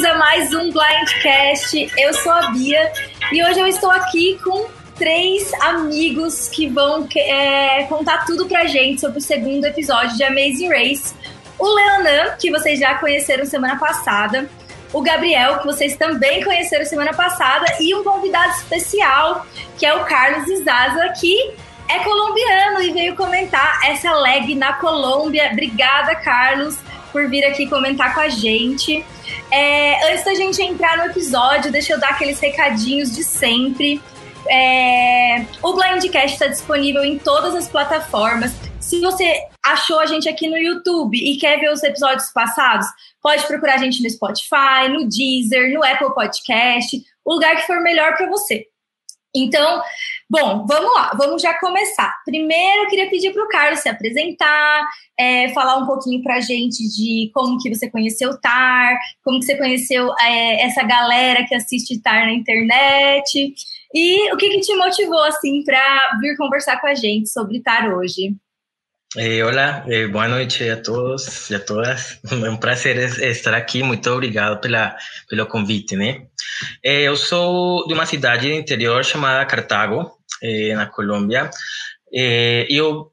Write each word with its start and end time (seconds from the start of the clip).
bem-vindos 0.00 0.04
a 0.04 0.14
mais 0.14 0.54
um 0.54 0.70
Blindcast. 0.70 1.92
Eu 1.98 2.14
sou 2.14 2.32
a 2.32 2.50
Bia 2.50 2.92
e 3.32 3.44
hoje 3.44 3.60
eu 3.60 3.66
estou 3.66 3.90
aqui 3.90 4.38
com 4.42 4.66
três 4.96 5.52
amigos 5.60 6.48
que 6.48 6.68
vão 6.68 7.06
é, 7.14 7.84
contar 7.84 8.24
tudo 8.24 8.46
pra 8.46 8.66
gente 8.66 9.00
sobre 9.00 9.18
o 9.18 9.22
segundo 9.22 9.64
episódio 9.66 10.16
de 10.16 10.24
Amazing 10.24 10.68
Race. 10.68 11.14
O 11.58 11.66
Leonan, 11.66 12.36
que 12.38 12.50
vocês 12.50 12.78
já 12.78 12.94
conheceram 12.94 13.44
semana 13.44 13.78
passada, 13.78 14.48
o 14.92 15.02
Gabriel, 15.02 15.58
que 15.58 15.66
vocês 15.66 15.96
também 15.96 16.42
conheceram 16.42 16.84
semana 16.84 17.12
passada, 17.12 17.66
e 17.78 17.94
um 17.94 18.02
convidado 18.02 18.52
especial, 18.54 19.46
que 19.78 19.84
é 19.84 19.94
o 19.94 20.04
Carlos 20.04 20.48
Izaza, 20.48 21.12
que 21.20 21.54
é 21.88 21.98
colombiano 21.98 22.82
e 22.82 22.92
veio 22.92 23.16
comentar 23.16 23.80
essa 23.84 24.12
leg 24.12 24.54
na 24.54 24.72
Colômbia. 24.74 25.50
Obrigada, 25.52 26.14
Carlos, 26.14 26.78
por 27.10 27.28
vir 27.28 27.44
aqui 27.44 27.66
comentar 27.66 28.14
com 28.14 28.20
a 28.20 28.28
gente. 28.28 29.04
É, 29.50 30.12
antes 30.12 30.24
da 30.24 30.34
gente 30.34 30.62
entrar 30.62 30.98
no 30.98 31.04
episódio, 31.04 31.72
deixa 31.72 31.92
eu 31.92 32.00
dar 32.00 32.10
aqueles 32.10 32.38
recadinhos 32.40 33.14
de 33.14 33.24
sempre. 33.24 34.00
É, 34.48 35.44
o 35.62 35.74
Blindcast 35.74 36.32
está 36.32 36.46
disponível 36.46 37.04
em 37.04 37.18
todas 37.18 37.54
as 37.54 37.68
plataformas. 37.68 38.52
Se 38.80 39.00
você 39.00 39.44
achou 39.64 40.00
a 40.00 40.06
gente 40.06 40.28
aqui 40.28 40.48
no 40.48 40.56
YouTube 40.56 41.16
e 41.16 41.36
quer 41.38 41.60
ver 41.60 41.70
os 41.70 41.82
episódios 41.82 42.30
passados, 42.32 42.86
pode 43.22 43.46
procurar 43.46 43.74
a 43.74 43.78
gente 43.78 44.02
no 44.02 44.10
Spotify, 44.10 44.88
no 44.88 45.08
Deezer, 45.08 45.72
no 45.72 45.84
Apple 45.84 46.14
Podcast, 46.14 47.00
o 47.24 47.34
lugar 47.34 47.56
que 47.56 47.66
for 47.66 47.80
melhor 47.80 48.16
para 48.16 48.28
você. 48.28 48.66
Então, 49.34 49.80
bom, 50.28 50.66
vamos 50.66 50.92
lá, 50.92 51.12
vamos 51.16 51.40
já 51.40 51.56
começar. 51.58 52.12
Primeiro, 52.24 52.82
eu 52.82 52.88
queria 52.88 53.08
pedir 53.08 53.32
para 53.32 53.44
o 53.44 53.48
Carlos 53.48 53.80
se 53.80 53.88
apresentar, 53.88 54.84
é, 55.20 55.50
falar 55.50 55.76
um 55.76 55.86
pouquinho 55.86 56.22
para 56.22 56.36
a 56.36 56.40
gente 56.40 56.88
de 56.88 57.30
como 57.34 57.58
que 57.58 57.68
você 57.68 57.90
conheceu 57.90 58.40
TAR, 58.40 58.98
como 59.22 59.38
que 59.38 59.44
você 59.44 59.58
conheceu 59.58 60.08
é, 60.18 60.64
essa 60.64 60.82
galera 60.82 61.44
que 61.46 61.54
assiste 61.54 62.00
TAR 62.00 62.24
na 62.24 62.32
internet, 62.32 63.54
e 63.92 64.32
o 64.32 64.36
que, 64.38 64.48
que 64.48 64.60
te 64.60 64.74
motivou, 64.76 65.22
assim, 65.24 65.62
para 65.64 66.18
vir 66.20 66.36
conversar 66.36 66.80
com 66.80 66.86
a 66.86 66.94
gente 66.94 67.28
sobre 67.28 67.60
TAR 67.60 67.92
hoje. 67.92 68.34
Eh, 69.16 69.42
hola, 69.42 69.84
eh, 69.88 70.06
noite 70.06 70.70
a 70.70 70.80
todos 70.80 71.50
e 71.50 71.56
a 71.56 71.60
todas. 71.60 72.20
É 72.30 72.48
um 72.48 72.56
prazer 72.56 72.96
estar 73.22 73.52
aqui. 73.54 73.82
Muito 73.82 74.08
obrigado 74.08 74.60
pela, 74.60 74.96
pelo 75.28 75.46
convite, 75.46 75.96
né? 75.96 76.26
Eh, 76.82 77.02
eu 77.02 77.16
sou 77.16 77.86
de 77.88 77.92
uma 77.92 78.06
cidade 78.06 78.48
do 78.48 78.54
interior 78.54 79.04
chamada 79.04 79.44
Cartago, 79.46 80.12
eh, 80.42 80.74
na 80.76 80.86
Colômbia. 80.86 81.50
Eh, 82.14 82.66
eu 82.70 83.10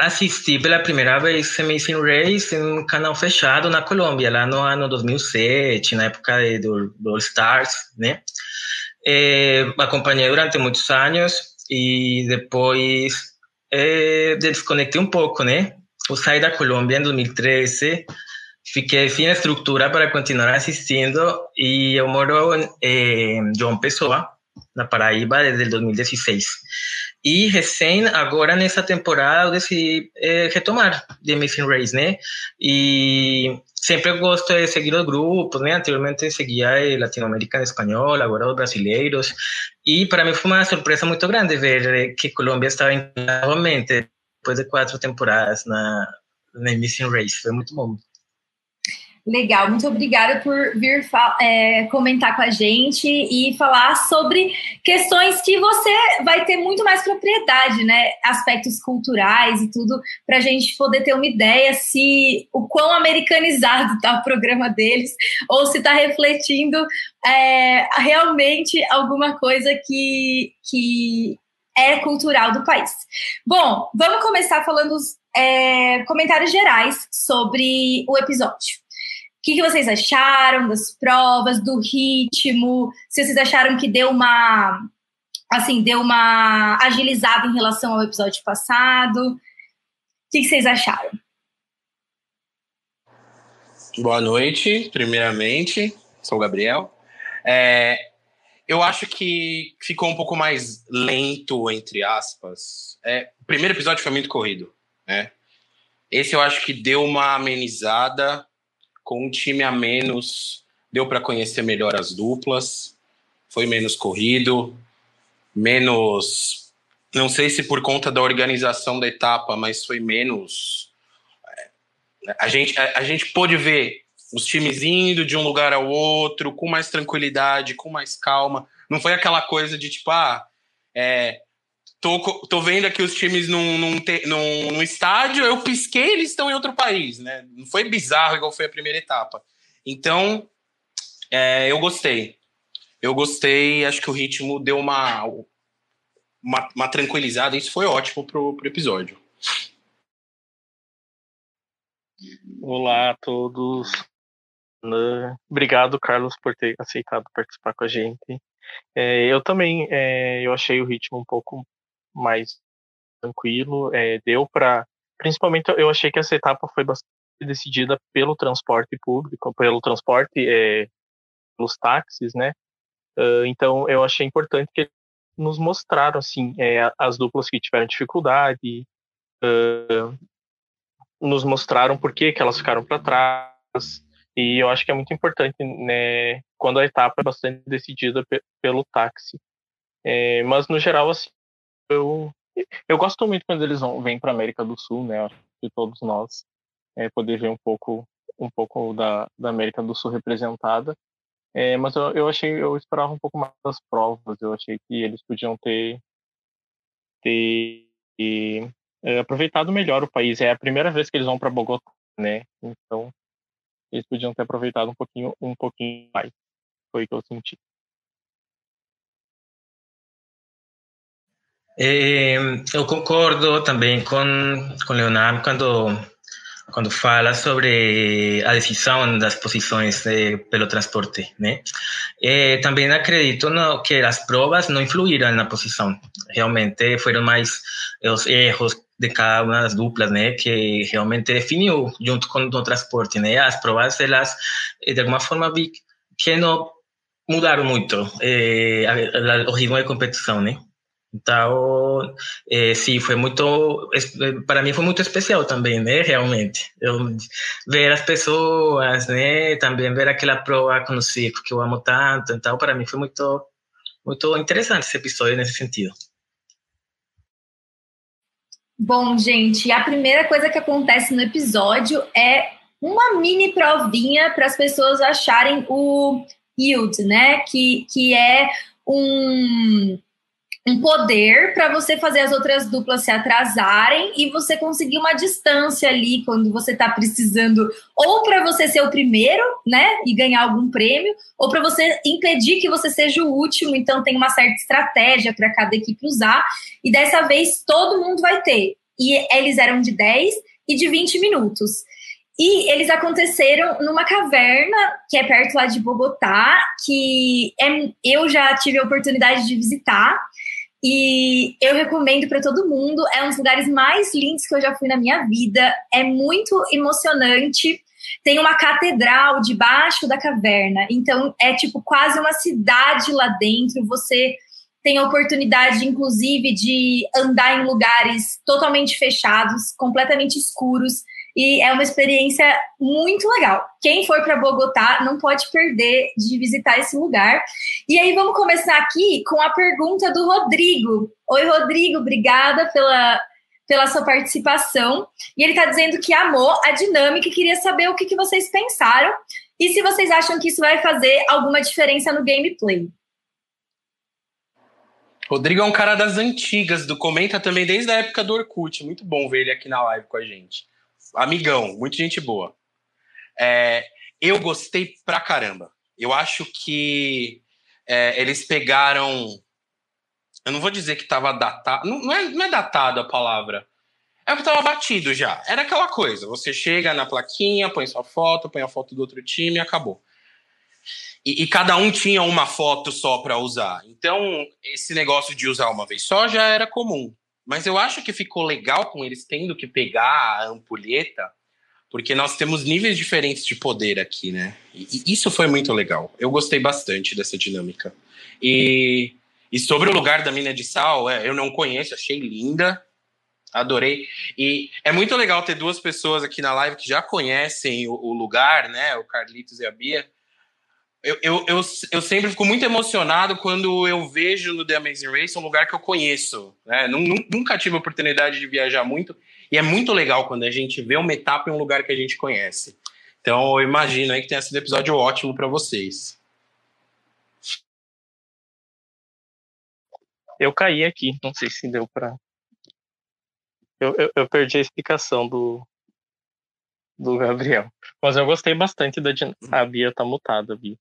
assisti 0.00 0.58
pela 0.58 0.78
primeira 0.80 1.18
vez 1.18 1.58
Amazing 1.58 2.00
Race 2.00 2.54
em 2.54 2.62
um 2.62 2.86
canal 2.86 3.14
fechado 3.14 3.68
na 3.68 3.82
Colômbia, 3.82 4.30
lá 4.30 4.46
no 4.46 4.58
ano 4.58 4.88
2007, 4.88 5.94
na 5.94 6.04
época 6.04 6.38
do, 6.60 6.94
do 6.98 7.10
All 7.10 7.18
Stars, 7.18 7.70
né? 7.98 8.22
Eh, 9.06 9.66
acompanhei 9.78 10.28
durante 10.28 10.58
muitos 10.58 10.88
anos 10.90 11.34
e 11.70 12.26
depois 12.28 13.30
é, 13.72 14.36
desconectei 14.36 15.00
um 15.00 15.06
pouco, 15.06 15.44
né? 15.44 15.74
Eu 16.08 16.16
saí 16.16 16.40
da 16.40 16.50
Colômbia 16.50 16.96
em 16.96 17.02
2013, 17.02 18.04
fiquei 18.72 19.08
sem 19.08 19.26
estrutura 19.26 19.90
para 19.90 20.10
continuar 20.10 20.54
assistindo 20.54 21.20
e 21.56 21.94
eu 21.94 22.08
moro 22.08 22.52
em 22.82 23.52
João 23.56 23.78
Pessoa, 23.78 24.28
na 24.74 24.84
Paraíba, 24.84 25.42
desde 25.42 25.66
2016. 25.66 26.44
E 27.22 27.48
recém, 27.48 28.06
agora 28.08 28.56
nessa 28.56 28.82
temporada, 28.82 29.48
eu 29.48 29.52
decidi 29.52 30.10
é, 30.16 30.48
retomar 30.48 31.06
The 31.24 31.34
Amazing 31.34 31.66
Race, 31.66 31.94
né? 31.94 32.16
E 32.58 33.60
sempre 33.74 34.18
gosto 34.18 34.54
de 34.54 34.66
seguir 34.66 34.94
os 34.94 35.04
grupos, 35.04 35.60
né? 35.60 35.74
Anteriormente 35.74 36.30
seguia 36.30 36.98
Latinoamérica 36.98 37.62
Espanhol, 37.62 38.22
agora 38.22 38.48
os 38.48 38.56
brasileiros. 38.56 39.34
E 39.84 40.06
para 40.06 40.24
mim 40.24 40.32
foi 40.32 40.50
uma 40.50 40.64
surpresa 40.64 41.04
muito 41.04 41.26
grande 41.28 41.56
ver 41.56 42.14
que 42.14 42.30
Colômbia 42.30 42.68
estava 42.68 43.12
novamente 43.16 44.08
depois 44.38 44.58
de 44.58 44.64
quatro 44.64 44.98
temporadas 44.98 45.64
na, 45.66 46.08
na 46.54 46.72
Missing 46.72 47.10
Race. 47.10 47.36
Foi 47.42 47.52
muito 47.52 47.74
bom. 47.74 47.96
Legal, 49.30 49.70
muito 49.70 49.86
obrigada 49.86 50.40
por 50.40 50.76
vir 50.76 51.08
é, 51.40 51.84
comentar 51.84 52.34
com 52.34 52.42
a 52.42 52.50
gente 52.50 53.06
e 53.06 53.56
falar 53.56 53.94
sobre 53.94 54.52
questões 54.82 55.40
que 55.42 55.56
você 55.56 55.90
vai 56.24 56.44
ter 56.44 56.56
muito 56.56 56.82
mais 56.82 57.04
propriedade, 57.04 57.84
né? 57.84 58.10
Aspectos 58.24 58.82
culturais 58.82 59.62
e 59.62 59.70
tudo, 59.70 60.00
para 60.26 60.38
a 60.38 60.40
gente 60.40 60.76
poder 60.76 61.04
ter 61.04 61.14
uma 61.14 61.24
ideia 61.24 61.72
se 61.74 62.48
o 62.52 62.66
quão 62.66 62.92
americanizado 62.92 63.94
está 63.94 64.18
o 64.18 64.24
programa 64.24 64.68
deles 64.68 65.14
ou 65.48 65.64
se 65.66 65.78
está 65.78 65.92
refletindo 65.92 66.84
é, 67.24 67.88
realmente 68.00 68.84
alguma 68.90 69.38
coisa 69.38 69.70
que, 69.86 70.54
que 70.68 71.38
é 71.78 72.00
cultural 72.00 72.50
do 72.50 72.64
país. 72.64 72.90
Bom, 73.46 73.88
vamos 73.94 74.24
começar 74.24 74.64
falando 74.64 74.92
os 74.92 75.20
é, 75.36 76.02
comentários 76.04 76.50
gerais 76.50 77.06
sobre 77.12 78.04
o 78.08 78.18
episódio. 78.18 78.80
O 79.40 79.42
que, 79.42 79.54
que, 79.54 79.62
vocês 79.62 79.88
acharam 79.88 80.68
das 80.68 80.92
provas, 80.92 81.64
do 81.64 81.80
ritmo? 81.80 82.92
Se 83.08 83.24
vocês 83.24 83.38
acharam 83.38 83.78
que 83.78 83.88
deu 83.88 84.10
uma 84.10 84.86
assim, 85.50 85.82
deu 85.82 86.02
uma 86.02 86.76
agilizada 86.76 87.46
em 87.46 87.54
relação 87.54 87.94
ao 87.94 88.02
episódio 88.02 88.42
passado? 88.44 89.18
O 89.18 89.40
que, 90.30 90.42
que 90.42 90.44
vocês 90.44 90.66
acharam? 90.66 91.10
Boa 93.96 94.20
noite, 94.20 94.90
primeiramente. 94.92 95.96
Sou 96.22 96.36
o 96.36 96.40
Gabriel. 96.40 96.94
É, 97.42 97.96
eu 98.68 98.82
acho 98.82 99.06
que 99.06 99.74
ficou 99.80 100.10
um 100.10 100.16
pouco 100.16 100.36
mais 100.36 100.84
lento, 100.90 101.70
entre 101.70 102.04
aspas. 102.04 102.98
É, 103.02 103.30
o 103.40 103.46
primeiro 103.46 103.72
episódio 103.72 104.02
foi 104.02 104.12
muito 104.12 104.28
corrido, 104.28 104.70
né? 105.08 105.32
Esse 106.10 106.34
eu 106.34 106.42
acho 106.42 106.62
que 106.66 106.74
deu 106.74 107.02
uma 107.02 107.36
amenizada 107.36 108.46
com 109.10 109.26
um 109.26 109.28
time 109.28 109.64
a 109.64 109.72
menos, 109.72 110.62
deu 110.92 111.04
para 111.04 111.20
conhecer 111.20 111.62
melhor 111.62 111.96
as 111.96 112.14
duplas, 112.14 112.96
foi 113.48 113.66
menos 113.66 113.96
corrido, 113.96 114.78
menos. 115.52 116.72
Não 117.12 117.28
sei 117.28 117.50
se 117.50 117.64
por 117.64 117.82
conta 117.82 118.08
da 118.08 118.22
organização 118.22 119.00
da 119.00 119.08
etapa, 119.08 119.56
mas 119.56 119.84
foi 119.84 119.98
menos. 119.98 120.92
É, 122.28 122.36
a 122.38 122.46
gente, 122.46 122.78
a, 122.78 122.98
a 122.98 123.02
gente 123.02 123.26
pôde 123.32 123.56
ver 123.56 124.02
os 124.32 124.44
times 124.44 124.80
indo 124.84 125.26
de 125.26 125.36
um 125.36 125.42
lugar 125.42 125.72
ao 125.72 125.88
outro 125.88 126.52
com 126.52 126.68
mais 126.68 126.88
tranquilidade, 126.88 127.74
com 127.74 127.90
mais 127.90 128.14
calma. 128.14 128.68
Não 128.88 129.00
foi 129.00 129.12
aquela 129.12 129.42
coisa 129.42 129.76
de 129.76 129.90
tipo, 129.90 130.08
ah, 130.12 130.46
é, 130.94 131.40
Tô, 132.00 132.18
tô 132.46 132.62
vendo 132.62 132.86
aqui 132.86 133.02
os 133.02 133.14
times 133.14 133.46
num, 133.46 133.76
num, 133.76 133.96
num, 134.26 134.72
num 134.72 134.82
estádio, 134.82 135.44
eu 135.44 135.62
pisquei, 135.62 136.14
eles 136.14 136.30
estão 136.30 136.50
em 136.50 136.54
outro 136.54 136.72
país, 136.72 137.18
né? 137.18 137.46
Não 137.50 137.66
foi 137.66 137.84
bizarro 137.84 138.36
igual 138.36 138.50
foi 138.50 138.64
a 138.64 138.70
primeira 138.70 138.96
etapa. 138.96 139.42
Então, 139.84 140.48
é, 141.30 141.70
eu 141.70 141.78
gostei. 141.78 142.38
Eu 143.02 143.14
gostei, 143.14 143.84
acho 143.84 144.00
que 144.00 144.08
o 144.08 144.14
ritmo 144.14 144.58
deu 144.58 144.78
uma, 144.78 145.24
uma, 146.42 146.68
uma 146.74 146.88
tranquilizada, 146.88 147.56
isso 147.56 147.70
foi 147.70 147.84
ótimo 147.84 148.26
pro, 148.26 148.56
pro 148.56 148.66
episódio. 148.66 149.20
Olá 152.62 153.10
a 153.10 153.16
todos. 153.16 153.90
Obrigado, 155.50 156.00
Carlos, 156.00 156.34
por 156.42 156.54
ter 156.54 156.74
aceitado 156.78 157.24
participar 157.34 157.74
com 157.74 157.84
a 157.84 157.88
gente. 157.88 158.40
É, 158.94 159.26
eu 159.26 159.42
também 159.42 159.86
é, 159.90 160.42
eu 160.42 160.52
achei 160.52 160.80
o 160.80 160.86
ritmo 160.86 161.18
um 161.18 161.24
pouco 161.24 161.66
mais 162.14 162.58
tranquilo. 163.22 163.94
É, 163.94 164.20
deu 164.24 164.48
para. 164.48 164.86
Principalmente 165.18 165.70
eu 165.76 165.90
achei 165.90 166.10
que 166.10 166.18
essa 166.18 166.34
etapa 166.34 166.66
foi 166.74 166.84
bastante 166.84 167.10
decidida 167.42 167.98
pelo 168.12 168.36
transporte 168.36 168.98
público, 169.02 169.54
pelo 169.54 169.80
transporte, 169.80 170.38
é, 170.38 170.86
pelos 171.56 171.76
táxis, 171.78 172.32
né? 172.34 172.52
Uh, 173.18 173.44
então 173.46 173.88
eu 173.88 174.02
achei 174.02 174.26
importante 174.26 174.70
que 174.74 174.88
nos 175.36 175.58
mostraram 175.58 176.18
assim 176.18 176.54
é, 176.58 176.90
as 176.98 177.18
duplas 177.18 177.48
que 177.48 177.60
tiveram 177.60 177.86
dificuldade, 177.86 178.86
uh, 179.42 180.18
nos 181.20 181.44
mostraram 181.44 181.98
por 181.98 182.14
que, 182.14 182.32
que 182.32 182.40
elas 182.40 182.58
ficaram 182.58 182.84
para 182.84 182.98
trás. 182.98 184.02
E 184.36 184.62
eu 184.62 184.70
acho 184.70 184.84
que 184.84 184.90
é 184.90 184.94
muito 184.94 185.12
importante, 185.12 185.56
né, 185.58 186.40
quando 186.56 186.78
a 186.78 186.84
etapa 186.84 187.14
é 187.18 187.22
bastante 187.22 187.62
decidida 187.66 188.24
pelo 188.62 188.84
táxi. 188.92 189.38
É, 190.04 190.42
mas 190.44 190.68
no 190.68 190.78
geral, 190.78 191.10
assim, 191.10 191.28
eu, 191.90 192.32
eu 192.88 192.98
gosto 192.98 193.26
muito 193.26 193.44
quando 193.46 193.62
eles 193.64 193.80
vão, 193.80 194.02
vêm 194.02 194.18
para 194.18 194.32
América 194.32 194.64
do 194.64 194.78
Sul, 194.78 195.04
né? 195.04 195.28
Que 195.60 195.70
todos 195.70 196.00
nós 196.00 196.44
é, 196.96 197.08
poder 197.10 197.38
ver 197.38 197.48
um 197.48 197.56
pouco 197.56 198.06
um 198.38 198.50
pouco 198.50 198.94
da, 198.94 199.30
da 199.38 199.50
América 199.50 199.82
do 199.82 199.94
Sul 199.94 200.10
representada. 200.10 200.96
É, 201.54 201.76
mas 201.76 201.94
eu, 201.96 202.12
eu 202.12 202.28
achei, 202.28 202.50
eu 202.62 202.76
esperava 202.76 203.12
um 203.12 203.18
pouco 203.18 203.36
mais 203.38 203.52
das 203.64 203.78
provas. 203.90 204.40
Eu 204.40 204.54
achei 204.54 204.78
que 204.88 205.02
eles 205.02 205.22
podiam 205.22 205.56
ter, 205.58 206.00
ter 207.22 207.86
é, 209.02 209.18
aproveitado 209.18 209.72
melhor 209.72 210.02
o 210.02 210.10
país. 210.10 210.40
É 210.40 210.50
a 210.50 210.58
primeira 210.58 210.90
vez 210.90 211.10
que 211.10 211.16
eles 211.16 211.26
vão 211.26 211.38
para 211.38 211.50
Bogotá, 211.50 211.92
né? 212.18 212.44
Então 212.62 213.12
eles 213.92 214.06
podiam 214.06 214.32
ter 214.32 214.42
aproveitado 214.42 214.90
um 214.90 214.94
pouquinho, 214.94 215.34
um 215.40 215.54
pouquinho 215.54 216.08
mais. 216.14 216.30
Foi 216.92 217.04
o 217.04 217.08
que 217.08 217.14
eu 217.14 217.22
senti. 217.22 217.58
É, 221.82 222.36
eu 222.74 222.84
concordo 222.84 223.64
também 223.64 224.04
com, 224.04 224.76
com 224.86 224.92
Leonardo 224.92 225.42
quando 225.42 225.98
quando 226.70 226.90
fala 226.90 227.34
sobre 227.34 228.44
a 228.46 228.52
decisão 228.52 229.18
das 229.18 229.34
posições 229.34 230.04
pelo 230.50 230.68
transporte, 230.68 231.34
né? 231.38 231.62
E 232.20 232.58
também 232.58 232.90
acredito 232.92 233.50
no, 233.50 233.82
que 233.82 233.94
as 234.02 234.24
provas 234.26 234.68
não 234.68 234.80
influíram 234.80 235.32
na 235.32 235.46
posição. 235.46 235.98
Realmente 236.28 236.98
foram 236.98 237.22
mais 237.22 237.60
os 238.04 238.26
erros 238.26 238.76
de 238.98 239.08
cada 239.08 239.42
uma 239.42 239.62
das 239.62 239.74
duplas, 239.74 240.10
né, 240.10 240.32
que 240.32 240.84
realmente 240.92 241.32
definiu 241.32 241.90
junto 242.00 242.28
com 242.28 242.42
o 242.42 242.62
transporte, 242.62 243.18
né? 243.18 243.38
As 243.38 243.60
provas 243.60 243.98
elas 244.00 244.36
de 244.86 245.00
alguma 245.00 245.18
forma 245.18 245.52
vi 245.52 245.72
que 246.18 246.36
não 246.36 246.70
mudaram 247.28 247.64
muito 247.64 248.08
eh, 248.20 248.86
o 249.48 249.52
ritmo 249.52 249.76
de 249.76 249.84
competição, 249.84 250.40
né? 250.40 250.58
Então, 251.12 252.14
é, 252.48 252.72
sim, 252.72 253.00
foi 253.00 253.16
muito, 253.16 253.90
para 254.46 254.62
mim 254.62 254.72
foi 254.72 254.84
muito 254.84 255.02
especial 255.02 255.44
também, 255.44 255.80
né, 255.80 256.02
realmente. 256.02 256.72
Eu 256.80 256.98
ver 257.66 257.90
as 257.90 258.02
pessoas, 258.02 259.08
né, 259.08 259.56
também 259.56 259.92
ver 259.92 260.08
aquela 260.08 260.36
prova 260.36 260.84
com 260.84 260.94
o 260.94 261.02
circo 261.02 261.42
que 261.42 261.52
eu 261.52 261.60
amo 261.60 261.80
tanto, 261.80 262.32
então 262.32 262.56
para 262.56 262.74
mim 262.74 262.86
foi 262.86 263.00
muito, 263.00 263.44
muito 264.06 264.36
interessante 264.36 264.84
esse 264.84 264.96
episódio 264.96 265.36
nesse 265.36 265.54
sentido. 265.54 265.92
Bom, 268.78 269.18
gente, 269.18 269.70
a 269.72 269.82
primeira 269.82 270.24
coisa 270.24 270.48
que 270.48 270.58
acontece 270.58 271.12
no 271.12 271.20
episódio 271.20 272.02
é 272.16 272.52
uma 272.80 273.20
mini 273.20 273.52
provinha 273.52 274.30
para 274.30 274.46
as 274.46 274.56
pessoas 274.56 275.00
acharem 275.00 275.66
o 275.68 276.24
yield, 276.58 277.02
né, 277.02 277.40
que, 277.40 277.84
que 277.92 278.14
é 278.14 278.48
um 278.86 279.98
um 280.66 280.80
poder 280.80 281.54
para 281.54 281.72
você 281.72 281.96
fazer 281.96 282.20
as 282.20 282.32
outras 282.32 282.70
duplas 282.70 283.02
se 283.02 283.10
atrasarem 283.10 284.12
e 284.16 284.30
você 284.30 284.56
conseguir 284.56 284.98
uma 284.98 285.14
distância 285.14 285.88
ali 285.88 286.22
quando 286.24 286.52
você 286.52 286.72
está 286.72 286.90
precisando, 286.90 287.70
ou 287.96 288.22
para 288.22 288.44
você 288.44 288.68
ser 288.68 288.82
o 288.82 288.90
primeiro, 288.90 289.42
né, 289.66 289.88
e 290.06 290.14
ganhar 290.14 290.42
algum 290.42 290.70
prêmio, 290.70 291.14
ou 291.38 291.48
para 291.48 291.62
você 291.62 291.98
impedir 292.04 292.60
que 292.60 292.68
você 292.68 292.90
seja 292.90 293.24
o 293.24 293.32
último. 293.32 293.74
Então 293.74 294.02
tem 294.02 294.16
uma 294.16 294.28
certa 294.28 294.54
estratégia 294.54 295.32
para 295.32 295.52
cada 295.54 295.74
equipe 295.74 296.06
usar, 296.06 296.44
e 296.84 296.92
dessa 296.92 297.22
vez 297.22 297.62
todo 297.66 298.00
mundo 298.00 298.20
vai 298.20 298.42
ter. 298.42 298.76
E 298.98 299.34
eles 299.34 299.56
eram 299.56 299.80
de 299.80 299.92
10 299.92 300.34
e 300.68 300.76
de 300.76 300.88
20 300.88 301.18
minutos. 301.20 301.70
E 302.38 302.70
eles 302.70 302.88
aconteceram 302.88 303.82
numa 303.82 304.02
caverna 304.02 304.76
que 305.10 305.18
é 305.18 305.24
perto 305.24 305.54
lá 305.54 305.66
de 305.66 305.78
Bogotá, 305.78 306.58
que 306.86 307.52
é, 307.60 307.90
eu 308.02 308.30
já 308.30 308.56
tive 308.56 308.78
a 308.78 308.84
oportunidade 308.84 309.46
de 309.46 309.56
visitar. 309.56 310.18
E 310.82 311.56
eu 311.60 311.74
recomendo 311.74 312.28
para 312.28 312.40
todo 312.40 312.68
mundo. 312.68 313.02
É 313.14 313.22
um 313.22 313.28
dos 313.28 313.38
lugares 313.38 313.68
mais 313.68 314.14
lindos 314.14 314.46
que 314.46 314.54
eu 314.54 314.60
já 314.60 314.74
fui 314.74 314.88
na 314.88 314.96
minha 314.96 315.24
vida. 315.26 315.74
É 315.92 316.02
muito 316.02 316.62
emocionante. 316.72 317.82
Tem 318.24 318.38
uma 318.38 318.54
catedral 318.54 319.40
debaixo 319.40 320.08
da 320.08 320.18
caverna. 320.18 320.86
Então 320.90 321.34
é 321.40 321.54
tipo 321.54 321.82
quase 321.82 322.18
uma 322.18 322.32
cidade 322.32 323.12
lá 323.12 323.28
dentro. 323.38 323.84
Você 323.86 324.36
tem 324.82 324.96
a 324.96 325.04
oportunidade, 325.04 325.86
inclusive, 325.86 326.54
de 326.54 327.06
andar 327.14 327.60
em 327.60 327.66
lugares 327.66 328.40
totalmente 328.46 328.96
fechados, 328.96 329.74
completamente 329.76 330.38
escuros 330.38 331.04
e 331.36 331.62
é 331.62 331.72
uma 331.72 331.82
experiência 331.82 332.44
muito 332.78 333.28
legal. 333.28 333.64
Quem 333.80 334.06
for 334.06 334.22
para 334.22 334.36
Bogotá 334.36 335.00
não 335.04 335.18
pode 335.18 335.50
perder 335.50 336.12
de 336.16 336.38
visitar 336.38 336.78
esse 336.78 336.96
lugar. 336.96 337.42
E 337.88 337.98
aí 337.98 338.14
vamos 338.14 338.34
começar 338.34 338.76
aqui 338.78 339.22
com 339.26 339.40
a 339.40 339.50
pergunta 339.50 340.12
do 340.12 340.26
Rodrigo. 340.26 341.10
Oi, 341.28 341.46
Rodrigo, 341.46 341.98
obrigada 341.98 342.66
pela, 342.72 343.20
pela 343.66 343.86
sua 343.86 344.04
participação. 344.04 345.06
E 345.36 345.44
ele 345.44 345.52
está 345.52 345.66
dizendo 345.66 346.00
que 346.00 346.12
amou 346.12 346.52
a 346.64 346.72
dinâmica 346.72 347.28
e 347.28 347.32
queria 347.32 347.56
saber 347.56 347.88
o 347.88 347.94
que, 347.94 348.06
que 348.06 348.16
vocês 348.16 348.50
pensaram 348.50 349.12
e 349.58 349.68
se 349.68 349.82
vocês 349.82 350.10
acham 350.10 350.38
que 350.38 350.48
isso 350.48 350.60
vai 350.60 350.80
fazer 350.80 351.24
alguma 351.28 351.60
diferença 351.60 352.12
no 352.12 352.24
gameplay. 352.24 352.88
Rodrigo 355.28 355.60
é 355.60 355.64
um 355.64 355.70
cara 355.70 355.94
das 355.94 356.18
antigas, 356.18 356.86
do 356.86 356.96
Comenta 356.96 357.38
também 357.38 357.64
desde 357.64 357.88
a 357.92 357.98
época 357.98 358.24
do 358.24 358.34
Orkut. 358.34 358.82
Muito 358.84 359.04
bom 359.04 359.28
ver 359.28 359.42
ele 359.42 359.52
aqui 359.52 359.68
na 359.68 359.80
live 359.84 360.06
com 360.08 360.16
a 360.16 360.24
gente 360.24 360.69
amigão, 361.14 361.76
muita 361.78 361.96
gente 361.96 362.20
boa. 362.20 362.54
É, 363.38 363.86
eu 364.20 364.38
gostei 364.38 364.94
pra 365.04 365.20
caramba. 365.20 365.72
Eu 365.96 366.12
acho 366.12 366.44
que 366.44 367.42
é, 367.86 368.20
eles 368.20 368.46
pegaram. 368.46 369.28
Eu 370.44 370.52
não 370.52 370.60
vou 370.60 370.70
dizer 370.70 370.96
que 370.96 371.04
tava 371.04 371.32
datado. 371.32 371.88
Não, 371.88 372.00
não, 372.00 372.12
é, 372.12 372.28
não 372.28 372.44
é 372.44 372.50
datado 372.50 373.00
a 373.00 373.08
palavra. 373.08 373.66
É 374.26 374.36
que 374.36 374.42
tava 374.42 374.62
batido 374.62 375.12
já. 375.12 375.42
Era 375.46 375.62
aquela 375.62 375.88
coisa. 375.88 376.26
Você 376.26 376.52
chega 376.52 376.94
na 376.94 377.04
plaquinha, 377.04 377.68
põe 377.68 377.86
sua 377.86 378.04
foto, 378.04 378.48
põe 378.48 378.62
a 378.62 378.68
foto 378.68 378.94
do 378.94 379.00
outro 379.00 379.22
time 379.24 379.56
e 379.56 379.60
acabou. 379.60 380.02
E, 381.24 381.42
e 381.42 381.46
cada 381.46 381.76
um 381.76 381.90
tinha 381.90 382.22
uma 382.22 382.46
foto 382.46 382.92
só 382.92 383.18
para 383.18 383.38
usar. 383.38 383.82
Então, 383.86 384.46
esse 384.62 384.94
negócio 384.94 385.34
de 385.34 385.48
usar 385.48 385.70
uma 385.70 385.86
vez 385.86 386.04
só 386.04 386.28
já 386.28 386.44
era 386.44 386.66
comum. 386.66 387.14
Mas 387.50 387.66
eu 387.66 387.76
acho 387.76 388.04
que 388.04 388.12
ficou 388.12 388.44
legal 388.44 388.92
com 388.92 389.04
eles 389.04 389.24
tendo 389.24 389.56
que 389.56 389.66
pegar 389.66 390.04
a 390.38 390.46
ampulheta, 390.46 391.28
porque 391.90 392.14
nós 392.14 392.36
temos 392.36 392.62
níveis 392.62 392.96
diferentes 392.96 393.44
de 393.44 393.56
poder 393.56 393.98
aqui, 393.98 394.30
né? 394.30 394.56
E, 394.72 395.02
isso 395.12 395.32
foi 395.32 395.48
muito 395.48 395.72
legal. 395.72 396.14
Eu 396.16 396.30
gostei 396.30 396.60
bastante 396.60 397.16
dessa 397.16 397.36
dinâmica. 397.36 397.92
E, 398.40 399.16
e 399.50 399.58
sobre 399.58 399.90
o 399.90 399.92
lugar 399.92 400.22
da 400.22 400.30
mina 400.30 400.54
de 400.54 400.62
sal, 400.62 401.10
é, 401.10 401.26
eu 401.26 401.34
não 401.34 401.50
conheço, 401.50 401.92
achei 401.92 402.20
linda. 402.20 402.80
Adorei. 403.52 404.06
E 404.38 404.70
é 404.84 404.92
muito 404.92 405.16
legal 405.16 405.42
ter 405.42 405.56
duas 405.56 405.80
pessoas 405.80 406.22
aqui 406.22 406.40
na 406.40 406.54
live 406.54 406.76
que 406.76 406.86
já 406.86 407.02
conhecem 407.02 407.88
o, 407.88 407.94
o 407.94 408.12
lugar, 408.12 408.68
né? 408.68 408.94
O 408.94 409.02
Carlitos 409.02 409.58
e 409.58 409.66
a 409.66 409.72
Bia. 409.72 410.08
Eu, 411.02 411.18
eu, 411.22 411.44
eu, 411.48 411.60
eu, 411.92 412.02
sempre 412.02 412.28
fico 412.28 412.44
muito 412.44 412.62
emocionado 412.62 413.34
quando 413.38 413.88
eu 413.88 414.06
vejo 414.06 414.52
no 414.52 414.66
The 414.66 414.76
Amazing 414.76 415.10
Race 415.10 415.38
um 415.38 415.42
lugar 415.42 415.66
que 415.66 415.74
eu 415.74 415.80
conheço. 415.80 416.54
Né? 416.64 416.88
Nunca 417.32 417.56
tive 417.56 417.74
a 417.74 417.78
oportunidade 417.78 418.38
de 418.38 418.46
viajar 418.46 418.84
muito, 418.84 419.16
e 419.50 419.56
é 419.56 419.62
muito 419.62 419.94
legal 419.94 420.28
quando 420.28 420.42
a 420.42 420.50
gente 420.50 420.82
vê 420.82 420.96
uma 420.96 421.14
etapa 421.14 421.48
em 421.48 421.54
um 421.54 421.58
lugar 421.58 421.84
que 421.84 421.92
a 421.92 421.96
gente 421.96 422.18
conhece. 422.18 422.78
Então 423.20 423.58
eu 423.58 423.66
imagino 423.66 424.12
aí 424.12 424.20
que 424.20 424.28
tenha 424.28 424.42
sido 424.42 424.56
um 424.56 424.58
episódio 424.58 424.94
ótimo 424.94 425.34
para 425.34 425.46
vocês. 425.46 426.20
Eu 430.38 430.52
caí 430.52 430.84
aqui, 430.84 431.18
não 431.22 431.32
sei 431.34 431.48
se 431.48 431.70
deu 431.70 431.88
para. 431.88 432.14
Eu, 433.78 433.94
eu, 433.96 434.10
eu, 434.14 434.28
perdi 434.28 434.58
a 434.58 434.60
explicação 434.60 435.26
do, 435.26 435.66
do 436.98 437.16
Gabriel. 437.16 437.70
Mas 438.02 438.16
eu 438.16 438.26
gostei 438.26 438.54
bastante 438.54 439.00
da. 439.00 439.10
A 439.50 439.64
Bia 439.64 439.92
tá 439.92 440.04
mutada, 440.04 440.54
Bia. 440.54 440.76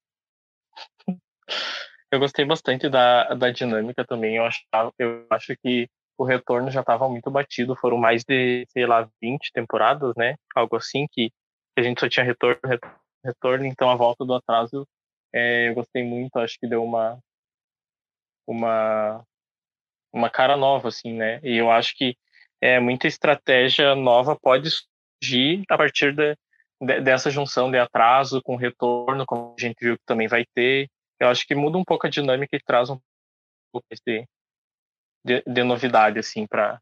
Eu 2.11 2.19
gostei 2.19 2.43
bastante 2.43 2.89
da, 2.89 3.33
da 3.35 3.51
dinâmica 3.51 4.05
também. 4.05 4.37
Eu 4.37 4.45
acho, 4.45 4.63
eu 4.97 5.27
acho 5.29 5.55
que 5.57 5.87
o 6.17 6.23
retorno 6.23 6.71
já 6.71 6.81
estava 6.81 7.07
muito 7.07 7.29
batido. 7.29 7.75
Foram 7.75 7.97
mais 7.97 8.23
de, 8.23 8.65
sei 8.69 8.85
lá, 8.85 9.07
20 9.21 9.51
temporadas, 9.53 10.13
né? 10.17 10.35
Algo 10.55 10.75
assim, 10.75 11.07
que 11.11 11.31
a 11.77 11.81
gente 11.81 11.99
só 11.99 12.09
tinha 12.09 12.25
retorno, 12.25 12.59
retorno, 12.65 12.97
retorno. 13.23 13.65
Então, 13.65 13.89
a 13.89 13.95
volta 13.95 14.25
do 14.25 14.33
atraso, 14.33 14.87
é, 15.33 15.69
eu 15.69 15.75
gostei 15.75 16.03
muito. 16.03 16.37
Acho 16.39 16.57
que 16.59 16.67
deu 16.67 16.83
uma, 16.83 17.19
uma, 18.47 19.23
uma 20.11 20.29
cara 20.29 20.57
nova, 20.57 20.87
assim, 20.89 21.13
né? 21.13 21.39
E 21.43 21.57
eu 21.57 21.71
acho 21.71 21.95
que 21.95 22.17
é, 22.61 22.79
muita 22.79 23.07
estratégia 23.07 23.95
nova 23.95 24.35
pode 24.35 24.69
surgir 25.21 25.63
a 25.69 25.77
partir 25.77 26.13
de, 26.13 26.35
de, 26.81 27.01
dessa 27.01 27.29
junção 27.29 27.69
de 27.71 27.77
atraso 27.77 28.41
com 28.41 28.55
retorno, 28.55 29.25
como 29.25 29.55
a 29.57 29.61
gente 29.61 29.77
viu 29.79 29.97
que 29.97 30.03
também 30.05 30.27
vai 30.27 30.43
ter 30.55 30.89
eu 31.19 31.27
acho 31.27 31.45
que 31.45 31.55
muda 31.55 31.77
um 31.77 31.83
pouco 31.83 32.07
a 32.07 32.09
dinâmica 32.09 32.55
e 32.55 32.63
traz 32.63 32.89
um 32.89 32.99
pouco 33.71 33.87
de, 34.05 34.27
de, 35.25 35.43
de 35.45 35.63
novidade 35.63 36.19
assim 36.19 36.47
para 36.47 36.81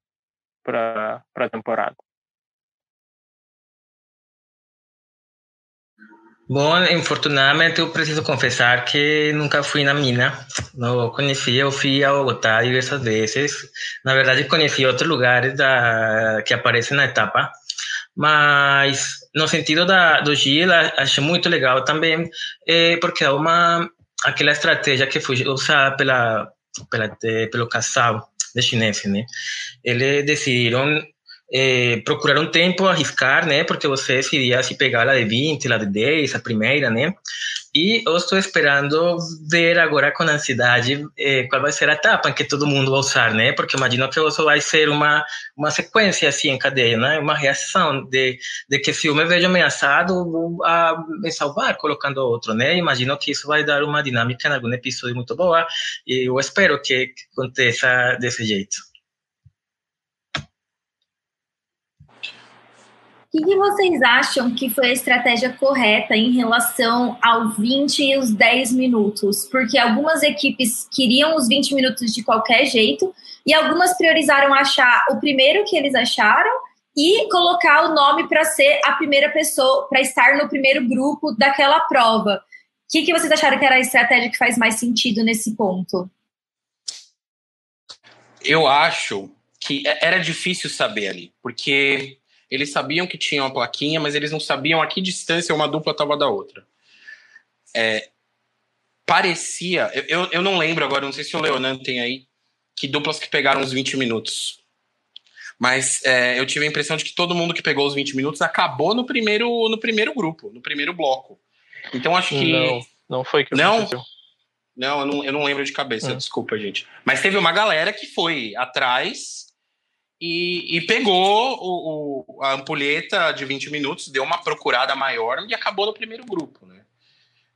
para 0.64 1.24
a 1.36 1.50
temporada. 1.50 1.96
Bom, 6.50 6.82
infortunadamente 6.86 7.80
eu 7.80 7.92
preciso 7.92 8.24
confessar 8.24 8.86
que 8.86 9.34
nunca 9.34 9.64
fui 9.64 9.84
na 9.84 9.94
mina. 9.94 10.48
Não 10.74 11.10
conheci, 11.10 11.56
eu 11.56 11.72
fui 11.72 12.04
a 12.06 12.12
Bogotá 12.12 12.62
diversas 12.64 13.02
vezes. 13.02 13.70
Na 14.04 14.14
verdade, 14.14 14.46
conheci 14.46 14.86
outros 14.86 15.10
lugares 15.10 15.58
da, 15.58 16.42
que 16.46 16.54
aparecem 16.54 16.96
na 16.96 17.04
etapa. 17.06 17.52
Mas 18.16 19.20
no 19.36 19.48
sentido 19.48 19.86
da, 19.86 20.22
do 20.22 20.34
Gil, 20.34 20.70
achei 20.74 21.24
muito 21.24 21.50
legal 21.50 21.84
também, 21.84 22.30
é, 22.66 22.98
porque 22.98 23.26
é 23.26 23.30
uma 23.30 23.90
aquela 24.26 24.52
estratégia 24.52 25.08
que 25.08 25.20
foi 25.20 25.48
usada 25.48 25.96
pela, 25.96 26.48
pela, 26.90 27.10
pelo 27.52 27.68
casal 27.68 28.30
de 28.56 28.62
chineses, 28.62 29.06
né? 29.06 29.26
Eles 29.84 30.26
decidiram 30.26 31.02
é, 31.54 31.98
procurar 31.98 32.40
um 32.40 32.52
tempo, 32.52 32.88
arriscar, 32.88 33.46
né? 33.46 33.64
Porque 33.64 33.88
você 33.88 34.18
decidia 34.18 34.62
se 34.64 34.76
pegar 34.76 35.08
a 35.08 35.16
de 35.16 35.26
20, 35.26 35.72
a 35.72 35.78
de 35.78 35.86
10, 35.86 36.36
a 36.36 36.40
primeira, 36.40 36.90
né? 36.90 37.14
E 37.78 38.02
eu 38.08 38.18
estou 38.18 38.40
esperando 38.40 39.18
ver 39.52 39.78
agora 39.78 40.12
com 40.12 40.24
ansiedade 40.24 41.06
eh, 41.16 41.44
qual 41.44 41.62
vai 41.62 41.72
ser 41.72 41.88
a 41.88 41.94
etapa 41.94 42.28
em 42.28 42.34
que 42.34 42.44
todo 42.44 42.66
mundo 42.66 42.90
vai 42.90 43.00
usar, 43.00 43.36
né? 43.36 43.52
Porque 43.54 43.78
imagino 43.78 44.10
que 44.10 44.20
isso 44.20 44.44
vai 44.44 44.60
ser 44.60 44.90
uma 44.90 45.24
uma 45.56 45.70
sequência 45.70 46.28
assim 46.28 46.50
em 46.50 46.58
cadeia, 46.58 46.98
né? 46.98 47.20
Uma 47.20 47.36
reação 47.36 48.04
de, 48.06 48.40
de 48.68 48.80
que 48.80 48.92
se 48.92 49.06
eu 49.06 49.14
me 49.14 49.26
vejo 49.26 49.46
ameaçado, 49.46 50.14
a 50.64 50.96
me 51.22 51.32
salvar 51.32 51.78
colocando 51.78 52.18
outro, 52.18 52.56
né? 52.56 52.76
Imagino 52.76 53.16
que 53.16 53.30
isso 53.30 53.48
vai 53.48 53.64
dar 53.64 53.84
uma 53.84 54.02
dinâmica 54.02 54.50
em 54.50 54.54
algum 54.54 54.74
episódio 54.74 55.16
muito 55.16 55.36
boa 55.36 55.68
e 56.08 56.28
eu 56.28 56.40
espero 56.40 56.82
que 56.82 57.14
aconteça 57.32 58.18
desse 58.20 58.44
jeito. 58.44 58.87
O 63.38 63.46
que, 63.46 63.56
vocês 63.56 64.02
acham 64.02 64.56
que 64.56 64.68
foi 64.68 64.88
a 64.88 64.94
estratégia 64.94 65.54
correta 65.54 66.16
em 66.16 66.32
relação 66.32 67.20
ao 67.22 67.50
20 67.52 68.00
e 68.00 68.18
os 68.18 68.32
10 68.32 68.72
minutos? 68.72 69.46
Porque 69.46 69.78
algumas 69.78 70.24
equipes 70.24 70.90
queriam 70.92 71.36
os 71.36 71.48
20 71.48 71.76
minutos 71.76 72.12
de 72.16 72.24
qualquer 72.24 72.66
jeito 72.66 73.14
e 73.46 73.54
algumas 73.54 73.96
priorizaram 73.96 74.52
achar 74.56 75.06
o 75.12 75.20
primeiro 75.20 75.64
que 75.66 75.78
eles 75.78 75.94
acharam 75.94 76.50
e 76.98 77.30
colocar 77.30 77.86
o 77.86 77.94
nome 77.94 78.28
para 78.28 78.44
ser 78.44 78.82
a 78.84 78.94
primeira 78.94 79.30
pessoa, 79.30 79.88
para 79.88 80.02
estar 80.02 80.36
no 80.36 80.50
primeiro 80.50 80.88
grupo 80.88 81.32
daquela 81.32 81.82
prova. 81.82 82.42
O 82.88 82.92
que, 82.92 83.04
que 83.04 83.14
vocês 83.14 83.32
acharam 83.32 83.60
que 83.60 83.66
era 83.66 83.76
a 83.76 83.80
estratégia 83.80 84.32
que 84.32 84.38
faz 84.38 84.58
mais 84.58 84.80
sentido 84.80 85.24
nesse 85.24 85.56
ponto? 85.56 86.10
Eu 88.44 88.66
acho 88.66 89.30
que 89.60 89.84
é, 89.86 90.08
era 90.08 90.18
difícil 90.18 90.72
saber 90.72 91.10
ali, 91.10 91.32
porque 91.40 92.18
eles 92.50 92.72
sabiam 92.72 93.08
que 93.08 93.18
tinha 93.18 93.44
uma 93.44 93.54
plaquinha, 93.54 94.00
mas 94.00 94.16
eles 94.16 94.32
não 94.32 94.40
sabiam 94.40 94.82
a 94.82 94.88
que 94.88 95.02
distância 95.02 95.54
uma 95.54 95.68
dupla 95.68 95.92
estava 95.92 96.18
da 96.18 96.28
outra. 96.28 96.66
É, 97.76 98.10
parecia, 99.06 99.92
eu, 100.08 100.26
eu 100.32 100.42
não 100.42 100.58
lembro 100.58 100.84
agora, 100.84 101.06
não 101.06 101.12
sei 101.12 101.24
se 101.24 101.36
o 101.36 101.42
Leonan 101.42 101.78
tem 101.78 102.00
aí, 102.00 102.26
que 102.76 102.88
duplas 102.88 103.20
que 103.20 103.30
pegaram 103.30 103.62
os 103.62 103.72
20 103.72 103.98
minutos. 103.98 104.60
Mas 105.60 106.04
é, 106.06 106.40
eu 106.40 106.46
tive 106.46 106.66
a 106.66 106.70
impressão 106.70 106.96
de 106.96 107.04
que 107.04 107.16
todo 107.16 107.34
mundo 107.34 107.54
que 107.54 107.64
pegou 107.64 107.86
os 107.88 107.96
20 107.96 108.16
minutos 108.16 108.42
acabou 108.42 108.94
no 108.94 109.06
primeiro, 109.06 109.68
no 109.70 109.78
primeiro 109.78 110.14
grupo, 110.14 110.52
no 110.54 110.62
primeiro 110.62 110.94
bloco. 110.94 111.40
Então 111.94 112.16
acho 112.16 112.30
que. 112.30 112.52
Não, 112.52 112.80
não 113.10 113.24
foi 113.24 113.44
que 113.44 113.56
Não, 113.56 113.78
aconteceu. 113.78 114.02
não 114.76 115.00
eu, 115.00 115.06
não, 115.06 115.24
eu 115.26 115.34
não 115.34 115.44
lembro 115.44 115.64
de 115.64 115.72
cabeça, 115.72 116.14
hum. 116.14 116.18
desculpa, 116.18 116.58
gente. 116.58 116.88
Mas 117.04 117.22
teve 117.22 117.38
uma 117.38 117.52
galera 117.52 117.92
que 117.92 118.06
foi 118.06 118.54
atrás 118.56 119.47
e, 120.20 120.78
e 120.78 120.82
pegou 120.86 121.58
o, 121.60 122.26
o, 122.28 122.44
a 122.44 122.54
ampulheta 122.54 123.32
de 123.32 123.46
20 123.46 123.70
minutos, 123.70 124.10
deu 124.10 124.24
uma 124.24 124.42
procurada 124.44 124.96
maior 124.96 125.46
e 125.48 125.54
acabou 125.54 125.86
no 125.86 125.94
primeiro 125.94 126.26
grupo, 126.26 126.66
né? 126.66 126.84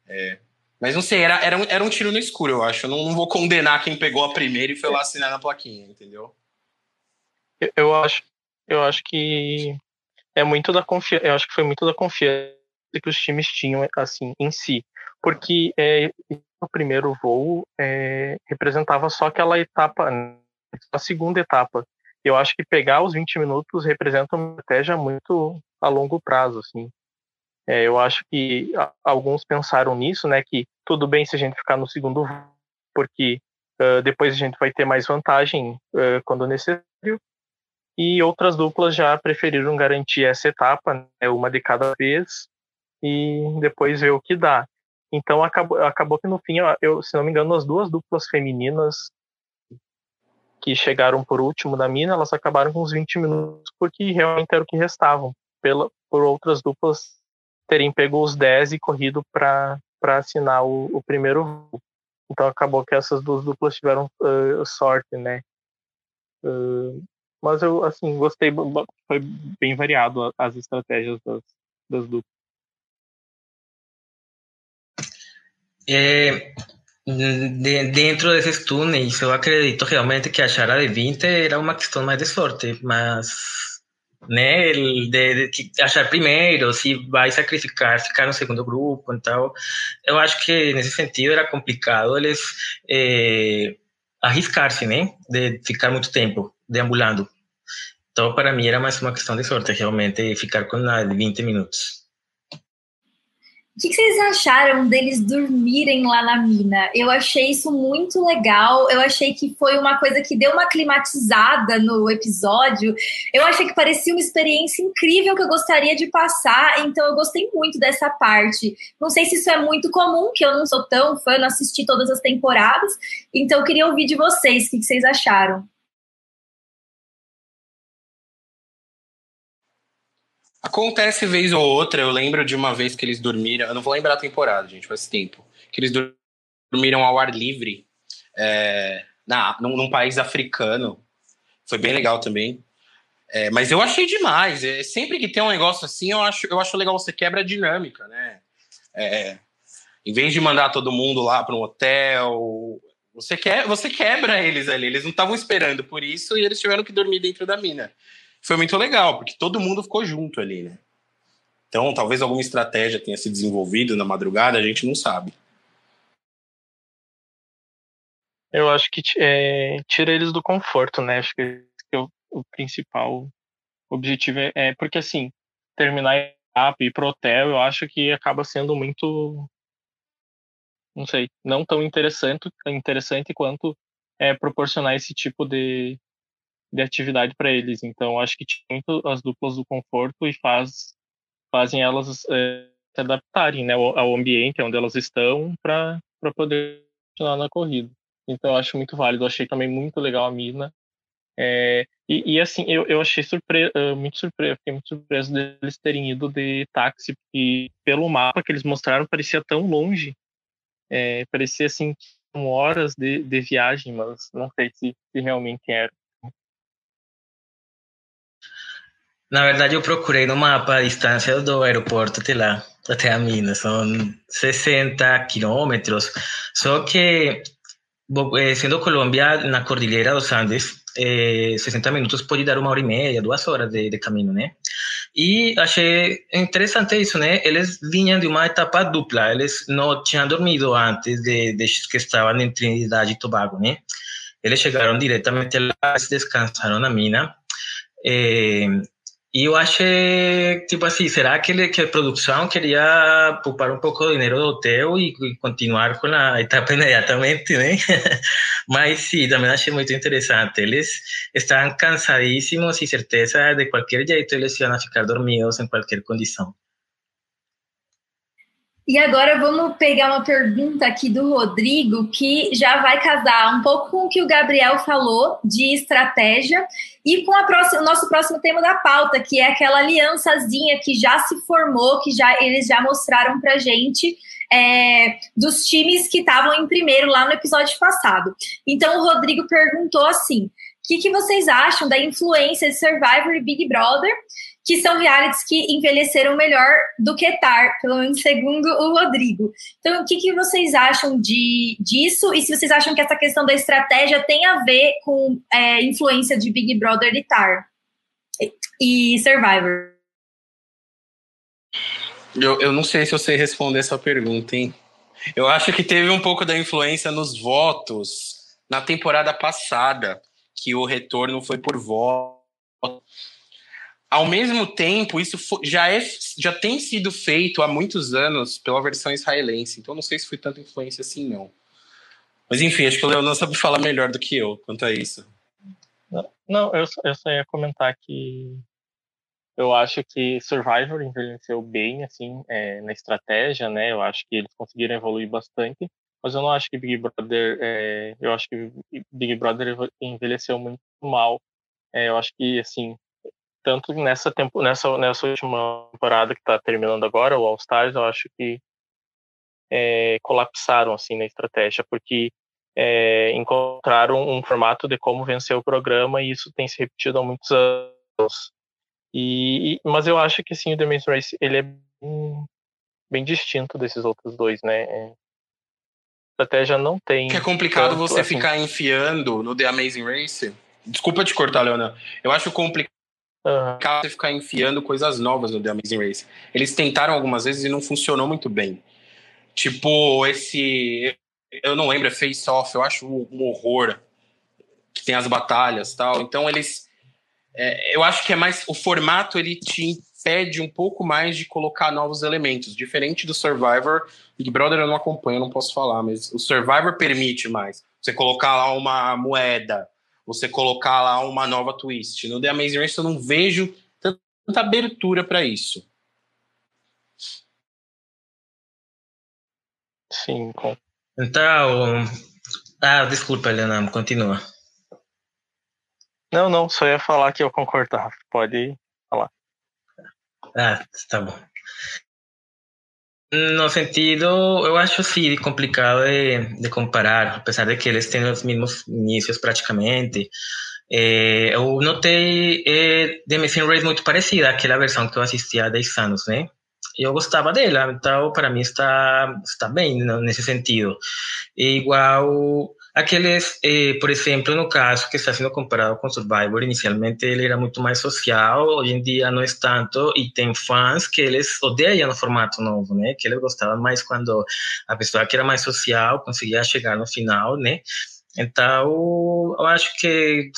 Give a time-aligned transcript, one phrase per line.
[0.08, 0.39] É,
[0.80, 2.88] mas não sei, era, era, um, era um tiro no escuro, eu acho.
[2.88, 5.86] Eu não, não vou condenar quem pegou a primeira e foi lá assinar na plaquinha,
[5.86, 6.36] entendeu?
[7.60, 8.24] Eu, eu acho,
[8.68, 9.77] eu acho que
[10.36, 11.25] é muito da confiança.
[11.25, 12.56] Eu acho que foi muito da confiança
[13.01, 14.84] que os times tinham assim em si,
[15.22, 16.12] porque é,
[16.60, 20.10] o primeiro voo é, representava só aquela etapa,
[20.91, 21.86] a segunda etapa
[22.24, 26.90] eu acho que pegar os 20 minutos representa uma estratégia muito a longo prazo, assim.
[27.68, 28.72] É, eu acho que
[29.04, 32.25] alguns pensaram nisso, né, que tudo bem se a gente ficar no segundo,
[32.94, 33.40] porque
[33.82, 36.84] uh, depois a gente vai ter mais vantagem uh, quando necessário.
[37.98, 42.48] E outras duplas já preferiram garantir essa etapa, né, uma de cada vez,
[43.04, 44.66] e depois ver o que dá.
[45.13, 49.12] Então acabou, acabou que no fim, eu, se não me engano, as duas duplas femininas
[50.62, 54.63] que chegaram por último da mina, elas acabaram com uns 20 minutos, porque realmente era
[54.63, 57.20] o que restavam, pela, por outras duplas
[57.68, 61.82] terem pego os 10 e corrido para assinar o, o primeiro voo.
[62.30, 65.41] Então acabou que essas duas duplas tiveram uh, sorte, né?
[66.44, 67.03] Uh,
[67.41, 68.51] mas eu, assim, gostei,
[69.08, 69.20] foi
[69.60, 71.41] bem variado as estratégias das,
[71.89, 72.32] das duplas.
[75.89, 76.53] É,
[77.18, 82.03] de, dentro desses túneis, eu acredito realmente que achar a de 20 era uma questão
[82.03, 83.30] mais de sorte, mas
[84.30, 89.51] né, de, de, achar primeiro, se vai sacrificar, ficar no segundo grupo, então
[90.06, 92.39] eu acho que nesse sentido era complicado eles
[92.89, 93.75] é,
[94.22, 97.27] arriscar-se, né, de ficar muito tempo deambulando.
[98.12, 101.44] Então, para mim era mais uma questão de sorte, realmente, ficar com a de 20
[101.44, 102.00] minutos.
[103.74, 106.90] O que vocês acharam deles dormirem lá na mina?
[106.94, 108.92] Eu achei isso muito legal.
[108.92, 112.94] Eu achei que foi uma coisa que deu uma climatizada no episódio.
[113.34, 116.86] Eu achei que parecia uma experiência incrível que eu gostaria de passar.
[116.86, 118.75] Então eu gostei muito dessa parte.
[119.00, 121.86] Não sei se isso é muito comum, que eu não sou tão fã, não assisti
[121.86, 122.92] todas as temporadas.
[123.34, 125.71] Então eu queria ouvir de vocês o que vocês acharam.
[130.72, 133.92] Acontece vez ou outra, eu lembro de uma vez que eles dormiram, eu não vou
[133.92, 135.92] lembrar a temporada, gente, faz tempo, que eles
[136.72, 137.86] dormiram ao ar livre
[138.38, 141.06] é, na, num, num, país africano.
[141.68, 142.63] Foi bem legal também.
[143.34, 144.63] É, mas eu achei demais.
[144.63, 147.46] É, sempre que tem um negócio assim, eu acho, eu acho legal você quebra a
[147.46, 148.40] dinâmica, né?
[148.96, 149.40] É,
[150.06, 152.80] em vez de mandar todo mundo lá para um hotel,
[153.13, 154.88] você, quer, você quebra eles ali.
[154.88, 157.92] Eles não estavam esperando por isso e eles tiveram que dormir dentro da mina
[158.42, 160.78] foi muito legal, porque todo mundo ficou junto ali, né?
[161.68, 165.34] Então, talvez alguma estratégia tenha se desenvolvido na madrugada, a gente não sabe.
[168.52, 171.20] Eu acho que é, tira eles do conforto, né?
[171.20, 173.30] Acho que é o, o principal
[173.90, 175.32] objetivo é, é, porque assim
[175.78, 179.50] terminar a e ir pro hotel, eu acho que acaba sendo muito,
[180.94, 183.78] não sei, não tão interessante, interessante quanto
[184.20, 185.98] é, proporcionar esse tipo de,
[186.72, 187.84] de atividade para eles.
[187.84, 190.94] Então, acho que tinha muito as duplas do conforto e faz,
[191.51, 196.00] fazem elas é, se adaptarem né, ao, ambiente onde elas estão para
[196.36, 197.90] poder continuar na corrida.
[198.28, 199.25] Então, acho muito válido.
[199.25, 200.74] Achei também muito legal a mina.
[201.38, 205.78] É, e, e, assim, eu, eu achei surpre ah, muito surpreso, fiquei muito surpreso deles
[205.78, 210.13] terem ido de táxi, porque pelo mapa que eles mostraram parecia tão longe.
[210.90, 211.96] É, parecia assim,
[212.36, 215.92] horas de, de viagem, mas não sei se, se realmente era.
[219.32, 223.56] Na verdade, eu procurei no mapa a distância do aeroporto até lá, até a mina.
[223.56, 226.12] São 60 quilômetros.
[226.54, 227.42] Só que,
[228.38, 232.84] eh, sendo Colômbia na Cordilheira dos Andes, eh, 60 minutos pode dar uma hora e
[232.84, 234.52] meia, duas horas de, de caminho, né?
[235.16, 237.42] E achei interessante isso, né?
[237.46, 239.32] Eles vinham de uma etapa dupla.
[239.32, 243.78] Eles não tinham dormido antes de, de que estavam em Trinidade e Tobago, né?
[244.44, 247.34] Eles chegaram diretamente lá, descansaram na mina.
[248.06, 248.68] Eh,
[249.34, 254.06] e eu achei, tipo assim, será que, ele, que a produção queria poupar um pouco
[254.06, 257.78] de dinheiro do hotel e, continuar com a etapa imediatamente, né?
[258.68, 260.60] Mas sim, também achei muito interessante.
[260.60, 261.02] Eles
[261.34, 266.54] estavam cansadíssimos e certeza de qualquer jeito eles iam ficar dormidos em qualquer condição.
[268.92, 273.90] E agora vamos pegar uma pergunta aqui do Rodrigo, que já vai casar um pouco
[273.90, 276.68] com o que o Gabriel falou de estratégia
[277.06, 281.20] e com próxima, o nosso próximo tema da pauta, que é aquela aliançazinha que já
[281.20, 284.18] se formou, que já eles já mostraram pra gente.
[284.54, 288.36] É, dos times que estavam em primeiro lá no episódio passado.
[288.68, 290.50] Então o Rodrigo perguntou assim: o
[290.84, 294.14] que, que vocês acham da influência de Survivor e Big Brother
[294.72, 296.66] que são realities que envelheceram melhor
[296.98, 299.51] do que Tar, pelo menos segundo o Rodrigo.
[299.80, 302.34] Então, o que, que vocês acham de, disso?
[302.34, 306.40] E se vocês acham que essa questão da estratégia tem a ver com é, influência
[306.40, 307.68] de Big Brother e Tar
[308.80, 309.92] e Survivor?
[312.34, 314.74] Eu, eu não sei se eu sei responder essa pergunta, hein?
[315.36, 320.22] Eu acho que teve um pouco da influência nos votos na temporada passada,
[320.56, 322.40] que o retorno foi por voto
[324.12, 326.01] ao mesmo tempo, isso já, é,
[326.38, 330.38] já tem sido feito há muitos anos pela versão israelense, então não sei se foi
[330.38, 331.50] tanta influência assim, não.
[332.50, 335.25] Mas enfim, acho que o Leonardo sabe falar melhor do que eu quanto a isso.
[336.46, 338.59] Não, eu, eu só ia comentar que
[339.55, 343.94] eu acho que Survivor envelheceu bem, assim, é, na estratégia, né?
[343.94, 345.90] Eu acho que eles conseguiram evoluir bastante,
[346.22, 348.70] mas eu não acho que Big Brother, é, eu acho que
[349.09, 351.40] Big Brother envelheceu muito mal.
[351.94, 352.98] É, eu acho que, assim,
[353.64, 358.04] tanto nessa tempo nessa nessa última temporada que está terminando agora o All Stars eu
[358.04, 358.60] acho que
[359.72, 362.32] é, colapsaram assim na estratégia porque
[362.76, 367.24] é, encontraram um formato de como vencer o programa e isso tem se repetido há
[367.24, 368.52] muitos anos.
[369.14, 372.46] E, mas eu acho que sim o The Maze Race ele é bem,
[373.10, 374.84] bem distinto desses outros dois né?
[374.84, 375.14] É,
[376.32, 380.54] estratégia não tem que é complicado tanto, você assim, ficar enfiando no The Amazing Race.
[380.86, 381.96] Desculpa te cortar Leona.
[382.24, 383.00] Eu acho complicado
[383.46, 384.01] Uhum.
[384.01, 386.25] Você ficar enfiando coisas novas no The Amazing Race.
[386.54, 388.84] Eles tentaram algumas vezes e não funcionou muito bem.
[389.56, 391.18] Tipo, esse.
[391.64, 394.00] Eu não lembro, é Face Off, eu acho um horror.
[394.94, 396.22] Que tem as batalhas tal.
[396.22, 396.88] Então eles.
[397.56, 398.64] É, eu acho que é mais.
[398.68, 402.75] O formato ele te impede um pouco mais de colocar novos elementos.
[402.75, 404.08] Diferente do Survivor.
[404.38, 407.84] Big Brother eu não acompanho, não posso falar, mas o Survivor permite mais.
[408.00, 409.88] Você colocar lá uma moeda,
[410.25, 412.27] você colocar lá uma nova twist.
[412.27, 415.88] No The Amazing Race eu não vejo tanta abertura para isso.
[420.12, 420.51] Sim.
[420.51, 420.75] Com...
[421.18, 422.05] Então,
[422.81, 424.42] ah, desculpa, Helena, continua.
[426.34, 428.12] Não, não, só ia falar que eu concordava.
[428.29, 428.77] Pode
[429.10, 429.29] falar.
[430.55, 431.50] Ah, tá bom.
[433.33, 434.25] No sentido,
[434.65, 439.37] eu acho sim complicado de, de, comparar, apesar de que eles têm os mesmos inícios
[439.37, 440.29] praticamente.
[440.91, 445.70] É, eu notei é, The Missing Race muito parecida àquela versão que eu assisti há
[445.70, 446.48] 10 anos, né?
[447.00, 450.98] Eu gostava dela, então para mim está, está bem nesse sentido.
[451.55, 457.25] E igual Aqueles, eh, por exemplo, no caso que está sendo comparado com Survivor, inicialmente
[457.25, 461.22] ele era muito mais social, hoje em dia não é tanto, e tem fãs que
[461.22, 463.14] eles odeiam o formato novo, né?
[463.18, 464.44] Que eles gostavam mais quando
[464.88, 467.80] a pessoa que era mais social conseguia chegar no final, né?
[468.38, 470.51] Então, eu acho que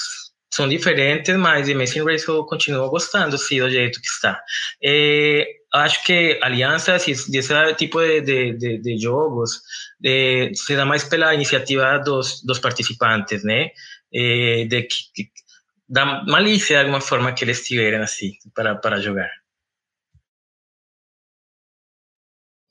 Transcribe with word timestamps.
são 0.53 0.67
diferentes, 0.69 1.35
mas 1.35 1.67
Amazing 1.67 2.03
Race 2.03 2.27
eu 2.27 2.45
continuo 2.45 2.87
gostando, 2.89 3.37
sim, 3.37 3.59
do 3.59 3.69
jeito 3.69 3.99
que 3.99 4.07
está. 4.07 4.39
É, 4.83 5.45
acho 5.73 6.03
que 6.03 6.39
alianças 6.41 7.05
desse 7.27 7.73
tipo 7.75 7.99
de, 7.99 8.53
de, 8.53 8.77
de 8.77 8.97
jogos 8.97 9.61
de, 9.99 10.51
se 10.53 10.75
dá 10.75 10.85
mais 10.85 11.03
pela 11.03 11.33
iniciativa 11.33 11.97
dos, 11.99 12.43
dos 12.43 12.59
participantes, 12.59 13.43
né? 13.43 13.71
É, 14.13 14.65
de, 14.65 14.83
que, 14.83 15.29
da 15.89 16.23
malícia 16.25 16.77
de 16.77 16.81
alguma 16.81 17.01
forma 17.01 17.33
que 17.33 17.43
eles 17.43 17.65
tiverem 17.65 17.99
assim 17.99 18.33
para, 18.53 18.75
para 18.75 19.01
jogar. 19.01 19.29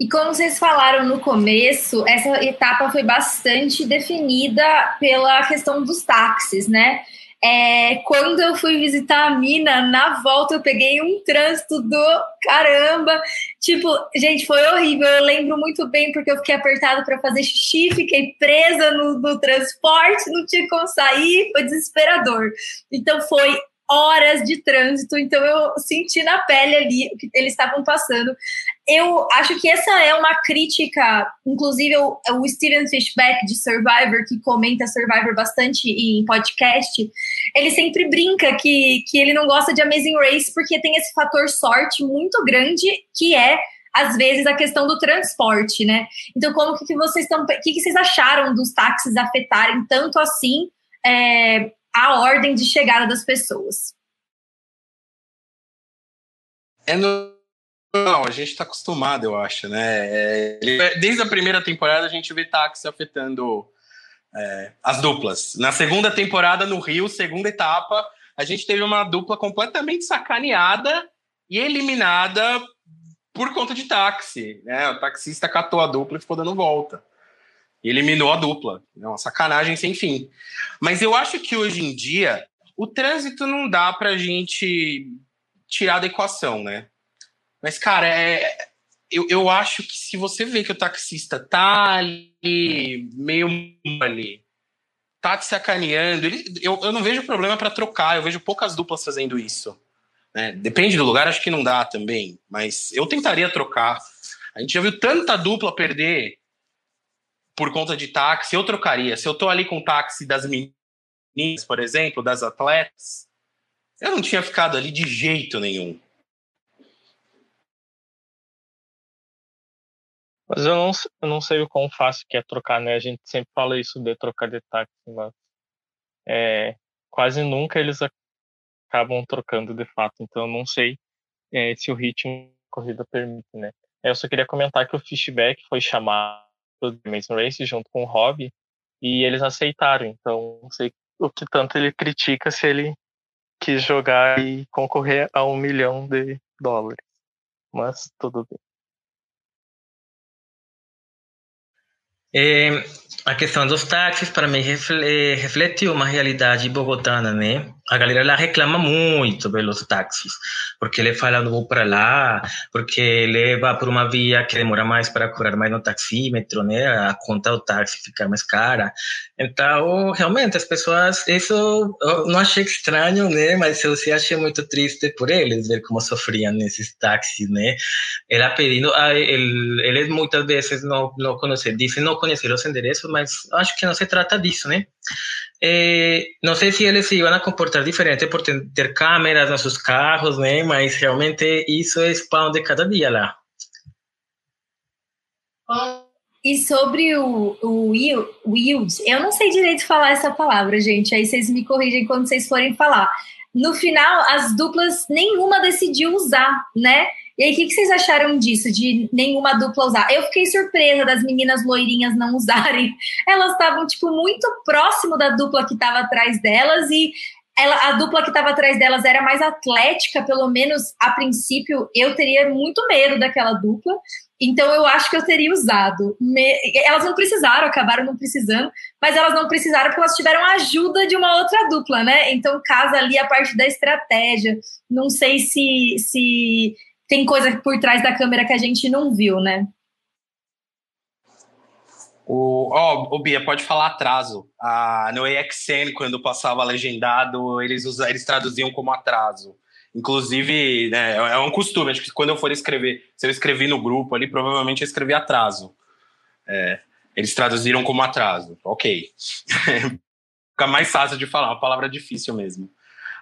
E 0.00 0.08
como 0.08 0.34
vocês 0.34 0.58
falaram 0.58 1.06
no 1.06 1.20
começo, 1.20 2.04
essa 2.08 2.44
etapa 2.44 2.90
foi 2.90 3.04
bastante 3.04 3.86
definida 3.86 4.96
pela 4.98 5.46
questão 5.46 5.82
dos 5.84 6.02
táxis, 6.02 6.66
né? 6.66 7.04
É, 7.44 7.96
quando 8.04 8.40
eu 8.40 8.54
fui 8.54 8.78
visitar 8.78 9.26
a 9.26 9.38
mina, 9.38 9.82
na 9.88 10.22
volta 10.22 10.54
eu 10.54 10.62
peguei 10.62 11.02
um 11.02 11.22
trânsito 11.24 11.82
do 11.82 12.24
caramba. 12.40 13.20
Tipo, 13.60 13.88
gente, 14.14 14.46
foi 14.46 14.64
horrível. 14.68 15.08
Eu 15.08 15.24
lembro 15.24 15.58
muito 15.58 15.88
bem 15.88 16.12
porque 16.12 16.30
eu 16.30 16.36
fiquei 16.36 16.54
apertada 16.54 17.04
para 17.04 17.20
fazer 17.20 17.42
xixi, 17.42 17.94
fiquei 17.94 18.36
presa 18.38 18.92
no, 18.92 19.18
no 19.18 19.40
transporte, 19.40 20.30
não 20.30 20.46
tinha 20.46 20.68
como 20.68 20.86
sair, 20.86 21.50
foi 21.52 21.64
desesperador. 21.64 22.52
Então 22.92 23.20
foi 23.22 23.58
horas 23.90 24.42
de 24.44 24.62
trânsito, 24.62 25.18
então 25.18 25.44
eu 25.44 25.78
senti 25.78 26.22
na 26.22 26.38
pele 26.38 26.76
ali 26.76 27.10
o 27.12 27.18
que 27.18 27.28
eles 27.34 27.52
estavam 27.52 27.82
passando. 27.84 28.34
Eu 28.86 29.28
acho 29.34 29.60
que 29.60 29.68
essa 29.68 30.02
é 30.02 30.12
uma 30.14 30.34
crítica, 30.42 31.32
inclusive 31.46 31.96
o, 31.96 32.48
Steven 32.48 32.88
Fishback 32.88 33.46
de 33.46 33.54
Survivor, 33.54 34.24
que 34.26 34.40
comenta 34.40 34.86
Survivor 34.88 35.34
bastante 35.34 35.88
em 35.88 36.24
podcast, 36.24 37.10
ele 37.56 37.70
sempre 37.70 38.08
brinca 38.08 38.56
que, 38.56 39.04
que 39.08 39.18
ele 39.18 39.32
não 39.32 39.46
gosta 39.46 39.72
de 39.72 39.80
Amazing 39.80 40.16
Race 40.16 40.52
porque 40.52 40.80
tem 40.80 40.96
esse 40.96 41.12
fator 41.14 41.48
sorte 41.48 42.04
muito 42.04 42.42
grande 42.44 42.86
que 43.16 43.34
é 43.34 43.58
às 43.94 44.16
vezes 44.16 44.46
a 44.46 44.56
questão 44.56 44.86
do 44.86 44.98
transporte, 44.98 45.84
né? 45.84 46.06
Então, 46.34 46.52
como 46.52 46.76
que, 46.78 46.86
que 46.86 46.94
vocês 46.96 47.26
estão, 47.26 47.44
o 47.44 47.46
que, 47.46 47.72
que 47.72 47.80
vocês 47.80 47.94
acharam 47.94 48.54
dos 48.54 48.72
táxis 48.72 49.16
afetarem 49.16 49.84
tanto 49.86 50.18
assim 50.18 50.70
é, 51.04 51.72
a 51.94 52.20
ordem 52.20 52.54
de 52.54 52.64
chegada 52.64 53.06
das 53.06 53.24
pessoas. 53.24 53.94
É 56.86 56.96
no... 56.96 57.41
Não, 57.94 58.24
a 58.24 58.30
gente 58.30 58.50
está 58.50 58.64
acostumado, 58.64 59.24
eu 59.24 59.36
acho, 59.36 59.68
né? 59.68 60.58
É... 60.60 60.98
Desde 60.98 61.22
a 61.22 61.26
primeira 61.26 61.62
temporada 61.62 62.06
a 62.06 62.08
gente 62.08 62.32
vê 62.32 62.44
táxi 62.44 62.88
afetando 62.88 63.66
é, 64.34 64.72
as 64.82 65.00
duplas. 65.00 65.54
Na 65.56 65.72
segunda 65.72 66.10
temporada, 66.10 66.64
no 66.64 66.80
Rio, 66.80 67.08
segunda 67.08 67.48
etapa, 67.48 68.06
a 68.36 68.44
gente 68.44 68.66
teve 68.66 68.82
uma 68.82 69.04
dupla 69.04 69.36
completamente 69.36 70.04
sacaneada 70.04 71.08
e 71.50 71.58
eliminada 71.58 72.60
por 73.34 73.52
conta 73.52 73.74
de 73.74 73.84
táxi. 73.84 74.62
Né? 74.64 74.88
O 74.88 75.00
taxista 75.00 75.48
catou 75.48 75.80
a 75.80 75.86
dupla 75.86 76.16
e 76.16 76.20
ficou 76.20 76.36
dando 76.36 76.54
volta 76.54 77.02
eliminou 77.82 78.32
a 78.32 78.36
dupla. 78.36 78.82
É 79.00 79.06
uma 79.06 79.18
sacanagem 79.18 79.76
sem 79.76 79.94
fim. 79.94 80.30
Mas 80.80 81.02
eu 81.02 81.14
acho 81.14 81.40
que 81.40 81.56
hoje 81.56 81.82
em 81.82 81.94
dia 81.94 82.46
o 82.76 82.86
trânsito 82.86 83.46
não 83.46 83.68
dá 83.68 83.92
pra 83.92 84.16
gente 84.16 85.08
tirar 85.68 85.98
da 85.98 86.06
equação, 86.06 86.62
né? 86.62 86.86
Mas, 87.62 87.78
cara, 87.78 88.08
é, 88.08 88.56
eu, 89.10 89.26
eu 89.28 89.48
acho 89.48 89.82
que 89.82 89.96
se 89.96 90.16
você 90.16 90.44
vê 90.44 90.64
que 90.64 90.72
o 90.72 90.78
taxista 90.78 91.38
tá 91.38 91.94
ali, 91.94 93.08
meio 93.14 93.48
ali, 94.00 94.42
tá 95.20 95.36
te 95.36 95.44
sacaneando, 95.44 96.26
ele, 96.26 96.44
eu, 96.60 96.80
eu 96.82 96.92
não 96.92 97.02
vejo 97.02 97.24
problema 97.24 97.56
para 97.56 97.70
trocar, 97.70 98.16
eu 98.16 98.22
vejo 98.22 98.40
poucas 98.40 98.74
duplas 98.74 99.04
fazendo 99.04 99.38
isso. 99.38 99.78
Né? 100.34 100.52
Depende 100.52 100.96
do 100.96 101.04
lugar, 101.04 101.28
acho 101.28 101.42
que 101.42 101.50
não 101.50 101.62
dá 101.62 101.84
também, 101.84 102.38
mas 102.50 102.90
eu 102.92 103.06
tentaria 103.06 103.50
trocar. 103.50 103.98
A 104.54 104.60
gente 104.60 104.72
já 104.72 104.80
viu 104.80 104.98
tanta 104.98 105.36
dupla 105.36 105.74
perder 105.74 106.38
por 107.54 107.72
conta 107.72 107.96
de 107.96 108.08
táxi, 108.08 108.56
eu 108.56 108.64
trocaria. 108.64 109.16
Se 109.16 109.28
eu 109.28 109.34
tô 109.34 109.48
ali 109.48 109.64
com 109.64 109.78
o 109.78 109.84
táxi 109.84 110.26
das 110.26 110.44
meninas, 110.46 111.64
por 111.66 111.78
exemplo, 111.78 112.22
das 112.22 112.42
atletas, 112.42 113.28
eu 114.00 114.10
não 114.10 114.22
tinha 114.22 114.42
ficado 114.42 114.76
ali 114.76 114.90
de 114.90 115.06
jeito 115.06 115.60
nenhum. 115.60 116.00
Mas 120.54 120.66
eu 120.66 120.74
não, 120.74 120.90
eu 121.22 121.28
não 121.28 121.40
sei 121.40 121.60
o 121.60 121.68
quão 121.68 121.88
fácil 121.90 122.26
que 122.28 122.36
é 122.36 122.42
trocar, 122.42 122.78
né? 122.78 122.94
A 122.94 122.98
gente 122.98 123.22
sempre 123.24 123.50
fala 123.54 123.80
isso 123.80 123.98
de 123.98 124.14
trocar 124.16 124.50
de 124.50 124.60
táxi, 124.70 124.92
mas 125.08 125.32
é, 126.28 126.76
quase 127.10 127.42
nunca 127.42 127.80
eles 127.80 128.00
acabam 128.90 129.24
trocando 129.26 129.74
de 129.74 129.86
fato. 129.94 130.16
Então 130.20 130.42
eu 130.42 130.48
não 130.48 130.66
sei 130.66 130.98
é, 131.52 131.74
se 131.76 131.90
o 131.90 131.94
ritmo 131.94 132.48
da 132.48 132.54
corrida 132.70 133.04
permite, 133.10 133.48
né? 133.54 133.70
Eu 134.04 134.14
só 134.14 134.28
queria 134.28 134.46
comentar 134.46 134.86
que 134.86 134.94
o 134.94 134.98
Fishback 135.00 135.62
foi 135.68 135.80
chamado 135.80 136.44
do 136.82 137.00
Amazing 137.06 137.34
Race 137.34 137.64
junto 137.64 137.88
com 137.90 138.02
o 138.02 138.06
Rob 138.06 138.52
e 139.00 139.24
eles 139.24 139.42
aceitaram. 139.42 140.06
Então, 140.06 140.60
não 140.62 140.70
sei 140.70 140.92
o 141.18 141.30
que 141.30 141.46
tanto 141.50 141.78
ele 141.78 141.92
critica 141.92 142.50
se 142.50 142.66
ele 142.66 142.94
quis 143.60 143.82
jogar 143.82 144.38
e 144.38 144.66
concorrer 144.66 145.30
a 145.32 145.44
um 145.46 145.56
milhão 145.56 146.06
de 146.06 146.38
dólares. 146.60 146.98
Mas 147.72 148.10
tudo 148.18 148.46
bem. 148.50 148.58
É, 152.34 152.84
a 153.24 153.34
questão 153.34 153.66
dos 153.66 153.84
táxis, 153.84 154.30
para 154.30 154.48
mim, 154.48 154.60
refletiu 154.60 155.92
uma 155.92 156.06
realidade 156.06 156.68
bogotana, 156.68 157.32
né? 157.32 157.72
A 157.92 157.98
galera 157.98 158.20
ela 158.20 158.34
reclama 158.34 158.78
muito 158.78 159.50
pelos 159.52 159.86
táxis, 159.86 160.32
porque 160.80 160.98
ele 161.02 161.12
fala, 161.12 161.42
vou 161.42 161.68
para 161.68 161.84
lá, 161.84 162.40
porque 162.72 163.26
leva 163.26 163.74
por 163.74 163.86
uma 163.86 164.08
via 164.08 164.46
que 164.46 164.56
demora 164.56 164.82
mais 164.82 165.10
para 165.10 165.28
cobrar 165.28 165.54
mais 165.56 165.70
no 165.70 165.78
taxímetro, 165.78 166.62
né? 166.62 166.86
A 166.86 167.14
conta 167.20 167.50
do 167.50 167.60
táxi 167.60 167.98
fica 168.02 168.26
mais 168.26 168.42
cara. 168.42 168.94
Então, 169.38 170.10
realmente, 170.12 170.56
as 170.56 170.64
pessoas, 170.64 171.28
isso 171.28 171.52
eu 172.00 172.26
não 172.28 172.38
achei 172.38 172.64
estranho, 172.64 173.28
né? 173.28 173.56
Mas 173.56 173.84
eu 173.84 173.94
sim 173.94 174.10
achei 174.10 174.38
muito 174.38 174.66
triste 174.66 175.10
por 175.10 175.30
eles, 175.30 175.68
ver 175.68 175.82
como 175.82 176.00
sofriam 176.00 176.50
nesses 176.54 176.96
táxis, 176.96 177.50
né? 177.50 177.76
Ela 178.30 178.48
pedindo, 178.50 178.90
ele, 179.14 179.86
ele 179.86 180.08
muitas 180.08 180.46
vezes 180.46 180.82
não, 180.82 181.12
não 181.18 181.36
conhece, 181.36 181.76
dizem 181.76 182.02
não 182.02 182.16
conhecer 182.16 182.50
os 182.50 182.64
endereços, 182.64 183.10
mas 183.10 183.32
acho 183.52 183.76
que 183.76 183.84
não 183.84 183.92
se 183.92 184.06
trata 184.06 184.38
disso, 184.38 184.66
né? 184.66 184.86
É, 185.62 186.26
não 186.42 186.54
sei 186.54 186.72
se 186.72 186.84
eles 186.84 187.06
se 187.06 187.16
iam 187.16 187.32
a 187.32 187.38
comportar 187.38 187.84
diferente 187.84 188.26
por 188.26 188.42
ter 188.42 188.94
câmeras 188.94 189.48
nos 189.50 189.60
seus 189.60 189.78
carros, 189.78 190.38
né? 190.38 190.62
Mas 190.64 190.96
realmente 190.96 191.64
isso 191.68 192.00
é 192.00 192.12
pão 192.28 192.50
de 192.50 192.62
cada 192.62 192.88
dia 192.88 193.10
lá. 193.10 193.36
E 196.44 196.58
sobre 196.58 197.16
o, 197.16 197.56
o 197.62 197.90
Wild, 197.90 198.92
eu 199.06 199.20
não 199.20 199.30
sei 199.30 199.50
direito 199.50 199.86
falar 199.86 200.10
essa 200.10 200.32
palavra, 200.32 200.80
gente. 200.80 201.14
Aí 201.14 201.24
vocês 201.24 201.48
me 201.48 201.64
corrigem 201.64 202.04
quando 202.04 202.26
vocês 202.26 202.48
forem 202.48 202.74
falar. 202.74 203.08
No 203.54 203.74
final, 203.74 204.22
as 204.30 204.56
duplas, 204.56 205.06
nenhuma 205.08 205.60
decidiu 205.60 206.14
usar, 206.14 206.66
né? 206.74 207.06
E 207.38 207.44
aí, 207.44 207.52
o 207.52 207.56
que, 207.56 207.66
que, 207.66 207.72
vocês 207.72 207.90
acharam 207.90 208.38
disso, 208.38 208.70
de 208.70 209.08
nenhuma 209.12 209.54
dupla 209.54 209.86
usar? 209.86 210.12
Eu 210.12 210.22
fiquei 210.24 210.46
surpresa 210.46 211.04
das 211.04 211.22
meninas 211.22 211.64
loirinhas 211.64 212.16
não 212.16 212.34
usarem. 212.36 212.92
Elas 213.28 213.52
estavam, 213.52 213.86
tipo, 213.86 214.10
muito 214.10 214.46
próximo 214.64 215.16
da 215.16 215.30
dupla 215.30 215.66
que 215.66 215.74
estava 215.74 216.00
atrás 216.00 216.40
delas 216.40 216.90
e 216.90 217.12
ela, 217.58 217.88
a 217.88 217.92
dupla 217.92 218.22
que 218.22 218.30
estava 218.30 218.50
atrás 218.50 218.78
delas 218.78 219.04
era 219.04 219.20
mais 219.22 219.42
atlética, 219.42 220.22
pelo 220.22 220.48
menos 220.48 220.94
a 220.98 221.10
princípio. 221.10 221.88
Eu 221.94 222.14
teria 222.14 222.48
muito 222.48 222.86
medo 222.88 223.18
daquela 223.18 223.52
dupla. 223.52 223.94
Então 224.40 224.74
eu 224.74 224.84
acho 224.86 225.08
que 225.08 225.16
eu 225.16 225.24
teria 225.24 225.52
usado. 225.52 226.16
Me... 226.20 226.58
Elas 226.84 227.04
não 227.04 227.14
precisaram, 227.14 227.68
acabaram 227.68 228.04
não 228.04 228.16
precisando, 228.16 228.72
mas 229.00 229.16
elas 229.16 229.34
não 229.34 229.46
precisaram 229.46 229.90
porque 229.90 230.00
elas 230.00 230.16
tiveram 230.16 230.44
a 230.44 230.54
ajuda 230.54 231.06
de 231.06 231.14
uma 231.14 231.36
outra 231.36 231.68
dupla, 231.68 232.02
né? 232.02 232.32
Então 232.32 232.60
casa 232.64 232.96
ali 232.96 233.18
a 233.18 233.26
parte 233.26 233.56
da 233.56 233.66
estratégia. 233.66 234.58
Não 234.90 235.10
sei 235.10 235.38
se, 235.38 235.96
se 235.98 236.74
tem 237.12 237.26
coisa 237.26 237.54
por 237.58 237.78
trás 237.78 238.02
da 238.02 238.16
câmera 238.16 238.46
que 238.46 238.54
a 238.54 238.58
gente 238.58 238.88
não 238.88 239.14
viu, 239.14 239.38
né? 239.38 239.68
O, 242.24 242.74
oh, 242.74 243.14
o 243.14 243.18
Bia, 243.18 243.44
pode 243.44 243.62
falar 243.64 243.88
atraso. 243.88 244.48
Ah, 244.58 245.10
no 245.14 245.26
EXN, 245.26 245.92
quando 245.94 246.22
passava 246.22 246.64
legendado, 246.64 247.60
eles, 247.60 247.84
eles 247.98 248.24
traduziam 248.24 248.72
como 248.72 248.90
atraso. 248.90 249.54
Inclusive, 249.94 250.88
né, 250.88 251.12
é, 251.12 251.34
é 251.34 251.38
um 251.38 251.50
costume. 251.50 251.90
Acho 251.90 252.00
que 252.00 252.10
quando 252.12 252.30
eu 252.30 252.36
for 252.38 252.50
escrever, 252.50 253.02
se 253.14 253.26
eu 253.26 253.30
escrevi 253.30 253.66
no 253.66 253.82
grupo 253.82 254.14
ali, 254.14 254.26
provavelmente 254.26 254.80
eu 254.80 254.86
escrevi 254.86 255.12
atraso. 255.12 255.76
É, 256.48 256.80
eles 257.14 257.34
traduziram 257.34 257.84
como 257.84 258.00
atraso. 258.00 258.56
Ok. 258.64 259.10
Fica 260.52 260.66
mais 260.66 260.90
fácil 260.90 261.18
de 261.18 261.26
falar, 261.26 261.48
uma 261.48 261.60
palavra 261.60 261.90
difícil 261.90 262.32
mesmo. 262.32 262.70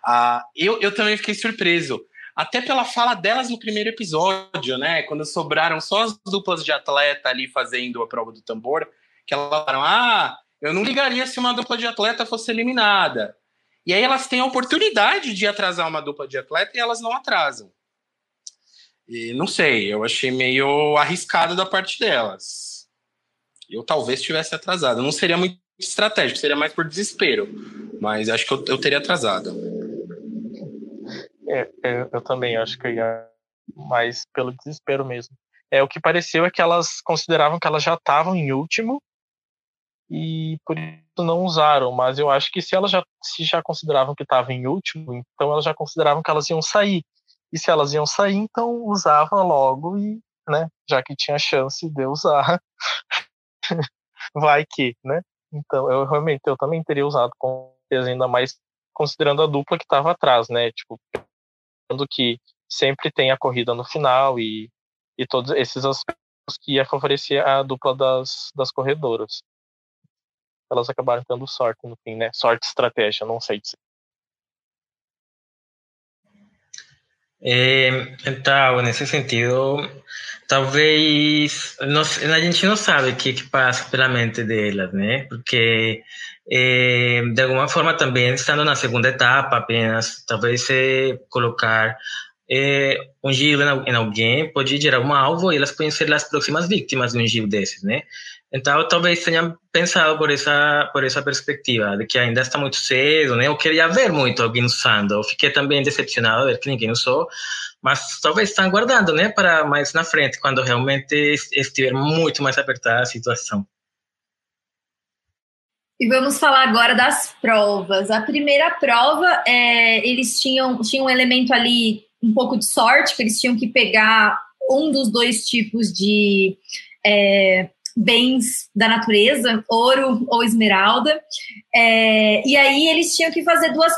Ah, 0.07 0.45
eu, 0.55 0.81
eu 0.81 0.95
também 0.95 1.17
fiquei 1.17 1.35
surpreso 1.35 2.01
até 2.35 2.61
pela 2.61 2.85
fala 2.85 3.15
delas 3.15 3.51
no 3.51 3.59
primeiro 3.59 3.91
episódio, 3.91 4.79
né? 4.79 5.03
Quando 5.03 5.25
sobraram 5.25 5.81
só 5.81 6.03
as 6.03 6.19
duplas 6.27 6.65
de 6.65 6.73
atleta 6.73 7.29
ali 7.29 7.49
fazendo 7.49 8.03
a 8.03 8.09
prova 8.09 8.33
do 8.33 8.43
tambor, 8.43 8.89
que 9.27 9.35
elas 9.35 9.49
falaram: 9.49 9.83
ah, 9.83 10.39
eu 10.61 10.73
não 10.73 10.83
ligaria 10.83 11.27
se 11.27 11.39
uma 11.39 11.53
dupla 11.53 11.77
de 11.77 11.87
atleta 11.87 12.27
fosse 12.27 12.51
eliminada. 12.51 13.37
E 13.87 13.95
aí 13.95 14.03
elas 14.03 14.27
têm 14.27 14.41
a 14.41 14.45
oportunidade 14.45 15.35
de 15.35 15.47
atrasar 15.47 15.89
uma 15.89 16.01
dupla 16.03 16.29
de 16.29 16.39
atleta 16.39 16.73
e 16.75 16.81
elas 16.81 17.01
não 17.01 17.13
atrasam. 17.13 17.73
E 19.09 19.33
não 19.33 19.47
sei, 19.47 19.93
eu 19.93 20.05
achei 20.05 20.31
meio 20.31 20.97
arriscado 20.97 21.57
da 21.57 21.67
parte 21.67 21.99
delas. 21.99 22.87
Eu 23.69 23.83
talvez 23.83 24.23
tivesse 24.23 24.55
atrasado. 24.55 25.03
Não 25.03 25.11
seria 25.11 25.37
muito 25.37 25.59
estratégico, 25.79 26.39
seria 26.39 26.57
mais 26.57 26.73
por 26.73 26.87
desespero. 26.87 27.49
Mas 28.01 28.29
acho 28.29 28.47
que 28.47 28.53
eu, 28.53 28.65
eu 28.69 28.79
teria 28.79 28.99
atrasado. 28.99 29.80
É, 31.51 31.71
é, 31.85 32.09
eu 32.13 32.23
também 32.23 32.57
acho 32.57 32.79
que 32.79 32.89
ia 32.89 33.29
mais 33.75 34.25
pelo 34.33 34.53
desespero 34.53 35.05
mesmo. 35.05 35.37
É, 35.71 35.83
o 35.83 35.89
que 35.89 36.01
pareceu 36.01 36.45
é 36.45 36.51
que 36.51 36.63
elas 36.63 37.01
consideravam 37.03 37.59
que 37.59 37.67
elas 37.67 37.83
já 37.83 37.95
estavam 37.95 38.35
em 38.35 38.53
último 38.53 39.01
e 40.11 40.59
por 40.65 40.79
isso 40.79 41.03
não 41.19 41.45
usaram. 41.45 41.93
Mas 41.93 42.19
eu 42.19 42.31
acho 42.31 42.51
que 42.51 42.61
se 42.61 42.75
elas 42.75 42.91
já, 42.91 43.05
se 43.23 43.45
já 43.45 43.63
consideravam 43.63 44.15
que 44.15 44.23
estavam 44.23 44.51
em 44.51 44.67
último, 44.67 45.15
então 45.15 45.53
elas 45.53 45.65
já 45.65 45.75
consideravam 45.75 46.23
que 46.23 46.31
elas 46.31 46.49
iam 46.51 46.63
sair. 46.63 47.03
E 47.53 47.59
se 47.59 47.71
elas 47.71 47.93
iam 47.93 48.07
sair, 48.07 48.35
então 48.35 48.85
usava 48.85 49.43
logo 49.43 49.99
e, 49.99 50.21
né, 50.49 50.69
já 50.89 51.03
que 51.03 51.17
tinha 51.17 51.39
chance 51.39 51.89
de 51.89 52.07
usar, 52.07 52.61
vai 54.35 54.65
que, 54.69 54.97
né? 55.05 55.21
Então, 55.53 55.91
eu 55.91 56.05
realmente 56.05 56.43
eu 56.47 56.57
também 56.57 56.83
teria 56.85 57.07
usado 57.07 57.33
com 57.39 57.75
certeza, 57.89 58.11
ainda 58.11 58.29
mais 58.29 58.57
considerando 58.95 59.43
a 59.43 59.47
dupla 59.47 59.79
que 59.79 59.85
estava 59.85 60.13
atrás, 60.13 60.49
né? 60.49 60.71
Tipo, 60.73 61.01
pensando 61.91 62.07
que 62.09 62.39
sempre 62.69 63.11
tem 63.11 63.31
a 63.31 63.37
corrida 63.37 63.75
no 63.75 63.85
final 63.85 64.39
e, 64.39 64.71
e 65.19 65.27
todos 65.27 65.51
esses 65.53 65.85
aspectos 65.85 66.21
que 66.61 66.75
ia 66.75 66.85
favorecer 66.85 67.47
a 67.47 67.63
dupla 67.63 67.95
das, 67.97 68.51
das 68.55 68.71
corredoras. 68.71 69.43
Elas 70.71 70.89
acabaram 70.89 71.25
tendo 71.27 71.47
sorte 71.49 71.81
no 71.85 71.97
fim, 72.05 72.15
né? 72.15 72.31
Sorte 72.33 72.65
estratégia, 72.67 73.27
não 73.27 73.41
sei 73.41 73.61
dizer. 73.61 73.77
Então, 78.25 78.83
nesse 78.83 79.07
sentido, 79.07 79.79
talvez 80.47 81.77
nós, 81.81 82.23
a 82.23 82.39
gente 82.39 82.67
não 82.67 82.77
sabe 82.77 83.11
o 83.11 83.17
que, 83.17 83.33
que 83.33 83.49
passa 83.49 83.91
pela 83.91 84.09
mente 84.09 84.45
delas, 84.45 84.93
né? 84.93 85.25
Porque 85.25 86.05
eh, 86.51 87.23
de 87.33 87.43
alguma 87.43 87.69
forma 87.69 87.95
também 87.95 88.35
estando 88.35 88.65
na 88.65 88.75
segunda 88.75 89.09
etapa 89.09 89.57
apenas, 89.59 90.25
talvez 90.27 90.63
se 90.63 91.19
colocar 91.29 91.97
eh, 92.51 92.99
um 93.23 93.33
giro 93.33 93.63
em 93.87 93.95
alguém 93.95 94.53
pode 94.53 94.81
gerar 94.81 95.01
um 95.01 95.13
alvo 95.15 95.53
e 95.53 95.57
elas 95.57 95.71
podem 95.71 95.91
ser 95.91 96.13
as 96.13 96.25
próximas 96.25 96.69
vítimas 96.69 97.13
de 97.13 97.23
um 97.23 97.27
giro 97.27 97.47
desses, 97.47 97.83
né? 97.85 98.03
Então, 98.53 98.87
talvez 98.89 99.23
tenha 99.23 99.55
pensado 99.73 100.19
por 100.19 100.31
essa 100.31 100.91
por 100.93 101.05
essa 101.05 101.23
perspectiva 101.23 101.97
de 101.97 102.07
que 102.07 102.19
ainda 102.19 102.41
está 102.41 102.59
muito 102.59 102.77
cedo, 102.77 103.37
né? 103.37 103.47
Eu 103.47 103.57
queria 103.57 103.87
ver 103.89 104.11
muito 104.13 104.43
alguém 104.43 104.65
usando. 104.65 105.15
Eu 105.15 105.23
fiquei 105.23 105.51
também 105.51 105.83
decepcionado 105.83 106.47
de 106.47 106.53
ver 106.53 106.59
que 106.59 106.69
ninguém 106.69 106.91
usou, 106.91 107.29
mas 107.81 108.21
talvez 108.21 108.51
estão 108.51 108.69
guardando, 108.71 109.13
né, 109.15 109.29
para 109.31 109.65
mais 109.65 109.93
na 109.93 110.05
frente, 110.05 110.41
quando 110.41 110.63
realmente 110.63 111.15
estiver 111.53 111.93
muito 111.93 112.43
mais 112.43 112.59
apertada 112.59 113.03
a 113.03 113.07
situação. 113.07 113.65
E 116.01 116.09
vamos 116.09 116.39
falar 116.39 116.67
agora 116.67 116.95
das 116.95 117.37
provas. 117.43 118.11
A 118.11 118.23
primeira 118.23 118.71
prova, 118.71 119.45
é, 119.47 119.99
eles 120.09 120.41
tinham, 120.41 120.81
tinham 120.81 121.05
um 121.05 121.11
elemento 121.11 121.53
ali, 121.53 122.05
um 122.23 122.33
pouco 122.33 122.57
de 122.57 122.65
sorte, 122.65 123.15
que 123.15 123.23
eles 123.23 123.39
tinham 123.39 123.55
que 123.55 123.69
pegar 123.69 124.41
um 124.71 124.91
dos 124.91 125.13
dois 125.13 125.47
tipos 125.47 125.93
de 125.93 126.57
é, 127.05 127.69
bens 127.95 128.71
da 128.75 128.89
natureza, 128.89 129.63
ouro 129.69 130.27
ou 130.31 130.43
esmeralda. 130.43 131.21
É, 131.75 132.49
e 132.49 132.57
aí 132.57 132.89
eles 132.89 133.15
tinham 133.15 133.31
que 133.31 133.45
fazer 133.45 133.71
duas. 133.75 133.93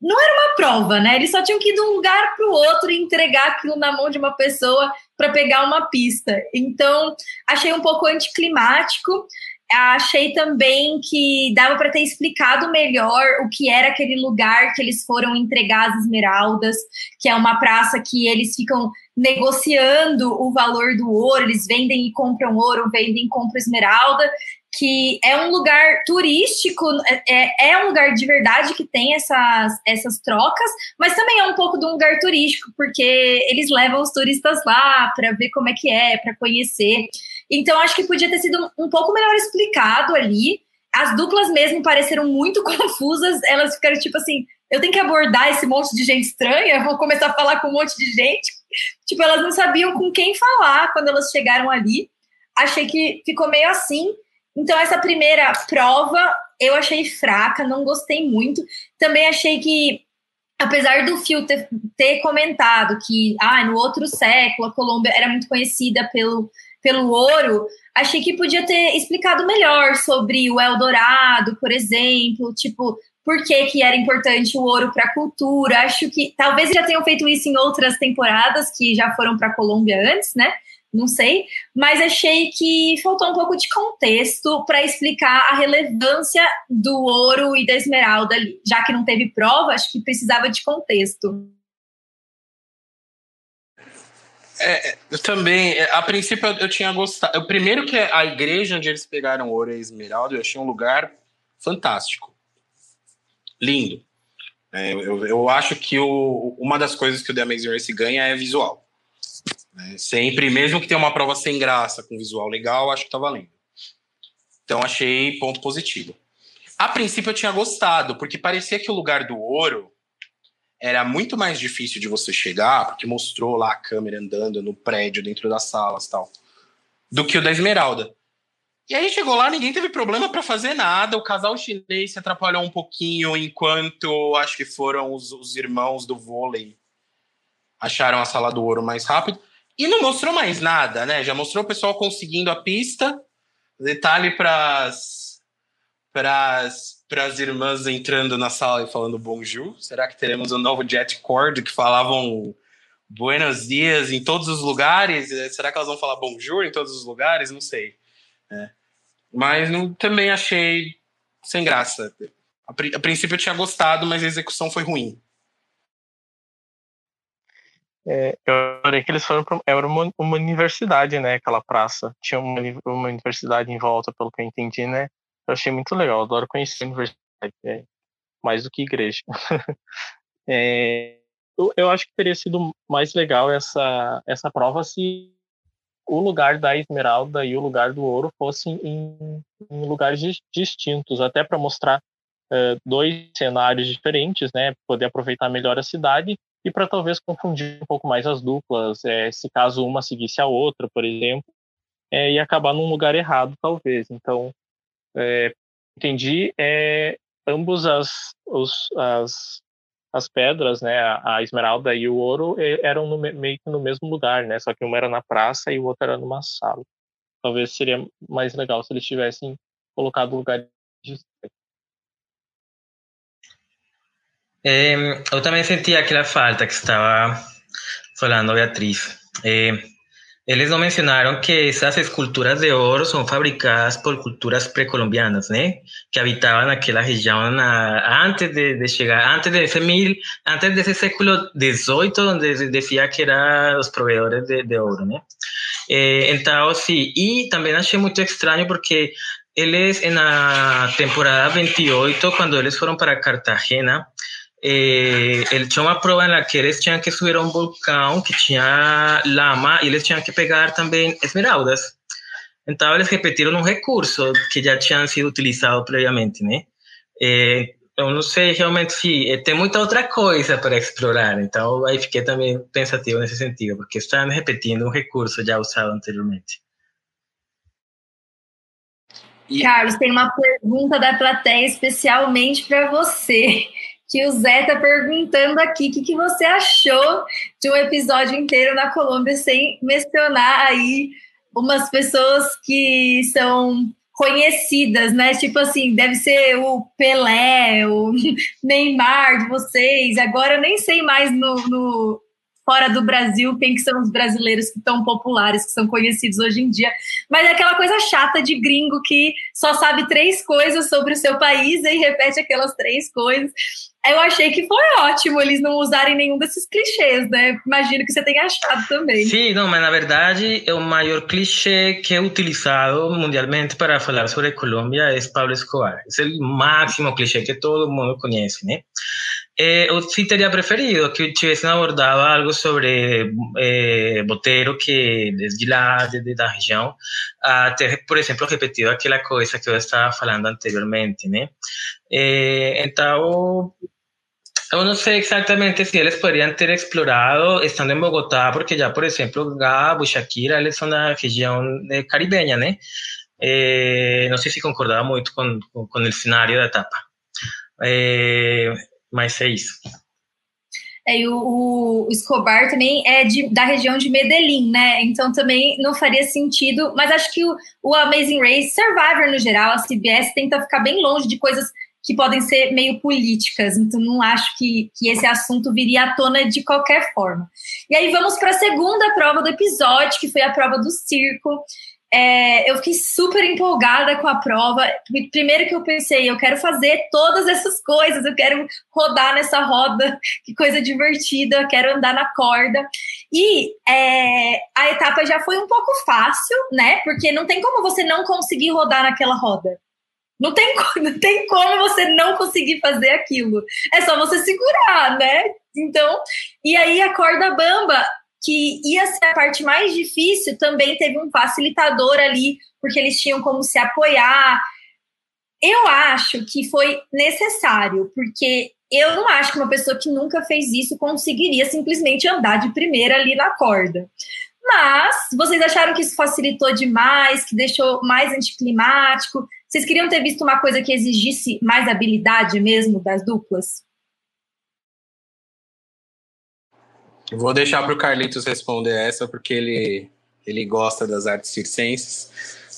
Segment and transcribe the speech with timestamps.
[0.00, 1.16] Não era uma prova, né?
[1.16, 3.90] Eles só tinham que ir de um lugar para o outro e entregar aquilo na
[3.90, 6.40] mão de uma pessoa para pegar uma pista.
[6.54, 7.16] Então,
[7.48, 9.26] achei um pouco anticlimático
[9.72, 15.04] achei também que dava para ter explicado melhor o que era aquele lugar que eles
[15.04, 16.76] foram entregar as esmeraldas,
[17.20, 22.12] que é uma praça que eles ficam negociando o valor do ouro, eles vendem e
[22.12, 24.30] compram ouro, vendem e compram esmeralda,
[24.74, 26.86] que é um lugar turístico,
[27.28, 31.54] é, é um lugar de verdade que tem essas, essas trocas, mas também é um
[31.54, 33.02] pouco de um lugar turístico, porque
[33.50, 37.06] eles levam os turistas lá para ver como é que é, para conhecer.
[37.52, 40.60] Então, acho que podia ter sido um pouco melhor explicado ali.
[40.94, 43.40] As duplas mesmo pareceram muito confusas.
[43.44, 47.26] Elas ficaram tipo assim: eu tenho que abordar esse monte de gente estranha, vou começar
[47.26, 48.50] a falar com um monte de gente.
[49.06, 52.10] Tipo, elas não sabiam com quem falar quando elas chegaram ali.
[52.56, 54.14] Achei que ficou meio assim.
[54.56, 58.64] Então, essa primeira prova eu achei fraca, não gostei muito.
[58.98, 60.02] Também achei que,
[60.58, 65.48] apesar do Phil ter, ter comentado que ah, no outro século a Colômbia era muito
[65.48, 66.50] conhecida pelo
[66.82, 73.44] pelo ouro, achei que podia ter explicado melhor sobre o Eldorado, por exemplo, tipo, por
[73.44, 75.80] que, que era importante o ouro para a cultura.
[75.80, 79.54] Acho que talvez já tenham feito isso em outras temporadas que já foram para a
[79.54, 80.52] Colômbia antes, né?
[80.92, 86.94] Não sei, mas achei que faltou um pouco de contexto para explicar a relevância do
[87.04, 88.60] ouro e da esmeralda ali.
[88.66, 91.48] Já que não teve prova, acho que precisava de contexto.
[94.62, 97.38] É, eu também, é, a princípio eu, eu tinha gostado.
[97.38, 100.66] O primeiro que é a igreja onde eles pegaram ouro e esmeralda, eu achei um
[100.66, 101.12] lugar
[101.58, 102.34] fantástico.
[103.60, 104.04] Lindo.
[104.72, 108.24] É, eu, eu acho que o, uma das coisas que o The Amazing Race ganha
[108.24, 108.88] é visual.
[109.78, 113.18] É, sempre, mesmo que tenha uma prova sem graça, com visual legal, acho que tá
[113.18, 113.50] valendo.
[114.64, 116.16] Então achei ponto positivo.
[116.78, 119.91] A princípio eu tinha gostado, porque parecia que o lugar do ouro
[120.82, 125.22] era muito mais difícil de você chegar, porque mostrou lá a câmera andando no prédio,
[125.22, 126.28] dentro das salas tal,
[127.08, 128.12] do que o da Esmeralda.
[128.90, 131.16] E aí chegou lá, ninguém teve problema para fazer nada.
[131.16, 136.18] O casal chinês se atrapalhou um pouquinho, enquanto acho que foram os, os irmãos do
[136.18, 136.76] vôlei
[137.78, 139.38] acharam a sala do ouro mais rápido.
[139.78, 141.22] E não mostrou mais nada, né?
[141.22, 143.16] Já mostrou o pessoal conseguindo a pista.
[143.78, 149.76] Detalhe para as para as irmãs entrando na sala e falando bonjour?
[149.78, 152.54] Será que teremos um novo jet cord que falavam
[153.06, 155.28] buenos dias em todos os lugares?
[155.54, 157.50] Será que elas vão falar bonjour em todos os lugares?
[157.50, 157.96] Não sei.
[158.50, 158.70] É.
[159.30, 160.94] Mas não, também achei
[161.44, 162.16] sem graça.
[162.66, 165.20] A, a, princípio eu tinha gostado, mas a execução foi ruim.
[168.08, 171.34] É, eu adorei que eles foram para era uma, uma, universidade, né?
[171.34, 172.16] Aquela praça.
[172.22, 175.10] Tinha uma, uma universidade em volta, pelo que eu entendi, né?
[175.52, 177.84] Eu achei muito legal, adoro conhecer a universidade, é,
[178.42, 179.20] mais do que igreja.
[180.48, 181.18] é,
[181.58, 185.30] eu, eu, acho que teria sido mais legal essa, essa prova se
[186.08, 191.44] o lugar da esmeralda e o lugar do ouro fossem em, em lugares distintos, até
[191.44, 192.00] para mostrar
[192.50, 194.72] é, dois cenários diferentes, né?
[194.86, 196.34] Poder aproveitar melhor a cidade
[196.64, 200.46] e para talvez confundir um pouco mais as duplas, é, se caso uma seguisse a
[200.46, 201.52] outra, por exemplo,
[202.10, 204.10] é, e acabar num lugar errado, talvez.
[204.10, 204.50] Então,
[205.16, 205.54] é,
[205.96, 209.60] entendi, é, ambos as, os, as,
[210.12, 214.08] as pedras, né, a, a, esmeralda e o ouro, eram no, meio que no mesmo
[214.08, 216.82] lugar, né, só que uma era na praça e o outro era numa sala.
[217.42, 219.56] Talvez seria mais legal se eles tivessem
[219.94, 220.66] colocado lugar
[221.04, 221.18] de
[224.64, 224.94] Eh,
[225.32, 227.34] eu também senti aquela falta que estava
[228.16, 229.18] falando Beatriz.
[229.44, 229.72] Eh,
[230.44, 235.58] Ellos no mencionaron que esas esculturas de oro son fabricadas por culturas precolombianas, ¿no?
[236.10, 241.50] que habitaban aquella región antes de, llegar, antes de ese mil, antes de ese século
[241.54, 245.04] XVIII, donde decía que eran los proveedores de, oro.
[245.04, 245.28] ¿no?
[245.88, 249.14] Eh, entonces, sí, y también achei muy extraño porque
[249.54, 254.08] es en la temporada 28, cuando ellos fueron para Cartagena,
[254.62, 258.32] eh, ele tinha uma prova na que eles tinham que subir a um vulcão que
[258.32, 261.80] tinha lama e eles tinham que pegar também esmeraldas.
[262.66, 266.62] Então eles repetiram um recurso que já tinha sido utilizado previamente, né?
[267.20, 271.98] É, eu não sei realmente se é, tem muita outra coisa para explorar, então aí
[271.98, 276.62] fiquei também pensativo nesse sentido, porque estão repetindo um recurso já usado anteriormente.
[279.60, 283.68] Carlos, tem uma pergunta da plateia especialmente para você
[284.12, 287.24] que o Zé tá perguntando aqui o que, que você achou
[287.58, 291.12] de um episódio inteiro na Colômbia sem mencionar aí
[291.56, 295.34] umas pessoas que são conhecidas, né?
[295.34, 298.12] Tipo assim, deve ser o Pelé, o
[298.62, 300.18] Neymar de vocês.
[300.18, 302.20] Agora eu nem sei mais no, no
[302.66, 306.60] fora do Brasil quem que são os brasileiros que estão populares, que são conhecidos hoje
[306.60, 306.92] em dia.
[307.30, 311.38] Mas é aquela coisa chata de gringo que só sabe três coisas sobre o seu
[311.38, 313.50] país e repete aquelas três coisas.
[314.04, 317.56] Eu achei que foi ótimo eles não usarem nenhum desses clichês, né?
[317.64, 319.24] Imagino que você tenha achado também.
[319.26, 324.50] Sim, não, mas na verdade o maior clichê que é utilizado mundialmente para falar sobre
[324.52, 326.02] Colômbia é Pablo Escobar.
[326.18, 328.80] É o máximo clichê que todo mundo conhece, né?
[329.58, 336.06] Eh, eu sim teria preferido que tivessem abordado algo sobre eh, Botero, que desde lá,
[336.06, 336.94] desde a região,
[337.42, 341.50] até, por exemplo, repetido aquela coisa que eu estava falando anteriormente, né?
[342.10, 343.72] Eh, então,
[344.72, 349.04] eu não sei exatamente se eles poderiam ter explorado estando em Bogotá, porque já, por
[349.04, 351.62] exemplo, Gabo, Shakira, eles são da região
[352.08, 352.78] caribenha, né?
[353.40, 356.96] Eh, não sei se concordava muito com, com, com o cenário da etapa.
[357.82, 358.72] Eh,
[359.12, 359.74] mas é isso.
[361.06, 365.02] É, e o, o, Escobar também é de, da região de Medellín, né?
[365.02, 366.94] Então também não faria sentido.
[366.96, 371.02] Mas acho que o, o Amazing Race, Survivor no geral, a CBS tenta ficar bem
[371.02, 371.72] longe de coisas
[372.02, 376.48] que podem ser meio políticas, então não acho que, que esse assunto viria à tona
[376.48, 377.48] de qualquer forma.
[377.88, 381.64] E aí vamos para a segunda prova do episódio, que foi a prova do circo.
[382.14, 384.86] É, eu fiquei super empolgada com a prova.
[385.30, 390.18] Primeiro que eu pensei, eu quero fazer todas essas coisas, eu quero rodar nessa roda,
[390.44, 392.86] que coisa divertida, eu quero andar na corda.
[393.32, 396.96] E é, a etapa já foi um pouco fácil, né?
[397.04, 399.78] Porque não tem como você não conseguir rodar naquela roda.
[400.40, 403.62] Não tem, não tem como você não conseguir fazer aquilo.
[403.94, 405.44] É só você segurar, né?
[405.76, 406.20] Então,
[406.64, 408.04] e aí a corda bamba,
[408.42, 413.40] que ia ser a parte mais difícil, também teve um facilitador ali, porque eles tinham
[413.40, 414.60] como se apoiar.
[415.62, 420.66] Eu acho que foi necessário, porque eu não acho que uma pessoa que nunca fez
[420.72, 424.10] isso conseguiria simplesmente andar de primeira ali na corda.
[424.64, 429.48] Mas vocês acharam que isso facilitou demais, que deixou mais anticlimático?
[429.72, 433.82] Vocês queriam ter visto uma coisa que exigisse mais habilidade mesmo das duplas?
[437.32, 440.10] Vou deixar para o Carlitos responder essa, porque ele,
[440.46, 442.30] ele gosta das artes circenses.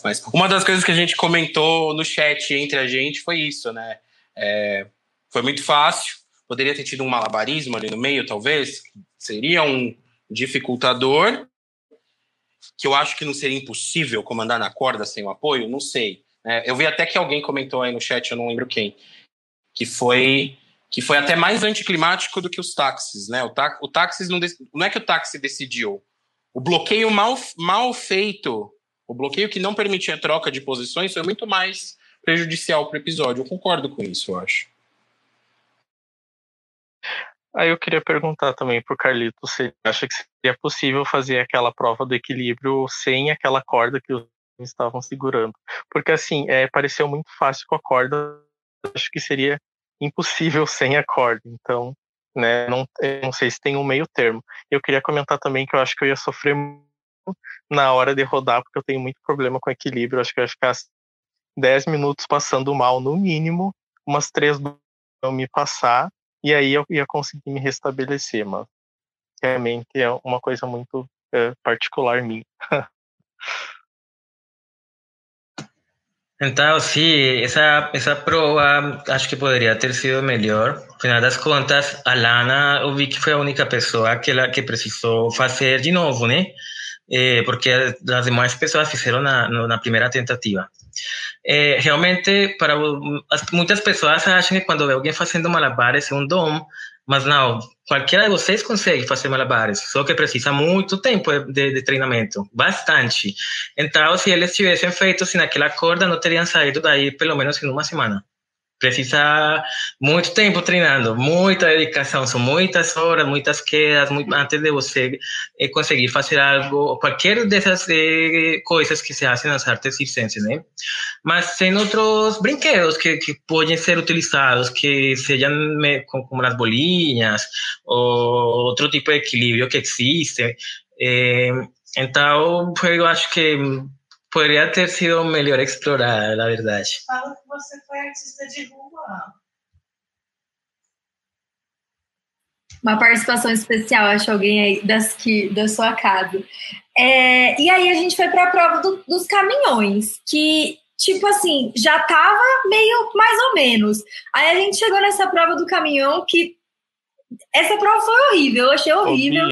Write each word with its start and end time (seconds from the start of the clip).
Mas 0.05 0.23
uma 0.33 0.49
das 0.49 0.63
coisas 0.63 0.85
que 0.85 0.93
a 0.93 0.95
gente 0.95 1.17
comentou 1.17 1.93
no 1.95 2.05
chat 2.05 2.55
entre 2.55 2.79
a 2.79 2.87
gente 2.87 3.23
foi 3.23 3.41
isso, 3.41 3.73
né? 3.73 3.99
É, 4.37 4.87
foi 5.31 5.43
muito 5.43 5.65
fácil. 5.65 6.15
Poderia 6.47 6.77
ter 6.77 6.85
tido 6.85 7.03
um 7.03 7.09
malabarismo 7.09 7.77
ali 7.77 7.91
no 7.91 7.97
meio, 7.97 8.25
talvez. 8.25 8.85
Seria 9.19 9.65
um 9.65 9.93
dificultador 10.31 11.49
que 12.79 12.87
eu 12.87 12.95
acho 12.95 13.17
que 13.17 13.25
não 13.25 13.35
seria 13.35 13.59
impossível 13.59 14.23
comandar 14.23 14.61
na 14.61 14.73
corda 14.73 15.05
sem 15.05 15.25
o 15.25 15.31
apoio, 15.31 15.69
não 15.69 15.81
sei. 15.81 16.24
É, 16.47 16.71
eu 16.71 16.77
vi 16.77 16.87
até 16.87 17.07
que 17.07 17.17
alguém 17.17 17.41
comentou 17.41 17.83
aí 17.83 17.93
no 17.93 18.01
chat, 18.01 18.31
eu 18.31 18.37
não 18.37 18.49
lembro 18.49 18.67
quem, 18.67 18.97
que 19.75 19.87
foi 19.87 20.59
que 20.91 21.01
foi 21.03 21.19
até 21.19 21.35
mais 21.35 21.65
anticlimático 21.65 22.41
do 22.41 22.49
que 22.49 22.61
os 22.61 22.73
táxis, 22.73 23.29
né? 23.29 23.43
O, 23.43 23.51
tá, 23.51 23.77
o 23.83 23.89
táxi 23.89 24.29
não, 24.29 24.39
não 24.73 24.87
é 24.87 24.91
que 24.91 24.99
o 24.99 25.05
táxi 25.05 25.41
decidiu. 25.41 26.01
O 26.53 26.61
bloqueio 26.61 27.11
mal, 27.11 27.37
mal 27.59 27.93
feito, 27.93 28.73
o 29.05 29.13
bloqueio 29.13 29.49
que 29.49 29.59
não 29.59 29.75
permitia 29.75 30.17
troca 30.17 30.53
de 30.53 30.61
posições 30.61 31.13
foi 31.13 31.25
muito 31.25 31.49
mais 31.49 31.99
prejudicial 32.25 32.89
para 32.89 32.99
o 32.99 33.01
episódio. 33.01 33.43
Eu 33.43 33.49
concordo 33.49 33.89
com 33.89 34.05
isso, 34.05 34.31
eu 34.31 34.39
acho. 34.39 34.69
Aí 37.57 37.71
eu 37.71 37.79
queria 37.79 38.01
perguntar 38.01 38.53
também 38.55 38.81
para 38.81 38.95
o 38.95 38.97
Carlito 38.97 39.37
ele 39.59 39.73
acha 39.85 40.07
que 40.07 40.15
seria 40.15 40.57
possível 40.61 41.05
fazer 41.05 41.41
aquela 41.41 41.73
prova 41.73 42.07
do 42.07 42.15
equilíbrio 42.15 42.87
sem 42.89 43.33
aquela 43.33 43.61
corda 43.61 44.01
que 44.01 44.13
os 44.13 44.27
estavam 44.59 45.01
segurando. 45.03 45.53
Porque 45.91 46.13
assim, 46.13 46.49
é, 46.49 46.69
pareceu 46.69 47.09
muito 47.09 47.31
fácil 47.39 47.65
com 47.69 47.75
a 47.75 47.81
corda, 47.83 48.41
acho 48.95 49.11
que 49.11 49.21
seria 49.21 49.59
impossível 50.01 50.67
sem 50.69 50.97
a 50.97 51.05
corda. 51.05 51.43
Então, 51.47 51.95
né, 52.37 52.69
não, 52.69 52.87
não 53.23 53.33
sei 53.33 53.51
se 53.51 53.61
tem 53.61 53.77
um 53.77 53.85
meio 53.85 54.07
termo. 54.13 54.43
Eu 54.71 54.81
queria 54.81 55.03
comentar 55.03 55.39
também 55.39 55.67
que 55.67 55.77
eu 55.77 55.81
acho 55.81 55.95
que 55.97 56.05
eu 56.05 56.09
ia 56.09 56.17
sofrer 56.17 56.57
na 57.71 57.93
hora 57.93 58.15
de 58.15 58.23
rodar, 58.23 58.63
porque 58.63 58.79
eu 58.79 58.83
tenho 58.83 59.01
muito 59.01 59.19
problema 59.25 59.59
com 59.61 59.71
equilíbrio, 59.71 60.21
acho 60.21 60.33
que 60.33 60.41
eu 60.41 60.45
ia 60.45 60.49
ficar 60.49 60.73
10 61.57 61.87
minutos 61.87 62.27
passando 62.27 62.75
mal 62.75 63.01
no 63.01 63.17
mínimo, 63.17 63.75
umas 64.07 64.31
três 64.31 64.59
eu 65.23 65.33
me 65.33 65.49
passar, 65.49 66.11
e 66.43 66.55
aí 66.55 66.75
eu 66.75 66.85
ia 66.91 67.07
conseguir 67.07 67.51
me 67.51 67.59
restabelecer, 67.59 68.45
mas 68.45 68.67
realmente 69.43 69.87
é 69.95 70.11
uma 70.23 70.41
coisa 70.41 70.67
muito 70.67 71.07
é, 71.33 71.53
particular 71.63 72.23
minha. 72.23 72.45
Então, 76.43 76.81
sim, 76.81 77.43
essa, 77.43 77.91
essa 77.95 78.17
prova 78.17 79.03
acho 79.09 79.29
que 79.29 79.37
poderia 79.37 79.77
ter 79.77 79.95
sido 79.95 80.23
melhor. 80.23 80.83
Afinal 80.97 81.21
das 81.21 81.37
contas, 81.37 82.01
a 82.05 82.15
Lana, 82.15 82.81
eu 82.83 82.95
vi 82.95 83.07
que 83.07 83.21
foi 83.21 83.33
a 83.33 83.39
única 83.39 83.65
pessoa 83.67 84.17
que, 84.17 84.33
ela, 84.33 84.49
que 84.49 84.63
precisou 84.63 85.31
fazer 85.31 85.81
de 85.81 85.93
novo, 85.93 86.27
né? 86.27 86.47
Eh, 87.11 87.43
porque 87.45 87.71
as 87.71 88.25
demais 88.25 88.55
pessoas 88.55 88.91
fizeram 88.91 89.21
na, 89.23 89.49
na 89.49 89.79
primeira 89.79 90.11
tentativa. 90.11 90.69
Eh, 91.47 91.79
realmente, 91.81 92.57
para 92.59 92.75
muitas 93.53 93.81
pessoas 93.81 94.27
acham 94.27 94.59
que 94.59 94.65
quando 94.65 94.87
vê 94.87 94.95
alguém 94.95 95.13
fazendo 95.13 95.51
malabares 95.51 96.11
é 96.11 96.15
um 96.15 96.27
dom, 96.27 96.67
mas 97.07 97.25
não, 97.25 97.59
qualquer 97.87 98.23
de 98.25 98.29
vocês 98.31 98.63
consegue 98.63 99.07
fazer 99.07 99.29
malabares, 99.29 99.81
só 99.91 100.05
que 100.05 100.15
precisa 100.15 100.53
muito 100.53 101.01
tempo 101.01 101.31
de, 101.41 101.73
de, 101.73 101.83
treinamento, 101.83 102.49
bastante. 102.53 103.35
Então, 103.77 104.17
se 104.17 104.31
eles 104.31 104.55
tivessem 104.55 104.91
feito 104.91 105.25
assim 105.25 105.39
naquela 105.39 105.71
corda, 105.71 106.07
não 106.07 106.19
teriam 106.19 106.47
saído 106.47 106.81
daí 106.81 107.11
pelo 107.11 107.37
menos 107.37 107.63
em 107.63 107.69
uma 107.69 107.85
semana 107.85 108.25
precisa 108.79 109.63
muito 110.01 110.33
tempo 110.35 110.61
treinando, 110.61 111.17
muita 111.17 111.67
dedicação, 111.67 112.27
são 112.27 112.41
muitas 112.41 112.97
horas, 112.97 113.27
muitas 113.27 113.61
quedas, 113.61 114.11
muito, 114.11 114.33
antes 114.35 114.61
de 114.61 114.71
você 114.71 115.19
eh, 115.59 115.69
conseguir 115.69 116.09
fazer 116.09 116.39
algo, 116.39 116.99
qualquer 116.99 117.47
dessas 117.47 117.87
eh, 117.89 118.61
coisas 118.65 119.01
que 119.01 119.15
se 119.15 119.25
fazem 119.25 119.51
nas 119.51 119.67
artes 119.67 119.97
circenses, 119.97 120.43
né? 120.45 120.63
Mas 121.25 121.57
tem 121.57 121.75
outros 121.77 122.41
brinquedos 122.41 122.97
que, 122.97 123.17
que 123.17 123.35
podem 123.47 123.77
ser 123.77 123.99
utilizados, 123.99 124.71
que 124.71 125.17
sejam 125.17 125.53
como 126.07 126.45
as 126.45 126.57
bolinhas, 126.57 127.43
ou 127.85 128.67
outro 128.69 128.91
tipo 128.91 129.11
de 129.11 129.19
equilíbrio 129.19 129.69
que 129.69 129.79
existe. 129.79 130.57
Eh, 131.01 131.51
então, 131.97 132.75
eu 132.83 133.07
acho 133.07 133.31
que 133.31 133.57
Poderia 134.35 134.69
ter 134.73 134.89
sido 134.89 135.25
melhor 135.25 135.61
explorada, 135.61 136.35
na 136.35 136.47
verdade. 136.47 137.05
Fala 137.07 137.37
que 137.37 137.47
você 137.47 137.81
foi 137.87 138.01
artista 138.01 138.45
de 138.49 138.65
rua. 138.65 139.33
Uma 142.83 142.99
participação 142.99 143.53
especial, 143.53 144.07
acho 144.07 144.33
alguém 144.33 144.61
aí 144.61 144.83
das 144.85 145.15
que, 145.15 145.49
da 145.51 145.69
sua 145.69 145.95
casa. 145.95 146.43
É, 146.99 147.61
e 147.63 147.71
aí 147.71 147.89
a 147.89 147.95
gente 147.95 148.17
foi 148.17 148.29
para 148.29 148.49
a 148.49 148.51
prova 148.51 148.83
do, 148.83 149.05
dos 149.07 149.25
caminhões, 149.29 150.21
que, 150.29 150.81
tipo 150.99 151.25
assim, 151.29 151.73
já 151.77 152.01
tava 152.01 152.43
meio 152.69 153.13
mais 153.15 153.41
ou 153.41 153.55
menos. 153.55 154.03
Aí 154.35 154.51
a 154.51 154.55
gente 154.57 154.79
chegou 154.79 155.01
nessa 155.01 155.29
prova 155.29 155.55
do 155.55 155.65
caminhão 155.65 156.27
que. 156.27 156.57
Essa 157.55 157.77
prova 157.79 158.05
foi 158.05 158.21
horrível, 158.31 158.65
eu 158.65 158.73
achei 158.73 158.93
horrível. 158.93 159.49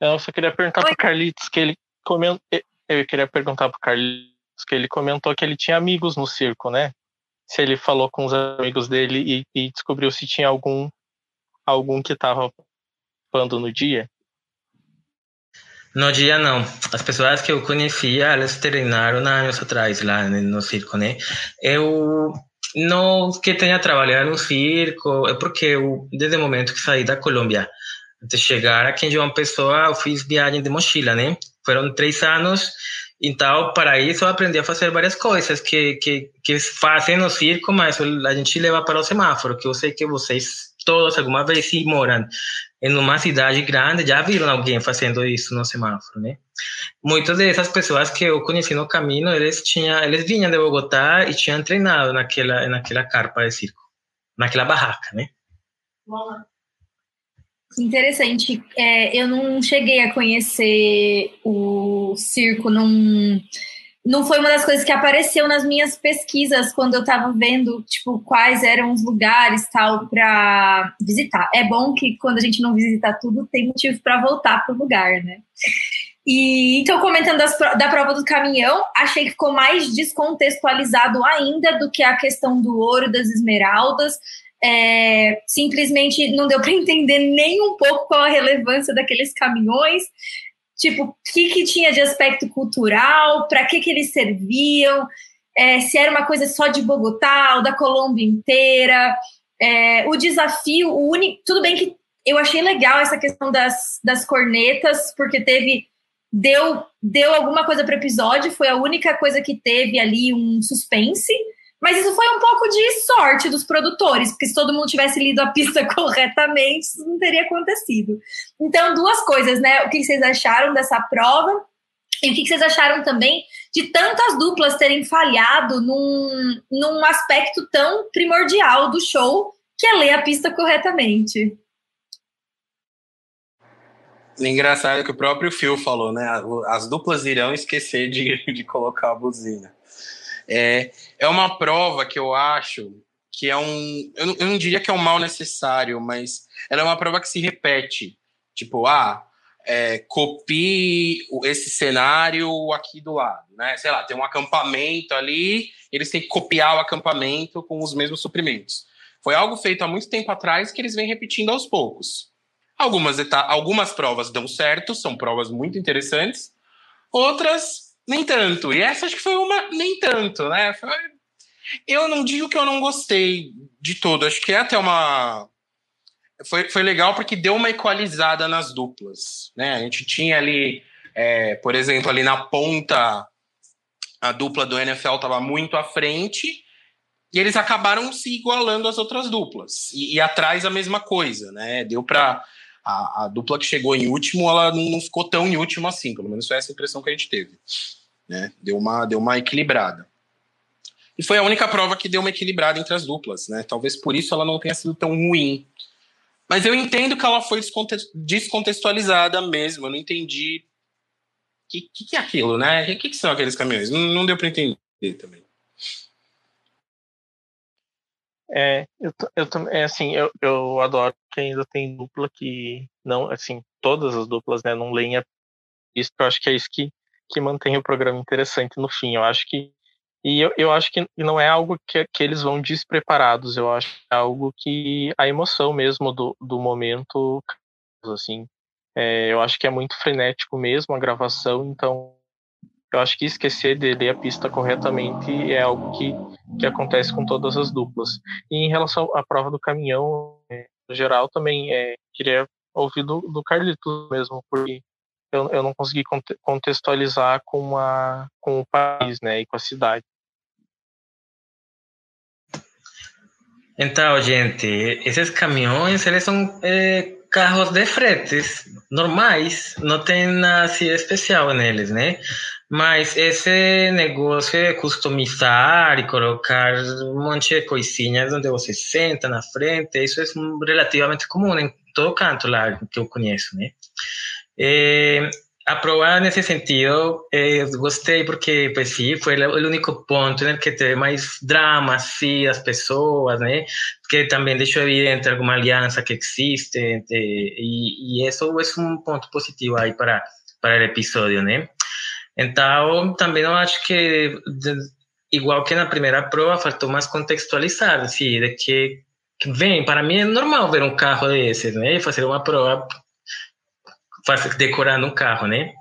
Eu 0.00 0.18
só 0.20 0.30
queria 0.30 0.54
perguntar 0.54 0.82
para 0.82 0.94
Carlitos 0.94 1.48
que 1.48 1.58
ele 1.58 1.74
comentou 2.04 2.38
eu 2.88 3.06
queria 3.06 3.26
perguntar 3.26 3.68
pro 3.68 3.78
Carlos 3.80 4.26
que 4.66 4.74
ele 4.74 4.88
comentou 4.88 5.34
que 5.34 5.44
ele 5.44 5.56
tinha 5.56 5.76
amigos 5.76 6.16
no 6.16 6.26
circo, 6.26 6.70
né? 6.70 6.92
Se 7.46 7.62
ele 7.62 7.76
falou 7.76 8.10
com 8.10 8.24
os 8.24 8.32
amigos 8.32 8.88
dele 8.88 9.44
e, 9.54 9.66
e 9.66 9.70
descobriu 9.70 10.10
se 10.10 10.26
tinha 10.26 10.48
algum 10.48 10.88
algum 11.64 12.02
que 12.02 12.14
estava 12.14 12.50
participando 13.30 13.60
no 13.60 13.72
dia. 13.72 14.08
No 15.94 16.12
dia 16.12 16.38
não. 16.38 16.60
As 16.92 17.02
pessoas 17.02 17.42
que 17.42 17.52
eu 17.52 17.62
conhecia, 17.62 18.26
elas 18.26 18.58
treinaram 18.58 19.18
anos 19.26 19.60
atrás 19.60 20.02
lá 20.02 20.28
no 20.28 20.62
circo, 20.62 20.96
né? 20.96 21.16
Eu 21.62 22.32
não 22.74 23.30
que 23.30 23.54
tenha 23.54 23.78
trabalhado 23.78 24.30
no 24.30 24.38
circo, 24.38 25.28
é 25.28 25.34
porque 25.34 25.66
eu, 25.66 26.08
desde 26.12 26.36
o 26.36 26.40
momento 26.40 26.74
que 26.74 26.80
saí 26.80 27.04
da 27.04 27.16
Colômbia, 27.16 27.68
chegar 28.36 28.86
aqui 28.86 29.06
em 29.06 29.10
João 29.10 29.32
Pessoa, 29.32 29.86
eu 29.86 29.94
fiz 29.94 30.22
viagem 30.22 30.62
de 30.62 30.68
mochila, 30.68 31.14
né? 31.14 31.36
Foram 31.64 31.94
três 31.94 32.22
anos, 32.22 32.72
então 33.20 33.72
para 33.72 33.98
isso 33.98 34.24
eu 34.24 34.28
aprendi 34.28 34.58
a 34.58 34.64
fazer 34.64 34.90
várias 34.90 35.14
coisas 35.14 35.60
que, 35.60 35.94
que, 35.96 36.30
que 36.42 36.58
fazem 36.58 37.16
no 37.16 37.30
circo, 37.30 37.72
mas 37.72 38.00
a 38.00 38.34
gente 38.34 38.58
leva 38.58 38.84
para 38.84 38.98
o 38.98 39.04
semáforo, 39.04 39.56
que 39.56 39.66
eu 39.66 39.74
sei 39.74 39.92
que 39.92 40.06
vocês 40.06 40.68
todos 40.84 41.18
alguma 41.18 41.44
vez 41.44 41.68
se 41.68 41.84
moram 41.84 42.26
em 42.80 42.96
uma 42.96 43.18
cidade 43.18 43.60
grande 43.62 44.06
já 44.06 44.22
viram 44.22 44.48
alguém 44.48 44.80
fazendo 44.80 45.24
isso 45.26 45.54
no 45.54 45.64
semáforo, 45.64 46.20
né? 46.20 46.38
Muitas 47.04 47.38
dessas 47.38 47.68
pessoas 47.68 48.10
que 48.10 48.24
eu 48.24 48.42
conheci 48.42 48.74
no 48.74 48.86
caminho, 48.86 49.28
eles 49.28 49.62
tinham, 49.62 50.02
eles 50.02 50.24
vinham 50.24 50.50
de 50.50 50.56
Bogotá 50.56 51.24
e 51.28 51.34
tinham 51.34 51.62
treinado 51.62 52.12
naquela 52.12 52.66
naquela 52.68 53.04
carpa 53.04 53.44
de 53.44 53.50
circo, 53.50 53.82
naquela 54.36 54.64
barraca, 54.64 55.10
né? 55.12 55.28
Bom, 56.06 56.36
Interessante. 57.78 58.62
É, 58.76 59.16
eu 59.16 59.28
não 59.28 59.62
cheguei 59.62 60.00
a 60.00 60.12
conhecer 60.12 61.32
o 61.44 62.14
circo, 62.16 62.70
não, 62.70 62.88
não 64.04 64.26
foi 64.26 64.38
uma 64.38 64.48
das 64.48 64.64
coisas 64.64 64.84
que 64.84 64.92
apareceu 64.92 65.46
nas 65.46 65.64
minhas 65.64 65.96
pesquisas 65.96 66.72
quando 66.72 66.94
eu 66.94 67.00
estava 67.00 67.32
vendo, 67.32 67.82
tipo, 67.82 68.20
quais 68.20 68.62
eram 68.62 68.92
os 68.92 69.04
lugares 69.04 69.68
tal 69.70 70.08
para 70.08 70.94
visitar. 71.00 71.50
É 71.54 71.64
bom 71.64 71.94
que 71.94 72.16
quando 72.18 72.38
a 72.38 72.40
gente 72.40 72.62
não 72.62 72.74
visita 72.74 73.16
tudo, 73.20 73.48
tem 73.52 73.66
motivo 73.66 74.00
para 74.02 74.20
voltar 74.20 74.64
para 74.64 74.74
o 74.74 74.78
lugar, 74.78 75.22
né? 75.22 75.38
E 76.26 76.80
então, 76.80 77.00
comentando 77.00 77.38
das, 77.38 77.58
da 77.58 77.88
prova 77.88 78.12
do 78.12 78.24
caminhão, 78.24 78.82
achei 78.94 79.24
que 79.24 79.30
ficou 79.30 79.52
mais 79.52 79.94
descontextualizado 79.94 81.24
ainda 81.24 81.78
do 81.78 81.90
que 81.90 82.02
a 82.02 82.16
questão 82.16 82.60
do 82.60 82.78
ouro 82.78 83.10
das 83.10 83.28
esmeraldas 83.28 84.18
é, 84.62 85.40
simplesmente 85.46 86.34
não 86.34 86.46
deu 86.46 86.60
para 86.60 86.72
entender 86.72 87.18
nem 87.18 87.60
um 87.62 87.76
pouco 87.76 88.06
qual 88.08 88.22
a 88.22 88.28
relevância 88.28 88.94
daqueles 88.94 89.32
caminhões, 89.32 90.02
tipo, 90.76 91.04
o 91.04 91.14
que, 91.32 91.48
que 91.50 91.64
tinha 91.64 91.92
de 91.92 92.00
aspecto 92.00 92.48
cultural, 92.48 93.46
para 93.48 93.64
que, 93.66 93.80
que 93.80 93.90
eles 93.90 94.12
serviam, 94.12 95.06
é, 95.58 95.80
se 95.80 95.98
era 95.98 96.12
uma 96.12 96.24
coisa 96.24 96.46
só 96.46 96.68
de 96.68 96.80
Bogotá 96.82 97.56
ou 97.56 97.62
da 97.62 97.72
Colômbia 97.74 98.24
inteira. 98.24 99.16
É, 99.60 100.06
o 100.08 100.16
desafio, 100.16 100.90
o 100.90 101.10
único. 101.10 101.42
Tudo 101.44 101.60
bem 101.60 101.76
que 101.76 101.96
eu 102.24 102.38
achei 102.38 102.62
legal 102.62 103.00
essa 103.00 103.18
questão 103.18 103.50
das, 103.50 103.98
das 104.04 104.24
cornetas, 104.24 105.12
porque 105.16 105.40
teve. 105.40 105.86
Deu, 106.30 106.84
deu 107.02 107.34
alguma 107.34 107.64
coisa 107.64 107.82
para 107.82 107.94
o 107.94 107.98
episódio, 107.98 108.52
foi 108.52 108.68
a 108.68 108.76
única 108.76 109.16
coisa 109.16 109.40
que 109.40 109.58
teve 109.58 109.98
ali 109.98 110.34
um 110.34 110.60
suspense. 110.60 111.32
Mas 111.80 111.96
isso 111.96 112.14
foi 112.14 112.26
um 112.36 112.40
pouco 112.40 112.68
de 112.68 112.90
sorte 113.02 113.48
dos 113.48 113.64
produtores, 113.64 114.30
porque 114.30 114.46
se 114.46 114.54
todo 114.54 114.72
mundo 114.72 114.86
tivesse 114.86 115.20
lido 115.20 115.40
a 115.40 115.48
pista 115.48 115.86
corretamente, 115.94 116.86
isso 116.86 117.06
não 117.06 117.18
teria 117.18 117.42
acontecido. 117.42 118.18
Então, 118.60 118.94
duas 118.94 119.20
coisas, 119.20 119.60
né? 119.60 119.84
O 119.84 119.90
que 119.90 120.02
vocês 120.02 120.20
acharam 120.22 120.74
dessa 120.74 121.00
prova 121.00 121.64
e 122.22 122.32
o 122.32 122.34
que 122.34 122.46
vocês 122.46 122.60
acharam 122.62 123.02
também 123.04 123.44
de 123.72 123.84
tantas 123.92 124.38
duplas 124.38 124.76
terem 124.76 125.04
falhado 125.04 125.80
num, 125.80 126.60
num 126.70 127.04
aspecto 127.04 127.68
tão 127.70 128.10
primordial 128.10 128.90
do 128.90 129.00
show, 129.00 129.54
que 129.78 129.86
é 129.86 129.92
ler 129.94 130.10
a 130.10 130.22
pista 130.22 130.50
corretamente. 130.50 131.56
Engraçado 134.40 135.04
que 135.04 135.10
o 135.10 135.16
próprio 135.16 135.50
Phil 135.50 135.76
falou, 135.76 136.12
né? 136.12 136.28
As 136.66 136.88
duplas 136.88 137.24
irão 137.24 137.52
esquecer 137.52 138.08
de, 138.08 138.44
de 138.52 138.64
colocar 138.64 139.12
a 139.12 139.14
buzina. 139.14 139.72
É, 140.48 140.90
é 141.18 141.26
uma 141.28 141.58
prova 141.58 142.06
que 142.06 142.18
eu 142.18 142.34
acho 142.34 142.92
que 143.32 143.48
é 143.48 143.56
um. 143.56 144.12
Eu 144.16 144.26
não, 144.26 144.36
eu 144.38 144.46
não, 144.46 144.58
diria 144.58 144.80
que 144.80 144.90
é 144.90 144.92
um 144.92 144.98
mal 144.98 145.18
necessário, 145.18 146.00
mas 146.00 146.48
ela 146.68 146.82
é 146.82 146.84
uma 146.84 146.96
prova 146.96 147.20
que 147.20 147.28
se 147.28 147.40
repete. 147.40 148.18
Tipo, 148.54 148.86
ah, 148.86 149.24
é, 149.64 149.98
copie 150.08 151.20
esse 151.44 151.70
cenário 151.70 152.72
aqui 152.72 153.00
do 153.00 153.12
lado, 153.12 153.46
né? 153.56 153.76
Sei 153.76 153.90
lá, 153.90 154.02
tem 154.02 154.16
um 154.16 154.24
acampamento 154.24 155.14
ali, 155.14 155.68
eles 155.92 156.10
têm 156.10 156.20
que 156.20 156.26
copiar 156.26 156.76
o 156.76 156.80
acampamento 156.80 157.62
com 157.62 157.82
os 157.82 157.94
mesmos 157.94 158.20
suprimentos. 158.20 158.86
Foi 159.22 159.34
algo 159.34 159.56
feito 159.56 159.82
há 159.82 159.88
muito 159.88 160.08
tempo 160.08 160.32
atrás 160.32 160.72
que 160.72 160.80
eles 160.80 160.94
vêm 160.94 161.06
repetindo 161.06 161.50
aos 161.50 161.66
poucos. 161.66 162.32
Algumas, 162.76 163.18
algumas 163.32 163.92
provas 163.92 164.30
dão 164.30 164.48
certo, 164.48 164.94
são 164.94 165.16
provas 165.16 165.50
muito 165.50 165.78
interessantes. 165.78 166.52
Outras 167.12 167.87
nem 168.08 168.24
tanto. 168.24 168.72
E 168.72 168.80
essa 168.80 169.06
acho 169.06 169.16
que 169.16 169.22
foi 169.22 169.36
uma 169.36 169.68
nem 169.70 169.98
tanto, 170.00 170.48
né? 170.48 170.72
Foi... 170.74 170.88
Eu 171.86 172.08
não 172.08 172.24
digo 172.24 172.48
que 172.48 172.56
eu 172.56 172.64
não 172.64 172.80
gostei 172.80 173.52
de 173.78 173.96
todo, 173.96 174.24
acho 174.24 174.40
que 174.40 174.52
é 174.52 174.58
até 174.58 174.78
uma. 174.78 175.46
Foi, 176.46 176.68
foi 176.70 176.82
legal 176.82 177.14
porque 177.14 177.36
deu 177.36 177.54
uma 177.54 177.68
equalizada 177.68 178.48
nas 178.48 178.72
duplas, 178.72 179.52
né? 179.54 179.74
A 179.74 179.80
gente 179.80 180.04
tinha 180.04 180.38
ali, 180.38 180.82
é, 181.14 181.56
por 181.56 181.74
exemplo, 181.74 182.08
ali 182.08 182.22
na 182.22 182.36
ponta, 182.36 183.26
a 184.20 184.32
dupla 184.32 184.64
do 184.64 184.78
NFL 184.78 185.16
estava 185.16 185.40
muito 185.40 185.76
à 185.76 185.84
frente 185.84 186.64
e 187.34 187.38
eles 187.38 187.56
acabaram 187.56 188.12
se 188.12 188.34
igualando 188.34 188.88
às 188.88 188.98
outras 188.98 189.28
duplas. 189.28 189.90
E, 189.92 190.14
e 190.14 190.20
atrás 190.20 190.64
a 190.64 190.70
mesma 190.70 191.00
coisa, 191.00 191.52
né? 191.52 191.84
Deu 191.84 192.02
para 192.02 192.42
a, 192.84 193.24
a, 193.24 193.28
dupla 193.28 193.58
que 193.58 193.66
chegou 193.66 193.94
em 193.94 194.06
último, 194.06 194.48
ela 194.48 194.70
não, 194.70 194.90
não, 194.90 195.00
ficou 195.00 195.28
tão 195.28 195.46
em 195.46 195.56
último 195.56 195.88
assim, 195.88 196.14
pelo 196.14 196.28
menos 196.28 196.46
foi 196.46 196.56
essa 196.56 196.72
impressão 196.72 197.02
que 197.02 197.10
a 197.10 197.12
gente 197.12 197.28
teve 197.28 197.58
né? 198.28 198.52
Deu 198.62 198.76
uma, 198.76 199.06
deu 199.06 199.18
uma 199.18 199.38
equilibrada. 199.38 200.06
E 201.16 201.22
foi 201.22 201.38
a 201.38 201.42
única 201.42 201.66
prova 201.66 201.96
que 201.96 202.08
deu 202.08 202.20
uma 202.20 202.30
equilibrada 202.30 202.78
entre 202.78 202.94
as 202.94 203.04
duplas, 203.04 203.48
né? 203.48 203.62
Talvez 203.62 203.96
por 203.96 204.14
isso 204.14 204.32
ela 204.34 204.44
não 204.44 204.60
tenha 204.60 204.74
sido 204.74 204.94
tão 204.94 205.10
ruim. 205.10 205.66
Mas 206.48 206.64
eu 206.64 206.74
entendo 206.74 207.16
que 207.16 207.26
ela 207.26 207.42
foi 207.42 207.60
descontextualizada 208.14 209.40
mesmo. 209.42 209.86
Eu 209.86 209.90
não 209.90 209.96
entendi 209.96 210.64
o 210.64 211.68
que, 211.68 211.80
que, 211.92 212.04
que, 212.06 212.16
é 212.16 212.20
aquilo, 212.20 212.56
né? 212.56 212.84
O 212.84 212.98
que, 212.98 213.10
que, 213.10 213.16
são 213.16 213.30
aqueles 213.30 213.56
caminhões? 213.56 213.90
Não, 213.90 213.98
não 213.98 214.24
deu 214.24 214.36
para 214.36 214.48
entender 214.48 214.78
também. 215.18 215.44
É, 218.50 218.86
eu, 218.98 219.12
eu 219.36 219.68
é 219.68 219.84
assim, 219.84 220.14
eu, 220.14 220.30
eu 220.40 220.80
adoro 220.80 221.14
que 221.32 221.40
ainda 221.40 221.66
tem 221.66 221.94
dupla 221.94 222.30
que 222.30 222.88
não, 223.04 223.30
assim, 223.30 223.62
todas 223.82 224.14
as 224.14 224.26
duplas, 224.26 224.62
né, 224.64 224.74
não 224.74 224.90
leem 224.90 225.18
a 225.18 225.24
isso, 225.94 226.10
eu 226.18 226.26
acho 226.26 226.40
que 226.40 226.48
é 226.48 226.54
isso 226.54 226.68
que, 226.70 226.90
que 227.28 227.40
mantém 227.40 227.76
o 227.76 227.82
programa 227.82 228.18
interessante 228.18 228.72
no 228.76 228.88
fim. 228.88 229.14
Eu 229.14 229.24
acho 229.24 229.44
que 229.46 229.72
e 230.24 230.40
eu, 230.40 230.52
eu 230.58 230.72
acho 230.72 230.90
que 230.90 231.06
não 231.16 231.38
é 231.38 231.48
algo 231.48 231.76
que, 231.86 232.04
que 232.12 232.24
eles 232.24 232.42
vão 232.42 232.60
despreparados, 232.60 233.56
eu 233.56 233.72
acho 233.72 233.94
que 233.94 234.02
é 234.12 234.16
algo 234.16 234.52
que 234.56 235.12
a 235.16 235.28
emoção 235.28 235.72
mesmo 235.72 236.12
do, 236.12 236.36
do 236.40 236.58
momento, 236.58 237.42
assim, 238.04 238.46
é, 238.96 239.32
eu 239.32 239.40
acho 239.40 239.58
que 239.58 239.66
é 239.66 239.70
muito 239.70 239.96
frenético 240.00 240.58
mesmo 240.58 240.94
a 240.94 240.98
gravação, 240.98 241.64
então 241.66 242.16
eu 242.92 243.00
acho 243.00 243.16
que 243.16 243.26
esquecer 243.26 243.78
de 243.78 243.94
ler 243.94 244.10
a 244.10 244.18
pista 244.18 244.50
corretamente 244.50 245.30
é 245.52 245.62
algo 245.62 245.96
que, 245.96 246.12
que 246.58 246.66
acontece 246.66 247.14
com 247.14 247.24
todas 247.24 247.56
as 247.56 247.70
duplas. 247.70 248.18
E 248.50 248.56
em 248.66 248.68
relação 248.68 249.08
à 249.14 249.22
prova 249.24 249.50
do 249.50 249.58
caminhão, 249.58 250.40
é, 250.50 250.66
no 250.88 250.94
geral, 250.94 251.28
também 251.28 251.72
é, 251.72 251.94
queria 252.14 252.48
ouvir 252.74 253.02
do, 253.04 253.20
do 253.20 253.42
Carlitos 253.42 254.08
mesmo, 254.10 254.42
porque 254.50 254.80
eu, 255.32 255.50
eu 255.50 255.62
não 255.62 255.74
consegui 255.74 256.02
contextualizar 256.42 257.40
com, 257.44 257.74
com 258.40 258.60
o 258.60 258.66
país 258.66 259.18
né, 259.22 259.40
e 259.40 259.46
com 259.46 259.56
a 259.56 259.60
cidade. 259.60 260.04
Então, 263.78 264.20
gente, 264.20 264.66
esses 265.04 265.30
caminhões, 265.30 266.04
eles 266.04 266.24
são 266.24 266.58
é, 266.64 267.14
carros 267.30 267.70
de 267.70 267.86
fretes 267.86 268.64
normais, 268.90 269.76
não 269.78 270.02
tem 270.02 270.26
nada 270.26 270.64
assim 270.64 270.88
especial 270.88 271.54
neles, 271.54 271.90
né? 271.90 272.18
Mas 272.68 273.16
esse 273.16 273.90
negócio 273.92 274.58
de 274.58 274.74
customizar 274.74 275.98
e 275.98 276.06
colocar 276.06 276.74
um 276.74 277.22
monte 277.22 277.54
de 277.54 277.62
coisinhas 277.62 278.32
onde 278.32 278.48
você 278.50 278.74
senta 278.74 279.28
na 279.28 279.40
frente, 279.40 280.02
isso 280.02 280.20
é 280.20 280.24
relativamente 280.66 281.28
comum 281.28 281.58
em 281.58 281.72
todo 281.94 282.14
canto 282.14 282.46
lá 282.48 282.78
que 282.90 282.98
eu 282.98 283.08
conheço, 283.08 283.56
né? 283.56 283.70
Eh, 284.58 285.30
aprobar 285.66 286.20
nesse 286.20 286.42
sentido, 286.42 287.26
eh, 287.32 287.64
gostei 287.76 288.24
porque, 288.24 288.70
pues 288.74 288.90
sí, 288.90 289.16
foi 289.16 289.36
o 289.36 289.66
único 289.66 290.04
ponto 290.06 290.44
em 290.46 290.56
que 290.58 290.72
teve 290.72 290.96
mais 290.96 291.38
drama, 291.42 291.96
assim, 291.96 292.44
das 292.44 292.58
pessoas, 292.60 293.40
né? 293.40 293.64
Que 294.08 294.26
também 294.26 294.56
deixou 294.56 294.82
evidente 294.82 295.28
alguma 295.28 295.54
aliança 295.54 296.02
que 296.02 296.14
existe, 296.14 297.04
e, 297.10 298.22
e 298.22 298.28
isso 298.28 298.44
é 298.44 298.80
um 298.80 298.98
ponto 299.02 299.30
positivo 299.30 299.78
aí 299.78 299.92
para, 299.94 300.22
para 300.60 300.80
o 300.80 300.84
episódio, 300.84 301.42
né? 301.42 301.68
Então, 302.36 303.14
também 303.14 303.42
eu 303.42 303.54
acho 303.54 303.84
que, 303.84 304.38
igual 305.32 305.64
que 305.64 305.74
na 305.74 305.86
primeira 305.86 306.22
prova, 306.22 306.56
faltou 306.56 306.88
mais 306.88 307.06
contextualizar, 307.06 308.00
assim, 308.00 308.40
de 308.40 308.50
que, 308.54 309.02
vem, 309.46 309.84
para 309.84 310.02
mim 310.02 310.18
é 310.20 310.24
normal 310.24 310.70
ver 310.70 310.82
um 310.82 310.96
carro 310.96 311.28
desses, 311.28 311.74
né? 311.74 312.00
Fazer 312.00 312.24
uma 312.24 312.42
prova 314.28 314.56
decorando 314.56 315.06
um 315.06 315.14
carro, 315.14 315.46
né? 315.46 315.72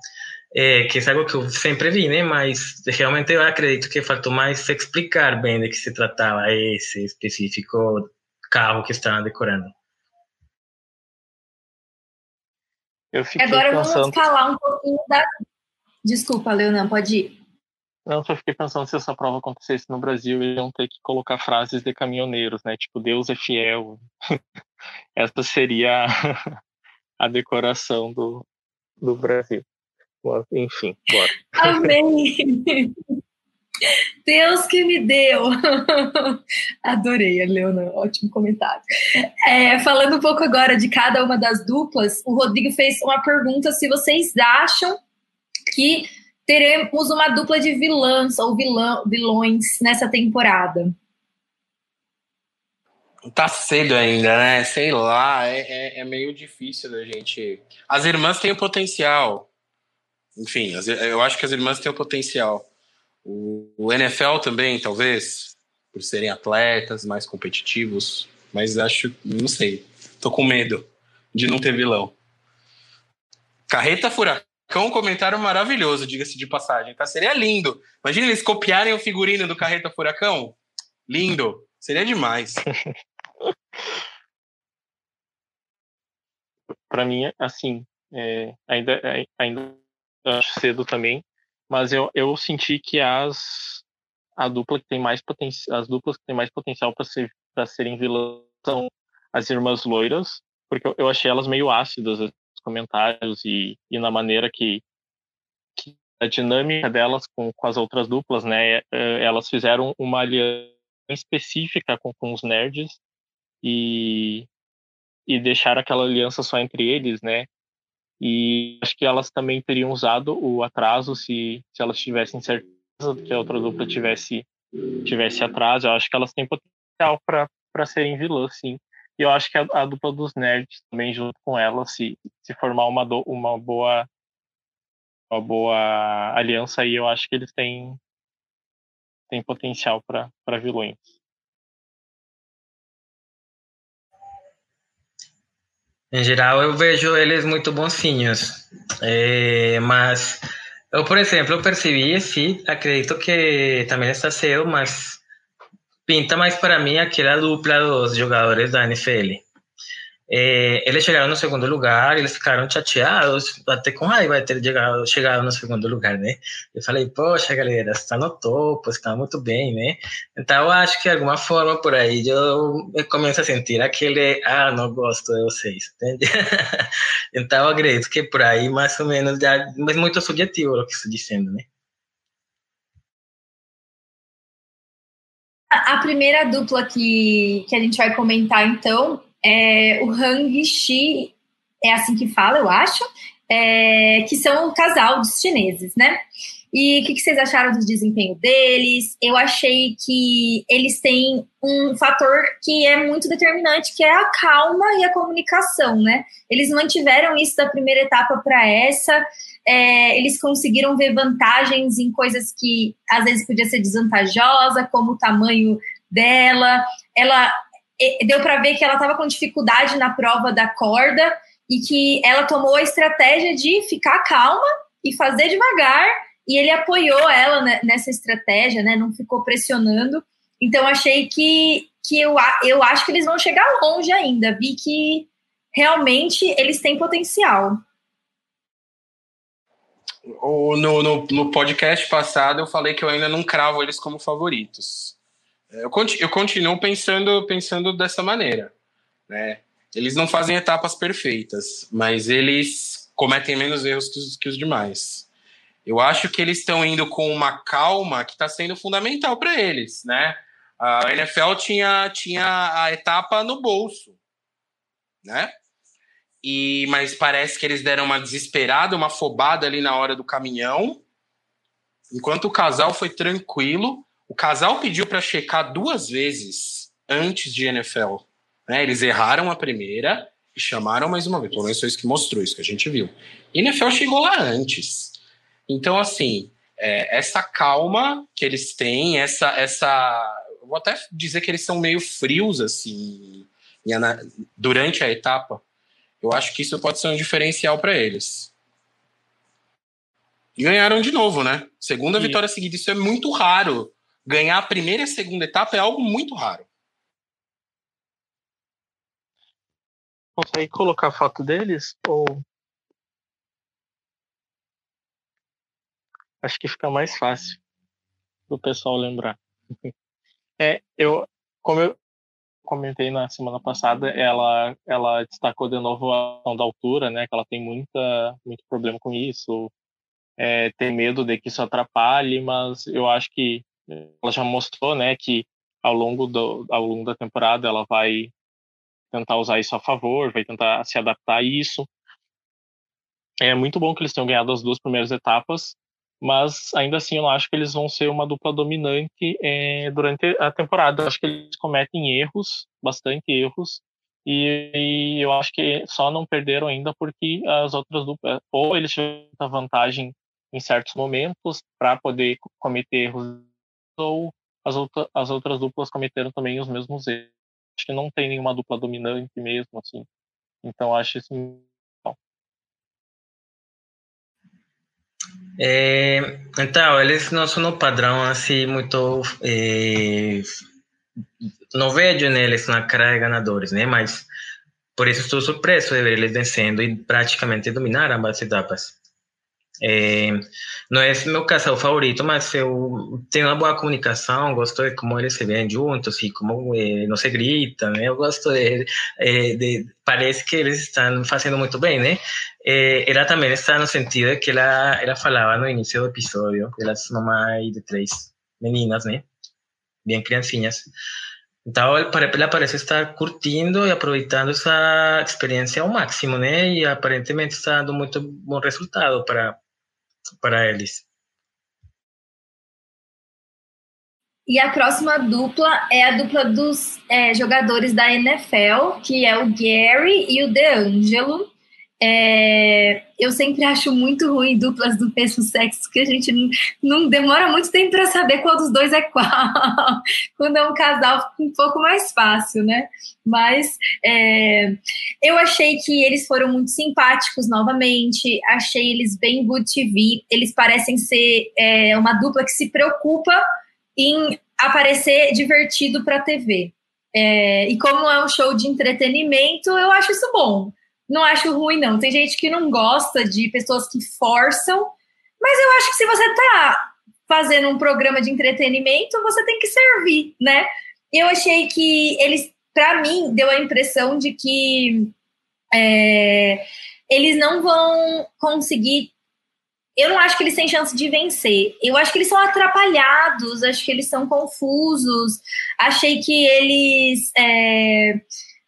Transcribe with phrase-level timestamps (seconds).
[0.56, 2.24] É, que é algo que eu sempre vi, né?
[2.24, 8.10] Mas realmente eu acredito que faltou mais explicar bem de que se tratava esse específico
[8.50, 9.66] carro que estavam decorando.
[13.40, 14.12] Agora pensando...
[14.12, 15.26] vamos falar um pouquinho da.
[16.04, 17.48] Desculpa, Leonan, pode ir.
[18.06, 21.38] Não, só fiquei pensando se essa prova acontecesse no Brasil, eles iam ter que colocar
[21.38, 22.78] frases de caminhoneiros, né?
[22.78, 24.00] Tipo, Deus é fiel.
[25.14, 26.08] Essa seria
[27.20, 28.46] a decoração do,
[29.02, 29.64] do Brasil.
[30.52, 31.32] Enfim, bora.
[31.54, 32.94] Amém!
[34.26, 35.44] Deus que me deu!
[36.84, 38.82] Adorei, Leona, ótimo comentário.
[39.48, 43.72] É, falando um pouco agora de cada uma das duplas, o Rodrigo fez uma pergunta
[43.72, 44.98] se vocês acham
[45.74, 46.04] que
[46.46, 50.92] teremos uma dupla de vilãs ou vilão, vilões nessa temporada.
[53.34, 54.64] Tá cedo ainda, né?
[54.64, 57.60] Sei lá, é, é, é, meio difícil da gente.
[57.88, 59.52] As irmãs têm o potencial.
[60.38, 62.70] Enfim, as, eu acho que as irmãs têm o potencial.
[63.24, 65.56] O, o, NFL também, talvez,
[65.92, 68.28] por serem atletas mais competitivos.
[68.54, 69.86] Mas acho, não sei.
[70.22, 70.88] Tô com medo
[71.34, 72.14] de não ter vilão.
[73.68, 76.96] Carreta Furacão, comentário maravilhoso, diga-se de passagem.
[76.96, 77.06] Tá?
[77.06, 77.82] Seria lindo.
[78.04, 80.56] Imagina eles copiarem o figurino do Carreta Furacão.
[81.10, 81.64] Lindo.
[81.80, 82.56] Seria demais.
[86.90, 89.78] para mim, assim, é, ainda, é, ainda
[90.26, 91.24] acho cedo também,
[91.70, 93.84] mas eu, eu senti que as
[94.36, 97.66] a dupla que tem mais potencial, as duplas que têm mais potencial para ser para
[97.66, 98.88] serem vilãs são
[99.34, 102.32] as irmãs loiras, porque eu, eu achei elas meio ácidas nos
[102.64, 104.84] comentários e, e na maneira que,
[105.76, 108.78] que a dinâmica delas com, com as outras duplas, né?
[108.92, 110.72] É, elas fizeram uma aliança
[111.10, 113.00] específica com, com os nerds
[113.64, 114.48] e,
[115.28, 117.46] e deixar aquela aliança só entre eles, né?
[118.20, 123.32] E acho que elas também teriam usado o atraso se, se elas tivessem certeza que
[123.32, 124.46] a outra dupla tivesse
[125.06, 125.88] tivesse atraso.
[125.88, 128.78] Eu acho que elas têm potencial para serem vilãs, sim.
[129.20, 132.54] E eu acho que a, a, dupla dos nerds também junto com elas se, se
[132.56, 134.08] formar uma, do, uma boa
[135.30, 137.98] uma boa aliança aí, eu acho que eles têm
[139.30, 140.96] têm potencial para vilões.
[146.12, 148.68] Em geral, eu vejo eles muito bonzinhos.
[149.02, 150.40] É, mas,
[150.94, 155.18] eu, por exemplo, eu percebi, sim, acredito que também está cedo, mas
[156.06, 159.34] pinta mais para mim aquela dupla dos jogadores da NFL.
[160.30, 165.08] É, eles chegaram no segundo lugar, eles ficaram chateados, até com raiva de ter chegado,
[165.08, 166.36] chegado no segundo lugar, né?
[166.76, 169.98] Eu falei, poxa, galera, está no topo, está muito bem, né?
[170.38, 174.72] Então, acho que de alguma forma por aí eu, eu começo a sentir aquele, ah,
[174.72, 176.26] não gosto de vocês, entende?
[177.34, 181.10] então, acredito que por aí, mais ou menos, já, mas muito subjetivo o que estou
[181.10, 181.64] dizendo, né?
[185.70, 191.34] A primeira dupla que, que a gente vai comentar, então, é o Hang Shi,
[191.84, 193.04] é assim que fala, eu acho,
[193.50, 196.20] é, que são o casal dos chineses, né?
[196.74, 199.18] E o que, que, vocês acharam do desempenho deles?
[199.22, 204.86] Eu achei que eles têm um fator que é muito determinante, que é a calma
[205.00, 206.26] e a comunicação, né?
[206.50, 209.26] Eles mantiveram isso da primeira etapa para essa.
[209.66, 215.18] É, eles conseguiram ver vantagens em coisas que às vezes podia ser desvantajosa, como o
[215.18, 215.80] tamanho
[216.12, 216.84] dela.
[217.16, 217.52] Ela
[218.26, 221.38] deu para ver que ela estava com dificuldade na prova da corda
[221.70, 224.68] e que ela tomou a estratégia de ficar calma
[225.04, 226.08] e fazer devagar
[226.48, 228.96] e ele apoiou ela nessa estratégia, né?
[228.96, 230.24] Não ficou pressionando.
[230.62, 234.58] Então achei que, que eu, eu acho que eles vão chegar longe ainda.
[234.58, 235.28] Vi que
[235.76, 237.78] realmente eles têm potencial.
[240.24, 245.17] No, no, no podcast passado eu falei que eu ainda não cravo eles como favoritos.
[245.70, 248.74] Eu, eu continuo pensando, pensando dessa maneira.
[249.28, 249.60] Né?
[249.94, 255.28] Eles não fazem etapas perfeitas, mas eles cometem menos erros que os, que os demais.
[255.86, 260.04] Eu acho que eles estão indo com uma calma que está sendo fundamental para eles,
[260.04, 260.38] né?
[260.80, 264.16] A NFL tinha, tinha a etapa no bolso,
[265.24, 265.52] né?
[266.44, 271.02] E, mas parece que eles deram uma desesperada, uma afobada ali na hora do caminhão.
[272.14, 278.18] Enquanto o casal foi tranquilo, o casal pediu para checar duas vezes antes de NFL.
[278.68, 278.84] Né?
[278.84, 281.52] Eles erraram a primeira e chamaram mais uma vez.
[281.52, 283.10] Pelo menos foi isso que mostrou, isso que a gente viu.
[283.54, 285.14] E NFL chegou lá antes.
[285.70, 290.44] Então, assim, é, essa calma que eles têm, essa, essa.
[290.64, 293.46] Vou até dizer que eles são meio frios, assim,
[294.56, 295.62] durante a etapa.
[296.22, 298.54] Eu acho que isso pode ser um diferencial para eles.
[300.58, 301.68] E ganharam de novo, né?
[301.80, 302.76] Segunda vitória seguida.
[302.76, 303.94] Isso é muito raro.
[304.28, 306.68] Ganhar a primeira e a segunda etapa é algo muito raro.
[310.36, 311.96] Consegue colocar a foto deles?
[312.06, 312.26] Ou
[316.42, 317.58] acho que fica mais fácil
[318.50, 319.40] do pessoal lembrar.
[320.60, 321.24] É, eu,
[321.62, 321.96] como eu
[322.66, 327.28] comentei na semana passada, ela, ela destacou de novo a questão da altura, né?
[327.28, 329.72] Que ela tem muita, muito problema com isso,
[330.36, 335.16] é, tem medo de que isso atrapalhe, mas eu acho que ela já mostrou, né,
[335.16, 335.46] que
[335.82, 338.30] ao longo do, ao longo da temporada ela vai
[339.12, 341.88] tentar usar isso a favor, vai tentar se adaptar a isso.
[343.40, 345.76] É muito bom que eles tenham ganhado as duas primeiras etapas,
[346.20, 350.26] mas ainda assim eu não acho que eles vão ser uma dupla dominante é, durante
[350.40, 351.04] a temporada.
[351.04, 353.82] Eu acho que eles cometem erros, bastante erros,
[354.30, 358.92] e, e, eu acho que só não perderam ainda porque as outras duplas, ou eles
[358.92, 360.14] tiveram vantagem
[360.52, 363.42] em certos momentos para poder cometer erros,
[363.98, 364.34] ou
[364.66, 367.32] as, outra, as outras duplas cometeram também os mesmos erros.
[367.78, 370.06] Acho que não tem nenhuma dupla dominante mesmo, assim.
[370.64, 371.34] Então acho isso
[375.60, 379.24] É, então, eles não são um padrão assim muito.
[379.42, 380.42] É,
[381.74, 383.86] não vejo neles na cara de ganadores, né?
[383.86, 384.28] Mas
[384.96, 388.96] por isso estou surpreso de ver eles vencendo e praticamente dominar ambas etapas.
[389.82, 390.32] É,
[390.90, 391.46] não é meu
[391.78, 393.78] favorito, mas eu tenho uma boa
[394.56, 398.08] gosto de como eles se veem juntos e como é, não se gritam, né?
[398.08, 398.86] Eu gosto de,
[399.20, 402.18] é, de, Parece que eles estão fazendo muito bem, né?
[402.66, 407.10] É, ela também está sentido de que ela, ela falava no início do episódio, elas
[407.10, 408.10] mamãe de três
[408.62, 409.24] meninas, né?
[410.06, 410.84] Bem criancinhas.
[411.68, 416.70] Então, ela parece estar curtindo e aproveitando essa experiência ao máximo, né?
[416.74, 419.60] E aparentemente está dando muito bom resultado para
[420.42, 421.06] para eles.
[424.48, 429.50] E a próxima dupla é a dupla dos é, jogadores da NFL, que é o
[429.50, 431.52] Gary e o DeAngelo.
[432.02, 436.50] É, eu sempre acho muito ruim duplas do mesmo sexo, porque a gente não,
[436.84, 439.26] não demora muito tempo para saber qual dos dois é qual.
[440.38, 442.88] Quando é um casal, fica um pouco mais fácil, né?
[443.26, 444.74] Mas é,
[445.24, 450.24] eu achei que eles foram muito simpáticos novamente, achei eles bem good TV.
[450.30, 453.34] Eles parecem ser é, uma dupla que se preocupa
[453.98, 456.72] em aparecer divertido para a TV.
[457.16, 460.72] É, e como é um show de entretenimento, eu acho isso bom
[461.10, 462.00] não acho ruim, não.
[462.00, 464.88] Tem gente que não gosta de pessoas que forçam,
[465.42, 466.92] mas eu acho que se você tá
[467.28, 470.66] fazendo um programa de entretenimento, você tem que servir, né?
[471.12, 475.10] Eu achei que eles, para mim, deu a impressão de que
[475.74, 476.66] é,
[477.10, 479.12] eles não vão conseguir
[479.98, 481.76] eu não acho que eles têm chance de vencer.
[481.82, 485.42] Eu acho que eles são atrapalhados, acho que eles são confusos.
[485.80, 488.22] Achei que eles é,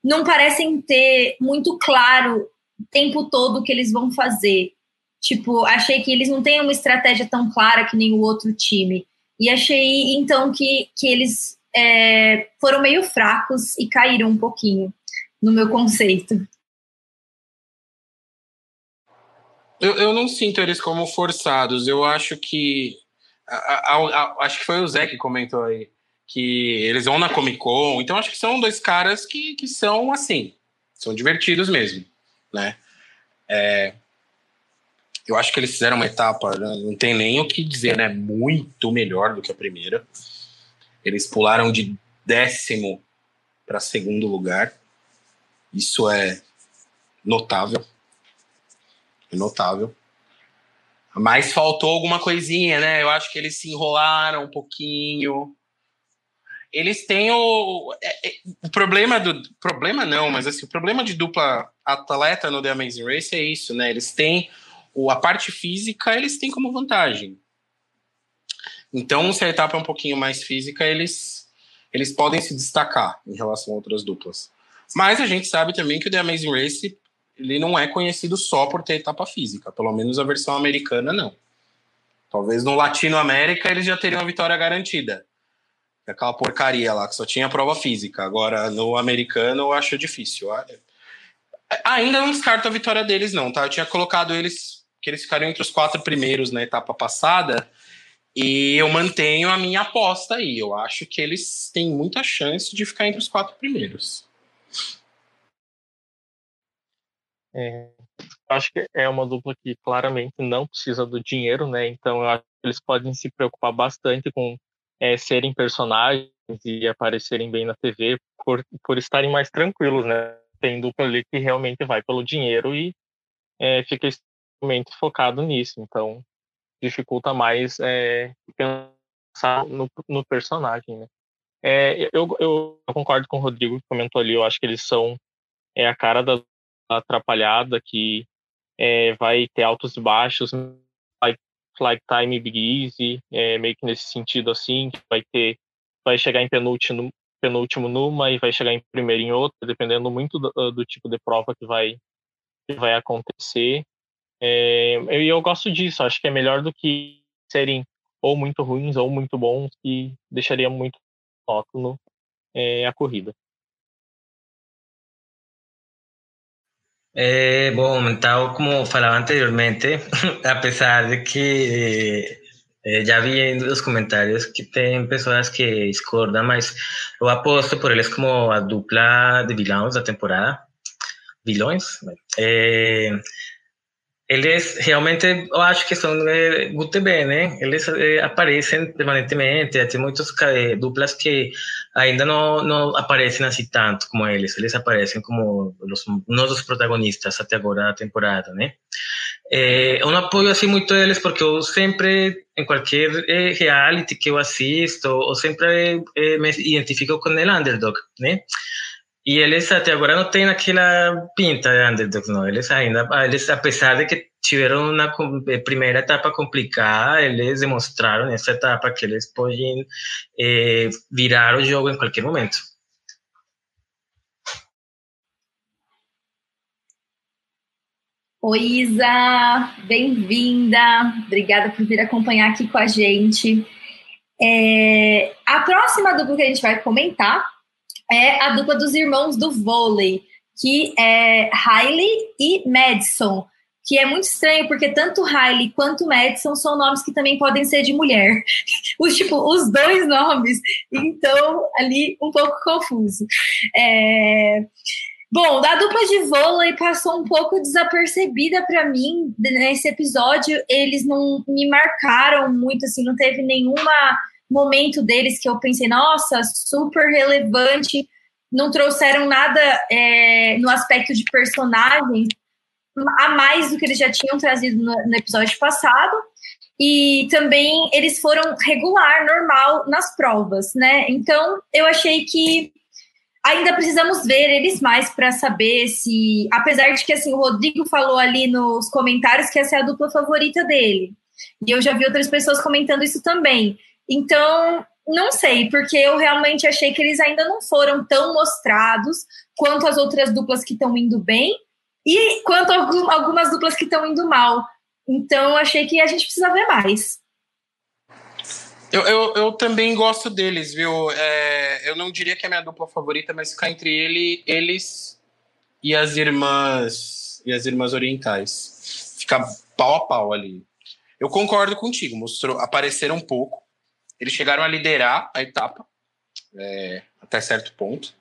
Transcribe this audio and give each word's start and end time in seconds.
não 0.04 0.24
parecem 0.24 0.82
ter 0.82 1.36
muito 1.40 1.78
claro 1.78 2.48
o 2.80 2.86
tempo 2.90 3.30
todo 3.30 3.60
o 3.60 3.64
que 3.64 3.72
eles 3.72 3.92
vão 3.92 4.12
fazer. 4.12 4.74
Tipo, 5.22 5.66
achei 5.66 6.02
que 6.02 6.12
eles 6.12 6.30
não 6.30 6.42
têm 6.42 6.62
uma 6.62 6.72
estratégia 6.72 7.28
tão 7.28 7.52
clara 7.52 7.86
que 7.86 7.98
nem 7.98 8.14
o 8.14 8.22
outro 8.22 8.54
time. 8.54 9.06
E 9.40 9.50
achei, 9.50 10.14
então, 10.16 10.52
que, 10.52 10.90
que 10.98 11.08
eles 11.08 11.58
é, 11.76 12.50
foram 12.60 12.82
meio 12.82 13.04
fracos 13.04 13.78
e 13.78 13.88
caíram 13.88 14.30
um 14.30 14.38
pouquinho 14.38 14.94
no 15.42 15.52
meu 15.52 15.70
conceito. 15.70 16.36
Eu, 19.80 19.96
eu 19.96 20.14
não 20.14 20.28
sinto 20.28 20.60
eles 20.60 20.82
como 20.82 21.06
forçados. 21.08 21.88
Eu 21.88 22.04
acho 22.04 22.36
que. 22.38 22.98
A, 23.48 23.56
a, 23.56 23.96
a, 23.96 24.46
acho 24.46 24.60
que 24.60 24.66
foi 24.66 24.82
o 24.82 24.88
Zé 24.88 25.08
que 25.08 25.18
comentou 25.18 25.64
aí. 25.64 25.90
Que 26.32 26.84
eles 26.84 27.06
vão 27.06 27.18
na 27.18 27.28
Comic 27.28 27.58
Con. 27.58 28.00
Então 28.00 28.16
acho 28.16 28.30
que 28.30 28.38
são 28.38 28.60
dois 28.60 28.80
caras 28.80 29.26
que, 29.26 29.56
que 29.56 29.68
são 29.68 30.14
assim. 30.14 30.54
São 30.94 31.14
divertidos 31.14 31.68
mesmo. 31.68 32.06
Né? 32.54 32.78
É, 33.48 33.96
eu 35.28 35.36
acho 35.36 35.52
que 35.52 35.60
eles 35.60 35.72
fizeram 35.72 35.98
uma 35.98 36.06
etapa, 36.06 36.58
né? 36.58 36.68
não 36.84 36.96
tem 36.96 37.14
nem 37.14 37.40
o 37.40 37.48
que 37.48 37.64
dizer, 37.64 37.98
né? 37.98 38.10
Muito 38.10 38.92
melhor 38.92 39.36
do 39.36 39.42
que 39.42 39.52
a 39.52 39.56
primeira. 39.56 40.06
Eles 41.04 41.28
pularam 41.28 41.72
de 41.72 41.96
décimo 42.26 43.02
para 43.66 43.80
segundo 43.80 44.28
lugar. 44.28 44.74
Isso 45.74 46.10
é 46.10 46.42
notável. 47.24 47.86
É 49.32 49.36
notável. 49.36 49.96
Mas 51.14 51.54
faltou 51.54 51.92
alguma 51.92 52.20
coisinha, 52.20 52.80
né? 52.80 53.02
Eu 53.02 53.10
acho 53.10 53.32
que 53.32 53.38
eles 53.38 53.58
se 53.58 53.70
enrolaram 53.70 54.46
um 54.46 54.52
pouquinho. 54.52 55.56
Eles 56.72 57.06
têm 57.08 57.32
o, 57.32 57.94
é, 58.02 58.28
é, 58.28 58.34
o 58.64 58.70
problema 58.70 59.20
do 59.20 59.42
problema 59.60 60.06
não, 60.06 60.30
mas 60.30 60.46
assim, 60.46 60.66
o 60.66 60.70
problema 60.70 61.04
de 61.04 61.16
dupla 61.16 61.68
atleta 61.84 62.52
no 62.52 62.62
The 62.62 62.70
Amazing 62.70 63.06
Race 63.06 63.36
é 63.36 63.44
isso, 63.44 63.74
né? 63.74 63.90
Eles 63.90 64.12
têm 64.12 64.50
o, 64.94 65.10
a 65.10 65.16
parte 65.16 65.52
física, 65.52 66.16
eles 66.16 66.38
têm 66.38 66.52
como 66.52 66.72
vantagem. 66.72 67.40
Então, 68.94 69.32
se 69.34 69.44
a 69.44 69.50
etapa 69.50 69.78
é 69.78 69.80
um 69.80 69.84
pouquinho 69.84 70.18
mais 70.18 70.44
física, 70.44 70.86
eles 70.86 71.48
eles 71.92 72.12
podem 72.12 72.40
se 72.40 72.56
destacar 72.56 73.20
em 73.26 73.36
relação 73.36 73.74
a 73.74 73.78
outras 73.78 74.04
duplas. 74.04 74.52
Mas 74.96 75.20
a 75.20 75.26
gente 75.26 75.48
sabe 75.48 75.74
também 75.74 76.00
que 76.00 76.08
o 76.08 76.12
The 76.12 76.20
Amazing 76.20 76.52
Race 76.52 76.98
ele 77.36 77.58
não 77.58 77.80
é 77.80 77.88
conhecido 77.88 78.36
só 78.36 78.66
por 78.66 78.84
ter 78.84 78.96
etapa 78.96 79.26
física, 79.26 79.72
pelo 79.72 79.94
menos 79.94 80.20
a 80.20 80.24
versão 80.24 80.56
americana 80.56 81.14
não. 81.14 81.36
Talvez 82.30 82.64
no 82.64 82.76
Latino 82.76 83.18
América 83.18 83.72
eles 83.72 83.86
já 83.86 83.98
teriam 83.98 84.22
a 84.22 84.26
vitória 84.26 84.56
garantida. 84.58 85.26
Aquela 86.12 86.34
porcaria 86.34 86.94
lá 86.94 87.08
que 87.08 87.16
só 87.16 87.26
tinha 87.26 87.50
prova 87.50 87.76
física. 87.76 88.24
Agora 88.24 88.70
no 88.70 88.98
americano 88.98 89.64
eu 89.64 89.74
acho 89.74 89.98
difícil. 89.98 90.50
Ainda 91.86 92.22
não 92.22 92.32
descarto 92.32 92.68
a 92.68 92.72
vitória 92.72 93.04
deles 93.04 93.34
não, 93.34 93.52
tá? 93.52 93.66
Eu 93.66 93.70
tinha 93.70 93.86
colocado 93.86 94.34
eles 94.34 94.80
que 95.02 95.10
eles 95.10 95.24
ficariam 95.24 95.50
entre 95.50 95.62
os 95.62 95.70
quatro 95.70 96.02
primeiros 96.02 96.52
na 96.52 96.62
etapa 96.62 96.94
passada. 96.94 97.70
E 98.36 98.76
eu 98.76 98.90
mantenho 98.90 99.50
a 99.50 99.58
minha 99.58 99.82
aposta 99.82 100.36
aí. 100.36 100.60
Eu 100.60 100.76
acho 100.76 101.06
que 101.06 101.22
eles 101.22 101.70
têm 101.74 101.90
muita 101.90 102.24
chance 102.24 102.76
de 102.76 102.86
ficar 102.86 103.08
entre 103.08 103.20
os 103.20 103.28
quatro 103.28 103.56
primeiros. 103.58 104.28
É, 107.54 107.90
acho 108.50 108.72
que 108.72 108.86
é 108.94 109.10
uma 109.10 109.26
dupla 109.26 109.56
que 109.64 109.76
claramente 109.84 110.36
não 110.38 110.68
precisa 110.68 111.06
do 111.06 111.22
dinheiro, 111.22 111.68
né? 111.68 111.88
Então 111.88 112.22
eu 112.22 112.30
acho 112.30 112.44
que 112.44 112.68
eles 112.68 112.80
podem 112.80 113.14
se 113.14 113.32
preocupar 113.32 113.72
bastante 113.72 114.32
com 114.32 114.56
é, 115.00 115.18
serem 115.18 115.54
personagens 115.54 116.30
e 116.66 116.88
aparecerem 116.88 117.50
bem 117.50 117.66
na 117.66 117.76
TV 117.76 118.20
por, 118.44 118.64
por 118.84 118.98
estarem 118.98 119.32
mais 119.32 119.50
tranquilos, 119.50 120.06
né? 120.06 120.38
Tem 120.60 120.82
dupla 120.82 121.06
ali 121.06 121.24
que 121.26 121.38
realmente 121.38 121.86
vai 121.86 122.02
pelo 122.04 122.24
dinheiro 122.24 122.76
e 122.76 122.94
é, 123.60 123.84
fica 123.84 124.08
extremamente 124.08 124.96
focado 124.98 125.42
nisso. 125.42 125.82
Então 125.82 126.24
dificulta 126.82 127.34
mais 127.34 127.80
é, 127.80 128.34
pensar 128.56 129.66
no, 129.66 129.90
no 130.08 130.26
personagem, 130.26 130.98
né? 130.98 131.08
É, 131.64 132.10
eu, 132.14 132.36
eu, 132.40 132.82
concordo 132.94 133.28
com 133.28 133.38
o 133.38 133.42
Rodrigo 133.42 133.78
que 133.78 133.88
comentou 133.90 134.22
ali, 134.22 134.34
eu 134.34 134.44
acho 134.44 134.58
que 134.60 134.66
eles 134.66 134.82
são 134.82 135.18
é 135.76 135.88
a 135.88 135.96
cara 135.96 136.24
da 136.24 136.42
atrapalhada 136.90 137.82
que 137.84 138.26
é, 138.78 139.14
vai 139.16 139.48
ter 139.54 139.64
altos 139.64 139.98
e 139.98 140.02
baixos, 140.02 140.52
like, 141.84 142.02
Time 142.08 142.40
Big 142.40 142.58
Easy, 142.58 143.20
é, 143.32 143.58
meio 143.58 143.76
que 143.76 143.86
nesse 143.86 144.04
sentido 144.04 144.52
assim, 144.52 144.90
que 144.90 145.00
vai 145.10 145.22
ter, 145.32 145.58
vai 146.06 146.18
chegar 146.18 146.42
em 146.42 146.50
penúltimo, 146.50 147.10
penúltimo 147.42 147.88
numa 147.88 148.32
e 148.32 148.38
vai 148.38 148.52
chegar 148.52 148.74
em 148.74 148.82
primeiro 148.92 149.22
em 149.22 149.32
outra, 149.32 149.68
dependendo 149.68 150.10
muito 150.12 150.40
do, 150.40 150.52
do 150.72 150.86
tipo 150.86 151.10
de 151.10 151.18
prova 151.24 151.54
que 151.58 151.66
vai, 151.66 151.98
que 152.68 152.76
vai 152.76 152.94
acontecer. 152.94 153.84
É, 154.42 154.96
eu, 154.96 155.22
eu 155.22 155.42
gosto 155.42 155.72
disso, 155.72 156.04
acho 156.04 156.22
que 156.22 156.28
é 156.28 156.32
melhor 156.32 156.62
do 156.62 156.74
que 156.74 157.22
serem 157.52 157.84
ou 158.22 158.36
muito 158.36 158.64
ruins 158.64 158.96
ou 158.96 159.10
muito 159.10 159.38
bons, 159.38 159.72
que 159.82 160.14
deixaria 160.30 160.70
muito 160.70 161.00
monótono 161.48 162.00
é, 162.54 162.86
a 162.86 162.94
corrida. 162.94 163.34
Eh, 167.22 167.74
bueno, 167.76 168.18
tal 168.18 168.54
como 168.54 168.86
falaba 168.86 169.18
anteriormente, 169.18 170.00
a 170.46 170.62
pesar 170.62 171.10
de 171.10 171.22
que 171.22 172.40
eh, 172.82 173.06
já 173.06 173.20
vi 173.20 173.56
nos 173.56 173.82
comentários 173.82 174.46
que 174.46 174.64
tem 174.64 175.06
pessoas 175.06 175.50
que 175.50 175.88
discordam, 175.88 176.46
mas 176.46 176.74
eu 177.20 177.28
aposto 177.28 177.78
por 177.78 177.92
eles 177.92 178.08
como 178.08 178.54
a 178.54 178.62
dupla 178.62 179.44
de 179.46 179.54
vilões 179.54 179.96
da 179.96 180.02
temporada. 180.02 180.62
Vilões? 181.44 182.00
Eh, 182.38 183.12
eles 184.30 184.78
realmente, 184.78 185.26
eu 185.26 185.60
acho 185.60 185.88
que 185.88 185.96
são 185.96 186.14
é, 186.30 186.70
muito 186.70 187.02
bem, 187.02 187.26
né? 187.26 187.58
Eles 187.60 187.88
é, 187.88 188.22
aparecem 188.22 188.94
permanentemente, 188.94 189.84
tem 189.88 190.00
muitas 190.00 190.32
é, 190.44 190.76
duplas 190.76 191.16
que 191.16 191.50
ainda 191.96 192.24
não, 192.26 192.64
não 192.64 192.96
aparecem 192.96 193.44
assim 193.44 193.68
tanto 193.72 194.08
como 194.08 194.28
eles, 194.28 194.56
eles 194.56 194.76
aparecem 194.76 195.20
como 195.20 195.76
os, 195.82 196.06
dos 196.28 196.62
protagonistas 196.62 197.42
até 197.42 197.56
agora 197.56 197.86
da 197.86 197.94
temporada, 197.94 198.54
né? 198.54 198.74
É, 199.52 200.00
eu 200.00 200.12
não 200.12 200.20
apoio 200.20 200.50
assim 200.50 200.68
muito 200.68 200.94
eles 200.94 201.18
porque 201.18 201.42
eu 201.42 201.64
sempre, 201.64 202.46
em 202.56 202.66
qualquer 202.66 203.10
é, 203.28 203.52
reality 203.54 204.14
que 204.14 204.30
eu 204.30 204.38
assisto, 204.38 205.08
eu 205.08 205.34
sempre 205.34 206.04
é, 206.16 206.38
me 206.38 206.52
identifico 206.52 207.20
com 207.20 207.30
o 207.30 207.58
underdog, 207.58 207.98
né? 208.20 208.42
E 209.30 209.38
eles 209.38 209.72
até 209.72 209.92
agora 209.92 210.16
não 210.16 210.32
têm 210.32 210.50
aquela 210.50 211.30
pinta 211.36 211.70
de 211.70 211.92
underdogs, 211.92 212.28
não. 212.28 212.48
Eles 212.48 212.72
ainda, 212.72 213.08
eles, 213.24 213.48
apesar 213.48 213.94
de 213.94 214.08
que 214.08 214.26
tiveram 214.42 214.92
uma 214.92 215.14
eh, 215.48 215.60
primeira 215.60 216.00
etapa 216.00 216.34
complicada, 216.34 217.22
eles 217.22 217.60
demonstraram 217.60 218.26
nessa 218.26 218.54
etapa 218.54 218.92
que 218.92 219.06
eles 219.06 219.32
podem 219.32 219.86
eh, 220.40 220.90
virar 221.12 221.56
o 221.56 221.64
jogo 221.64 221.92
em 221.92 221.98
qualquer 222.00 222.24
momento. 222.24 222.58
Oi, 228.42 228.60
Isa, 228.60 229.76
bem-vinda. 229.88 231.14
Obrigada 231.28 231.70
por 231.70 231.86
vir 231.86 232.00
acompanhar 232.00 232.50
aqui 232.50 232.68
com 232.68 232.80
a 232.80 232.88
gente. 232.88 233.64
É, 234.42 235.36
a 235.46 235.60
próxima 235.60 236.14
dupla 236.18 236.36
que 236.36 236.42
a 236.42 236.48
gente 236.48 236.64
vai 236.64 236.82
comentar 236.82 237.59
é 238.12 238.42
a 238.44 238.56
dupla 238.56 238.76
dos 238.76 238.94
irmãos 238.94 239.38
do 239.38 239.52
vôlei, 239.52 240.24
que 240.60 240.94
é 241.00 241.50
Riley 241.54 242.34
e 242.40 242.70
Madison, 242.70 243.48
que 243.86 243.98
é 243.98 244.06
muito 244.06 244.26
estranho, 244.26 244.68
porque 244.68 244.90
tanto 244.90 245.24
Riley 245.24 245.72
quanto 245.72 246.06
Madison 246.06 246.56
são 246.56 246.78
nomes 246.78 247.04
que 247.04 247.14
também 247.14 247.38
podem 247.38 247.64
ser 247.66 247.82
de 247.82 247.94
mulher. 247.94 248.44
Os, 249.00 249.16
tipo, 249.16 249.36
os 249.36 249.72
dois 249.72 250.08
nomes. 250.08 250.60
Então, 250.92 251.66
ali, 251.78 252.18
um 252.22 252.30
pouco 252.30 252.56
confuso. 252.64 253.26
É... 253.76 254.66
Bom, 255.32 255.64
a 255.64 255.76
dupla 255.76 256.06
de 256.08 256.20
vôlei 256.24 256.74
passou 256.74 257.22
um 257.22 257.24
pouco 257.24 257.62
desapercebida 257.62 258.64
para 258.66 258.90
mim 258.90 259.34
nesse 259.40 259.88
episódio. 259.88 260.60
Eles 260.68 261.06
não 261.06 261.44
me 261.48 261.68
marcaram 261.68 262.52
muito, 262.52 262.86
assim, 262.86 263.04
não 263.04 263.16
teve 263.16 263.44
nenhuma 263.44 264.18
momento 264.50 265.02
deles 265.02 265.40
que 265.40 265.48
eu 265.48 265.60
pensei, 265.60 265.88
nossa, 265.88 266.42
super 266.44 267.08
relevante, 267.10 268.08
não 268.52 268.72
trouxeram 268.72 269.28
nada 269.28 269.60
é, 269.92 270.58
no 270.58 270.70
aspecto 270.70 271.14
de 271.14 271.24
personagens 271.32 272.28
a 273.20 273.30
mais 273.30 273.70
do 273.70 273.78
que 273.78 273.86
eles 273.86 273.98
já 273.98 274.12
tinham 274.12 274.38
trazido 274.38 274.84
no, 274.84 274.94
no 275.08 275.16
episódio 275.16 275.58
passado. 275.60 276.18
E 276.80 277.28
também 277.30 277.90
eles 277.94 278.20
foram 278.20 278.56
regular, 278.62 279.26
normal 279.26 279.88
nas 279.88 280.16
provas, 280.16 280.74
né? 280.74 281.06
Então 281.10 281.62
eu 281.74 281.86
achei 281.86 282.24
que 282.24 282.72
ainda 283.46 283.74
precisamos 283.74 284.26
ver 284.26 284.50
eles 284.50 284.80
mais 284.80 285.10
para 285.10 285.32
saber 285.32 285.88
se, 285.90 286.48
apesar 286.52 286.92
de 286.92 287.06
que 287.06 287.14
assim 287.14 287.34
o 287.34 287.38
Rodrigo 287.38 287.86
falou 287.88 288.18
ali 288.18 288.48
nos 288.48 288.90
comentários 288.90 289.50
que 289.50 289.60
essa 289.60 289.76
é 289.76 289.80
a 289.80 289.86
dupla 289.86 290.10
favorita 290.10 290.64
dele. 290.64 291.12
E 291.66 291.72
eu 291.72 291.82
já 291.82 291.94
vi 291.94 292.06
outras 292.06 292.28
pessoas 292.28 292.62
comentando 292.62 293.04
isso 293.04 293.22
também. 293.22 293.78
Então, 294.10 294.86
não 295.08 295.32
sei, 295.32 295.70
porque 295.70 295.98
eu 295.98 296.18
realmente 296.18 296.66
achei 296.66 296.94
que 296.94 297.02
eles 297.02 297.20
ainda 297.20 297.46
não 297.46 297.62
foram 297.62 298.06
tão 298.06 298.34
mostrados 298.34 299.26
quanto 299.56 299.88
as 299.88 299.98
outras 299.98 300.34
duplas 300.34 300.64
que 300.64 300.74
estão 300.74 300.98
indo 300.98 301.20
bem 301.20 301.56
e 302.06 302.42
quanto 302.44 302.72
algumas 302.72 303.52
duplas 303.52 303.76
que 303.76 303.84
estão 303.84 304.06
indo 304.06 304.28
mal. 304.28 304.66
Então, 305.08 305.58
achei 305.58 305.86
que 305.88 306.00
a 306.02 306.08
gente 306.08 306.26
precisa 306.26 306.52
ver 306.54 306.66
mais. 306.68 307.20
Eu, 308.92 309.02
eu, 309.02 309.34
eu 309.36 309.52
também 309.52 309.94
gosto 309.94 310.30
deles, 310.30 310.74
viu? 310.74 311.12
É, 311.12 311.90
eu 311.90 311.96
não 311.96 312.12
diria 312.12 312.36
que 312.36 312.46
é 312.46 312.48
a 312.48 312.50
minha 312.50 312.62
dupla 312.62 312.88
favorita, 312.88 313.34
mas 313.34 313.52
ficar 313.52 313.70
entre 313.70 313.94
ele, 313.94 314.44
eles 314.48 315.20
e 315.84 315.96
as 315.96 316.18
irmãs 316.18 317.42
e 317.46 317.54
as 317.54 317.66
irmãs 317.66 317.94
orientais. 317.94 319.16
Fica 319.20 319.46
pau 319.78 319.96
a 319.96 320.00
pau 320.02 320.34
ali. 320.34 320.64
Eu 321.20 321.30
concordo 321.30 321.76
contigo, 321.76 322.16
mostrou, 322.16 322.60
apareceram 322.60 323.16
um 323.16 323.22
pouco. 323.22 323.62
Eles 324.20 324.34
chegaram 324.34 324.64
a 324.64 324.68
liderar 324.68 325.32
a 325.36 325.42
etapa 325.42 325.86
é, 326.58 327.04
até 327.22 327.40
certo 327.42 327.74
ponto. 327.74 328.14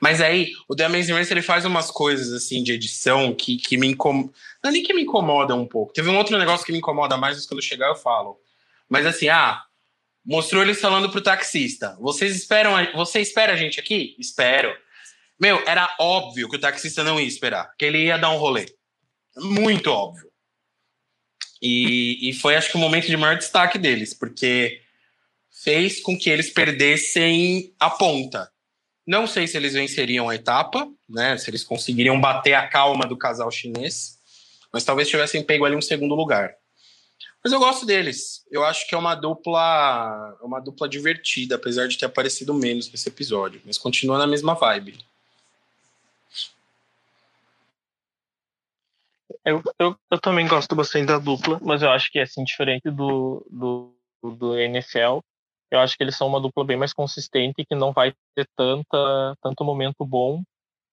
Mas 0.00 0.20
aí, 0.20 0.52
o 0.68 0.74
The 0.74 0.84
Amazing 0.84 1.12
Race 1.12 1.32
ele 1.32 1.42
faz 1.42 1.64
umas 1.64 1.90
coisas 1.90 2.32
assim 2.32 2.62
de 2.62 2.72
edição 2.72 3.34
que, 3.34 3.56
que 3.56 3.76
me 3.76 3.86
incomodam. 3.86 4.32
Não 4.62 4.70
é 4.70 4.72
nem 4.72 4.82
que 4.82 4.94
me 4.94 5.02
incomoda 5.02 5.54
um 5.54 5.66
pouco. 5.66 5.92
Teve 5.92 6.08
um 6.08 6.16
outro 6.16 6.38
negócio 6.38 6.64
que 6.64 6.72
me 6.72 6.78
incomoda 6.78 7.16
mais, 7.16 7.36
mas 7.36 7.46
quando 7.46 7.62
chegar 7.62 7.88
eu 7.88 7.96
falo. 7.96 8.40
Mas 8.88 9.06
assim, 9.06 9.28
ah, 9.28 9.62
mostrou 10.24 10.62
eles 10.62 10.80
falando 10.80 11.10
pro 11.10 11.20
taxista. 11.20 11.96
Vocês 12.00 12.34
esperam. 12.34 12.76
A... 12.76 12.90
Você 12.92 13.20
espera 13.20 13.52
a 13.52 13.56
gente 13.56 13.78
aqui? 13.78 14.16
Espero. 14.18 14.74
Meu, 15.38 15.62
era 15.66 15.94
óbvio 15.98 16.48
que 16.48 16.56
o 16.56 16.60
taxista 16.60 17.02
não 17.02 17.20
ia 17.20 17.26
esperar, 17.26 17.72
que 17.76 17.84
ele 17.84 18.04
ia 18.04 18.18
dar 18.18 18.30
um 18.30 18.36
rolê. 18.36 18.66
Muito 19.36 19.90
óbvio. 19.90 20.30
E, 21.60 22.28
e 22.28 22.32
foi, 22.32 22.56
acho 22.56 22.70
que, 22.70 22.76
o 22.76 22.80
momento 22.80 23.06
de 23.06 23.16
maior 23.16 23.36
destaque 23.36 23.78
deles, 23.78 24.12
porque 24.12 24.81
fez 25.62 26.00
com 26.00 26.18
que 26.18 26.28
eles 26.28 26.50
perdessem 26.50 27.72
a 27.78 27.88
ponta. 27.88 28.50
Não 29.06 29.26
sei 29.26 29.46
se 29.46 29.56
eles 29.56 29.74
venceriam 29.74 30.28
a 30.28 30.34
etapa, 30.34 30.88
né? 31.08 31.36
Se 31.36 31.50
eles 31.50 31.62
conseguiriam 31.62 32.20
bater 32.20 32.54
a 32.54 32.66
calma 32.66 33.06
do 33.06 33.16
casal 33.16 33.50
chinês, 33.50 34.18
mas 34.72 34.84
talvez 34.84 35.08
tivessem 35.08 35.42
pego 35.42 35.64
ali 35.64 35.76
um 35.76 35.82
segundo 35.82 36.14
lugar. 36.14 36.54
Mas 37.42 37.52
eu 37.52 37.58
gosto 37.58 37.84
deles. 37.84 38.44
Eu 38.50 38.64
acho 38.64 38.88
que 38.88 38.94
é 38.94 38.98
uma 38.98 39.14
dupla, 39.14 40.36
uma 40.42 40.60
dupla 40.60 40.88
divertida, 40.88 41.56
apesar 41.56 41.88
de 41.88 41.98
ter 41.98 42.06
aparecido 42.06 42.54
menos 42.54 42.90
nesse 42.90 43.08
episódio, 43.08 43.60
mas 43.64 43.78
continua 43.78 44.18
na 44.18 44.26
mesma 44.26 44.54
vibe. 44.54 44.98
Eu, 49.44 49.60
eu, 49.78 49.96
eu 50.08 50.20
também 50.20 50.46
gosto 50.46 50.74
bastante 50.74 51.06
da 51.06 51.18
dupla, 51.18 51.58
mas 51.60 51.82
eu 51.82 51.90
acho 51.90 52.10
que 52.12 52.20
assim, 52.20 52.44
diferente 52.44 52.88
do, 52.90 53.44
do, 53.50 53.92
do 54.22 54.56
NFL, 54.56 55.18
eu 55.72 55.80
acho 55.80 55.96
que 55.96 56.04
eles 56.04 56.16
são 56.16 56.28
uma 56.28 56.40
dupla 56.40 56.64
bem 56.64 56.76
mais 56.76 56.92
consistente 56.92 57.64
que 57.64 57.74
não 57.74 57.92
vai 57.92 58.12
ter 58.36 58.46
tanta, 58.54 59.34
tanto 59.42 59.64
momento 59.64 60.04
bom 60.04 60.42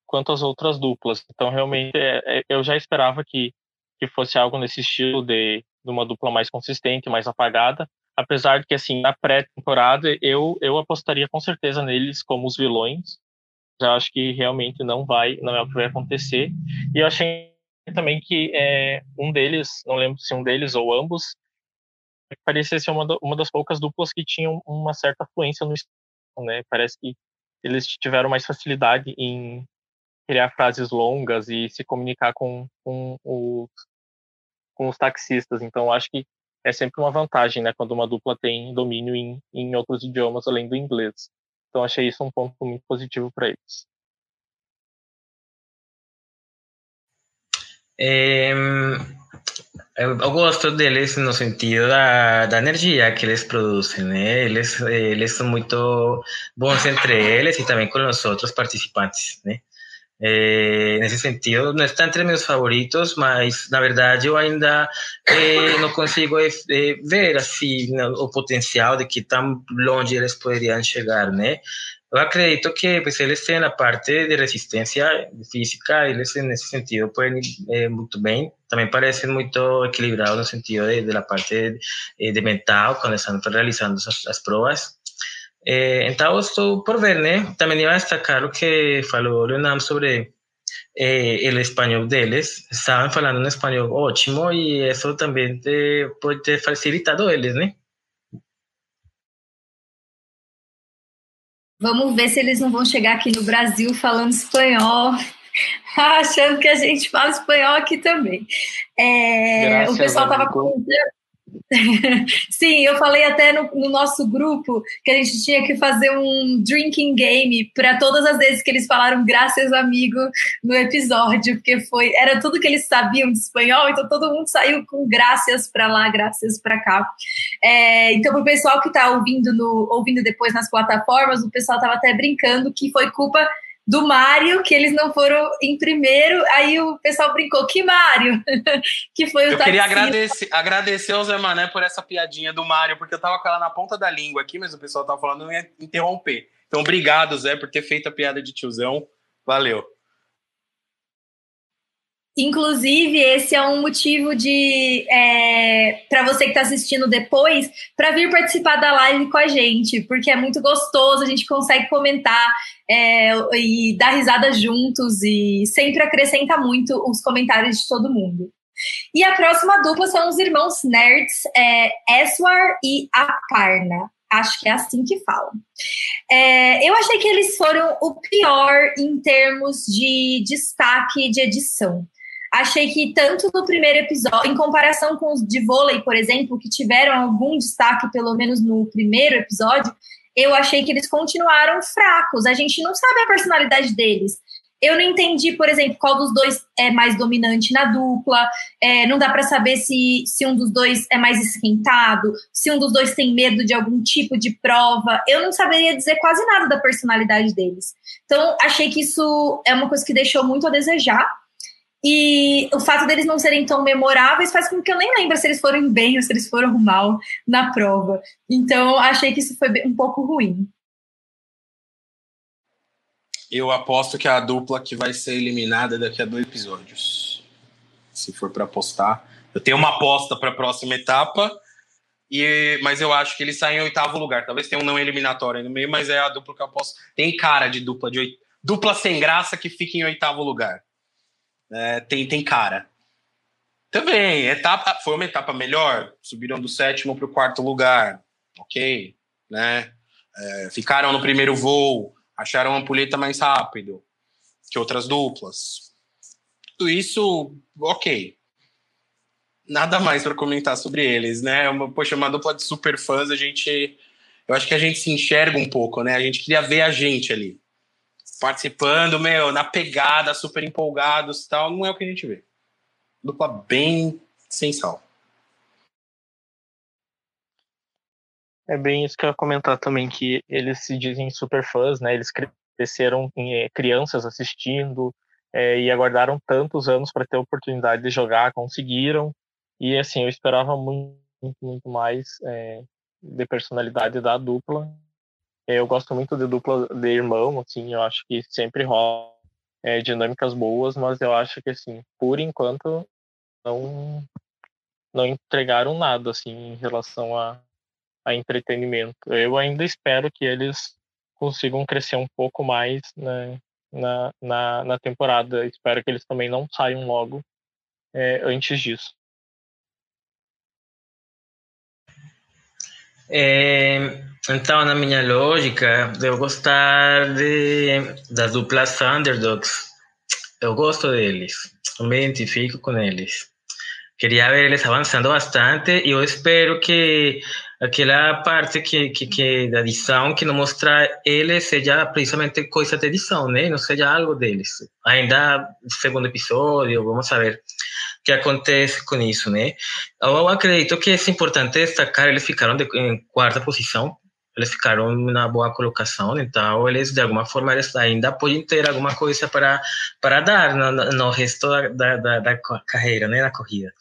quanto 0.08 0.32
as 0.32 0.42
outras 0.42 0.80
duplas. 0.80 1.24
Então, 1.30 1.50
realmente, 1.50 1.98
é, 1.98 2.40
é, 2.40 2.44
eu 2.48 2.64
já 2.64 2.78
esperava 2.78 3.22
que, 3.26 3.54
que 4.00 4.08
fosse 4.08 4.40
algo 4.40 4.58
nesse 4.58 4.80
estilo 4.80 5.22
de, 5.22 5.64
de 5.84 5.92
uma 5.92 6.06
dupla 6.06 6.32
mais 6.32 6.50
consistente, 6.50 7.10
mais 7.10 7.28
apagada. 7.28 7.88
Apesar 8.18 8.60
de 8.60 8.66
que, 8.66 8.74
assim, 8.74 9.02
na 9.02 9.14
pré-temporada, 9.14 10.18
eu, 10.22 10.58
eu 10.62 10.78
apostaria 10.78 11.28
com 11.30 11.42
certeza 11.42 11.84
neles 11.84 12.24
como 12.24 12.48
os 12.48 12.56
vilões. 12.56 13.20
Já 13.82 13.96
acho 13.96 14.10
que 14.14 14.32
realmente 14.32 14.82
não 14.82 15.06
vai, 15.06 15.38
não 15.42 15.54
é 15.54 15.62
o 15.62 15.68
que 15.68 15.74
vai 15.74 15.86
acontecer. 15.86 16.52
E 16.96 17.00
eu 17.00 17.06
achei 17.06 17.52
também 17.94 18.22
que 18.22 18.52
é, 18.56 19.04
um 19.18 19.32
deles, 19.34 19.84
não 19.86 19.96
lembro 19.96 20.20
se 20.20 20.34
um 20.34 20.42
deles 20.42 20.74
ou 20.74 20.94
ambos, 20.94 21.36
parecia 22.46 22.80
ser 22.80 22.92
uma, 22.92 23.06
uma 23.22 23.36
das 23.36 23.50
poucas 23.50 23.80
duplas 23.80 24.12
que 24.14 24.24
tinham 24.24 24.62
uma 24.66 24.94
certa 24.94 25.28
fluência 25.34 25.66
no 25.66 25.74
né? 26.46 26.64
Parece 26.70 26.98
que 27.00 27.16
eles 27.64 27.86
tiveram 27.88 28.30
mais 28.30 28.46
facilidade 28.46 29.14
em 29.18 29.66
criar 30.28 30.52
frases 30.52 30.92
longas 30.92 31.50
e 31.50 31.70
se 31.70 31.84
comunicar 31.84 32.34
com, 32.34 32.68
com, 32.84 33.18
os, 33.24 33.70
com 34.76 34.88
os 34.88 34.98
taxistas. 34.98 35.62
Então, 35.62 35.92
acho 35.92 36.10
que 36.10 36.26
é 36.64 36.72
sempre 36.72 37.02
uma 37.02 37.12
vantagem, 37.12 37.64
né? 37.64 37.74
Quando 37.74 37.92
uma 37.92 38.08
dupla 38.08 38.38
tem 38.38 38.74
domínio 38.74 39.16
em, 39.16 39.40
em 39.54 39.76
outros 39.76 40.04
idiomas 40.04 40.48
além 40.48 40.70
do 40.70 40.76
inglês. 40.76 41.30
Então, 41.70 41.84
achei 41.84 42.08
isso 42.08 42.24
um 42.24 42.32
ponto 42.32 42.56
muito 42.62 42.84
positivo 42.88 43.32
para 43.32 43.48
eles. 43.50 43.88
É, 48.02 48.54
Eu, 49.98 50.18
eu 50.18 50.32
gosto 50.32 50.72
deles 50.72 51.18
no 51.18 51.34
sentido 51.34 51.88
da, 51.88 52.46
da 52.46 52.58
energia 52.58 53.12
que 53.12 53.26
eles 53.26 53.44
produzem, 53.44 54.06
né? 54.06 54.46
Eles, 54.46 54.80
eles 54.82 55.34
são 55.34 55.48
muito 55.48 56.24
bons 56.56 56.86
entre 56.86 57.14
eles 57.14 57.60
e 57.60 57.66
também 57.66 57.90
com 57.90 58.08
os 58.08 58.24
outros 58.26 58.52
participantes, 58.52 59.42
né? 59.46 59.60
Eh, 60.22 60.98
nesse 61.00 61.18
sentido, 61.18 61.74
não 61.74 61.86
está 61.86 62.04
entre 62.06 62.26
meus 62.26 62.44
favoritos, 62.44 63.16
mas 63.16 63.70
na 63.72 63.80
verdade 63.80 64.28
eu 64.28 64.36
ainda 64.36 64.90
eh, 65.26 65.78
não 65.80 65.94
consigo 65.94 66.38
eh, 66.38 66.50
ver 67.06 67.38
assim 67.38 67.98
o 68.02 68.30
potencial 68.30 68.98
de 68.98 69.06
que 69.06 69.22
tão 69.22 69.64
longe 69.72 70.18
eles 70.18 70.36
poderiam 70.36 70.84
chegar, 70.84 71.32
né? 71.32 71.60
Eu 72.12 72.20
acredito 72.20 72.74
que 72.74 73.02
pues, 73.02 73.20
eles 73.20 73.46
têm 73.46 73.58
a 73.58 73.70
parte 73.70 74.28
de 74.28 74.36
resistência 74.36 75.30
física, 75.52 76.10
eles 76.10 76.34
nesse 76.36 76.68
sentido 76.68 77.10
podem 77.10 77.40
ir 77.70 77.90
muito 77.90 78.20
bem. 78.20 78.52
Também 78.68 78.90
parecem 78.90 79.30
muito 79.30 79.86
equilibrados 79.86 80.38
no 80.38 80.46
sentido 80.46 80.88
de, 80.88 81.04
de 81.04 81.12
la 81.12 81.22
parte 81.22 81.78
de, 82.18 82.32
de 82.32 82.42
mental, 82.42 82.96
quando 82.96 83.14
estão 83.14 83.40
realizando 83.40 83.94
as, 83.96 84.26
as 84.28 84.40
provas. 84.42 85.00
Eh, 85.66 86.08
então, 86.10 86.40
estou 86.40 86.84
por 86.84 87.00
ver, 87.00 87.20
né? 87.20 87.54
Também 87.58 87.80
ia 87.82 87.92
destacar 87.92 88.44
o 88.44 88.52
que 88.52 89.04
falou 89.04 89.46
Leonam 89.46 89.80
sobre 89.80 90.34
eh, 90.98 91.52
o 91.54 91.60
espanhol 91.60 92.08
deles. 92.08 92.68
Estavam 92.72 93.12
falando 93.12 93.40
um 93.40 93.48
espanhol 93.48 93.92
ótimo 93.92 94.52
e 94.52 94.90
isso 94.90 95.16
também 95.16 95.60
te, 95.60 96.10
pode 96.22 96.42
ter 96.44 96.60
facilitado 96.60 97.30
eles, 97.30 97.56
né? 97.56 97.76
Vamos 101.80 102.16
ver 102.16 102.30
se 102.30 102.40
eles 102.40 102.60
não 102.60 102.72
vão 102.72 102.84
chegar 102.84 103.16
aqui 103.16 103.32
no 103.32 103.44
Brasil 103.44 103.94
falando 103.94 104.32
espanhol, 104.32 105.14
achando 105.96 106.60
que 106.60 106.68
a 106.68 106.76
gente 106.76 107.10
fala 107.10 107.30
espanhol 107.30 107.76
aqui 107.76 107.98
também. 107.98 108.46
É, 108.98 109.90
o 109.90 109.96
pessoal 109.96 110.26
estava 110.26 110.48
comentando. 110.52 111.19
Sim, 112.50 112.86
eu 112.86 112.98
falei 112.98 113.24
até 113.24 113.54
no, 113.54 113.70
no, 113.74 113.90
nosso 113.90 114.28
grupo 114.28 114.84
que 115.04 115.12
a 115.12 115.16
gente 115.16 115.44
tinha 115.44 115.66
que 115.66 115.76
fazer 115.78 116.10
um 116.18 116.62
drinking 116.64 117.16
game 117.16 117.72
para 117.74 117.98
todas 117.98 118.26
as 118.26 118.38
vezes 118.38 118.64
que 118.64 118.72
eles 118.72 118.86
falaram 118.86 119.26
graças 119.26 119.72
amigo 119.74 120.20
no 120.64 120.74
episódio, 120.74 121.56
porque 121.56 121.80
foi 121.82 122.12
era 122.16 122.40
tudo 122.40 122.60
que 122.60 122.68
eles 122.68 122.88
sabiam 122.88 123.32
de 123.32 123.38
espanhol, 123.38 123.90
então 123.90 124.08
todo 124.08 124.34
mundo 124.34 124.48
saiu 124.48 124.86
com 124.86 125.08
graças 125.08 125.68
para 125.72 125.88
lá, 125.88 126.10
graças 126.10 126.60
para 126.62 126.80
cá. 126.80 127.10
É, 127.64 128.14
então, 128.14 128.32
para 128.32 128.42
o 128.42 128.46
pessoal 128.46 128.82
que 128.82 128.90
está 128.90 129.12
ouvindo, 129.12 129.50
ouvindo 129.92 130.24
depois 130.24 130.54
nas 130.54 130.70
plataformas, 130.70 131.42
o 131.42 131.50
pessoal 131.50 131.78
estava 131.78 131.96
até 131.96 132.14
brincando 132.14 132.74
que 132.74 132.92
foi 132.92 133.12
culpa 133.12 133.48
do 133.90 134.08
Mário, 134.08 134.62
que 134.62 134.76
eles 134.76 134.94
não 134.94 135.12
foram 135.12 135.50
em 135.64 135.76
primeiro. 135.76 136.46
Aí 136.52 136.80
o 136.80 137.00
pessoal 137.00 137.34
brincou, 137.34 137.66
que 137.66 137.82
Mário? 137.82 138.40
que 139.16 139.26
foi 139.26 139.48
o 139.48 139.54
Eu 139.54 139.58
queria 139.58 139.84
agradecer, 139.84 140.48
agradecer 140.52 141.14
ao 141.14 141.24
Zé 141.24 141.40
Mané 141.40 141.66
por 141.66 141.82
essa 141.82 142.00
piadinha 142.00 142.54
do 142.54 142.64
Mário, 142.64 143.00
porque 143.00 143.16
eu 143.16 143.20
tava 143.20 143.40
com 143.40 143.48
ela 143.48 143.58
na 143.58 143.72
ponta 143.72 143.98
da 143.98 144.08
língua 144.12 144.44
aqui, 144.44 144.60
mas 144.60 144.76
o 144.76 144.78
pessoal 144.78 145.08
tava 145.08 145.20
falando 145.20 145.46
não 145.46 145.52
ia 145.52 145.68
interromper. 145.80 146.48
Então, 146.68 146.82
obrigado, 146.82 147.36
Zé, 147.36 147.56
por 147.56 147.68
ter 147.68 147.82
feito 147.82 148.08
a 148.08 148.12
piada 148.12 148.44
de 148.44 148.54
tiozão. 148.54 149.08
Valeu. 149.44 149.84
Inclusive, 152.42 153.18
esse 153.18 153.54
é 153.54 153.62
um 153.62 153.82
motivo 153.82 154.34
de 154.34 155.06
é, 155.12 156.06
para 156.10 156.24
você 156.24 156.46
que 156.46 156.52
está 156.52 156.62
assistindo 156.62 157.06
depois, 157.06 157.70
para 157.98 158.12
vir 158.12 158.30
participar 158.30 158.78
da 158.78 158.94
live 158.94 159.30
com 159.30 159.38
a 159.38 159.48
gente, 159.48 160.00
porque 160.04 160.32
é 160.32 160.38
muito 160.38 160.62
gostoso, 160.62 161.24
a 161.24 161.26
gente 161.26 161.46
consegue 161.46 161.90
comentar 161.90 162.48
é, 162.90 163.34
e 163.56 163.98
dar 163.98 164.12
risada 164.12 164.54
juntos 164.54 165.22
e 165.22 165.66
sempre 165.66 166.02
acrescenta 166.02 166.58
muito 166.58 166.96
os 167.10 167.22
comentários 167.22 167.80
de 167.80 167.88
todo 167.90 168.14
mundo. 168.14 168.50
E 169.14 169.22
a 169.22 169.36
próxima 169.36 169.82
dupla 169.82 170.08
são 170.08 170.30
os 170.30 170.40
irmãos 170.40 170.76
nerds, 170.86 171.42
é, 171.54 171.92
Eswar 172.24 172.80
e 172.82 173.10
Aparna. 173.14 174.10
Acho 174.32 174.62
que 174.62 174.70
é 174.70 174.72
assim 174.72 175.04
que 175.04 175.20
falam. 175.26 175.52
É, 176.32 176.88
eu 176.88 176.96
achei 176.96 177.18
que 177.18 177.28
eles 177.28 177.58
foram 177.58 177.98
o 178.02 178.16
pior 178.22 178.94
em 178.98 179.20
termos 179.20 179.84
de 179.86 180.42
destaque 180.48 181.30
de 181.30 181.42
edição. 181.42 182.08
Achei 182.52 182.92
que 182.92 183.14
tanto 183.14 183.50
no 183.54 183.66
primeiro 183.66 184.00
episódio, 184.00 184.52
em 184.52 184.56
comparação 184.56 185.18
com 185.18 185.34
os 185.34 185.42
de 185.42 185.64
vôlei, 185.66 186.02
por 186.02 186.16
exemplo, 186.16 186.58
que 186.58 186.70
tiveram 186.70 187.14
algum 187.14 187.58
destaque, 187.58 188.12
pelo 188.12 188.36
menos 188.36 188.62
no 188.62 188.86
primeiro 188.88 189.36
episódio, 189.36 189.94
eu 190.36 190.54
achei 190.56 190.84
que 190.84 190.92
eles 190.92 191.08
continuaram 191.08 191.82
fracos. 191.82 192.46
A 192.46 192.54
gente 192.54 192.82
não 192.82 192.96
sabe 192.96 193.22
a 193.22 193.28
personalidade 193.28 193.96
deles. 193.96 194.38
Eu 194.82 194.96
não 194.96 195.02
entendi, 195.02 195.52
por 195.54 195.68
exemplo, 195.68 195.98
qual 196.00 196.18
dos 196.18 196.34
dois 196.34 196.64
é 196.78 196.90
mais 196.90 197.18
dominante 197.18 197.74
na 197.74 197.86
dupla. 197.86 198.50
É, 198.82 199.06
não 199.08 199.18
dá 199.18 199.30
para 199.30 199.44
saber 199.44 199.76
se, 199.76 200.24
se 200.26 200.46
um 200.46 200.56
dos 200.56 200.72
dois 200.72 201.06
é 201.12 201.18
mais 201.18 201.38
esquentado, 201.44 202.32
se 202.54 202.72
um 202.72 202.80
dos 202.80 202.94
dois 202.94 203.14
tem 203.14 203.34
medo 203.34 203.66
de 203.66 203.74
algum 203.74 204.02
tipo 204.02 204.38
de 204.38 204.52
prova. 204.62 205.22
Eu 205.28 205.42
não 205.42 205.52
saberia 205.52 205.96
dizer 205.96 206.16
quase 206.18 206.46
nada 206.46 206.68
da 206.68 206.80
personalidade 206.80 207.54
deles. 207.54 207.94
Então, 208.24 208.56
achei 208.62 208.90
que 208.90 209.02
isso 209.02 209.62
é 209.68 209.74
uma 209.74 209.90
coisa 209.90 210.06
que 210.06 210.14
deixou 210.14 210.46
muito 210.46 210.66
a 210.66 210.70
desejar. 210.70 211.28
E 212.04 212.70
o 212.74 212.80
fato 212.80 213.06
deles 213.06 213.26
não 213.26 213.38
serem 213.38 213.66
tão 213.66 213.84
memoráveis 213.84 214.52
faz 214.52 214.70
com 214.70 214.82
que 214.82 214.92
eu 214.92 214.98
nem 214.98 215.14
lembre 215.18 215.36
se 215.38 215.48
eles 215.48 215.60
foram 215.60 215.92
bem 215.92 216.16
ou 216.16 216.22
se 216.22 216.32
eles 216.32 216.48
foram 216.48 216.78
mal 216.80 217.20
na 217.48 217.72
prova. 217.72 218.22
Então, 218.50 218.98
achei 218.98 219.34
que 219.34 219.42
isso 219.42 219.58
foi 219.58 219.70
um 219.86 219.94
pouco 219.94 220.26
ruim. 220.26 220.68
Eu 223.52 223.72
aposto 223.72 224.18
que 224.18 224.28
é 224.28 224.32
a 224.32 224.40
dupla 224.40 224.80
que 224.80 224.96
vai 224.96 225.12
ser 225.12 225.34
eliminada 225.34 225.98
daqui 225.98 226.22
a 226.22 226.26
dois 226.26 226.46
episódios. 226.46 227.44
Se 228.14 228.32
for 228.32 228.50
para 228.50 228.64
apostar. 228.64 229.26
Eu 229.54 229.60
tenho 229.60 229.76
uma 229.76 229.96
aposta 229.96 230.36
para 230.36 230.50
a 230.50 230.56
próxima 230.56 230.96
etapa, 230.96 231.52
e, 232.30 232.80
mas 232.84 233.02
eu 233.02 233.12
acho 233.12 233.36
que 233.36 233.42
eles 233.42 233.58
saem 233.58 233.80
em 233.80 233.82
oitavo 233.82 234.20
lugar. 234.20 234.46
Talvez 234.46 234.68
tenha 234.68 234.82
um 234.82 234.86
não 234.86 235.00
eliminatório 235.00 235.64
no 235.64 235.70
meio, 235.70 235.90
mas 235.90 236.10
é 236.10 236.20
a 236.20 236.30
dupla 236.30 236.56
que 236.56 236.62
eu 236.62 236.68
aposto. 236.68 237.00
Tem 237.16 237.36
cara 237.36 237.68
de 237.68 237.80
dupla 237.80 238.12
de 238.12 238.38
dupla 238.64 238.94
sem 238.94 239.20
graça 239.20 239.58
que 239.58 239.70
fica 239.70 239.98
em 239.98 240.04
oitavo 240.04 240.44
lugar. 240.44 240.84
É, 241.72 242.00
tem, 242.00 242.28
tem 242.28 242.44
cara. 242.44 242.90
Também, 243.92 244.48
etapa, 244.48 244.96
foi 245.04 245.16
uma 245.16 245.26
etapa 245.26 245.54
melhor. 245.54 246.14
Subiram 246.22 246.60
do 246.60 246.68
sétimo 246.68 247.16
para 247.16 247.26
o 247.26 247.32
quarto 247.32 247.62
lugar. 247.62 248.24
Ok. 248.60 249.16
Né? 249.50 249.92
É, 250.38 250.70
ficaram 250.72 251.12
no 251.12 251.22
primeiro 251.22 251.56
voo 251.56 252.14
acharam 252.40 252.74
a 252.74 252.78
ampulheta 252.78 253.18
mais 253.18 253.40
rápido 253.40 254.02
que 254.72 254.80
outras 254.80 255.08
duplas. 255.08 255.92
Tudo 256.78 256.90
isso, 256.90 257.56
ok. 257.80 258.38
Nada 259.68 260.00
mais 260.00 260.24
para 260.24 260.36
comentar 260.36 260.78
sobre 260.78 261.04
eles, 261.04 261.42
né? 261.42 261.68
Uma, 261.70 261.92
poxa, 261.92 262.16
uma 262.16 262.30
dupla 262.30 262.54
de 262.54 262.64
super 262.64 262.98
fãs, 262.98 263.30
a 263.30 263.36
gente. 263.36 263.98
Eu 264.48 264.56
acho 264.56 264.68
que 264.68 264.74
a 264.74 264.80
gente 264.80 265.00
se 265.00 265.12
enxerga 265.12 265.58
um 265.58 265.70
pouco, 265.70 266.04
né? 266.04 266.16
A 266.16 266.22
gente 266.22 266.40
queria 266.40 266.62
ver 266.62 266.82
a 266.82 266.92
gente 266.92 267.34
ali. 267.34 267.60
Participando, 268.40 269.20
meu, 269.20 269.52
na 269.52 269.64
pegada, 269.64 270.34
super 270.34 270.64
empolgados 270.64 271.48
tal. 271.48 271.72
Não 271.72 271.86
é 271.86 271.90
o 271.90 271.96
que 271.96 272.04
a 272.04 272.08
gente 272.08 272.26
vê. 272.26 272.44
Dupla 273.24 273.48
bem 273.48 274.22
sem 274.50 274.72
sal. 274.72 275.04
É 278.68 278.78
bem 278.78 279.04
isso 279.04 279.18
que 279.18 279.26
eu 279.26 279.30
ia 279.30 279.36
comentar 279.36 279.78
também, 279.80 280.08
que 280.08 280.44
eles 280.48 280.86
se 280.86 280.98
dizem 280.98 281.30
super 281.32 281.64
fãs, 281.64 282.00
né? 282.00 282.14
Eles 282.14 282.32
cresceram 282.78 283.32
em, 283.36 283.56
é, 283.56 283.70
crianças 283.70 284.26
assistindo 284.26 285.14
é, 285.52 285.80
e 285.80 285.90
aguardaram 285.92 286.40
tantos 286.46 286.88
anos 286.88 287.12
para 287.12 287.26
ter 287.26 287.38
a 287.38 287.42
oportunidade 287.42 288.04
de 288.04 288.10
jogar, 288.10 288.54
conseguiram. 288.54 289.34
E 289.80 289.98
assim, 289.98 290.22
eu 290.22 290.30
esperava 290.30 290.78
muito, 290.78 291.18
muito 291.62 291.90
mais 291.90 292.38
é, 292.46 292.84
de 293.22 293.46
personalidade 293.48 294.22
da 294.22 294.38
dupla. 294.38 294.88
Eu 295.72 295.86
gosto 295.86 296.16
muito 296.16 296.36
de 296.36 296.48
dupla 296.48 296.88
de 296.88 297.10
irmão, 297.10 297.60
assim, 297.60 297.94
eu 297.94 298.02
acho 298.02 298.26
que 298.28 298.42
sempre 298.50 298.84
rola 298.84 299.32
é, 299.84 300.02
dinâmicas 300.02 300.54
boas, 300.54 300.98
mas 300.98 301.22
eu 301.22 301.34
acho 301.34 301.62
que 301.62 301.70
assim, 301.70 302.04
por 302.18 302.40
enquanto 302.40 303.08
não 303.64 304.24
não 305.14 305.26
entregaram 305.26 305.98
nada 305.98 306.32
assim 306.32 306.74
em 306.74 306.76
relação 306.76 307.38
a 307.38 307.62
a 308.26 308.34
entretenimento. 308.34 309.32
Eu 309.32 309.58
ainda 309.58 309.84
espero 309.84 310.32
que 310.32 310.46
eles 310.46 310.96
consigam 311.36 311.86
crescer 311.86 312.16
um 312.16 312.28
pouco 312.36 312.64
mais 312.64 313.02
né, 313.16 313.60
na, 313.92 314.32
na, 314.42 314.84
na 314.84 315.00
temporada. 315.00 315.66
Espero 315.66 316.04
que 316.04 316.10
eles 316.10 316.26
também 316.26 316.50
não 316.50 316.68
saiam 316.72 317.06
logo 317.06 317.42
é, 318.14 318.42
antes 318.44 318.80
disso. 318.80 319.14
É, 323.30 324.24
então, 324.50 324.84
na 324.84 324.96
minha 324.96 325.22
lógica, 325.22 326.12
eu 326.22 326.38
gostar 326.38 327.34
de, 327.36 328.02
das 328.32 328.54
duplas 328.54 329.00
underdogs. 329.02 329.90
Eu 330.62 330.74
gosto 330.74 331.12
deles, 331.12 331.54
eu 332.00 332.06
me 332.08 332.18
identifico 332.18 332.80
com 332.80 332.98
eles. 332.98 333.48
Queria 334.18 334.50
ver 334.50 334.66
eles 334.66 334.86
avançando 334.86 335.30
bastante 335.30 336.02
e 336.04 336.12
eu 336.12 336.22
espero 336.22 336.80
que 336.82 337.40
aquela 337.82 338.42
parte 338.44 338.82
que, 338.82 339.10
que, 339.10 339.28
que 339.28 339.70
da 339.70 339.80
edição 339.80 340.36
que 340.36 340.44
não 340.44 340.54
mostra 340.54 341.10
eles 341.26 341.64
seja 341.64 342.06
precisamente 342.08 342.66
coisa 342.66 342.98
de 342.98 343.08
edição, 343.08 343.48
né? 343.48 343.70
Não 343.70 343.78
seja 343.78 344.12
algo 344.12 344.36
deles. 344.36 344.70
Ainda 345.06 345.70
segundo 346.02 346.28
episódio, 346.28 347.06
vamos 347.06 347.32
o 347.32 347.36
que 348.24 348.32
acontece 348.32 349.04
com 349.06 349.22
isso, 349.22 349.50
né? 349.50 349.74
Eu 350.22 350.48
acredito 350.48 350.98
que 350.98 351.12
é 351.12 351.30
importante 351.30 351.80
destacar, 351.80 352.28
eles 352.28 352.46
ficaram 352.46 352.76
de, 352.76 352.88
em 352.96 353.24
quarta 353.32 353.62
posição, 353.62 354.18
eles 354.60 354.72
ficaram 354.72 355.16
na 355.16 355.48
boa 355.48 355.74
colocação, 355.74 356.38
então 356.38 356.88
eles 356.88 357.14
de 357.14 357.22
alguma 357.22 357.46
forma 357.46 357.72
eles 357.72 357.96
ainda 357.96 358.32
podem 358.32 358.66
ter 358.66 358.88
alguma 358.88 359.16
coisa 359.16 359.48
para 359.48 359.82
para 360.22 360.42
dar 360.42 360.76
no, 360.76 360.92
no 360.92 361.30
resto 361.30 361.70
da, 361.94 362.18
da, 362.18 362.40
da, 362.40 362.60
carreira, 362.86 363.28
né, 363.28 363.42
na 363.42 363.52
corrida. 363.52 363.92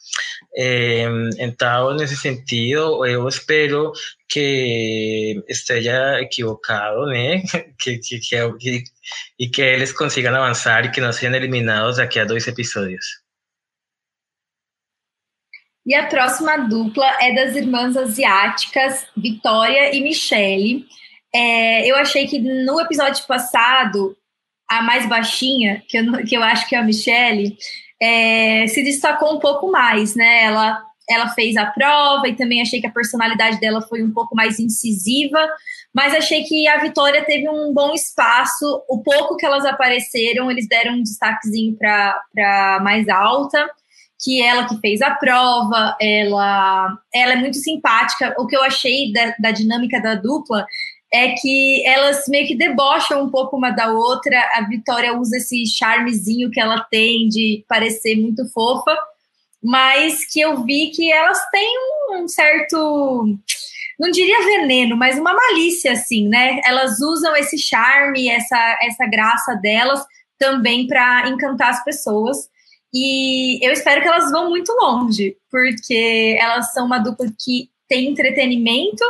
É, 0.55 1.05
então 1.39 1.93
nesse 1.95 2.17
sentido 2.17 3.05
eu 3.05 3.27
espero 3.27 3.93
que 4.27 5.41
esteja 5.47 6.19
equivocado, 6.21 7.05
né, 7.05 7.41
que, 7.79 7.97
que, 7.99 8.19
que, 8.19 8.53
que 8.57 8.83
e 9.39 9.47
que 9.49 9.61
eles 9.61 9.93
consigam 9.93 10.35
avançar 10.35 10.85
e 10.85 10.91
que 10.91 11.01
não 11.01 11.13
sejam 11.13 11.35
eliminados 11.35 11.97
daqui 11.97 12.19
a 12.19 12.25
dois 12.25 12.47
episódios. 12.47 13.28
E 15.89 15.95
a 15.95 16.05
próxima 16.05 16.55
dupla 16.55 17.17
é 17.19 17.33
das 17.33 17.55
irmãs 17.55 17.97
asiáticas, 17.97 19.07
Vitória 19.17 19.91
e 19.91 19.99
Michelle. 20.01 20.85
É, 21.33 21.89
eu 21.89 21.95
achei 21.95 22.27
que 22.27 22.37
no 22.37 22.79
episódio 22.79 23.25
passado, 23.25 24.15
a 24.69 24.83
mais 24.83 25.09
baixinha, 25.09 25.81
que 25.87 25.97
eu, 25.97 26.23
que 26.27 26.37
eu 26.37 26.43
acho 26.43 26.69
que 26.69 26.75
é 26.75 26.77
a 26.77 26.83
Michelle, 26.83 27.57
é, 27.99 28.67
se 28.67 28.83
destacou 28.83 29.35
um 29.35 29.39
pouco 29.39 29.71
mais, 29.71 30.15
né? 30.15 30.43
Ela, 30.43 30.79
ela 31.09 31.29
fez 31.29 31.57
a 31.57 31.65
prova 31.65 32.27
e 32.27 32.35
também 32.35 32.61
achei 32.61 32.79
que 32.79 32.85
a 32.85 32.91
personalidade 32.91 33.59
dela 33.59 33.81
foi 33.81 34.03
um 34.03 34.13
pouco 34.13 34.35
mais 34.35 34.59
incisiva, 34.59 35.43
mas 35.91 36.13
achei 36.13 36.43
que 36.43 36.67
a 36.67 36.77
Vitória 36.77 37.25
teve 37.25 37.49
um 37.49 37.73
bom 37.73 37.95
espaço. 37.95 38.63
O 38.87 39.01
pouco 39.01 39.37
que 39.37 39.45
elas 39.45 39.65
apareceram, 39.65 40.51
eles 40.51 40.67
deram 40.67 40.93
um 40.97 41.01
destaquezinho 41.01 41.75
para 41.75 42.79
mais 42.83 43.09
alta 43.09 43.67
que 44.19 44.41
ela 44.41 44.67
que 44.67 44.77
fez 44.79 45.01
a 45.01 45.11
prova, 45.11 45.95
ela, 46.01 46.97
ela 47.13 47.33
é 47.33 47.35
muito 47.37 47.57
simpática. 47.57 48.35
O 48.37 48.47
que 48.47 48.55
eu 48.55 48.63
achei 48.63 49.13
da, 49.13 49.33
da 49.39 49.51
dinâmica 49.51 50.01
da 50.01 50.15
dupla 50.15 50.65
é 51.11 51.29
que 51.29 51.85
elas 51.85 52.27
meio 52.27 52.47
que 52.47 52.55
debocham 52.55 53.23
um 53.23 53.29
pouco 53.29 53.57
uma 53.57 53.71
da 53.71 53.91
outra. 53.91 54.37
A 54.53 54.61
Vitória 54.61 55.17
usa 55.17 55.37
esse 55.37 55.65
charmezinho 55.65 56.51
que 56.51 56.59
ela 56.59 56.81
tem 56.81 57.27
de 57.29 57.63
parecer 57.67 58.15
muito 58.15 58.47
fofa, 58.51 58.95
mas 59.63 60.25
que 60.25 60.39
eu 60.39 60.63
vi 60.63 60.91
que 60.91 61.11
elas 61.11 61.39
têm 61.49 61.77
um 62.11 62.27
certo, 62.27 63.37
não 63.99 64.11
diria 64.11 64.45
veneno, 64.45 64.95
mas 64.95 65.17
uma 65.17 65.33
malícia 65.33 65.93
assim, 65.93 66.27
né? 66.27 66.61
Elas 66.65 66.99
usam 66.99 67.35
esse 67.35 67.57
charme, 67.57 68.29
essa 68.29 68.77
essa 68.81 69.05
graça 69.07 69.55
delas 69.55 70.05
também 70.37 70.87
para 70.87 71.27
encantar 71.29 71.69
as 71.69 71.83
pessoas. 71.83 72.49
E 72.93 73.65
eu 73.65 73.71
espero 73.71 74.01
que 74.01 74.07
elas 74.07 74.31
vão 74.31 74.49
muito 74.49 74.71
longe, 74.73 75.37
porque 75.49 76.35
elas 76.39 76.73
são 76.73 76.85
uma 76.85 76.99
dupla 76.99 77.27
que 77.39 77.69
tem 77.87 78.09
entretenimento, 78.09 79.03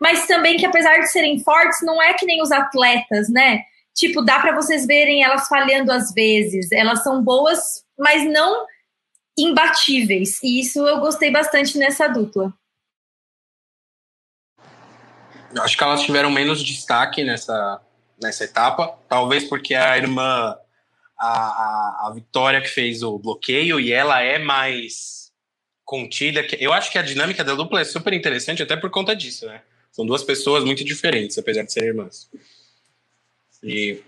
mas 0.00 0.26
também 0.26 0.58
que 0.58 0.66
apesar 0.66 0.98
de 0.98 1.10
serem 1.10 1.38
fortes, 1.40 1.80
não 1.82 2.02
é 2.02 2.14
que 2.14 2.26
nem 2.26 2.42
os 2.42 2.52
atletas, 2.52 3.28
né? 3.28 3.62
Tipo, 3.94 4.20
dá 4.20 4.38
para 4.40 4.54
vocês 4.54 4.86
verem 4.86 5.24
elas 5.24 5.48
falhando 5.48 5.90
às 5.90 6.12
vezes. 6.12 6.70
Elas 6.70 7.02
são 7.02 7.22
boas, 7.22 7.82
mas 7.98 8.24
não 8.30 8.66
imbatíveis. 9.38 10.42
E 10.42 10.60
isso 10.60 10.86
eu 10.86 11.00
gostei 11.00 11.30
bastante 11.30 11.78
nessa 11.78 12.06
dupla. 12.06 12.52
Acho 15.58 15.76
que 15.76 15.84
elas 15.84 16.02
tiveram 16.02 16.30
menos 16.30 16.62
destaque 16.62 17.24
nessa, 17.24 17.80
nessa 18.20 18.44
etapa, 18.44 18.98
talvez 19.08 19.44
porque 19.44 19.74
a 19.74 19.96
irmã 19.96 20.54
a, 21.18 21.28
a, 21.28 22.06
a 22.06 22.12
Vitória 22.14 22.60
que 22.60 22.68
fez 22.68 23.02
o 23.02 23.18
bloqueio 23.18 23.80
e 23.80 23.92
ela 23.92 24.20
é 24.20 24.38
mais 24.38 25.32
contida. 25.84 26.46
Eu 26.58 26.72
acho 26.72 26.90
que 26.90 26.98
a 26.98 27.02
dinâmica 27.02 27.42
da 27.42 27.54
dupla 27.54 27.80
é 27.80 27.84
super 27.84 28.12
interessante 28.12 28.62
até 28.62 28.76
por 28.76 28.90
conta 28.90 29.14
disso, 29.14 29.46
né? 29.46 29.62
São 29.90 30.04
duas 30.04 30.22
pessoas 30.22 30.62
muito 30.64 30.84
diferentes, 30.84 31.38
apesar 31.38 31.62
de 31.62 31.72
serem 31.72 31.88
irmãs. 31.90 32.28
E 33.62 34.02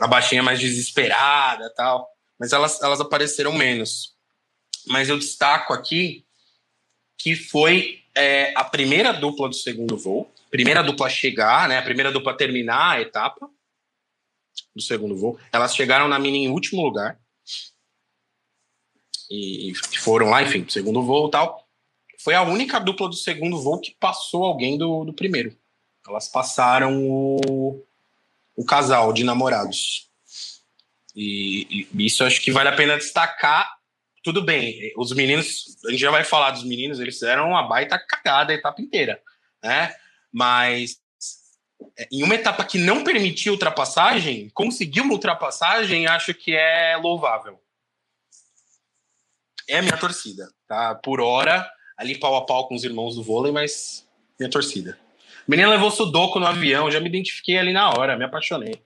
a 0.00 0.08
baixinha 0.08 0.40
é 0.40 0.42
mais 0.42 0.58
desesperada 0.58 1.72
tal. 1.76 2.08
Mas 2.38 2.52
elas, 2.52 2.82
elas 2.82 3.00
apareceram 3.00 3.52
menos. 3.52 4.14
Mas 4.86 5.08
eu 5.08 5.18
destaco 5.18 5.72
aqui 5.72 6.24
que 7.16 7.36
foi 7.36 8.02
é, 8.14 8.52
a 8.56 8.64
primeira 8.64 9.12
dupla 9.12 9.48
do 9.48 9.54
segundo 9.54 9.96
voo. 9.96 10.32
Primeira 10.50 10.82
dupla 10.82 11.06
a 11.06 11.10
chegar, 11.10 11.68
né? 11.68 11.78
A 11.78 11.82
primeira 11.82 12.10
dupla 12.10 12.32
a 12.32 12.36
terminar 12.36 12.96
a 12.96 13.00
etapa 13.00 13.48
do 14.74 14.82
segundo 14.82 15.16
voo. 15.16 15.38
Elas 15.52 15.74
chegaram 15.74 16.08
na 16.08 16.18
mini 16.18 16.44
em 16.44 16.50
último 16.50 16.82
lugar. 16.82 17.18
E 19.30 19.72
foram 19.98 20.30
lá, 20.30 20.42
enfim, 20.42 20.66
segundo 20.68 21.02
voo 21.02 21.28
e 21.28 21.30
tal. 21.30 21.68
Foi 22.18 22.34
a 22.34 22.42
única 22.42 22.78
dupla 22.78 23.08
do 23.08 23.14
segundo 23.14 23.60
voo 23.60 23.80
que 23.80 23.96
passou 23.98 24.44
alguém 24.44 24.76
do, 24.76 25.04
do 25.04 25.12
primeiro. 25.12 25.56
Elas 26.06 26.28
passaram 26.28 27.06
o, 27.06 27.84
o 28.56 28.64
casal 28.64 29.12
de 29.12 29.24
namorados. 29.24 30.10
E, 31.14 31.86
e 31.94 32.06
isso 32.06 32.24
acho 32.24 32.40
que 32.40 32.52
vale 32.52 32.68
a 32.68 32.76
pena 32.76 32.96
destacar. 32.96 33.78
Tudo 34.22 34.42
bem, 34.42 34.92
os 34.98 35.12
meninos, 35.12 35.78
a 35.86 35.90
gente 35.90 36.00
já 36.00 36.10
vai 36.10 36.24
falar 36.24 36.50
dos 36.50 36.64
meninos, 36.64 37.00
eles 37.00 37.14
fizeram 37.14 37.48
uma 37.48 37.66
baita 37.66 37.98
cagada 37.98 38.52
a 38.52 38.54
etapa 38.54 38.82
inteira, 38.82 39.18
né? 39.62 39.94
Mas 40.30 40.99
em 42.10 42.22
uma 42.22 42.34
etapa 42.34 42.64
que 42.64 42.78
não 42.78 43.04
permitiu 43.04 43.52
ultrapassagem, 43.52 44.48
conseguiu 44.50 45.04
uma 45.04 45.12
ultrapassagem, 45.12 46.06
acho 46.06 46.34
que 46.34 46.54
é 46.54 46.96
louvável. 46.96 47.60
É 49.68 49.78
a 49.78 49.82
minha 49.82 49.96
torcida, 49.96 50.50
tá? 50.66 50.94
Por 50.94 51.20
hora, 51.20 51.70
ali 51.96 52.18
pau 52.18 52.36
a 52.36 52.44
pau 52.44 52.66
com 52.66 52.74
os 52.74 52.84
irmãos 52.84 53.14
do 53.14 53.22
vôlei, 53.22 53.52
mas 53.52 54.08
minha 54.38 54.50
torcida. 54.50 54.98
A 55.38 55.50
menina 55.50 55.68
levou 55.68 55.90
sudoku 55.90 56.38
no 56.38 56.46
avião, 56.46 56.90
já 56.90 57.00
me 57.00 57.08
identifiquei 57.08 57.58
ali 57.58 57.72
na 57.72 57.90
hora, 57.90 58.16
me 58.16 58.24
apaixonei. 58.24 58.82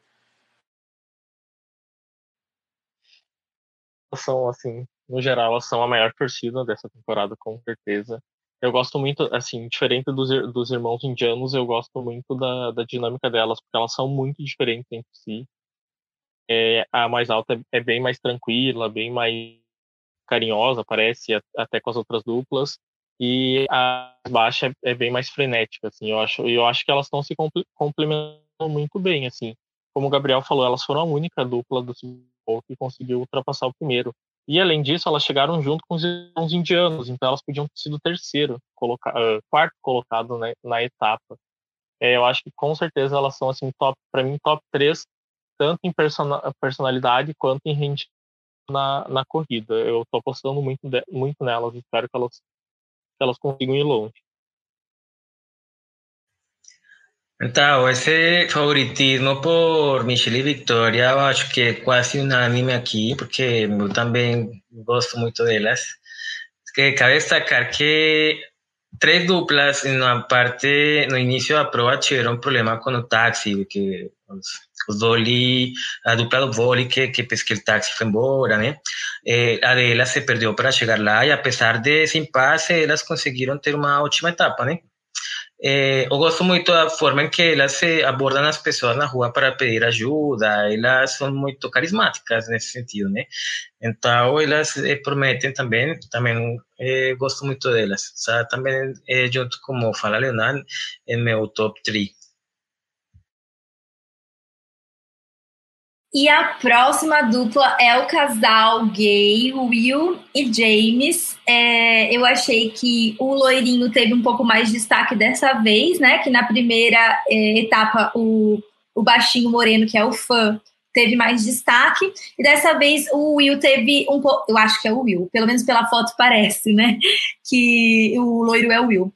São, 4.17 4.49
assim, 4.49 4.87
no 5.09 5.21
geral, 5.21 5.53
elas 5.53 5.67
são 5.67 5.83
a 5.83 5.89
maior 5.89 6.13
torcida 6.13 6.65
dessa 6.65 6.89
temporada, 6.89 7.35
com 7.39 7.61
certeza. 7.63 8.23
Eu 8.63 8.73
gosto 8.73 8.99
muito, 8.99 9.23
assim, 9.35 9.69
diferente 9.69 10.07
dos, 10.07 10.29
dos 10.53 10.71
irmãos 10.71 11.05
indianos, 11.05 11.55
eu 11.55 11.67
gosto 11.67 12.03
muito 12.03 12.35
da, 12.35 12.71
da 12.71 12.85
dinâmica 12.85 13.31
delas, 13.31 13.61
porque 13.61 13.77
elas 13.77 13.93
são 13.93 14.09
muito 14.09 14.43
diferentes 14.43 14.91
entre 14.91 15.09
si. 15.13 15.47
É, 16.49 16.87
a 16.93 17.09
mais 17.09 17.31
alta 17.31 17.55
é, 17.55 17.79
é 17.79 17.81
bem 17.81 18.01
mais 18.01 18.19
tranquila, 18.19 18.89
bem 18.89 19.11
mais 19.11 19.59
carinhosa, 20.27 20.85
parece, 20.85 21.33
até 21.57 21.81
com 21.81 21.91
as 21.91 21.97
outras 21.97 22.23
duplas. 22.23 22.79
E 23.21 23.67
a 23.71 24.17
baixa 24.29 24.69
é, 24.85 24.91
é 24.91 24.95
bem 24.95 25.11
mais 25.11 25.29
frenética, 25.29 25.89
assim. 25.89 26.11
Eu 26.11 26.21
acho, 26.21 26.49
eu 26.49 26.67
acho 26.67 26.85
que 26.85 26.91
elas 26.91 27.07
estão 27.07 27.23
se 27.23 27.35
complementando 27.75 28.69
muito 28.69 28.99
bem, 28.99 29.27
assim. 29.27 29.55
Como 29.93 30.09
o 30.09 30.11
Gabriel 30.11 30.43
falou, 30.43 30.65
elas 30.65 30.83
foram 30.85 31.03
a 31.03 31.05
única 31.05 31.45
dupla 31.45 31.83
do 31.83 31.95
que 31.95 32.77
conseguiu 32.77 33.21
ultrapassar 33.21 33.67
o 33.67 33.75
primeiro. 33.75 34.15
E 34.47 34.61
além 34.61 34.83
disso, 34.83 35.09
elas 35.09 35.25
chegaram 35.25 35.63
junto 35.63 35.83
com 35.89 35.95
os 35.95 36.05
irmãos 36.05 36.53
indianos, 36.53 37.09
então 37.09 37.29
elas 37.29 37.43
podiam 37.43 37.67
ter 37.67 37.79
sido 37.79 37.99
terceiro, 37.99 38.59
coloca, 38.75 39.11
uh, 39.11 39.41
quarto 39.51 39.75
colocado 39.81 40.39
né, 40.39 40.53
na 40.63 40.83
etapa. 40.83 41.37
É, 42.01 42.17
eu 42.17 42.25
acho 42.25 42.43
que 42.43 42.51
com 42.55 42.75
certeza 42.75 43.17
elas 43.17 43.37
são 43.39 43.49
assim 43.49 43.71
top, 43.79 43.97
para 44.13 44.23
mim 44.23 44.37
top 44.43 44.63
3, 44.71 45.07
tanto 45.59 45.81
em 45.85 45.93
personalidade 46.61 47.33
quanto 47.39 47.63
em 47.65 47.73
rendimento 47.73 48.11
na, 48.71 49.09
na 49.09 49.25
corrida. 49.25 49.75
Eu 49.75 50.03
estou 50.03 50.21
apostando 50.21 50.61
muito, 50.61 50.89
de, 50.89 51.03
muito 51.11 51.43
nelas, 51.43 51.75
espero 51.75 52.09
que 52.09 52.17
elas, 52.17 52.37
que 52.37 53.23
elas 53.23 53.39
consigam 53.39 53.75
ir 53.75 53.83
longe. 53.83 54.24
Então, 57.43 57.89
esse 57.89 58.49
favoritismo 58.49 59.41
por 59.41 60.05
Michelle 60.05 60.39
e 60.39 60.43
Victoria, 60.43 61.11
eu 61.11 61.21
acho 61.21 61.51
que 61.53 61.61
é 61.61 61.75
quase 61.75 62.21
unânime 62.21 62.73
aqui, 62.73 63.15
porque 63.17 63.43
eu 63.69 63.89
também 63.93 64.63
gosto 64.73 65.19
muito 65.19 65.45
delas. 65.45 65.81
Que 66.75 66.93
cabe 66.93 67.15
destacar 67.15 67.71
que 67.71 68.41
três 68.99 69.27
duplas 69.27 69.85
na 69.85 70.23
parte, 70.23 71.07
no 71.11 71.19
início 71.19 71.57
da 71.57 71.65
prova 71.65 71.99
tiveram 71.99 72.39
problema 72.39 72.79
com 72.81 72.91
o 72.93 73.03
táxi, 73.03 73.65
que 73.67 74.11
os, 74.29 74.47
os 74.89 74.99
Dolly, 74.99 75.73
a 76.07 76.15
dupla 76.15 76.41
do 76.41 76.53
vôlei 76.53 76.87
que, 76.87 77.09
que 77.09 77.23
pesquei 77.25 77.57
o 77.57 77.65
táxi 77.65 77.93
foi 77.97 78.07
embora, 78.07 78.57
né? 78.59 78.79
Eh, 79.27 79.61
a 79.63 79.75
delas 79.75 80.11
se 80.11 80.21
perdeu 80.23 80.55
para 80.55 80.73
chegar 80.73 81.01
lá 81.01 81.27
e 81.27 81.33
apesar 81.33 81.79
desse 81.79 82.19
impasse, 82.19 82.73
elas 82.73 83.03
conseguiram 83.03 83.59
ter 83.59 83.75
uma 83.75 84.03
ótima 84.03 84.31
etapa, 84.31 84.65
né? 84.65 84.79
É, 85.63 86.05
eu 86.07 86.19
gosto 86.19 86.43
muito 86.45 86.71
da 86.73 86.91
forma 86.91 87.23
em 87.23 87.31
que 87.31 87.41
elas 87.43 87.81
abordam 88.07 88.45
as 88.45 88.59
pessoas 88.59 88.97
na 88.97 89.07
rua 89.07 89.33
para 89.33 89.53
pedir 89.53 89.85
ajuda, 89.85 90.47
elas 90.73 91.13
são 91.17 91.33
muito 91.33 91.71
carismáticas 91.71 92.49
nesse 92.49 92.71
sentido, 92.73 93.09
né? 93.11 93.25
Então, 93.81 94.41
elas 94.41 94.77
eh, 94.77 94.97
prometem 94.97 95.53
também, 95.53 95.99
também 96.11 96.57
eh, 96.81 97.15
gosto 97.17 97.45
muito 97.47 97.71
delas. 97.71 98.13
Sabe? 98.17 98.49
Também, 98.49 98.93
eh, 99.09 99.31
junto 99.33 99.59
como 99.63 99.95
fala 99.95 100.19
Leonardo, 100.19 100.63
é 101.09 101.17
meu 101.17 101.47
top 101.49 101.81
3. 101.85 102.24
E 106.15 106.29
a 106.29 106.45
próxima 106.61 107.23
dupla 107.23 107.77
é 107.81 107.99
o 107.99 108.07
casal 108.07 108.87
gay, 108.87 109.53
Will 109.53 110.17
e 110.33 110.45
James. 110.45 111.37
É, 111.45 112.17
eu 112.17 112.25
achei 112.25 112.71
que 112.71 113.17
o 113.19 113.35
loirinho 113.35 113.91
teve 113.91 114.15
um 114.15 114.23
pouco 114.23 114.45
mais 114.45 114.69
de 114.69 114.75
destaque 114.75 115.17
dessa 115.17 115.55
vez, 115.55 115.99
né? 115.99 116.19
Que 116.19 116.31
na 116.31 116.45
primeira 116.45 117.21
é, 117.29 117.59
etapa 117.59 118.13
o, 118.15 118.63
o 118.95 119.03
baixinho 119.03 119.51
moreno, 119.51 119.89
que 119.89 119.99
é 119.99 120.05
o 120.05 120.13
fã, 120.13 120.61
teve 120.93 121.17
mais 121.17 121.45
destaque. 121.45 122.13
E 122.39 122.45
dessa 122.45 122.79
vez 122.79 123.07
o 123.13 123.35
Will 123.35 123.59
teve 123.59 124.07
um 124.09 124.21
pouco. 124.21 124.45
Eu 124.49 124.57
acho 124.57 124.81
que 124.81 124.87
é 124.87 124.93
o 124.93 125.01
Will, 125.01 125.29
pelo 125.33 125.49
menos 125.49 125.65
pela 125.65 125.89
foto 125.89 126.15
parece, 126.17 126.73
né? 126.73 126.97
Que 127.47 128.15
o 128.19 128.43
loiro 128.43 128.71
é 128.71 128.81
o 128.81 128.87
Will. 128.87 129.13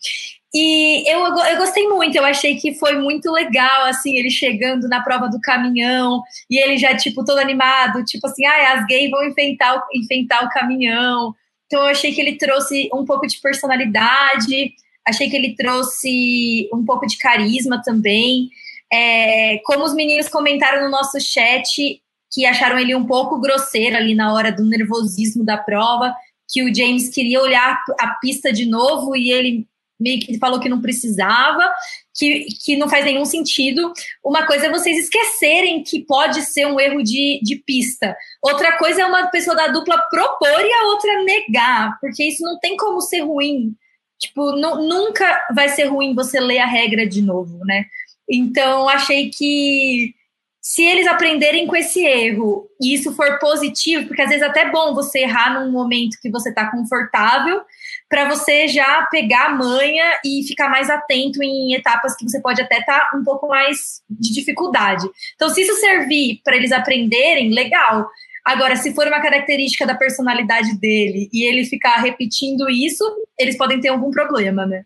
E 0.54 1.06
eu, 1.06 1.20
eu 1.26 1.58
gostei 1.58 1.86
muito, 1.88 2.16
eu 2.16 2.24
achei 2.24 2.56
que 2.56 2.74
foi 2.74 2.96
muito 2.96 3.30
legal, 3.30 3.84
assim, 3.84 4.16
ele 4.16 4.30
chegando 4.30 4.88
na 4.88 5.02
prova 5.02 5.28
do 5.28 5.40
caminhão 5.40 6.22
e 6.50 6.58
ele 6.58 6.78
já, 6.78 6.96
tipo, 6.96 7.22
todo 7.22 7.38
animado, 7.38 8.02
tipo 8.04 8.26
assim, 8.26 8.46
ah, 8.46 8.72
as 8.72 8.86
gays 8.86 9.10
vão 9.10 9.26
enfrentar, 9.28 9.82
enfrentar 9.94 10.44
o 10.44 10.48
caminhão. 10.48 11.34
Então 11.66 11.82
eu 11.82 11.88
achei 11.88 12.12
que 12.14 12.20
ele 12.20 12.38
trouxe 12.38 12.88
um 12.94 13.04
pouco 13.04 13.26
de 13.26 13.38
personalidade, 13.40 14.72
achei 15.06 15.28
que 15.28 15.36
ele 15.36 15.54
trouxe 15.54 16.68
um 16.72 16.82
pouco 16.82 17.06
de 17.06 17.18
carisma 17.18 17.82
também. 17.84 18.48
É, 18.90 19.58
como 19.64 19.84
os 19.84 19.94
meninos 19.94 20.30
comentaram 20.30 20.82
no 20.82 20.90
nosso 20.90 21.20
chat, 21.20 22.00
que 22.32 22.46
acharam 22.46 22.78
ele 22.78 22.94
um 22.94 23.06
pouco 23.06 23.38
grosseiro 23.38 23.96
ali 23.96 24.14
na 24.14 24.32
hora 24.32 24.50
do 24.50 24.64
nervosismo 24.64 25.44
da 25.44 25.58
prova, 25.58 26.14
que 26.50 26.62
o 26.62 26.74
James 26.74 27.10
queria 27.10 27.42
olhar 27.42 27.78
a 28.00 28.08
pista 28.14 28.50
de 28.50 28.64
novo 28.64 29.14
e 29.14 29.30
ele 29.30 29.67
meio 29.98 30.20
que 30.20 30.38
falou 30.38 30.60
que 30.60 30.68
não 30.68 30.80
precisava, 30.80 31.72
que, 32.16 32.46
que 32.64 32.76
não 32.76 32.88
faz 32.88 33.04
nenhum 33.04 33.24
sentido. 33.24 33.92
Uma 34.24 34.46
coisa 34.46 34.66
é 34.66 34.70
vocês 34.70 34.98
esquecerem 34.98 35.82
que 35.82 36.04
pode 36.04 36.42
ser 36.42 36.66
um 36.66 36.78
erro 36.78 37.02
de, 37.02 37.40
de 37.42 37.56
pista. 37.56 38.16
Outra 38.42 38.76
coisa 38.78 39.02
é 39.02 39.06
uma 39.06 39.26
pessoa 39.28 39.56
da 39.56 39.68
dupla 39.68 39.98
propor 40.10 40.60
e 40.60 40.72
a 40.72 40.86
outra 40.86 41.22
negar, 41.22 41.98
porque 42.00 42.24
isso 42.24 42.42
não 42.42 42.58
tem 42.58 42.76
como 42.76 43.00
ser 43.00 43.20
ruim. 43.20 43.74
Tipo, 44.18 44.52
não, 44.52 44.82
nunca 44.82 45.46
vai 45.54 45.68
ser 45.68 45.84
ruim 45.84 46.14
você 46.14 46.40
ler 46.40 46.58
a 46.58 46.66
regra 46.66 47.06
de 47.06 47.22
novo, 47.22 47.58
né? 47.64 47.86
Então, 48.28 48.88
achei 48.88 49.30
que 49.30 50.14
se 50.60 50.82
eles 50.82 51.06
aprenderem 51.06 51.66
com 51.66 51.74
esse 51.74 52.04
erro 52.04 52.68
e 52.80 52.92
isso 52.92 53.14
for 53.14 53.38
positivo, 53.38 54.06
porque 54.06 54.20
às 54.20 54.28
vezes 54.28 54.42
é 54.42 54.46
até 54.46 54.70
bom 54.70 54.92
você 54.92 55.20
errar 55.20 55.54
num 55.54 55.72
momento 55.72 56.18
que 56.20 56.30
você 56.30 56.50
está 56.50 56.70
confortável, 56.70 57.62
para 58.08 58.28
você 58.28 58.66
já 58.66 59.06
pegar 59.10 59.46
a 59.46 59.54
manha 59.54 60.18
e 60.24 60.42
ficar 60.46 60.68
mais 60.68 60.88
atento 60.88 61.42
em 61.42 61.74
etapas 61.74 62.16
que 62.16 62.28
você 62.28 62.40
pode 62.40 62.60
até 62.60 62.78
estar 62.78 63.10
tá 63.10 63.16
um 63.16 63.22
pouco 63.22 63.46
mais 63.48 64.02
de 64.08 64.32
dificuldade. 64.32 65.06
Então, 65.34 65.50
se 65.50 65.60
isso 65.60 65.74
servir 65.74 66.40
para 66.42 66.56
eles 66.56 66.72
aprenderem, 66.72 67.50
legal. 67.50 68.08
Agora, 68.44 68.76
se 68.76 68.94
for 68.94 69.06
uma 69.06 69.20
característica 69.20 69.86
da 69.86 69.94
personalidade 69.94 70.78
dele 70.78 71.28
e 71.32 71.46
ele 71.46 71.66
ficar 71.66 71.96
repetindo 71.96 72.70
isso, 72.70 73.04
eles 73.38 73.58
podem 73.58 73.78
ter 73.78 73.88
algum 73.88 74.10
problema, 74.10 74.64
né? 74.64 74.84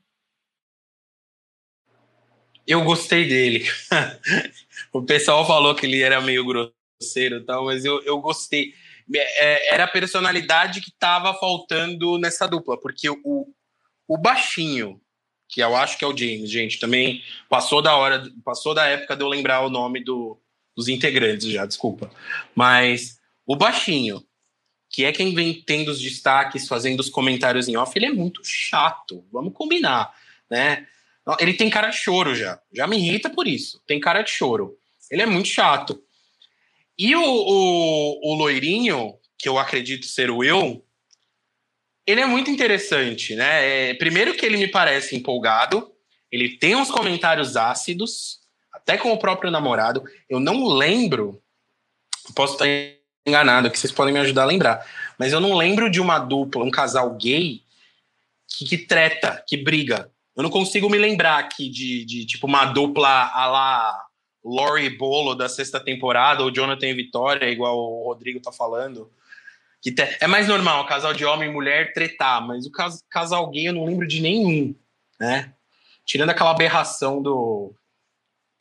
Eu 2.66 2.82
gostei 2.82 3.28
dele. 3.28 3.64
o 4.92 5.02
pessoal 5.02 5.46
falou 5.46 5.74
que 5.76 5.86
ele 5.86 6.00
era 6.00 6.20
meio 6.20 6.44
grosseiro 6.44 7.36
e 7.36 7.44
tal, 7.44 7.66
mas 7.66 7.84
eu, 7.84 8.02
eu 8.02 8.20
gostei. 8.20 8.72
É, 9.14 9.74
era 9.74 9.84
a 9.84 9.89
personalidade 9.89 10.80
que 10.80 10.90
estava 10.90 11.34
faltando 11.34 12.18
nessa 12.18 12.47
dupla, 12.47 12.78
porque 12.78 13.09
o, 13.10 13.47
o 14.06 14.18
baixinho, 14.18 15.01
que 15.48 15.60
eu 15.60 15.76
acho 15.76 15.98
que 15.98 16.05
é 16.05 16.09
o 16.09 16.16
James, 16.16 16.51
gente, 16.51 16.78
também 16.78 17.22
passou 17.48 17.82
da 17.82 17.97
hora, 17.97 18.24
passou 18.44 18.74
da 18.74 18.86
época 18.86 19.16
de 19.16 19.22
eu 19.22 19.28
lembrar 19.28 19.60
o 19.60 19.70
nome 19.70 20.02
do, 20.02 20.40
dos 20.76 20.89
integrantes 20.89 21.48
já, 21.48 21.66
desculpa. 21.66 22.10
Mas 22.55 23.18
o 23.47 23.56
baixinho, 23.56 24.24
que 24.89 25.05
é 25.05 25.12
quem 25.12 25.34
vem 25.34 25.62
tendo 25.62 25.90
os 25.90 26.01
destaques, 26.01 26.68
fazendo 26.68 27.01
os 27.01 27.10
comentários 27.10 27.68
em 27.68 27.76
off, 27.76 27.97
ele 27.98 28.06
é 28.06 28.12
muito 28.12 28.43
chato, 28.44 29.24
vamos 29.32 29.52
combinar, 29.52 30.14
né? 30.51 30.86
Ele 31.39 31.55
tem 31.55 31.70
cara 31.70 31.89
de 31.89 31.97
choro 31.97 32.34
já. 32.34 32.60
Já 32.72 32.86
me 32.86 32.97
irrita 32.97 33.30
por 33.30 33.47
isso. 33.47 33.80
Tem 33.86 34.01
cara 34.01 34.22
de 34.22 34.30
choro. 34.30 34.76
Ele 35.10 35.22
é 35.22 35.26
muito 35.26 35.48
chato. 35.48 36.02
E 36.98 37.14
o, 37.16 37.23
o, 37.23 38.32
o 38.32 38.35
loirinho, 38.35 39.14
que 39.39 39.48
eu 39.48 39.59
acredito 39.59 40.06
ser 40.06 40.31
o 40.31 40.44
eu, 40.44 40.85
ele 42.06 42.20
é 42.20 42.27
muito 42.27 42.51
interessante, 42.51 43.35
né? 43.35 43.90
É, 43.90 43.94
primeiro 43.94 44.35
que 44.35 44.44
ele 44.44 44.56
me 44.56 44.69
parece 44.69 45.16
empolgado, 45.16 45.90
ele 46.31 46.59
tem 46.59 46.74
uns 46.74 46.90
comentários 46.90 47.56
ácidos, 47.56 48.40
até 48.73 48.97
com 48.97 49.12
o 49.12 49.19
próprio 49.19 49.51
namorado. 49.51 50.02
Eu 50.28 50.40
não 50.40 50.66
lembro 50.66 51.43
Posso 52.35 52.55
estar 52.55 52.66
enganado, 53.27 53.70
que 53.70 53.78
vocês 53.78 53.93
podem 53.93 54.14
me 54.14 54.20
ajudar 54.20 54.43
a 54.43 54.47
lembrar. 54.47 54.86
Mas 55.19 55.32
eu 55.32 55.40
não 55.40 55.55
lembro 55.55 55.90
de 55.90 56.01
uma 56.01 56.19
dupla, 56.19 56.64
um 56.64 56.70
casal 56.70 57.14
gay 57.16 57.62
que, 58.48 58.64
que 58.64 58.78
treta, 58.78 59.43
que 59.47 59.56
briga. 59.56 60.10
Eu 60.36 60.43
não 60.43 60.51
consigo 60.51 60.89
me 60.89 60.98
lembrar 60.98 61.39
aqui 61.39 61.69
de, 61.69 62.05
de 62.05 62.24
tipo 62.24 62.47
uma 62.47 62.64
dupla 62.64 63.31
a 63.32 63.47
lá 63.47 64.06
Lori 64.44 64.90
Bolo 64.90 65.35
da 65.35 65.48
sexta 65.48 65.78
temporada 65.78 66.43
ou 66.43 66.52
Jonathan 66.52 66.94
Vitória, 66.94 67.51
igual 67.51 67.78
o 67.78 68.05
Rodrigo 68.05 68.40
tá 68.40 68.51
falando. 68.51 69.10
Que 69.81 69.93
te... 69.93 70.02
É 70.20 70.27
mais 70.27 70.48
normal, 70.48 70.86
casal 70.86 71.12
de 71.12 71.24
homem 71.24 71.48
e 71.48 71.52
mulher 71.52 71.93
tretar, 71.93 72.44
mas 72.47 72.66
o 72.66 72.70
cas... 72.70 73.02
casal 73.10 73.48
gay 73.51 73.69
eu 73.69 73.73
não 73.73 73.85
lembro 73.85 74.06
de 74.06 74.20
nenhum, 74.20 74.74
né? 75.20 75.52
Tirando 76.05 76.31
aquela 76.31 76.51
aberração 76.51 77.23
do 77.23 77.74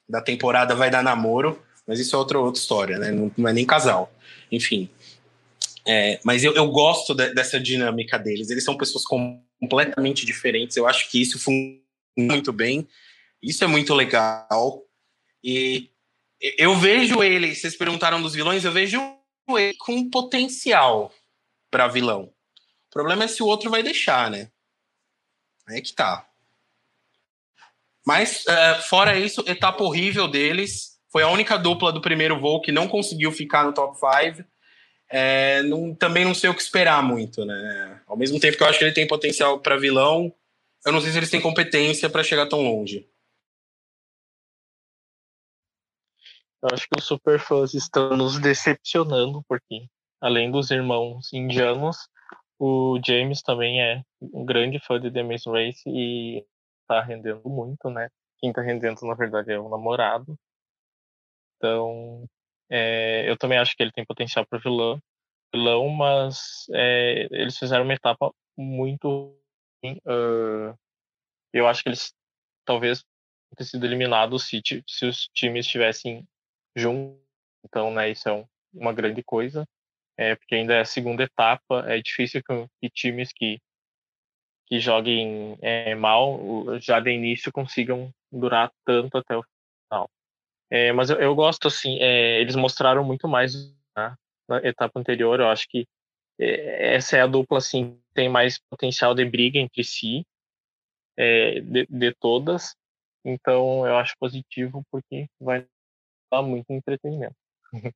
da 0.07 0.21
temporada 0.21 0.75
vai 0.75 0.91
dar 0.91 1.01
namoro, 1.01 1.63
mas 1.87 1.99
isso 1.99 2.15
é 2.15 2.19
outra, 2.19 2.37
outra 2.37 2.59
história, 2.59 2.99
né? 2.99 3.11
Não, 3.11 3.31
não 3.37 3.49
é 3.49 3.53
nem 3.53 3.65
casal. 3.65 4.11
Enfim. 4.51 4.89
É, 5.87 6.19
mas 6.23 6.43
eu, 6.43 6.53
eu 6.53 6.67
gosto 6.69 7.15
de, 7.15 7.33
dessa 7.33 7.59
dinâmica 7.59 8.19
deles. 8.19 8.49
Eles 8.49 8.63
são 8.63 8.77
pessoas 8.77 9.03
completamente 9.05 10.25
diferentes. 10.25 10.75
Eu 10.75 10.85
acho 10.85 11.09
que 11.09 11.21
isso 11.21 11.39
funciona 11.39 11.79
muito 12.17 12.51
bem. 12.51 12.87
Isso 13.41 13.63
é 13.63 13.67
muito 13.67 13.93
legal. 13.93 14.83
E 15.43 15.89
eu 16.57 16.75
vejo 16.75 17.23
ele, 17.23 17.53
vocês 17.53 17.75
perguntaram 17.75 18.21
dos 18.21 18.33
vilões, 18.33 18.65
eu 18.65 18.71
vejo 18.71 18.99
ele 19.49 19.75
com 19.75 20.09
potencial 20.09 21.13
para 21.69 21.87
vilão. 21.87 22.33
O 22.87 22.91
problema 22.91 23.23
é 23.23 23.27
se 23.27 23.41
o 23.41 23.47
outro 23.47 23.69
vai 23.69 23.81
deixar, 23.81 24.29
né? 24.29 24.49
Aí 25.67 25.77
é 25.77 25.81
que 25.81 25.93
tá. 25.93 26.27
Mas, 28.05 28.45
uh, 28.45 28.81
fora 28.89 29.17
isso, 29.17 29.43
etapa 29.47 29.83
horrível 29.83 30.27
deles. 30.27 30.99
Foi 31.11 31.23
a 31.23 31.29
única 31.29 31.57
dupla 31.57 31.91
do 31.91 32.01
primeiro 32.01 32.39
voo 32.39 32.61
que 32.61 32.71
não 32.71 32.87
conseguiu 32.87 33.31
ficar 33.31 33.63
no 33.63 33.73
top 33.73 33.97
5. 33.97 34.47
É, 35.09 35.61
não, 35.63 35.93
também 35.93 36.23
não 36.23 36.33
sei 36.33 36.49
o 36.49 36.55
que 36.55 36.61
esperar 36.61 37.03
muito, 37.03 37.45
né? 37.45 38.01
Ao 38.07 38.17
mesmo 38.17 38.39
tempo 38.39 38.57
que 38.57 38.63
eu 38.63 38.67
acho 38.67 38.79
que 38.79 38.85
ele 38.85 38.93
tem 38.93 39.05
potencial 39.05 39.59
para 39.59 39.77
vilão, 39.77 40.33
eu 40.85 40.91
não 40.91 41.01
sei 41.01 41.11
se 41.11 41.17
eles 41.17 41.29
têm 41.29 41.41
competência 41.41 42.09
para 42.09 42.23
chegar 42.23 42.47
tão 42.47 42.61
longe. 42.61 43.05
Eu 46.61 46.69
acho 46.73 46.87
que 46.87 46.99
os 46.99 47.05
superfãs 47.05 47.73
estão 47.73 48.15
nos 48.15 48.39
decepcionando, 48.39 49.43
porque 49.47 49.87
além 50.21 50.51
dos 50.51 50.69
irmãos 50.69 51.33
indianos, 51.33 51.97
o 52.59 52.99
James 53.03 53.41
também 53.41 53.81
é 53.81 54.03
um 54.21 54.45
grande 54.45 54.79
fã 54.79 54.99
de 54.99 55.11
The 55.11 55.23
Maze 55.23 55.49
Race 55.49 55.81
e 55.87 56.45
tá 56.87 57.01
rendendo 57.01 57.41
muito, 57.49 57.89
né? 57.89 58.09
Quem 58.37 58.53
tá 58.53 58.61
rendendo, 58.61 59.01
na 59.01 59.15
verdade, 59.15 59.51
é 59.51 59.59
o 59.59 59.69
namorado. 59.69 60.37
Então, 61.57 62.25
é, 62.69 63.29
eu 63.29 63.37
também 63.37 63.57
acho 63.57 63.75
que 63.75 63.81
ele 63.81 63.91
tem 63.91 64.05
potencial 64.05 64.45
para 64.45 64.59
vilão, 64.59 64.99
vilão 65.53 65.89
mas 65.89 66.65
é, 66.73 67.27
eles 67.31 67.57
fizeram 67.57 67.83
uma 67.83 67.93
etapa 67.93 68.31
muito. 68.57 69.35
Uh, 69.83 70.77
eu 71.53 71.67
acho 71.67 71.81
que 71.81 71.89
eles 71.89 72.13
talvez 72.65 73.03
ter 73.57 73.65
sido 73.65 73.85
eliminados 73.85 74.47
se, 74.47 74.61
se 74.87 75.05
os 75.05 75.27
times 75.33 75.65
estivessem 75.65 76.25
juntos. 76.75 77.19
Então, 77.65 77.93
né, 77.93 78.09
isso 78.09 78.27
é 78.27 78.33
um, 78.33 78.45
uma 78.73 78.93
grande 78.93 79.23
coisa. 79.23 79.67
É, 80.17 80.35
porque 80.35 80.55
ainda 80.55 80.73
é 80.73 80.81
a 80.81 80.85
segunda 80.85 81.23
etapa, 81.23 81.85
é 81.87 81.99
difícil 82.01 82.43
que, 82.43 82.67
que 82.79 82.89
times 82.89 83.31
que, 83.33 83.59
que 84.67 84.79
joguem 84.79 85.57
é, 85.61 85.95
mal 85.95 86.39
já 86.79 86.99
de 86.99 87.11
início 87.11 87.51
consigam 87.51 88.13
durar 88.31 88.71
tanto 88.85 89.17
até 89.17 89.35
o 89.35 89.43
final. 89.43 90.09
É, 90.69 90.91
mas 90.91 91.09
eu, 91.09 91.17
eu, 91.17 91.33
gosto, 91.33 91.67
assim, 91.67 91.97
eles 91.99 92.55
mostraram 92.55 93.03
muito 93.03 93.27
mais 93.27 93.73
né, 93.97 94.15
na 94.47 94.57
etapa 94.59 94.99
anterior, 94.99 95.39
eu 95.39 95.49
acho 95.49 95.67
que 95.67 95.87
essa 96.39 97.17
é 97.17 97.21
a 97.21 97.27
dupla, 97.27 97.57
assim, 97.57 97.95
que 97.95 98.13
tem 98.13 98.29
mais 98.29 98.59
potencial 98.69 99.13
de 99.13 99.23
briga 99.25 99.59
entre 99.59 99.83
si, 99.83 100.25
de, 101.17 101.85
de 101.87 102.13
todas, 102.15 102.75
então 103.23 103.85
eu 103.85 103.97
acho 103.97 104.15
positivo 104.19 104.83
porque 104.91 105.27
vai 105.39 105.65
dar 106.31 106.41
muito 106.41 106.71
entretenimento. 106.71 107.35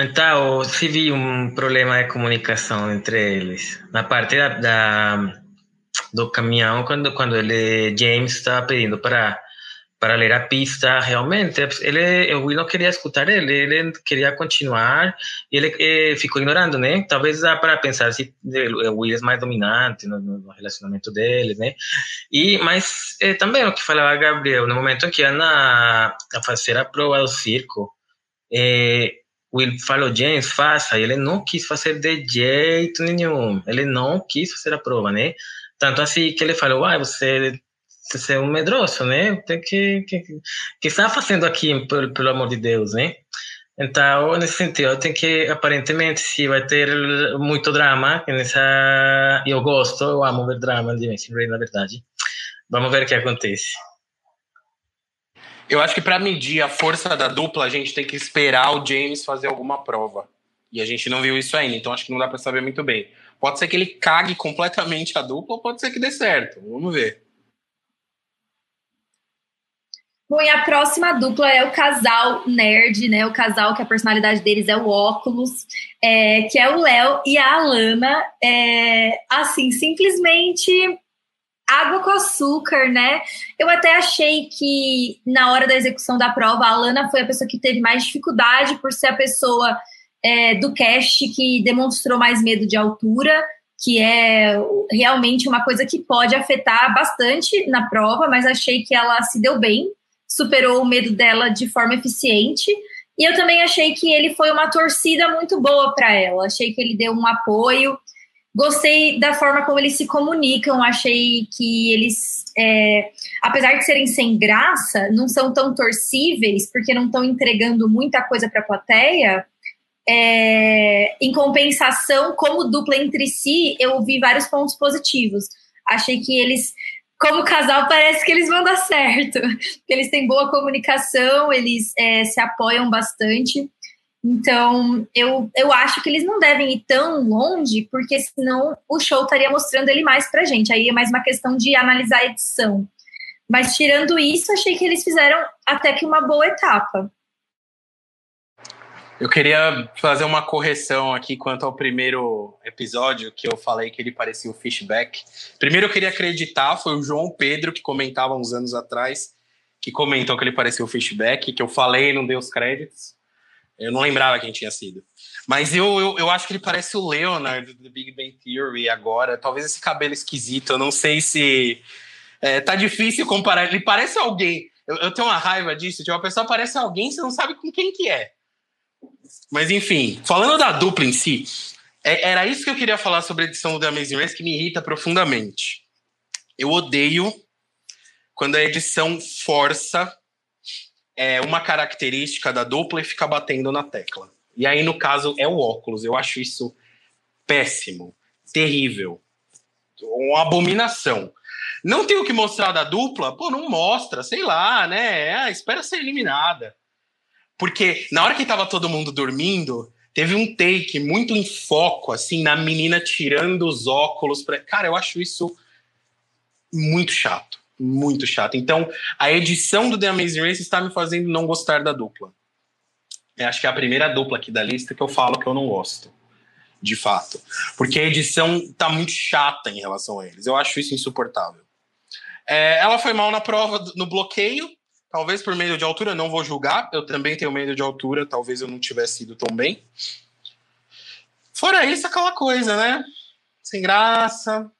Então, 0.00 0.64
se 0.64 0.88
vi 0.88 1.12
um 1.12 1.54
problema 1.54 2.02
de 2.02 2.08
comunicação 2.08 2.90
entre 2.90 3.36
eles. 3.36 3.78
Na 3.92 4.02
parte 4.02 4.34
da, 4.34 4.48
da 4.48 5.32
do 6.14 6.30
caminhão, 6.30 6.84
quando, 6.84 7.12
quando 7.14 7.36
ele, 7.36 7.94
James, 7.96 8.36
estava 8.36 8.66
pedindo 8.66 8.98
para 8.98 9.38
para 9.98 10.14
ler 10.14 10.32
a 10.32 10.40
pista, 10.40 11.00
realmente, 11.00 11.60
ele, 11.80 12.34
Will 12.34 12.56
não 12.56 12.66
queria 12.66 12.88
escutar 12.88 13.28
ele, 13.28 13.52
ele 13.52 13.92
queria 14.04 14.30
continuar 14.32 15.16
e 15.50 15.56
ele 15.56 15.74
eh, 15.78 16.16
ficou 16.16 16.40
ignorando, 16.40 16.78
né? 16.78 17.06
Talvez 17.08 17.40
dá 17.40 17.56
para 17.56 17.78
pensar 17.78 18.12
se 18.12 18.34
o 18.44 19.00
Will 19.00 19.16
é 19.16 19.20
mais 19.20 19.40
dominante 19.40 20.06
no, 20.06 20.20
no 20.20 20.50
relacionamento 20.50 21.10
deles, 21.10 21.56
né? 21.56 21.74
E, 22.30 22.58
mas 22.58 23.16
eh, 23.22 23.34
também 23.34 23.64
o 23.64 23.72
que 23.72 23.82
falava 23.82 24.16
Gabriel, 24.16 24.66
no 24.66 24.74
momento 24.74 25.10
que 25.10 25.22
Ana 25.22 26.14
a 26.34 26.42
fazer 26.44 26.76
a 26.76 26.84
prova 26.84 27.18
do 27.18 27.28
circo, 27.28 27.90
eh, 28.52 29.12
Will 29.54 29.78
falou, 29.86 30.14
James, 30.14 30.52
faça, 30.52 30.98
e 30.98 31.02
ele 31.04 31.16
não 31.16 31.42
quis 31.42 31.66
fazer 31.66 31.98
de 32.00 32.26
jeito 32.28 33.02
nenhum, 33.02 33.62
ele 33.66 33.86
não 33.86 34.20
quis 34.28 34.52
fazer 34.52 34.74
a 34.74 34.78
prova, 34.78 35.10
né? 35.10 35.34
Tanto 35.78 36.02
assim 36.02 36.32
que 36.32 36.44
ele 36.44 36.54
falou, 36.54 36.84
ah, 36.84 36.98
você 36.98 37.58
você 38.10 38.34
é 38.34 38.40
um 38.40 38.46
medroso, 38.46 39.04
né? 39.04 39.36
Tem 39.46 39.60
que, 39.60 40.04
que, 40.08 40.20
que 40.80 40.88
está 40.88 41.08
fazendo 41.08 41.46
aqui, 41.46 41.86
pelo, 41.86 42.12
pelo 42.12 42.30
amor 42.30 42.48
de 42.48 42.56
Deus, 42.56 42.92
né? 42.92 43.14
Então, 43.78 44.36
nesse 44.38 44.54
sentido, 44.54 44.98
tem 44.98 45.12
que, 45.12 45.46
aparentemente, 45.48 46.20
se 46.20 46.48
vai 46.48 46.66
ter 46.66 46.88
muito 47.38 47.70
drama 47.70 48.24
nessa... 48.26 49.44
Eu 49.46 49.60
gosto, 49.60 50.02
eu 50.02 50.24
amo 50.24 50.46
ver 50.46 50.58
drama 50.58 50.96
de 50.96 51.08
Mason 51.08 51.34
Ray, 51.34 51.46
na 51.46 51.58
verdade. 51.58 52.02
Vamos 52.70 52.90
ver 52.90 53.02
o 53.02 53.06
que 53.06 53.14
acontece. 53.14 53.74
Eu 55.68 55.80
acho 55.80 55.94
que 55.94 56.00
para 56.00 56.18
medir 56.18 56.62
a 56.62 56.68
força 56.68 57.16
da 57.16 57.28
dupla, 57.28 57.64
a 57.64 57.68
gente 57.68 57.92
tem 57.92 58.04
que 58.04 58.16
esperar 58.16 58.70
o 58.72 58.86
James 58.86 59.24
fazer 59.24 59.48
alguma 59.48 59.82
prova. 59.82 60.28
E 60.72 60.80
a 60.80 60.86
gente 60.86 61.10
não 61.10 61.20
viu 61.20 61.36
isso 61.36 61.56
ainda, 61.56 61.76
então 61.76 61.92
acho 61.92 62.06
que 62.06 62.12
não 62.12 62.18
dá 62.18 62.28
para 62.28 62.38
saber 62.38 62.62
muito 62.62 62.82
bem. 62.82 63.08
Pode 63.38 63.58
ser 63.58 63.68
que 63.68 63.76
ele 63.76 63.86
cague 63.86 64.34
completamente 64.34 65.18
a 65.18 65.22
dupla, 65.22 65.56
ou 65.56 65.62
pode 65.62 65.80
ser 65.80 65.90
que 65.90 65.98
dê 65.98 66.10
certo. 66.10 66.60
Vamos 66.60 66.94
ver. 66.94 67.25
Bom, 70.28 70.40
e 70.42 70.48
a 70.48 70.64
próxima 70.64 71.12
dupla 71.12 71.48
é 71.48 71.64
o 71.64 71.70
casal 71.70 72.42
nerd, 72.48 73.08
né? 73.08 73.24
O 73.26 73.32
casal 73.32 73.76
que 73.76 73.82
a 73.82 73.86
personalidade 73.86 74.40
deles 74.40 74.66
é 74.66 74.76
o 74.76 74.88
óculos, 74.88 75.66
é, 76.02 76.42
que 76.50 76.58
é 76.58 76.68
o 76.74 76.80
Léo 76.80 77.22
e 77.24 77.38
a 77.38 77.54
Alana. 77.54 78.24
É, 78.42 79.20
assim, 79.30 79.70
simplesmente 79.70 80.98
água 81.68 82.02
com 82.02 82.10
açúcar, 82.10 82.88
né? 82.88 83.22
Eu 83.56 83.68
até 83.68 83.96
achei 83.96 84.48
que 84.48 85.20
na 85.24 85.52
hora 85.52 85.66
da 85.66 85.76
execução 85.76 86.18
da 86.18 86.30
prova, 86.30 86.64
a 86.64 86.70
Alana 86.70 87.08
foi 87.08 87.20
a 87.20 87.26
pessoa 87.26 87.48
que 87.48 87.60
teve 87.60 87.80
mais 87.80 88.04
dificuldade 88.04 88.76
por 88.78 88.92
ser 88.92 89.08
a 89.08 89.16
pessoa 89.16 89.78
é, 90.24 90.56
do 90.56 90.74
cast 90.74 91.28
que 91.34 91.62
demonstrou 91.62 92.18
mais 92.18 92.42
medo 92.42 92.66
de 92.66 92.76
altura, 92.76 93.44
que 93.80 94.00
é 94.00 94.56
realmente 94.90 95.48
uma 95.48 95.62
coisa 95.62 95.86
que 95.86 96.00
pode 96.00 96.34
afetar 96.34 96.92
bastante 96.92 97.68
na 97.68 97.88
prova, 97.88 98.26
mas 98.26 98.44
achei 98.44 98.82
que 98.82 98.94
ela 98.94 99.22
se 99.22 99.40
deu 99.40 99.58
bem 99.60 99.92
superou 100.36 100.82
o 100.82 100.86
medo 100.86 101.12
dela 101.12 101.48
de 101.48 101.68
forma 101.68 101.94
eficiente. 101.94 102.70
E 103.18 103.26
eu 103.26 103.34
também 103.34 103.62
achei 103.62 103.94
que 103.94 104.12
ele 104.12 104.34
foi 104.34 104.50
uma 104.50 104.70
torcida 104.70 105.28
muito 105.28 105.58
boa 105.60 105.94
para 105.94 106.12
ela. 106.12 106.44
Achei 106.44 106.74
que 106.74 106.82
ele 106.82 106.96
deu 106.96 107.12
um 107.12 107.26
apoio. 107.26 107.98
Gostei 108.54 109.18
da 109.18 109.32
forma 109.32 109.64
como 109.64 109.78
eles 109.78 109.96
se 109.96 110.06
comunicam. 110.06 110.82
Achei 110.82 111.46
que 111.56 111.92
eles, 111.92 112.44
é, 112.56 113.10
apesar 113.42 113.74
de 113.74 113.84
serem 113.84 114.06
sem 114.06 114.38
graça, 114.38 115.08
não 115.10 115.26
são 115.26 115.52
tão 115.52 115.74
torcíveis, 115.74 116.70
porque 116.70 116.92
não 116.92 117.06
estão 117.06 117.24
entregando 117.24 117.88
muita 117.88 118.22
coisa 118.22 118.50
para 118.50 118.60
a 118.60 118.64
plateia. 118.64 119.46
É, 120.08 121.16
em 121.20 121.32
compensação, 121.32 122.36
como 122.36 122.64
dupla 122.64 122.96
entre 122.96 123.26
si, 123.26 123.76
eu 123.80 124.04
vi 124.04 124.20
vários 124.20 124.46
pontos 124.46 124.76
positivos. 124.76 125.46
Achei 125.88 126.20
que 126.20 126.38
eles 126.38 126.74
como 127.18 127.44
casal 127.44 127.88
parece 127.88 128.24
que 128.24 128.32
eles 128.32 128.48
vão 128.48 128.62
dar 128.62 128.76
certo. 128.76 129.38
Eles 129.88 130.10
têm 130.10 130.26
boa 130.26 130.50
comunicação, 130.50 131.52
eles 131.52 131.92
é, 131.98 132.24
se 132.24 132.40
apoiam 132.40 132.90
bastante. 132.90 133.70
Então, 134.24 135.06
eu, 135.14 135.48
eu 135.56 135.72
acho 135.72 136.02
que 136.02 136.10
eles 136.10 136.24
não 136.24 136.38
devem 136.38 136.72
ir 136.72 136.84
tão 136.86 137.22
longe, 137.22 137.88
porque 137.90 138.18
senão 138.18 138.76
o 138.88 138.98
show 138.98 139.22
estaria 139.22 139.48
mostrando 139.48 139.88
ele 139.88 140.02
mais 140.02 140.30
pra 140.30 140.44
gente. 140.44 140.72
Aí 140.72 140.88
é 140.88 140.92
mais 140.92 141.10
uma 141.10 141.22
questão 141.22 141.56
de 141.56 141.76
analisar 141.76 142.18
a 142.18 142.26
edição. 142.26 142.86
Mas 143.48 143.76
tirando 143.76 144.18
isso, 144.18 144.52
achei 144.52 144.76
que 144.76 144.84
eles 144.84 145.04
fizeram 145.04 145.38
até 145.64 145.92
que 145.92 146.04
uma 146.04 146.20
boa 146.20 146.46
etapa. 146.46 147.10
Eu 149.18 149.30
queria 149.30 149.90
fazer 149.96 150.24
uma 150.24 150.42
correção 150.42 151.14
aqui 151.14 151.38
quanto 151.38 151.64
ao 151.64 151.74
primeiro 151.74 152.54
episódio 152.62 153.32
que 153.32 153.48
eu 153.48 153.56
falei 153.56 153.90
que 153.90 154.02
ele 154.02 154.12
parecia 154.12 154.50
o 154.50 154.54
Fishback. 154.54 155.22
Primeiro 155.58 155.86
eu 155.86 155.90
queria 155.90 156.10
acreditar, 156.10 156.76
foi 156.76 156.94
o 156.94 157.02
João 157.02 157.30
Pedro 157.30 157.72
que 157.72 157.80
comentava 157.80 158.36
uns 158.36 158.52
anos 158.52 158.74
atrás 158.74 159.34
que 159.80 159.90
comentou 159.90 160.36
que 160.36 160.44
ele 160.44 160.52
parecia 160.52 160.84
o 160.84 160.88
Fishback, 160.88 161.52
que 161.52 161.62
eu 161.62 161.68
falei 161.68 162.10
e 162.10 162.12
não 162.12 162.26
dei 162.26 162.36
os 162.36 162.50
créditos. 162.50 163.14
Eu 163.78 163.90
não 163.90 164.00
lembrava 164.02 164.38
quem 164.38 164.52
tinha 164.52 164.70
sido. 164.70 165.02
Mas 165.46 165.74
eu, 165.74 165.98
eu, 165.98 166.18
eu, 166.18 166.30
acho 166.30 166.46
que 166.46 166.52
ele 166.52 166.62
parece 166.62 166.96
o 166.96 167.08
Leonard 167.08 167.72
do 167.74 167.90
Big 167.90 168.12
Bang 168.12 168.36
Theory 168.42 168.88
agora. 168.88 169.38
Talvez 169.38 169.64
esse 169.64 169.80
cabelo 169.80 170.12
esquisito. 170.12 170.72
Eu 170.72 170.78
não 170.78 170.90
sei 170.90 171.20
se. 171.20 171.80
É, 172.40 172.60
tá 172.60 172.74
difícil 172.74 173.26
comparar. 173.26 173.66
Ele 173.66 173.80
parece 173.80 174.18
alguém. 174.18 174.64
Eu, 174.88 174.96
eu 174.96 175.14
tenho 175.14 175.28
uma 175.28 175.36
raiva 175.36 175.76
disso. 175.76 176.02
Tipo, 176.02 176.16
a 176.16 176.22
pessoa 176.22 176.46
parece 176.46 176.76
alguém, 176.78 177.10
você 177.10 177.20
não 177.20 177.30
sabe 177.30 177.54
com 177.54 177.70
quem 177.70 177.92
que 177.92 178.08
é. 178.08 178.32
Mas 179.50 179.70
enfim, 179.70 180.20
falando 180.24 180.58
da 180.58 180.72
dupla 180.72 181.04
em 181.04 181.12
si, 181.12 181.44
é, 182.04 182.30
era 182.30 182.46
isso 182.46 182.64
que 182.64 182.70
eu 182.70 182.76
queria 182.76 182.98
falar 182.98 183.22
sobre 183.22 183.44
a 183.44 183.48
edição 183.48 183.78
do 183.78 183.86
Amazing 183.86 184.16
Race 184.16 184.36
que 184.36 184.42
me 184.42 184.54
irrita 184.54 184.80
profundamente. 184.80 185.82
Eu 186.58 186.70
odeio 186.70 187.32
quando 188.34 188.56
a 188.56 188.62
edição 188.62 189.20
força 189.20 190.16
é, 191.16 191.40
uma 191.40 191.60
característica 191.60 192.52
da 192.52 192.62
dupla 192.62 193.00
e 193.00 193.04
fica 193.04 193.26
batendo 193.26 193.72
na 193.72 193.82
tecla. 193.82 194.30
E 194.56 194.66
aí, 194.66 194.82
no 194.82 194.98
caso, 194.98 195.34
é 195.38 195.48
o 195.48 195.58
óculos. 195.58 196.04
Eu 196.04 196.16
acho 196.16 196.40
isso 196.40 196.74
péssimo, 197.46 198.14
terrível, 198.52 199.20
uma 200.02 200.42
abominação. 200.42 201.32
Não 201.84 202.06
tem 202.06 202.16
o 202.16 202.24
que 202.24 202.32
mostrar 202.32 202.72
da 202.72 202.84
dupla? 202.84 203.36
Pô, 203.36 203.50
não 203.50 203.68
mostra, 203.68 204.22
sei 204.22 204.42
lá, 204.42 204.86
né? 204.86 205.34
Ah, 205.34 205.50
espera 205.50 205.82
ser 205.82 205.96
eliminada. 205.96 206.74
Porque 207.58 208.06
na 208.12 208.24
hora 208.24 208.34
que 208.34 208.44
tava 208.44 208.66
todo 208.66 208.88
mundo 208.88 209.10
dormindo, 209.10 209.92
teve 210.12 210.34
um 210.34 210.54
take 210.54 210.98
muito 211.00 211.34
em 211.34 211.44
foco, 211.44 212.12
assim, 212.12 212.42
na 212.42 212.56
menina 212.56 213.00
tirando 213.00 213.66
os 213.66 213.86
óculos. 213.86 214.42
Pra... 214.42 214.58
Cara, 214.60 214.88
eu 214.88 214.96
acho 214.96 215.20
isso 215.20 215.56
muito 216.72 217.12
chato. 217.12 217.58
Muito 217.78 218.26
chato. 218.26 218.56
Então, 218.56 218.88
a 219.18 219.30
edição 219.30 219.90
do 219.90 219.98
The 219.98 220.08
Amazing 220.08 220.40
Race 220.40 220.62
está 220.62 220.80
me 220.80 220.90
fazendo 220.92 221.28
não 221.28 221.46
gostar 221.46 221.82
da 221.82 221.92
dupla. 221.92 222.32
Eu 223.36 223.46
acho 223.48 223.60
que 223.60 223.66
é 223.66 223.70
a 223.70 223.74
primeira 223.74 224.08
dupla 224.08 224.38
aqui 224.38 224.50
da 224.50 224.62
lista 224.62 224.94
que 224.94 225.02
eu 225.02 225.08
falo 225.08 225.38
que 225.38 225.46
eu 225.46 225.52
não 225.52 225.66
gosto. 225.66 226.10
De 226.80 226.96
fato. 226.96 227.40
Porque 227.76 227.98
a 227.98 228.04
edição 228.04 228.72
tá 228.74 228.88
muito 228.88 229.10
chata 229.10 229.70
em 229.70 229.80
relação 229.80 230.20
a 230.20 230.26
eles. 230.26 230.46
Eu 230.46 230.56
acho 230.56 230.78
isso 230.78 230.94
insuportável. 230.94 231.62
É, 232.48 232.78
ela 232.78 232.98
foi 232.98 233.12
mal 233.12 233.30
na 233.30 233.40
prova, 233.40 233.84
no 233.96 234.06
bloqueio. 234.06 234.68
Talvez 235.16 235.40
por 235.42 235.56
medo 235.56 235.78
de 235.78 235.82
altura, 235.82 236.14
não 236.14 236.28
vou 236.28 236.44
julgar. 236.44 236.90
Eu 236.92 237.06
também 237.06 237.34
tenho 237.38 237.50
medo 237.50 237.74
de 237.74 237.80
altura, 237.80 238.26
talvez 238.26 238.60
eu 238.60 238.68
não 238.68 238.78
tivesse 238.78 239.22
ido 239.22 239.34
tão 239.34 239.56
bem. 239.56 239.82
Fora 241.54 241.86
isso, 241.86 242.06
aquela 242.06 242.32
coisa, 242.32 242.76
né? 242.76 243.02
Sem 243.62 243.80
graça. 243.80 244.70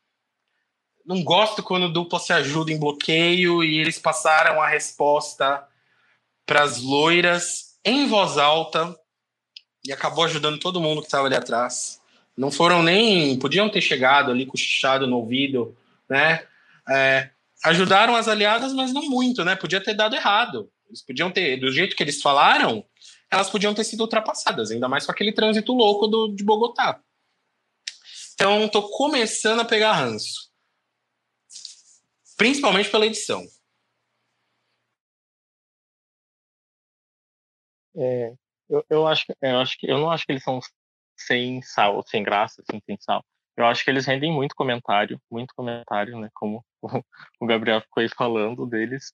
Não 1.06 1.24
gosto 1.24 1.62
quando 1.62 1.90
dupla 1.90 2.20
se 2.20 2.34
ajuda 2.34 2.70
em 2.70 2.78
bloqueio 2.78 3.64
e 3.64 3.78
eles 3.78 3.98
passaram 3.98 4.60
a 4.60 4.68
resposta 4.68 5.66
para 6.44 6.64
as 6.64 6.82
loiras 6.82 7.78
em 7.82 8.06
voz 8.06 8.36
alta 8.36 8.94
e 9.86 9.90
acabou 9.90 10.24
ajudando 10.24 10.60
todo 10.60 10.82
mundo 10.82 11.00
que 11.00 11.06
estava 11.06 11.28
ali 11.28 11.34
atrás. 11.34 11.98
Não 12.36 12.50
foram 12.50 12.82
nem. 12.82 13.38
Podiam 13.38 13.70
ter 13.70 13.80
chegado 13.80 14.30
ali 14.30 14.44
cochichado 14.44 15.06
no 15.06 15.16
ouvido, 15.16 15.74
né? 16.06 16.46
É, 16.90 17.30
ajudaram 17.66 18.14
as 18.14 18.28
aliadas, 18.28 18.72
mas 18.72 18.92
não 18.92 19.02
muito, 19.02 19.44
né? 19.44 19.56
Podia 19.56 19.82
ter 19.82 19.94
dado 19.94 20.14
errado. 20.14 20.70
Eles 20.86 21.04
podiam 21.04 21.30
ter, 21.30 21.58
do 21.58 21.70
jeito 21.72 21.96
que 21.96 22.02
eles 22.02 22.22
falaram, 22.22 22.84
elas 23.30 23.50
podiam 23.50 23.74
ter 23.74 23.84
sido 23.84 24.00
ultrapassadas, 24.00 24.70
ainda 24.70 24.88
mais 24.88 25.04
com 25.04 25.12
aquele 25.12 25.32
trânsito 25.32 25.72
louco 25.72 26.06
do, 26.06 26.28
de 26.28 26.44
Bogotá. 26.44 27.00
Então, 28.34 28.68
tô 28.68 28.88
começando 28.90 29.60
a 29.60 29.64
pegar 29.64 29.92
ranço. 29.92 30.50
Principalmente 32.36 32.90
pela 32.90 33.06
edição. 33.06 33.42
É, 37.96 38.34
eu, 38.68 38.84
eu, 38.90 39.06
acho, 39.06 39.24
eu 39.40 39.58
acho 39.58 39.78
que 39.78 39.90
eu 39.90 39.98
não 39.98 40.10
acho 40.10 40.24
que 40.24 40.32
eles 40.32 40.44
são 40.44 40.60
sem 41.16 41.62
sal, 41.62 42.02
sem 42.06 42.22
graça, 42.22 42.62
assim, 42.62 42.80
sem 42.84 42.96
sal. 43.00 43.24
Eu 43.56 43.66
acho 43.66 43.84
que 43.84 43.90
eles 43.90 44.06
rendem 44.06 44.32
muito 44.32 44.54
comentário, 44.54 45.20
muito 45.30 45.54
comentário, 45.54 46.18
né? 46.20 46.28
Como 46.34 46.64
o 47.40 47.46
Gabriel 47.46 47.80
ficou 47.80 48.02
aí 48.02 48.08
falando 48.08 48.66
deles. 48.66 49.12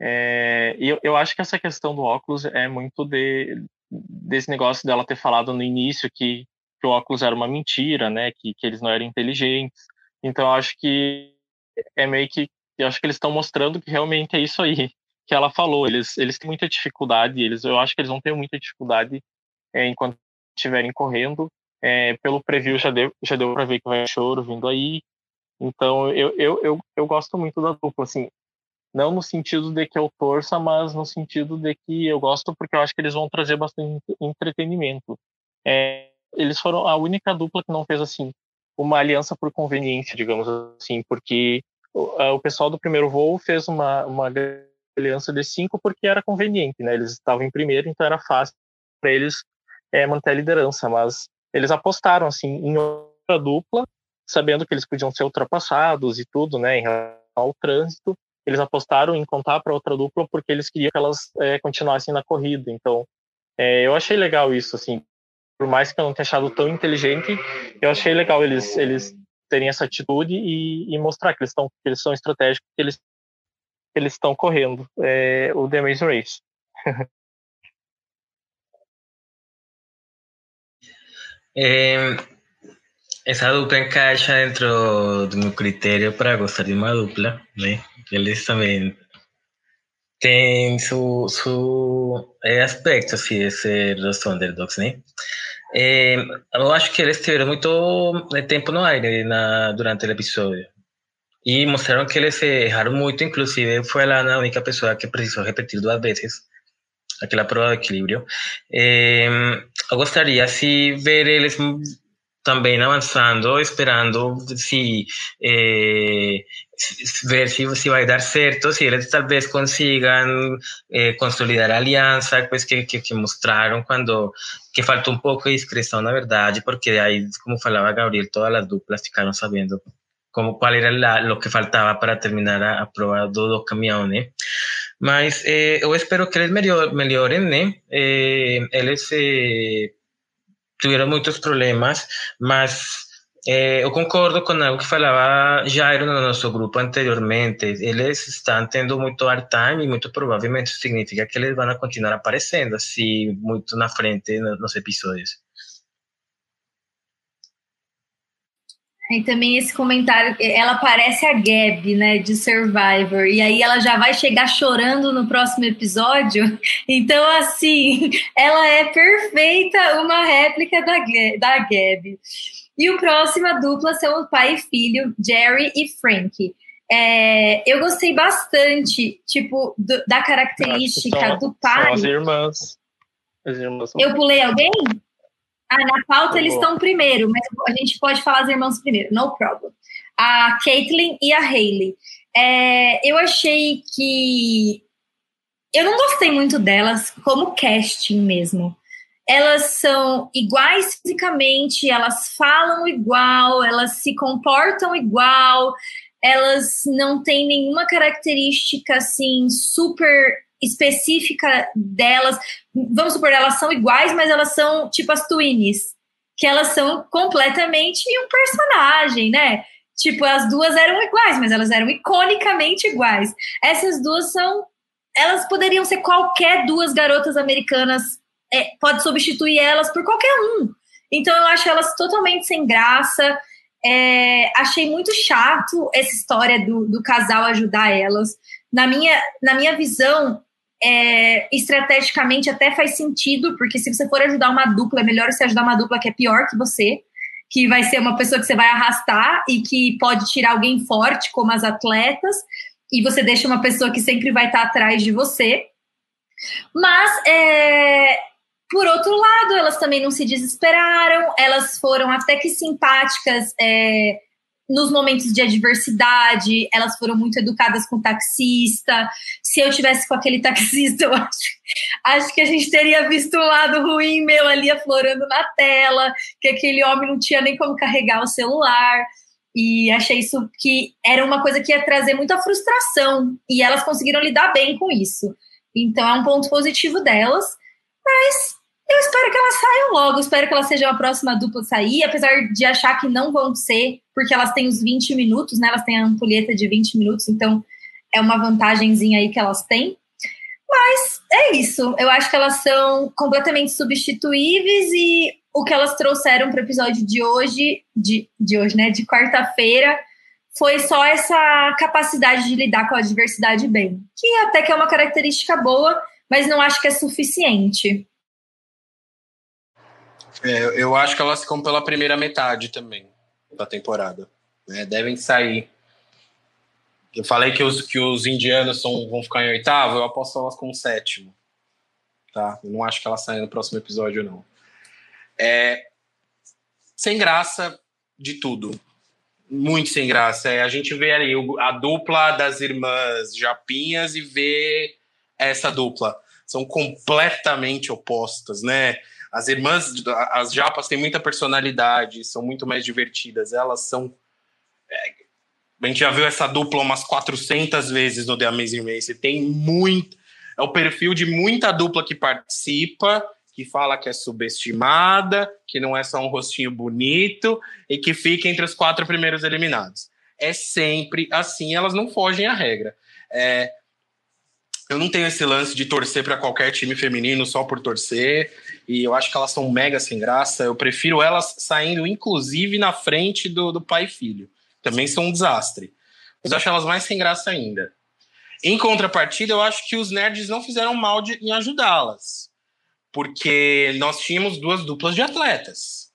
É, 0.00 0.76
e 0.78 0.88
eu, 0.88 0.98
eu 1.02 1.16
acho 1.16 1.34
que 1.34 1.40
essa 1.40 1.58
questão 1.58 1.94
do 1.94 2.02
óculos 2.02 2.44
é 2.44 2.68
muito 2.68 3.04
de, 3.04 3.64
desse 3.90 4.50
negócio 4.50 4.86
dela 4.86 5.06
ter 5.06 5.16
falado 5.16 5.54
no 5.54 5.62
início 5.62 6.10
que, 6.12 6.44
que 6.80 6.86
o 6.86 6.90
óculos 6.90 7.22
era 7.22 7.34
uma 7.34 7.48
mentira, 7.48 8.10
né? 8.10 8.32
Que, 8.32 8.54
que 8.54 8.66
eles 8.66 8.80
não 8.82 8.90
eram 8.90 9.06
inteligentes. 9.06 9.86
Então, 10.22 10.46
eu 10.46 10.52
acho 10.52 10.74
que 10.78 11.34
é 11.96 12.06
meio 12.06 12.28
que. 12.28 12.48
Eu 12.78 12.88
acho 12.88 13.00
que 13.00 13.06
eles 13.06 13.16
estão 13.16 13.30
mostrando 13.30 13.80
que 13.80 13.90
realmente 13.90 14.36
é 14.36 14.40
isso 14.40 14.62
aí 14.62 14.90
que 15.26 15.34
ela 15.34 15.50
falou. 15.50 15.86
Eles, 15.86 16.16
eles 16.18 16.38
têm 16.38 16.48
muita 16.48 16.68
dificuldade, 16.68 17.42
eles, 17.42 17.64
eu 17.64 17.78
acho 17.78 17.94
que 17.94 18.00
eles 18.00 18.10
vão 18.10 18.20
ter 18.20 18.34
muita 18.34 18.58
dificuldade 18.58 19.22
é, 19.72 19.86
enquanto 19.86 20.18
estiverem 20.56 20.92
correndo. 20.92 21.50
É, 21.86 22.16
pelo 22.22 22.42
preview 22.42 22.78
já 22.78 22.90
deu, 22.90 23.12
já 23.22 23.36
deu 23.36 23.52
para 23.52 23.66
ver 23.66 23.78
que 23.78 23.86
vai 23.88 24.06
choro 24.06 24.42
vindo 24.42 24.66
aí. 24.66 25.02
Então 25.60 26.10
eu, 26.10 26.34
eu, 26.38 26.64
eu, 26.64 26.80
eu 26.96 27.06
gosto 27.06 27.36
muito 27.36 27.60
da 27.60 27.72
dupla, 27.72 28.04
assim, 28.04 28.30
não 28.94 29.10
no 29.10 29.22
sentido 29.22 29.70
de 29.70 29.86
que 29.86 29.98
eu 29.98 30.10
torça, 30.18 30.58
mas 30.58 30.94
no 30.94 31.04
sentido 31.04 31.58
de 31.58 31.74
que 31.74 32.06
eu 32.06 32.18
gosto 32.18 32.54
porque 32.56 32.74
eu 32.74 32.80
acho 32.80 32.94
que 32.94 33.02
eles 33.02 33.12
vão 33.12 33.28
trazer 33.28 33.56
bastante 33.58 34.02
entretenimento. 34.18 35.18
É, 35.66 36.10
eles 36.34 36.58
foram 36.58 36.88
a 36.88 36.96
única 36.96 37.34
dupla 37.34 37.62
que 37.62 37.72
não 37.72 37.84
fez 37.84 38.00
assim 38.00 38.32
uma 38.78 38.98
aliança 38.98 39.36
por 39.36 39.52
conveniência, 39.52 40.16
digamos 40.16 40.48
assim, 40.48 41.02
porque 41.06 41.62
o, 41.92 42.20
o 42.34 42.40
pessoal 42.40 42.70
do 42.70 42.78
primeiro 42.78 43.10
voo 43.10 43.38
fez 43.38 43.68
uma, 43.68 44.06
uma 44.06 44.32
aliança 44.96 45.32
de 45.32 45.44
cinco 45.44 45.78
porque 45.78 46.06
era 46.06 46.22
conveniente, 46.22 46.82
né? 46.82 46.94
Eles 46.94 47.12
estavam 47.12 47.44
em 47.44 47.50
primeiro, 47.50 47.88
então 47.90 48.06
era 48.06 48.18
fácil 48.18 48.54
para 49.00 49.12
eles 49.12 49.44
é, 49.92 50.06
manter 50.06 50.30
a 50.30 50.34
liderança, 50.34 50.88
mas 50.88 51.28
eles 51.54 51.70
apostaram 51.70 52.26
assim 52.26 52.48
em 52.48 52.76
outra 52.76 53.38
dupla, 53.38 53.86
sabendo 54.28 54.66
que 54.66 54.74
eles 54.74 54.84
podiam 54.84 55.10
ser 55.12 55.22
ultrapassados 55.22 56.18
e 56.18 56.24
tudo, 56.30 56.58
né, 56.58 56.78
em 56.78 56.82
relação 56.82 57.20
ao 57.36 57.54
trânsito. 57.54 58.14
Eles 58.44 58.60
apostaram 58.60 59.14
em 59.14 59.24
contar 59.24 59.60
para 59.60 59.72
outra 59.72 59.96
dupla 59.96 60.26
porque 60.30 60.52
eles 60.52 60.68
queriam 60.68 60.90
que 60.90 60.98
elas 60.98 61.30
é, 61.40 61.58
continuassem 61.60 62.12
na 62.12 62.22
corrida. 62.22 62.70
Então, 62.70 63.06
é, 63.56 63.86
eu 63.86 63.94
achei 63.94 64.16
legal 64.16 64.52
isso, 64.52 64.76
assim. 64.76 65.02
Por 65.56 65.68
mais 65.68 65.92
que 65.92 66.00
eu 66.00 66.04
não 66.04 66.12
tenha 66.12 66.24
achado 66.24 66.50
tão 66.50 66.68
inteligente, 66.68 67.38
eu 67.80 67.88
achei 67.88 68.12
legal 68.12 68.42
eles 68.42 68.76
eles 68.76 69.14
terem 69.48 69.68
essa 69.68 69.84
atitude 69.84 70.34
e, 70.34 70.92
e 70.92 70.98
mostrar 70.98 71.32
que 71.32 71.42
eles 71.42 71.50
estão 71.50 71.68
que 71.68 71.88
eles 71.88 72.02
são 72.02 72.12
estratégicos, 72.12 72.68
que 72.76 72.82
eles 72.82 72.98
eles 73.94 74.14
estão 74.14 74.34
correndo 74.34 74.86
é, 75.00 75.52
o 75.54 75.68
The 75.68 75.78
Amazing 75.78 76.06
Race. 76.06 76.40
Eh, 81.56 82.16
esa 83.24 83.52
dupla 83.52 83.78
encaixa 83.78 84.34
dentro 84.34 85.26
de 85.28 85.36
mi 85.36 85.50
criterio 85.52 86.12
para 86.12 86.36
gostar 86.36 86.64
de 86.64 86.72
uma 86.72 86.92
dupla, 86.92 87.40
né? 87.56 87.82
Eles 88.12 88.44
também 88.44 88.96
têm 90.20 90.78
su, 90.78 91.26
su 91.28 92.36
é, 92.44 92.62
aspecto 92.62 93.14
assim, 93.14 93.38
de 93.40 93.50
ser 93.50 93.98
os 93.98 94.26
underdogs, 94.26 94.78
né? 94.78 95.00
É, 95.76 96.16
eu 96.54 96.72
acho 96.72 96.92
que 96.92 97.02
eles 97.02 97.20
tiveram 97.20 97.46
muito 97.46 98.28
tempo 98.48 98.72
no 98.72 98.84
aire 98.84 99.24
na, 99.24 99.72
durante 99.72 100.06
o 100.06 100.10
episódio. 100.10 100.66
E 101.46 101.66
mostraram 101.66 102.06
que 102.06 102.18
eles 102.18 102.42
erraram 102.42 102.92
muito, 102.92 103.24
inclusive 103.24 103.84
foi 103.84 104.04
a 104.04 104.38
única 104.38 104.62
pessoa 104.62 104.96
que 104.96 105.06
precisou 105.06 105.44
repetir 105.44 105.80
duas 105.80 106.00
vezes 106.00 106.42
aquela 107.22 107.44
prova 107.44 107.76
de 107.76 107.82
equilíbrio. 107.82 108.24
Eh, 108.72 109.28
eu 109.90 109.96
gostaria 109.96 110.46
de 110.46 110.96
ver 111.02 111.26
eles 111.26 111.56
também 112.44 112.80
avançando, 112.82 113.58
esperando 113.58 114.36
se 114.56 115.06
eh, 115.42 116.44
ver 117.24 117.48
se, 117.48 117.74
se 117.74 117.88
vai 117.88 118.04
dar 118.04 118.20
certo, 118.20 118.72
se 118.72 118.84
eles 118.84 119.08
talvez 119.08 119.46
consigam 119.46 120.58
eh, 120.90 121.14
consolidar 121.14 121.70
a 121.70 121.78
aliança, 121.78 122.46
pues 122.48 122.64
que, 122.64 122.84
que, 122.84 123.00
que, 123.00 123.14
mostraram 123.14 123.82
quando 123.82 124.32
que 124.72 124.82
faltou 124.82 125.14
um 125.14 125.18
pouco 125.18 125.48
de 125.48 125.56
discrição, 125.56 126.02
na 126.02 126.12
verdade, 126.12 126.62
porque 126.62 126.90
aí, 126.90 127.26
como 127.42 127.58
falava 127.58 127.92
Gabriel, 127.92 128.26
todas 128.30 128.54
as 128.54 128.68
duplas 128.68 129.02
ficaram 129.02 129.32
sabendo 129.32 129.80
como 130.30 130.58
qual 130.58 130.74
era 130.74 130.90
la, 130.90 131.20
lo 131.20 131.38
que 131.38 131.48
faltava 131.48 131.98
para 131.98 132.16
terminar 132.16 132.60
a, 132.62 132.82
a 132.82 132.86
prova 132.86 133.28
do, 133.28 133.48
do 133.48 133.64
caminhão, 133.64 134.06
né? 134.06 134.30
Mas 135.00 135.44
eh, 135.44 135.80
eu 135.82 135.94
espero 135.94 136.28
que 136.30 136.38
eles 136.38 136.50
melhorem, 136.50 137.40
né? 137.40 137.74
Eh, 137.90 138.60
eles 138.72 139.10
eh, 139.12 139.92
tiveram 140.80 141.06
muitos 141.08 141.38
problemas, 141.38 142.06
mas 142.40 143.04
eu 143.46 143.90
concordo 143.90 144.42
com 144.42 144.54
algo 144.54 144.78
que 144.78 144.86
falava 144.86 145.68
Jairo 145.68 146.06
no 146.06 146.20
nosso 146.22 146.50
grupo 146.50 146.78
anteriormente. 146.78 147.66
Eles 147.66 148.26
estão 148.26 148.66
tendo 148.66 148.98
muito 148.98 149.28
airtime 149.28 149.84
e 149.84 149.88
muito 149.88 150.10
provavelmente 150.10 150.70
significa 150.70 151.26
que 151.26 151.38
eles 151.38 151.54
vão 151.54 151.74
continuar 151.76 152.14
aparecendo 152.14 152.74
assim 152.76 153.32
muito 153.40 153.76
na 153.76 153.88
frente 153.88 154.38
nos 154.40 154.74
episódios. 154.76 155.44
E 159.10 159.22
também 159.22 159.58
esse 159.58 159.74
comentário, 159.74 160.34
ela 160.40 160.76
parece 160.76 161.26
a 161.26 161.34
Gabi, 161.34 161.94
né, 161.94 162.18
de 162.18 162.34
Survivor, 162.34 163.26
e 163.26 163.40
aí 163.40 163.62
ela 163.62 163.78
já 163.78 163.98
vai 163.98 164.14
chegar 164.14 164.46
chorando 164.46 165.12
no 165.12 165.28
próximo 165.28 165.64
episódio. 165.64 166.58
Então, 166.88 167.24
assim, 167.38 168.10
ela 168.36 168.66
é 168.66 168.84
perfeita, 168.84 170.00
uma 170.00 170.24
réplica 170.24 170.80
da, 170.82 170.98
da 171.38 171.58
Gabi. 171.58 172.18
E 172.76 172.90
o 172.90 172.98
próximo, 172.98 173.46
a 173.46 173.54
dupla, 173.54 173.94
são 173.94 174.22
o 174.22 174.26
pai 174.26 174.54
e 174.54 174.58
filho, 174.58 175.14
Jerry 175.24 175.72
e 175.74 175.88
Frank. 176.00 176.54
É, 176.90 177.62
eu 177.70 177.80
gostei 177.80 178.14
bastante, 178.14 179.20
tipo, 179.26 179.74
do, 179.78 180.02
da 180.06 180.22
característica 180.22 181.18
são, 181.18 181.38
do 181.38 181.54
pai. 181.60 181.84
São 181.84 181.92
as 181.94 182.04
irmãs. 182.04 182.78
As 183.46 183.58
irmãs. 183.58 183.92
Eu 183.98 184.14
pulei 184.14 184.42
alguém? 184.42 184.70
Ah, 185.74 185.84
na 185.84 186.04
pauta 186.06 186.38
eles 186.38 186.54
estão 186.54 186.78
primeiro, 186.78 187.30
mas 187.30 187.42
a 187.68 187.72
gente 187.72 187.98
pode 187.98 188.22
falar 188.22 188.40
as 188.42 188.48
irmãs 188.48 188.80
primeiro, 188.80 189.12
no 189.12 189.34
problem. 189.36 189.72
A 190.16 190.58
Caitlyn 190.64 191.18
e 191.20 191.32
a 191.32 191.40
Hayley. 191.40 191.96
É, 192.36 193.08
eu 193.08 193.16
achei 193.18 193.82
que. 193.94 194.82
Eu 195.72 195.84
não 195.84 195.96
gostei 195.96 196.30
muito 196.30 196.58
delas 196.58 197.10
como 197.24 197.54
casting 197.54 198.20
mesmo. 198.20 198.76
Elas 199.28 199.62
são 199.80 200.30
iguais 200.34 201.00
fisicamente, 201.00 201.90
elas 201.90 202.34
falam 202.36 202.86
igual, 202.86 203.64
elas 203.64 204.02
se 204.02 204.14
comportam 204.14 204.94
igual, 204.94 205.74
elas 206.22 206.82
não 206.86 207.22
têm 207.22 207.46
nenhuma 207.46 207.86
característica 207.86 208.96
assim 208.96 209.48
super 209.48 210.44
específica 210.62 211.68
delas. 211.74 212.38
Vamos 212.92 213.12
supor, 213.12 213.30
elas 213.30 213.58
são 213.58 213.70
iguais, 213.72 214.12
mas 214.12 214.28
elas 214.28 214.52
são 214.52 214.90
tipo 214.90 215.12
as 215.12 215.26
twins, 215.28 215.94
que 216.36 216.46
elas 216.46 216.68
são 216.68 217.06
completamente 217.10 218.02
um 218.18 218.28
personagem, 218.28 219.30
né? 219.30 219.64
Tipo, 219.96 220.24
as 220.24 220.48
duas 220.50 220.74
eram 220.74 221.00
iguais, 221.02 221.38
mas 221.38 221.52
elas 221.52 221.70
eram 221.70 221.88
iconicamente 221.88 222.88
iguais. 222.88 223.32
Essas 223.62 224.02
duas 224.02 224.32
são. 224.32 224.66
Elas 225.16 225.46
poderiam 225.48 225.84
ser 225.84 225.98
qualquer 225.98 226.66
duas 226.66 226.92
garotas 226.92 227.36
americanas, 227.36 228.02
é, 228.52 228.70
pode 228.80 229.02
substituir 229.02 229.58
elas 229.58 229.92
por 229.92 230.04
qualquer 230.04 230.32
um. 230.40 230.68
Então 231.12 231.36
eu 231.36 231.46
acho 231.46 231.68
elas 231.68 231.94
totalmente 231.94 232.46
sem 232.46 232.66
graça. 232.66 233.38
É, 233.86 234.50
achei 234.56 234.90
muito 234.90 235.14
chato 235.14 235.90
essa 235.94 236.10
história 236.10 236.64
do, 236.66 236.86
do 236.86 237.02
casal 237.02 237.44
ajudar 237.44 237.90
elas. 237.90 238.30
Na 238.72 238.86
minha, 238.88 239.22
na 239.40 239.54
minha 239.54 239.76
visão, 239.76 240.42
é, 240.84 241.48
estrategicamente 241.50 242.50
até 242.50 242.70
faz 242.72 242.96
sentido, 242.96 243.56
porque 243.56 243.78
se 243.78 243.92
você 243.92 244.06
for 244.08 244.20
ajudar 244.20 244.50
uma 244.50 244.66
dupla, 244.66 245.00
é 245.00 245.04
melhor 245.04 245.32
você 245.32 245.44
ajudar 245.44 245.62
uma 245.62 245.76
dupla 245.76 245.98
que 245.98 246.08
é 246.08 246.12
pior 246.12 246.46
que 246.46 246.58
você, 246.58 247.00
que 247.50 247.66
vai 247.66 247.82
ser 247.84 247.98
uma 247.98 248.16
pessoa 248.16 248.40
que 248.40 248.46
você 248.46 248.54
vai 248.54 248.68
arrastar 248.68 249.42
e 249.48 249.62
que 249.62 249.96
pode 249.98 250.26
tirar 250.26 250.52
alguém 250.52 250.84
forte, 250.84 251.32
como 251.32 251.52
as 251.52 251.64
atletas, 251.64 252.36
e 252.92 253.02
você 253.02 253.22
deixa 253.22 253.48
uma 253.48 253.62
pessoa 253.62 253.90
que 253.90 254.00
sempre 254.00 254.30
vai 254.30 254.46
estar 254.46 254.62
atrás 254.62 255.02
de 255.02 255.10
você. 255.10 255.64
Mas, 256.74 257.26
é, 257.26 258.18
por 258.70 258.86
outro 258.86 259.16
lado, 259.16 259.54
elas 259.54 259.78
também 259.78 260.02
não 260.02 260.10
se 260.10 260.24
desesperaram, 260.26 261.32
elas 261.38 261.78
foram 261.78 262.10
até 262.10 262.36
que 262.36 262.50
simpáticas. 262.50 263.54
É, 263.58 264.18
nos 264.68 264.90
momentos 264.90 265.32
de 265.32 265.42
adversidade, 265.42 266.68
elas 266.72 266.96
foram 266.98 267.16
muito 267.16 267.38
educadas 267.38 267.86
com 267.86 267.96
o 267.96 268.02
taxista. 268.02 269.08
Se 269.42 269.60
eu 269.60 269.70
tivesse 269.70 270.08
com 270.08 270.14
aquele 270.14 270.40
taxista, 270.42 271.04
eu 271.04 271.14
acho, 271.14 271.38
acho 272.04 272.34
que 272.34 272.40
a 272.40 272.46
gente 272.46 272.70
teria 272.70 273.08
visto 273.08 273.36
um 273.36 273.44
lado 273.44 273.82
ruim 273.82 274.24
meu 274.24 274.46
ali 274.48 274.70
aflorando 274.70 275.26
na 275.28 275.44
tela, 275.56 276.12
que 276.40 276.48
aquele 276.48 276.84
homem 276.84 277.08
não 277.08 277.18
tinha 277.18 277.40
nem 277.40 277.56
como 277.56 277.76
carregar 277.76 278.22
o 278.22 278.26
celular. 278.26 279.04
E 279.56 279.90
achei 279.92 280.18
isso 280.18 280.50
que 280.58 280.94
era 281.04 281.24
uma 281.24 281.40
coisa 281.40 281.62
que 281.62 281.72
ia 281.72 281.84
trazer 281.84 282.14
muita 282.14 282.38
frustração. 282.42 283.36
E 283.48 283.62
elas 283.62 283.84
conseguiram 283.84 284.20
lidar 284.20 284.52
bem 284.52 284.76
com 284.78 284.90
isso. 284.90 285.34
Então 285.76 286.08
é 286.08 286.12
um 286.14 286.24
ponto 286.24 286.48
positivo 286.48 287.00
delas. 287.00 287.44
Mas 288.04 288.53
eu 288.88 288.98
espero 288.98 289.30
que 289.30 289.38
elas 289.38 289.54
saiam 289.54 289.92
logo, 289.92 290.20
espero 290.20 290.46
que 290.46 290.52
elas 290.52 290.68
sejam 290.68 290.90
a 290.90 290.94
próxima 290.94 291.34
dupla 291.34 291.62
a 291.62 291.64
sair, 291.64 292.04
apesar 292.04 292.52
de 292.52 292.64
achar 292.64 293.00
que 293.00 293.08
não 293.08 293.32
vão 293.32 293.54
ser, 293.54 294.00
porque 294.14 294.34
elas 294.34 294.52
têm 294.52 294.68
os 294.68 294.82
20 294.82 295.14
minutos, 295.14 295.58
né? 295.58 295.68
Elas 295.68 295.84
têm 295.84 295.98
a 295.98 296.04
ampulheta 296.04 296.54
de 296.54 296.68
20 296.68 296.98
minutos, 296.98 297.28
então 297.28 297.64
é 298.14 298.20
uma 298.20 298.38
vantagenzinha 298.38 299.18
aí 299.18 299.30
que 299.30 299.38
elas 299.38 299.62
têm. 299.64 299.96
Mas 300.68 301.20
é 301.32 301.56
isso. 301.56 301.94
Eu 301.98 302.10
acho 302.10 302.30
que 302.30 302.36
elas 302.36 302.62
são 302.62 303.12
completamente 303.16 303.72
substituíveis 303.72 304.90
e 304.92 305.32
o 305.54 305.64
que 305.64 305.72
elas 305.72 305.94
trouxeram 305.94 306.50
para 306.50 306.60
o 306.60 306.64
episódio 306.64 307.06
de 307.06 307.22
hoje, 307.22 307.82
de, 307.94 308.28
de 308.38 308.58
hoje, 308.58 308.76
né? 308.76 308.90
De 308.90 309.06
quarta-feira, 309.06 309.98
foi 310.58 310.78
só 310.80 311.04
essa 311.04 311.74
capacidade 311.78 312.48
de 312.48 312.54
lidar 312.54 312.88
com 312.88 312.96
a 312.96 313.00
diversidade 313.00 313.66
bem. 313.66 314.00
Que 314.16 314.26
até 314.46 314.62
que 314.62 314.72
é 314.72 314.74
uma 314.74 314.88
característica 314.88 315.56
boa, 315.56 316.00
mas 316.30 316.48
não 316.48 316.60
acho 316.60 316.80
que 316.80 316.88
é 316.88 316.90
suficiente. 316.90 318.06
É, 320.44 320.82
eu 320.82 320.94
acho 320.94 321.16
que 321.16 321.22
elas 321.22 321.40
ficam 321.40 321.62
pela 321.62 321.82
primeira 321.82 322.18
metade 322.18 322.68
também 322.68 323.08
da 323.50 323.64
temporada. 323.64 324.28
Né? 324.68 324.84
Devem 324.84 325.16
sair. 325.16 325.70
Eu 327.14 327.24
falei 327.24 327.52
que 327.52 327.62
os, 327.62 327.82
que 327.82 327.98
os 327.98 328.26
indianos 328.26 328.82
são, 328.82 329.08
vão 329.08 329.22
ficar 329.22 329.44
em 329.44 329.48
oitavo, 329.48 329.96
eu 329.96 330.04
aposto 330.04 330.38
elas 330.38 330.54
com 330.54 330.74
sétimo. 330.74 331.34
Tá? 332.32 332.60
Eu 332.62 332.70
não 332.70 332.84
acho 332.84 333.00
que 333.00 333.08
elas 333.08 333.24
saem 333.24 333.40
no 333.40 333.48
próximo 333.48 333.78
episódio, 333.78 334.22
não. 334.22 334.44
É, 335.38 335.86
sem 336.94 337.16
graça 337.16 337.78
de 338.18 338.34
tudo. 338.34 338.78
Muito 339.48 339.90
sem 339.90 340.06
graça. 340.06 340.50
É, 340.50 340.62
a 340.62 340.68
gente 340.68 340.94
vê 340.94 341.12
ali 341.12 341.32
a 341.60 341.72
dupla 341.72 342.32
das 342.32 342.60
irmãs 342.60 343.34
Japinhas 343.34 344.14
e 344.14 344.20
vê 344.20 344.96
essa 345.38 345.70
dupla. 345.70 346.20
São 346.46 346.64
completamente 346.66 347.90
opostas, 347.90 348.62
né? 348.62 348.96
As 349.34 349.48
irmãs, 349.48 349.92
as 350.30 350.52
japas 350.52 350.86
têm 350.86 350.96
muita 350.96 351.18
personalidade, 351.18 352.22
são 352.22 352.40
muito 352.40 352.64
mais 352.64 352.84
divertidas. 352.84 353.52
Elas 353.52 353.88
são. 353.88 354.14
É, 354.88 355.24
a 355.82 355.86
gente 355.88 355.98
já 355.98 356.10
viu 356.12 356.24
essa 356.24 356.46
dupla 356.46 356.80
umas 356.80 357.02
400 357.02 357.90
vezes 357.90 358.26
no 358.26 358.38
The 358.38 358.46
Amazing 358.46 358.84
Race. 358.84 359.12
Tem 359.16 359.42
muito. 359.42 360.16
É 360.56 360.62
o 360.62 360.72
perfil 360.72 361.14
de 361.14 361.26
muita 361.26 361.72
dupla 361.72 362.04
que 362.04 362.14
participa, 362.14 363.28
que 363.52 363.64
fala 363.64 363.98
que 363.98 364.08
é 364.08 364.12
subestimada, 364.12 365.50
que 365.66 365.80
não 365.80 365.96
é 365.96 366.04
só 366.04 366.20
um 366.20 366.28
rostinho 366.28 366.70
bonito 366.70 367.60
e 367.90 367.98
que 367.98 368.14
fica 368.14 368.48
entre 368.48 368.64
os 368.64 368.72
quatro 368.72 369.04
primeiros 369.04 369.42
eliminados. 369.42 370.10
É 370.38 370.52
sempre 370.52 371.28
assim, 371.32 371.74
elas 371.74 371.92
não 371.92 372.08
fogem 372.08 372.46
à 372.46 372.54
regra. 372.54 372.94
É, 373.32 373.68
eu 374.90 374.98
não 374.98 375.10
tenho 375.10 375.26
esse 375.26 375.44
lance 375.44 375.74
de 375.74 375.86
torcer 375.86 376.22
para 376.22 376.36
qualquer 376.36 376.70
time 376.70 376.94
feminino 376.94 377.46
só 377.46 377.64
por 377.64 377.80
torcer 377.80 378.52
e 378.86 379.02
eu 379.02 379.14
acho 379.14 379.30
que 379.30 379.36
elas 379.36 379.50
são 379.50 379.70
mega 379.70 379.98
sem 379.98 380.18
graça. 380.18 380.64
Eu 380.64 380.74
prefiro 380.74 381.22
elas 381.22 381.54
saindo, 381.58 382.06
inclusive, 382.06 382.76
na 382.76 382.92
frente 382.92 383.48
do, 383.48 383.72
do 383.72 383.80
pai 383.80 384.04
e 384.04 384.08
filho. 384.08 384.50
Também 384.82 385.06
são 385.06 385.24
um 385.24 385.32
desastre. 385.32 385.94
Mas 386.42 386.52
eu 386.52 386.58
acho 386.58 386.68
elas 386.68 386.84
mais 386.84 387.04
sem 387.04 387.16
graça 387.16 387.50
ainda. 387.50 387.92
Em 388.62 388.76
contrapartida, 388.76 389.54
eu 389.54 389.62
acho 389.62 389.88
que 389.88 389.96
os 389.96 390.10
nerds 390.10 390.48
não 390.48 390.62
fizeram 390.62 390.94
mal 390.94 391.22
de, 391.22 391.34
em 391.34 391.50
ajudá-las. 391.52 392.50
Porque 393.10 393.94
nós 393.96 394.20
tínhamos 394.20 394.58
duas 394.58 394.84
duplas 394.84 395.14
de 395.14 395.22
atletas. 395.22 396.10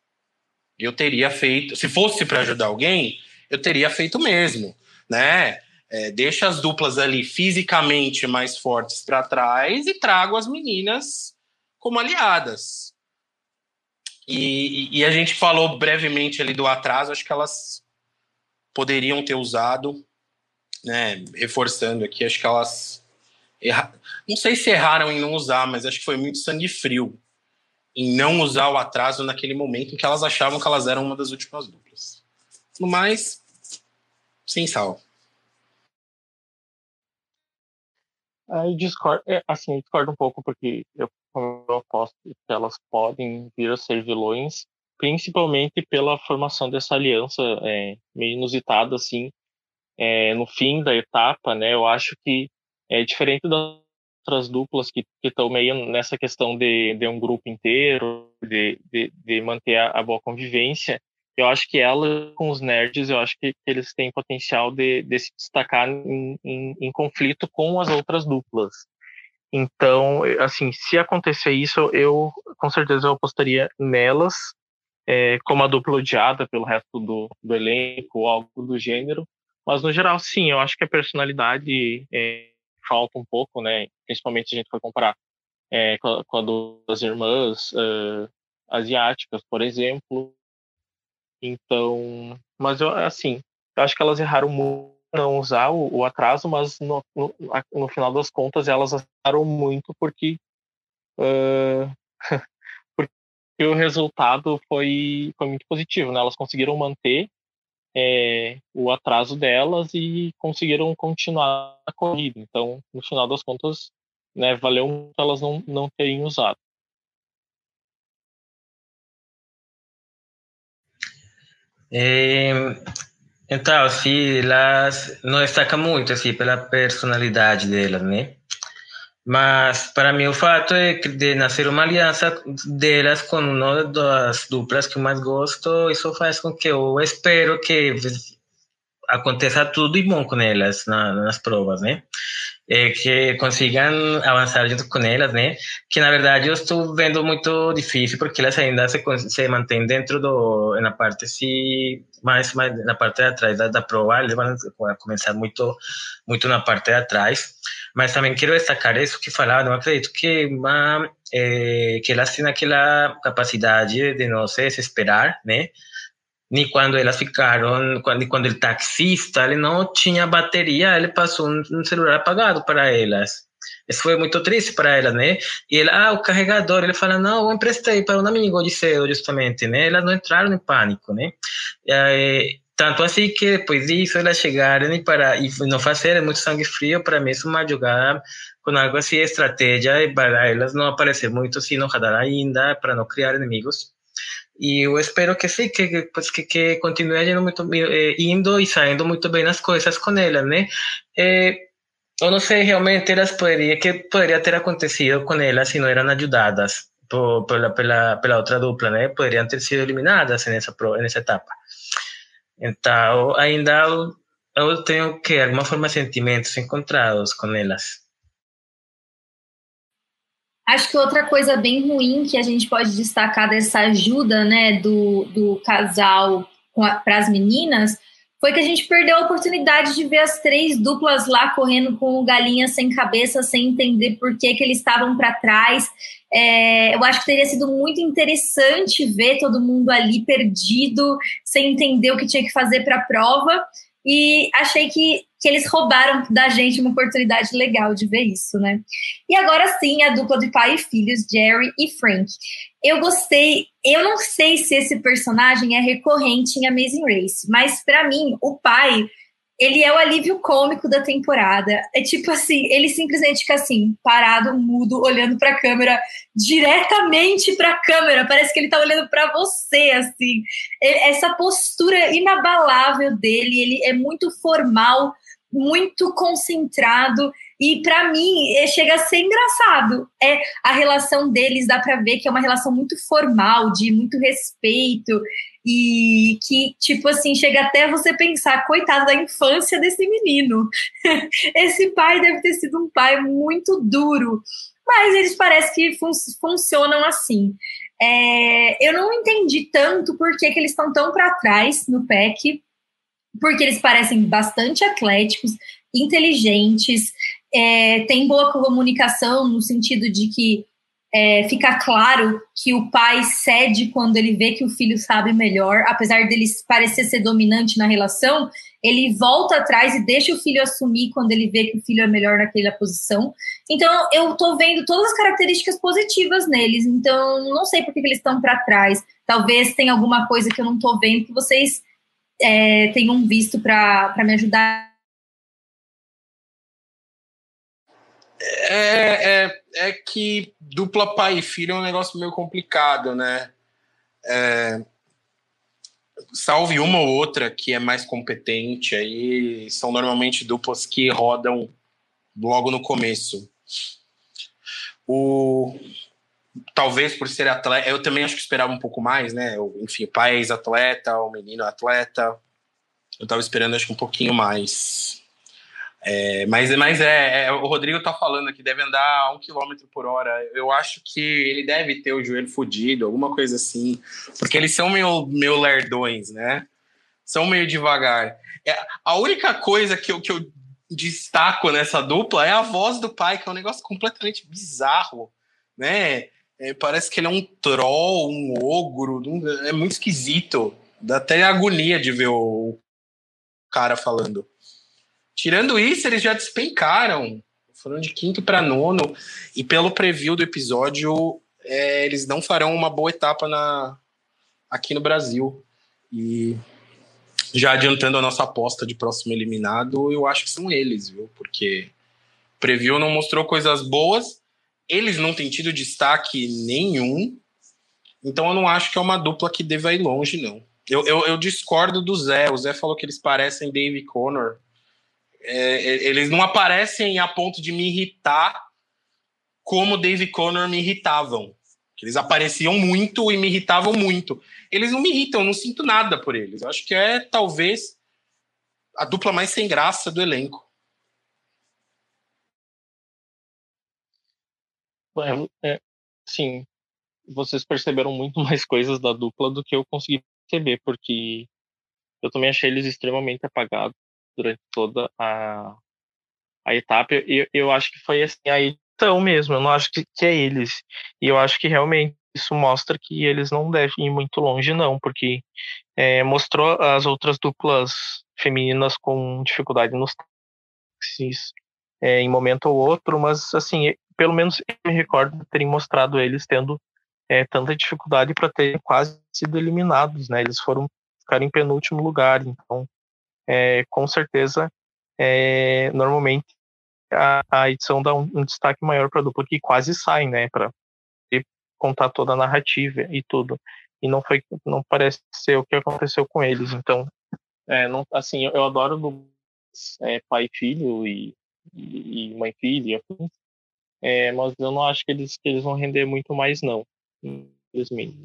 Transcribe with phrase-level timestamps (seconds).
[0.78, 3.20] Eu teria feito, se fosse para ajudar alguém,
[3.50, 4.76] eu teria feito mesmo,
[5.10, 5.60] né?
[5.92, 11.36] É, deixa as duplas ali fisicamente mais fortes para trás e trago as meninas
[11.80, 12.94] como aliadas.
[14.28, 17.82] E, e, a gente falou brevemente ali do atraso, acho que elas
[18.76, 20.06] poderiam ter usado,
[20.86, 23.04] né, reforçando aqui, acho que elas
[23.60, 23.92] erra...
[24.28, 27.20] não sei se erraram em não usar, mas acho que foi muito sangue frio
[27.96, 31.16] em não usar o atraso naquele momento em que elas achavam que elas eram uma
[31.16, 32.24] das últimas duplas.
[32.80, 33.42] No mais,
[34.46, 35.02] sem sal.
[38.52, 43.72] Aí discordo, é, assim, discordo um pouco porque eu eu aposto que elas podem vir
[43.72, 44.66] a ser vilões,
[44.98, 49.30] principalmente pela formação dessa aliança é, meio inusitada, assim,
[49.98, 51.74] é, no fim da etapa, né?
[51.74, 52.50] Eu acho que
[52.90, 53.80] é diferente das
[54.28, 59.42] outras duplas que estão meio nessa questão de, de um grupo inteiro, de, de, de
[59.42, 61.00] manter a, a, boa convivência.
[61.40, 65.20] Eu acho que ela, com os nerds, eu acho que, eles têm potencial de, de
[65.20, 68.74] se destacar em, em, em, conflito com as outras duplas.
[69.52, 74.36] Então, assim, se acontecer isso, eu com certeza eu apostaria nelas
[75.08, 79.28] é, como a dupla odiada pelo resto do, do elenco ou algo do gênero.
[79.66, 82.50] Mas, no geral, sim, eu acho que a personalidade é,
[82.88, 83.88] falta um pouco, né?
[84.06, 85.16] Principalmente a gente for comparar
[85.72, 88.30] é, com, a, com a das irmãs uh,
[88.70, 90.34] asiáticas, por exemplo.
[91.42, 93.42] Então, mas eu, assim,
[93.76, 97.34] eu acho que elas erraram muito não usar o, o atraso, mas no, no,
[97.74, 98.92] no, final das contas elas
[99.26, 100.38] erraram muito porque
[101.20, 101.92] uh,
[102.96, 106.20] porque o resultado foi, foi muito positivo, né?
[106.20, 107.28] Elas conseguiram manter
[107.96, 112.40] é, o atraso delas e conseguiram continuar a corrida.
[112.40, 113.92] Então, no final das contas,
[114.36, 116.58] né, valeu muito elas não, não terem usado.
[121.92, 122.76] Eh,
[123.50, 128.36] então, assim, elas não destacam muito, assim, pela personalidade delas, né?
[129.26, 134.88] Mas, para mim, o fato é de nascer uma aliança delas com uma das duplas
[134.88, 137.96] que eu mais gosto, isso faz com que eu espero que
[139.08, 142.04] aconteça tudo e bom com elas na, nas provas, né?
[142.72, 145.56] É, que consigam avançar junto com elas, né?
[145.90, 150.20] Que na verdade eu estou vendo muito difícil porque elas ainda se, se mantêm dentro
[150.20, 154.56] do na parte se mais, na parte de atrás da, da prova, eles vão
[155.00, 155.76] começar muito
[156.28, 157.56] muito na parte de atrás.
[157.96, 162.46] Mas também quero destacar isso que falava, não acredito que uma, é, que elas têm
[162.46, 165.70] aquela capacidade de não se desesperar, né?
[166.50, 171.84] Ni quando elas ficaram, quando, quando o taxista ele não tinha bateria, ele passou um,
[171.84, 173.48] celular apagado para elas.
[173.88, 175.38] Isso foi muito triste para elas, né?
[175.70, 179.08] E ele, ah, o carregador, ele fala, não, eu emprestei para um amigo de cedo,
[179.08, 179.88] justamente, né?
[179.88, 181.32] Elas não entraram em pânico, né?
[182.80, 187.04] Tanto assim que depois disso elas chegaram e para e não fazer muito sangue frio
[187.04, 188.24] para mesmo jogar
[188.62, 193.36] com algo assim estratégia para elas não aparecer muito no radar ainda para não criar
[193.36, 193.92] inimigos
[194.60, 199.30] e eu espero que sim, que, que, que continue muito, eh, indo e saindo muito
[199.30, 200.68] bem as coisas com elas, né?
[201.18, 201.70] Eh,
[202.22, 206.10] eu não sei realmente elas poderia, que poderia ter acontecido com elas se não eram
[206.10, 209.08] ajudadas por, pela, pela, pela outra dupla, né?
[209.10, 211.52] Poderiam ter sido eliminadas nessa, nessa etapa.
[212.60, 214.14] Então, ainda eu,
[214.58, 218.09] eu tenho que, de alguma forma, sentimentos encontrados com elas.
[220.70, 225.26] Acho que outra coisa bem ruim que a gente pode destacar dessa ajuda né, do,
[225.34, 226.48] do casal
[227.04, 227.98] para as meninas
[228.40, 232.20] foi que a gente perdeu a oportunidade de ver as três duplas lá correndo com
[232.20, 235.90] o galinha sem cabeça, sem entender por que, que eles estavam para trás.
[236.32, 242.12] É, eu acho que teria sido muito interessante ver todo mundo ali perdido, sem entender
[242.12, 243.66] o que tinha que fazer para a prova.
[244.06, 248.82] E achei que que eles roubaram da gente uma oportunidade legal de ver isso, né?
[249.30, 252.30] E agora sim, a dupla de pai e filhos, Jerry e Frank.
[252.84, 258.08] Eu gostei, eu não sei se esse personagem é recorrente em Amazing Race, mas para
[258.08, 259.06] mim, o pai
[259.60, 261.82] ele é o alívio cômico da temporada.
[261.94, 266.00] É tipo assim, ele simplesmente fica assim, parado, mudo, olhando para a câmera,
[266.34, 268.26] diretamente para a câmera.
[268.26, 270.44] Parece que ele tá olhando para você, assim.
[270.82, 275.14] essa postura inabalável dele, ele é muito formal,
[275.52, 280.08] muito concentrado e para mim é, chega a ser engraçado.
[280.24, 284.18] É a relação deles dá para ver que é uma relação muito formal, de muito
[284.20, 285.22] respeito
[285.66, 290.70] e que tipo assim chega até você pensar, coitado da infância desse menino.
[291.56, 294.42] Esse pai deve ter sido um pai muito duro,
[294.88, 297.56] mas eles parecem que fun funcionam assim.
[298.02, 302.64] É, eu não entendi tanto por que, que eles estão tão para trás no PEC
[303.40, 305.52] porque eles parecem bastante atléticos,
[305.94, 307.14] inteligentes,
[307.54, 310.66] é, têm boa comunicação no sentido de que
[311.14, 315.84] é, fica claro que o pai cede quando ele vê que o filho sabe melhor,
[315.88, 318.50] apesar dele parecer ser dominante na relação,
[318.84, 322.08] ele volta atrás e deixa o filho assumir quando ele vê que o filho é
[322.08, 323.34] melhor naquela posição.
[323.70, 326.86] Então, eu tô vendo todas as características positivas neles.
[326.86, 329.04] Então, não sei por que, eles estão para trás.
[329.26, 331.82] Talvez tenha alguma coisa que eu não tô vendo que vocês
[332.42, 334.89] é, tenham visto para me ajudar?
[338.42, 343.52] É, é, é, que dupla pai e filho é um negócio meio complicado, né?
[344.26, 344.82] É,
[346.34, 351.70] salve uma ou outra que é mais competente, aí são normalmente duplas que rodam
[352.38, 353.50] logo no começo.
[355.06, 355.78] O,
[356.74, 359.58] talvez por ser atleta, eu também acho que esperava um pouco mais, né?
[359.58, 362.38] Eu, enfim, o pai é ex-atleta, o menino é atleta.
[363.20, 365.19] Eu tava esperando, acho que um pouquinho mais.
[366.02, 369.88] É, mas mas é, é, o Rodrigo tá falando que deve andar a um quilômetro
[369.88, 370.32] por hora.
[370.54, 374.02] Eu acho que ele deve ter o joelho fodido, alguma coisa assim.
[374.38, 376.66] Porque eles são meio, meio lerdões, né?
[377.26, 378.38] São meio devagar.
[378.66, 380.50] É, a única coisa que eu, que eu
[380.90, 385.32] destaco nessa dupla é a voz do pai, que é um negócio completamente bizarro,
[385.78, 386.30] né?
[386.58, 389.22] É, parece que ele é um troll, um ogro,
[389.66, 390.74] é muito esquisito.
[391.00, 392.78] Dá até agonia de ver o
[393.72, 394.46] cara falando.
[395.42, 397.42] Tirando isso, eles já despencaram.
[397.74, 399.16] Foram de quinto para nono.
[399.56, 403.98] E pelo preview do episódio, é, eles não farão uma boa etapa na,
[404.70, 405.64] aqui no Brasil.
[406.12, 406.58] E
[407.54, 411.32] já adiantando a nossa aposta de próximo eliminado, eu acho que são eles, viu?
[411.34, 411.90] Porque
[412.58, 414.42] o preview não mostrou coisas boas,
[414.90, 417.40] eles não têm tido destaque nenhum,
[418.22, 420.62] então eu não acho que é uma dupla que deva ir longe, não.
[420.90, 422.52] Eu, eu, eu discordo do Zé.
[422.52, 424.58] O Zé falou que eles parecem Dave Connor.
[425.42, 428.68] É, é, eles não aparecem a ponto de me irritar
[429.64, 431.56] como Dave Connor me irritavam.
[432.02, 434.42] Eles apareciam muito e me irritavam muito
[434.72, 436.62] eles não me irritam, eu não sinto nada por eles.
[436.62, 437.98] Eu acho que é talvez
[438.98, 440.68] a dupla mais sem graça do elenco.
[445.64, 445.82] É, é,
[446.26, 446.66] sim,
[447.28, 451.48] vocês perceberam muito mais coisas da dupla do que eu consegui perceber, porque
[452.22, 453.96] eu também achei eles extremamente apagados
[454.40, 455.76] durante toda a,
[456.66, 457.16] a etapa.
[457.16, 460.34] Eu, eu acho que foi assim a edição mesmo, eu não acho que, que é
[460.34, 460.82] eles.
[461.22, 465.00] E eu acho que realmente isso mostra que eles não devem ir muito longe, não,
[465.00, 465.42] porque
[465.98, 471.52] é, mostrou as outras duplas femininas com dificuldade nos táxis
[472.02, 476.20] é, em momento ou outro, mas assim, pelo menos eu me recordo de terem mostrado
[476.20, 476.80] eles tendo
[477.28, 480.42] é, tanta dificuldade para terem quase sido eliminados, né?
[480.42, 480.88] Eles foram
[481.20, 482.88] ficar em penúltimo lugar, então
[483.50, 484.72] é, com certeza
[485.18, 486.46] é, normalmente
[487.12, 490.48] a, a, edição dá um, um destaque maior para a dupla que quase sai, né?
[490.50, 490.72] Para
[491.78, 493.60] contar toda a narrativa e tudo.
[494.02, 496.74] E não foi, não parece ser o que aconteceu com eles.
[496.74, 497.08] Então,
[497.68, 499.28] é, não, assim, eu, eu adoro do,
[500.02, 501.36] é, pai e filho e,
[501.74, 503.02] e, mãe e filha,
[504.02, 506.86] é, mas eu não acho que eles, que eles vão render muito mais, não.
[507.24, 508.18] Infelizmente.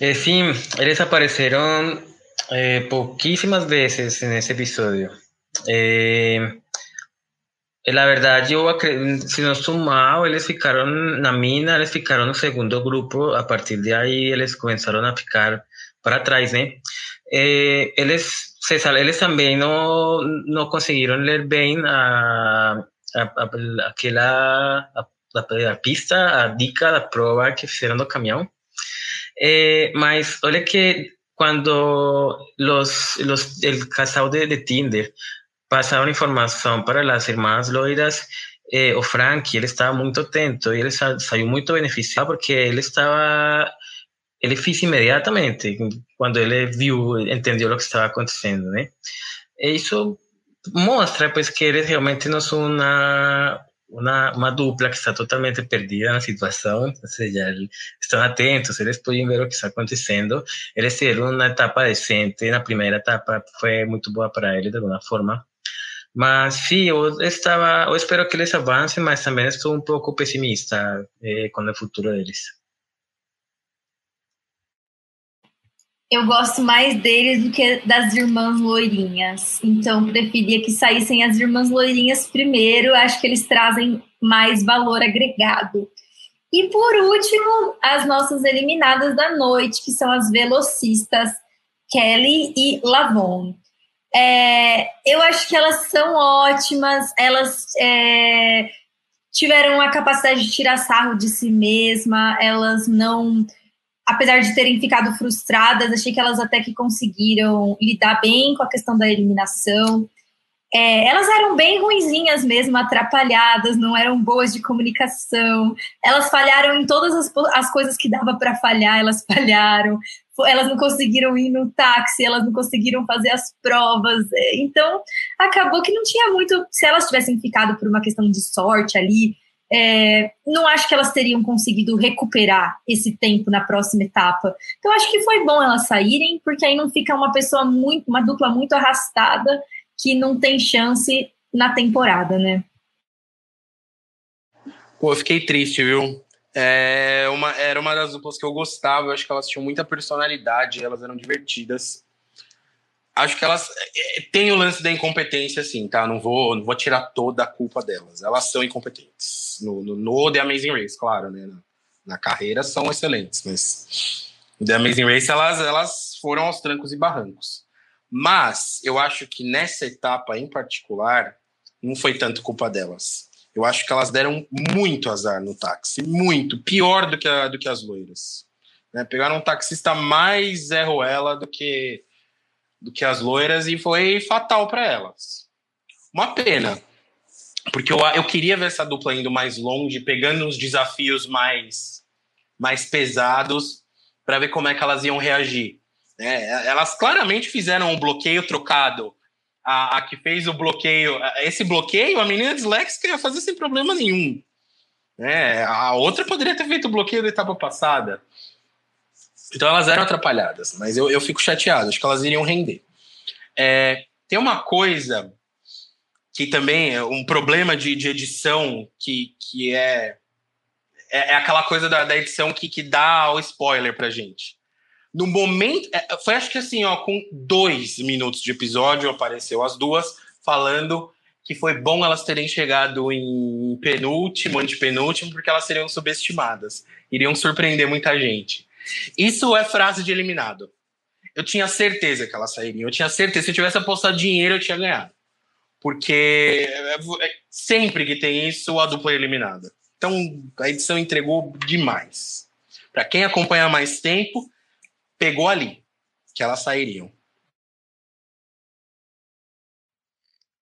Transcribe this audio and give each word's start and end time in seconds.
Eh, 0.00 0.14
sí, 0.14 0.42
eles 0.78 1.00
apareceram 1.00 2.02
eh, 2.50 2.86
pouquíssimas 2.90 3.66
vezes 3.66 4.22
nesse 4.22 4.52
episódio. 4.52 5.10
Eh, 5.68 6.60
La 7.86 8.06
verdad, 8.06 8.48
yo, 8.48 8.78
si 9.26 9.42
no 9.42 9.54
sumado, 9.54 10.24
ellos 10.24 10.46
ficaron 10.46 11.20
na 11.20 11.32
mina, 11.32 11.76
eles 11.76 11.90
ficaron 11.90 12.28
no 12.28 12.34
segundo 12.34 12.82
grupo, 12.82 13.34
a 13.36 13.46
partir 13.46 13.82
de 13.82 13.94
ahí, 13.94 14.32
ellos 14.32 14.56
comenzaron 14.56 15.04
a 15.04 15.14
ficar 15.14 15.66
para 16.00 16.16
atrás, 16.16 16.54
né? 16.54 16.80
Eh, 17.30 17.92
eles, 17.96 18.56
se, 18.58 18.76
eles 18.88 19.18
também 19.18 19.58
não, 19.58 20.22
não 20.46 20.70
conseguiram 20.70 21.16
ler 21.16 21.46
bem 21.46 21.78
a, 21.84 22.86
a, 23.16 23.22
a, 23.22 23.50
aquela 23.88 24.78
a, 24.94 25.08
a, 25.70 25.76
pista, 25.76 26.42
a 26.42 26.48
dica 26.48 26.90
da 26.90 27.02
prova 27.02 27.52
que 27.52 27.66
fizeram 27.66 27.98
do 27.98 28.06
caminhão. 28.08 28.48
Eh, 29.36 29.92
mas 29.94 30.38
olha 30.42 30.64
que 30.64 31.14
quando 31.34 32.38
los, 32.56 33.16
los, 33.18 33.62
el 33.64 33.88
casal 33.88 34.30
de, 34.30 34.46
de 34.46 34.58
Tinder 34.58 35.14
pasaron 35.68 36.08
información 36.08 36.84
para 36.84 37.02
las 37.02 37.28
hermanas 37.28 37.68
Loiras 37.68 38.28
eh, 38.70 38.94
o 38.94 39.02
Frank, 39.02 39.46
él 39.54 39.64
estaba 39.64 39.92
muy 39.92 40.12
atento 40.16 40.74
y 40.74 40.80
él 40.80 40.92
salió 40.92 41.46
muy 41.46 41.62
beneficiado 41.62 42.28
porque 42.28 42.68
él 42.68 42.78
estaba, 42.78 43.72
él 44.40 44.52
hizo 44.52 44.86
inmediatamente 44.86 45.76
cuando 46.16 46.40
él 46.40 46.70
vio, 46.76 47.18
entendió 47.18 47.68
lo 47.68 47.76
que 47.76 47.82
estaba 47.82 48.06
aconteciendo, 48.06 48.70
¿no? 48.70 48.82
Eso 49.56 50.18
muestra 50.72 51.32
pues 51.32 51.50
que 51.50 51.68
él 51.68 51.86
realmente 51.86 52.28
no 52.28 52.38
es 52.38 52.52
una, 52.52 53.66
una, 53.94 54.32
una, 54.36 54.50
dupla 54.50 54.88
que 54.88 54.96
está 54.96 55.14
totalmente 55.14 55.62
perdida 55.64 56.08
en 56.08 56.14
la 56.14 56.20
situación, 56.20 56.90
entonces 56.90 57.32
ya 57.32 57.46
están 58.00 58.22
atentos, 58.22 58.78
eles 58.80 59.00
pueden 59.00 59.28
ver 59.28 59.38
lo 59.40 59.44
que 59.44 59.54
está 59.54 59.68
acontecendo, 59.68 60.44
eles 60.74 60.98
tiveram 60.98 61.28
una 61.28 61.46
etapa 61.48 61.84
decente, 61.84 62.50
la 62.50 62.62
primera 62.64 62.96
etapa 62.98 63.44
fue 63.58 63.86
muy 63.86 64.00
boa 64.10 64.30
para 64.32 64.58
él 64.58 64.70
de 64.70 64.78
alguna 64.78 65.00
forma, 65.00 65.46
Mas 66.16 66.54
sim, 66.68 66.84
eu 66.88 67.20
estava, 67.20 67.90
eu 67.90 67.96
espero 67.96 68.28
que 68.28 68.36
eles 68.36 68.54
avancem, 68.54 69.02
mas 69.02 69.24
também 69.24 69.46
estou 69.48 69.74
um 69.74 69.80
pouco 69.80 70.14
pessimista 70.14 71.08
eh, 71.20 71.50
com 71.52 71.68
o 71.68 71.74
futuro 71.74 72.12
deles. 72.12 72.63
Eu 76.14 76.26
gosto 76.26 76.62
mais 76.62 76.94
deles 77.02 77.42
do 77.42 77.50
que 77.50 77.82
das 77.84 78.14
irmãs 78.14 78.60
loirinhas. 78.60 79.58
Então, 79.64 80.06
preferia 80.06 80.62
que 80.62 80.70
saíssem 80.70 81.24
as 81.24 81.40
irmãs 81.40 81.70
loirinhas 81.70 82.28
primeiro. 82.28 82.94
Acho 82.94 83.20
que 83.20 83.26
eles 83.26 83.46
trazem 83.48 84.00
mais 84.22 84.64
valor 84.64 85.02
agregado. 85.02 85.88
E 86.52 86.68
por 86.68 86.94
último, 86.94 87.74
as 87.82 88.06
nossas 88.06 88.44
eliminadas 88.44 89.16
da 89.16 89.36
noite, 89.36 89.84
que 89.84 89.90
são 89.90 90.08
as 90.12 90.30
velocistas 90.30 91.30
Kelly 91.90 92.54
e 92.56 92.80
Lavon. 92.84 93.54
É, 94.14 94.86
eu 95.04 95.20
acho 95.22 95.48
que 95.48 95.56
elas 95.56 95.86
são 95.90 96.14
ótimas, 96.14 97.12
elas 97.18 97.66
é, 97.76 98.68
tiveram 99.32 99.80
a 99.80 99.90
capacidade 99.90 100.44
de 100.44 100.52
tirar 100.52 100.76
sarro 100.76 101.18
de 101.18 101.28
si 101.28 101.50
mesma, 101.50 102.38
elas 102.40 102.86
não. 102.86 103.44
Apesar 104.06 104.40
de 104.40 104.54
terem 104.54 104.80
ficado 104.80 105.16
frustradas, 105.16 105.92
achei 105.92 106.12
que 106.12 106.20
elas 106.20 106.38
até 106.38 106.60
que 106.60 106.74
conseguiram 106.74 107.76
lidar 107.80 108.20
bem 108.20 108.54
com 108.54 108.62
a 108.62 108.68
questão 108.68 108.96
da 108.98 109.08
eliminação. 109.08 110.08
É, 110.72 111.08
elas 111.08 111.28
eram 111.28 111.54
bem 111.54 111.80
ruinzinhas 111.80 112.44
mesmo, 112.44 112.76
atrapalhadas, 112.76 113.76
não 113.76 113.96
eram 113.96 114.20
boas 114.20 114.52
de 114.52 114.60
comunicação. 114.60 115.74
Elas 116.04 116.28
falharam 116.28 116.80
em 116.80 116.86
todas 116.86 117.14
as, 117.14 117.32
as 117.54 117.70
coisas 117.70 117.96
que 117.96 118.10
dava 118.10 118.36
para 118.36 118.56
falhar, 118.56 118.98
elas 118.98 119.24
falharam 119.32 119.98
elas 120.42 120.66
não 120.66 120.76
conseguiram 120.76 121.38
ir 121.38 121.50
no 121.50 121.70
táxi, 121.70 122.24
elas 122.24 122.44
não 122.44 122.52
conseguiram 122.52 123.06
fazer 123.06 123.30
as 123.30 123.54
provas. 123.62 124.26
É, 124.32 124.56
então, 124.56 125.00
acabou 125.38 125.80
que 125.82 125.92
não 125.92 126.02
tinha 126.02 126.32
muito. 126.32 126.66
Se 126.72 126.84
elas 126.86 127.06
tivessem 127.06 127.38
ficado 127.38 127.76
por 127.78 127.86
uma 127.86 128.00
questão 128.00 128.28
de 128.28 128.40
sorte 128.40 128.98
ali, 128.98 129.36
é, 129.72 130.32
não 130.46 130.66
acho 130.66 130.86
que 130.88 130.94
elas 130.94 131.12
teriam 131.12 131.42
conseguido 131.42 131.96
recuperar 131.96 132.78
esse 132.86 133.16
tempo 133.16 133.50
na 133.50 133.62
próxima 133.62 134.04
etapa. 134.04 134.54
Então, 134.78 134.92
acho 134.92 135.10
que 135.10 135.22
foi 135.22 135.44
bom 135.44 135.62
elas 135.62 135.86
saírem, 135.86 136.40
porque 136.44 136.64
aí 136.64 136.76
não 136.76 136.90
fica 136.90 137.14
uma 137.14 137.32
pessoa 137.32 137.64
muito, 137.64 138.08
uma 138.08 138.20
dupla 138.20 138.48
muito 138.48 138.72
arrastada 138.74 139.62
que 139.98 140.14
não 140.14 140.38
tem 140.38 140.58
chance 140.58 141.30
na 141.52 141.72
temporada, 141.72 142.38
né? 142.38 142.64
Pô, 145.00 145.12
eu 145.12 145.16
fiquei 145.16 145.44
triste, 145.44 145.82
viu? 145.82 146.22
É 146.54 147.28
uma, 147.30 147.50
era 147.52 147.80
uma 147.80 147.94
das 147.94 148.12
duplas 148.12 148.38
que 148.38 148.46
eu 148.46 148.52
gostava, 148.52 149.08
eu 149.08 149.12
acho 149.12 149.26
que 149.26 149.32
elas 149.32 149.48
tinham 149.48 149.64
muita 149.64 149.84
personalidade, 149.84 150.84
elas 150.84 151.02
eram 151.02 151.16
divertidas. 151.16 152.03
Acho 153.16 153.38
que 153.38 153.44
elas 153.44 153.68
é, 153.96 154.20
têm 154.32 154.50
o 154.50 154.56
lance 154.56 154.82
da 154.82 154.90
incompetência, 154.90 155.62
assim, 155.62 155.86
tá? 155.86 156.06
Não 156.06 156.20
vou, 156.20 156.56
não 156.56 156.64
vou 156.64 156.74
tirar 156.74 157.02
toda 157.14 157.44
a 157.44 157.46
culpa 157.46 157.80
delas. 157.80 158.22
Elas 158.22 158.50
são 158.50 158.64
incompetentes. 158.64 159.58
No, 159.60 159.84
no, 159.84 159.94
no 159.94 160.32
The 160.32 160.40
Amazing 160.40 160.72
Race, 160.72 160.98
claro, 160.98 161.30
né? 161.30 161.46
Na, 161.46 161.62
na, 162.04 162.18
carreira 162.18 162.62
são 162.62 162.90
excelentes, 162.90 163.42
mas 163.44 164.32
no 164.58 164.66
The 164.66 164.74
Amazing 164.74 165.04
Race 165.04 165.30
elas, 165.30 165.60
elas 165.60 166.16
foram 166.20 166.42
aos 166.42 166.60
trancos 166.60 166.92
e 166.92 166.96
barrancos. 166.96 167.62
Mas 168.10 168.80
eu 168.82 168.98
acho 168.98 169.26
que 169.26 169.48
nessa 169.48 169.86
etapa 169.86 170.36
em 170.36 170.48
particular, 170.48 171.36
não 171.82 171.94
foi 171.94 172.14
tanto 172.14 172.42
culpa 172.42 172.68
delas. 172.68 173.28
Eu 173.54 173.64
acho 173.64 173.86
que 173.86 173.92
elas 173.92 174.10
deram 174.10 174.46
muito 174.50 175.08
azar 175.08 175.40
no 175.40 175.54
táxi, 175.54 176.02
muito, 176.02 176.60
pior 176.62 177.08
do 177.08 177.16
que, 177.16 177.28
a, 177.28 177.46
do 177.46 177.58
que 177.58 177.68
as 177.68 177.84
loiras. 177.84 178.44
Né? 178.92 179.04
Pegaram 179.04 179.36
um 179.36 179.40
taxista 179.40 179.94
mais 179.94 180.68
Zé 180.68 180.84
Ruela 180.84 181.36
do 181.36 181.46
que, 181.46 182.03
do 182.84 182.92
que 182.92 183.04
as 183.04 183.22
loiras 183.22 183.66
e 183.66 183.78
foi 183.78 184.20
fatal 184.20 184.68
para 184.68 184.86
elas. 184.86 185.48
Uma 186.12 186.34
pena, 186.34 186.80
porque 187.72 187.90
eu, 187.90 187.98
eu 188.14 188.24
queria 188.24 188.56
ver 188.58 188.66
essa 188.66 188.84
dupla 188.84 189.14
indo 189.14 189.30
mais 189.30 189.56
longe, 189.56 189.98
pegando 190.00 190.46
uns 190.46 190.58
desafios 190.58 191.26
mais, 191.26 192.04
mais 192.58 192.84
pesados, 192.84 193.82
para 194.24 194.38
ver 194.38 194.48
como 194.48 194.68
é 194.68 194.74
que 194.74 194.82
elas 194.84 195.02
iam 195.02 195.16
reagir. 195.16 195.80
É, 196.20 196.68
elas 196.68 196.96
claramente 196.96 197.48
fizeram 197.48 197.90
um 197.90 197.98
bloqueio 197.98 198.46
trocado 198.46 199.14
a, 199.64 199.96
a, 199.96 200.02
que 200.02 200.16
fez 200.18 200.46
o 200.46 200.52
bloqueio, 200.52 201.18
esse 201.38 201.64
bloqueio, 201.64 202.20
a 202.20 202.24
menina 202.24 202.54
disléxica 202.54 203.08
ia 203.08 203.18
fazer 203.18 203.40
sem 203.40 203.56
problema 203.56 203.94
nenhum. 203.94 204.40
É, 205.18 205.64
a 205.64 205.94
outra 205.94 206.24
poderia 206.24 206.56
ter 206.56 206.66
feito 206.66 206.86
o 206.86 206.90
bloqueio 206.90 207.22
da 207.22 207.28
etapa 207.28 207.54
passada. 207.54 208.20
Então 209.54 209.68
elas 209.68 209.88
eram 209.88 210.02
atrapalhadas, 210.02 210.76
mas 210.78 210.96
eu, 210.96 211.10
eu 211.10 211.20
fico 211.20 211.40
chateado, 211.40 211.88
acho 211.88 211.98
que 211.98 212.06
elas 212.06 212.24
iriam 212.24 212.42
render. 212.42 212.82
É, 213.56 214.04
tem 214.28 214.38
uma 214.38 214.60
coisa 214.60 215.32
que 216.34 216.46
também 216.46 216.94
é 216.94 217.04
um 217.04 217.24
problema 217.24 217.76
de, 217.76 217.94
de 217.94 218.08
edição 218.08 218.88
que, 218.98 219.36
que 219.38 219.74
é, 219.74 220.16
é, 221.10 221.30
é 221.30 221.34
aquela 221.36 221.62
coisa 221.62 221.88
da, 221.88 222.04
da 222.04 222.16
edição 222.16 222.52
que, 222.52 222.68
que 222.68 222.82
dá 222.82 223.32
o 223.32 223.38
spoiler 223.38 223.96
pra 223.96 224.10
gente. 224.10 224.56
No 225.14 225.28
momento. 225.28 225.88
É, 225.92 226.16
foi 226.24 226.34
acho 226.34 226.50
que 226.50 226.58
assim, 226.58 226.84
ó, 226.84 226.96
com 226.96 227.22
dois 227.30 227.98
minutos 227.98 228.42
de 228.42 228.50
episódio, 228.50 229.08
apareceu 229.08 229.62
as 229.62 229.78
duas 229.78 230.16
falando 230.44 231.10
que 231.44 231.54
foi 231.54 231.74
bom 231.74 232.04
elas 232.04 232.24
terem 232.24 232.48
chegado 232.48 233.12
em 233.12 233.78
penúltimo, 233.80 234.58
antepenúltimo, 234.58 235.30
porque 235.30 235.50
elas 235.50 235.64
seriam 235.64 235.88
subestimadas. 235.88 236.84
Iriam 237.12 237.34
surpreender 237.34 237.86
muita 237.86 238.18
gente. 238.18 238.66
Isso 239.16 239.56
é 239.56 239.64
frase 239.64 240.02
de 240.02 240.12
eliminado. 240.12 240.70
Eu 241.34 241.44
tinha 241.44 241.66
certeza 241.66 242.26
que 242.26 242.34
elas 242.34 242.54
sairiam. 242.54 242.88
Eu 242.88 242.92
tinha 242.92 243.08
certeza. 243.08 243.44
Se 243.44 243.50
eu 243.50 243.54
tivesse 243.54 243.78
apostado 243.78 244.16
dinheiro, 244.16 244.54
eu 244.54 244.60
tinha 244.60 244.76
ganhado. 244.76 245.12
Porque 245.80 246.66
é, 246.68 246.94
é, 246.94 247.34
sempre 247.50 248.06
que 248.06 248.16
tem 248.16 248.48
isso, 248.48 248.78
a 248.78 248.86
dupla 248.86 249.12
é 249.12 249.14
eliminada. 249.16 249.72
Então, 249.96 250.16
a 250.60 250.68
edição 250.68 250.98
entregou 250.98 251.52
demais. 251.66 252.48
Para 252.92 253.04
quem 253.04 253.24
acompanha 253.24 253.68
mais 253.68 254.00
tempo, 254.00 254.48
pegou 255.18 255.48
ali, 255.48 255.84
que 256.34 256.42
elas 256.42 256.62
sairiam. 256.62 257.12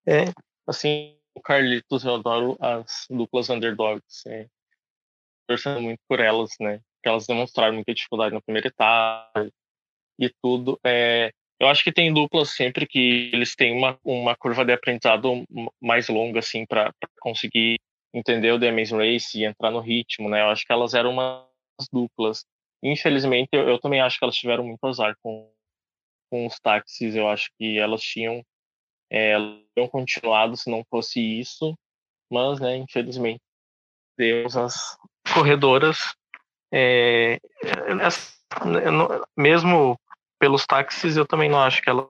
É, 0.07 0.24
assim, 0.66 1.16
o 1.35 1.40
Carlitos, 1.40 2.05
eu 2.05 2.15
adoro 2.15 2.57
as 2.61 3.07
duplas 3.11 3.51
underdogs. 3.51 4.27
É, 4.27 4.49
torcendo 5.47 5.81
muito 5.81 6.01
por 6.09 6.20
elas, 6.20 6.51
né? 6.61 6.81
Porque 7.03 7.09
elas 7.09 7.27
demonstraram 7.27 7.74
muita 7.74 7.93
dificuldade 7.93 8.33
na 8.33 8.41
primeira 8.41 8.69
etapa 8.69 9.51
e 10.20 10.31
tudo. 10.41 10.79
É, 10.87 11.33
eu 11.59 11.66
acho 11.66 11.83
que 11.83 11.93
tem 11.93 12.15
duplas 12.15 12.51
sempre 12.55 12.87
que 12.87 13.31
eles 13.33 13.57
têm 13.57 13.77
uma, 13.77 13.99
uma 14.05 14.37
curva 14.37 14.65
de 14.65 14.73
aprendizado 14.73 15.45
mais 15.81 16.09
longa, 16.09 16.39
assim, 16.39 16.65
para 16.65 16.95
conseguir 17.20 17.81
entender 18.15 18.53
o 18.53 18.61
The 18.61 18.69
Amazing 18.69 18.99
Race 18.99 19.39
e 19.39 19.45
entrar 19.45 19.73
no 19.73 19.81
ritmo, 19.81 20.29
né? 20.29 20.43
Eu 20.43 20.51
acho 20.51 20.65
que 20.65 20.73
elas 20.73 20.95
eram 20.95 21.11
umas 21.11 21.45
duplas 21.93 22.45
Infelizmente, 22.83 23.51
eu, 23.53 23.69
eu, 23.69 23.79
também 23.79 24.01
acho 24.01 24.19
que 24.19 24.24
elas 24.24 24.35
tiveram 24.35 24.65
muito 24.65 24.85
azar 24.85 25.15
com, 25.23 25.49
com 26.29 26.47
os 26.47 26.59
táxis. 26.59 27.15
Eu 27.15 27.29
acho 27.29 27.49
que 27.57 27.79
elas 27.79 28.03
tinham, 28.03 28.45
é, 29.11 29.37
tinham 29.74 29.89
continuado 29.89 30.57
se 30.57 30.69
não 30.69 30.85
fosse 30.91 31.20
isso, 31.20 31.79
mas, 32.31 32.59
né, 32.59 32.77
infelizmente, 32.77 33.41
Deus, 34.19 34.57
as 34.57 34.99
corredoras, 35.33 35.99
é, 36.73 37.39
mesmo 39.36 39.99
pelos 40.39 40.66
táxis, 40.66 41.16
eu 41.16 41.27
também 41.27 41.51
não 41.51 41.62
acho 41.62 41.82
que 41.82 41.90
elas, 41.90 42.09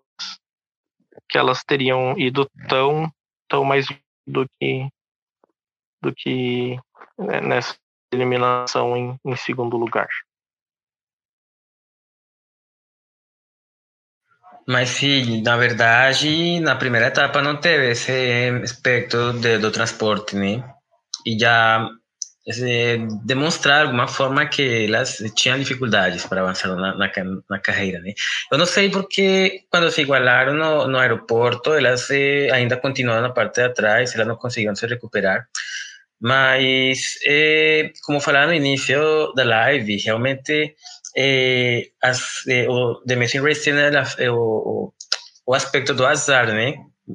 que 1.29 1.37
elas 1.37 1.65
teriam 1.65 2.17
ido 2.17 2.49
tão, 2.69 3.13
tão 3.49 3.65
mais 3.65 3.87
do 4.27 4.49
que, 4.49 4.89
do 6.01 6.15
que 6.15 6.79
né, 7.19 7.41
nessa 7.41 7.77
eliminação 8.13 8.97
em, 8.97 9.19
em 9.25 9.37
segundo 9.37 9.77
lugar. 9.77 10.09
Mas 14.67 14.91
sim, 14.91 15.43
na 15.43 15.57
verdade, 15.57 16.61
na 16.61 16.77
primeira 16.77 17.09
etapa 17.09 17.43
não 17.43 17.57
teve 17.57 17.91
esse 17.91 18.49
aspecto 18.63 19.33
de, 19.33 19.59
do 19.59 19.73
transporte, 19.73 20.37
né? 20.37 20.63
E 21.27 21.37
já 21.37 21.91
demonstrar 23.25 23.79
de 23.79 23.83
alguma 23.85 24.09
forma 24.09 24.47
que 24.47 24.87
elas 24.87 25.23
tinham 25.37 25.59
dificuldades 25.59 26.27
para 26.27 26.41
avançar 26.41 26.75
na, 26.75 26.97
na, 26.97 27.11
na, 27.49 27.59
carreira, 27.61 28.01
né? 28.01 28.13
Eu 28.51 28.59
não 28.59 28.67
sei 28.67 28.91
porque 28.91 29.65
quando 29.71 29.91
se 29.91 30.03
igualaram 30.03 30.55
no, 30.55 30.89
no 30.89 30.99
aeroporto, 30.99 31.73
elas 31.73 32.11
eh, 32.11 32.51
ainda 32.53 32.77
continuaram 32.77 33.23
na 33.23 33.31
parte 33.31 33.57
de 33.57 33.63
atrás, 33.63 34.15
elas 34.15 34.27
não 34.27 34.37
conseguiram 34.37 34.75
se 34.75 34.87
recuperar. 34.87 35.47
Mas, 36.21 37.19
eh, 37.27 37.93
como 38.05 38.21
falaram 38.21 38.49
no 38.49 38.55
início 38.55 39.33
da 39.35 39.45
live, 39.45 39.97
realmente 39.99 40.75
eh, 41.17 41.91
as, 42.03 42.47
eh, 42.49 42.69
o 42.69 43.03
The 43.07 43.17
Machine 43.17 43.45
Race 43.45 43.65
tem 43.65 43.75
eh, 43.75 44.31
o, 44.31 44.93
o 45.47 45.55
aspecto 45.55 45.95
do 45.95 46.07
azar, 46.07 46.47
né? 46.53 46.75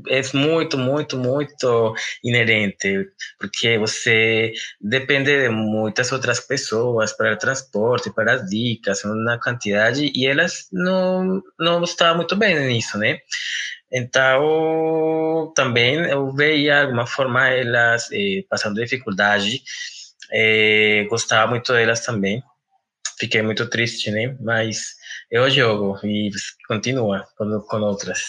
É 0.10 0.22
muito, 0.34 0.78
muito, 0.78 1.18
muito 1.18 1.94
inerente, 2.24 3.06
porque 3.40 3.78
você 3.78 4.52
depende 4.82 5.44
de 5.44 5.50
muitas 5.50 6.12
outras 6.12 6.42
pessoas 6.42 7.14
para 7.14 7.38
transporte, 7.38 8.14
para 8.14 8.34
as 8.34 8.50
dicas, 8.50 9.02
na 9.06 9.40
quantidade, 9.40 10.12
e 10.14 10.28
elas 10.28 10.68
não, 10.74 11.42
não 11.58 11.84
estavam 11.84 12.18
muito 12.18 12.36
bem 12.36 12.60
nisso, 12.68 12.98
né? 12.98 13.20
Então, 13.92 15.54
também 15.56 15.96
eu 15.96 16.34
veia 16.34 16.82
de 16.82 16.82
alguma 16.88 17.08
forma 17.08 17.48
elas 17.48 18.10
eh, 18.12 18.44
passando 18.50 18.76
dificuldade, 18.82 19.62
eh, 20.32 21.06
gostava 21.10 21.50
muito 21.50 21.72
delas 21.74 22.02
também, 22.06 22.44
fiquei 23.20 23.42
muito 23.42 23.70
triste, 23.70 24.12
né? 24.12 24.36
Mas 24.42 24.96
o 25.34 25.50
jogo 25.50 26.00
e 26.06 26.30
continua 26.68 27.26
com, 27.38 27.60
com 27.62 27.82
outras. 27.82 28.22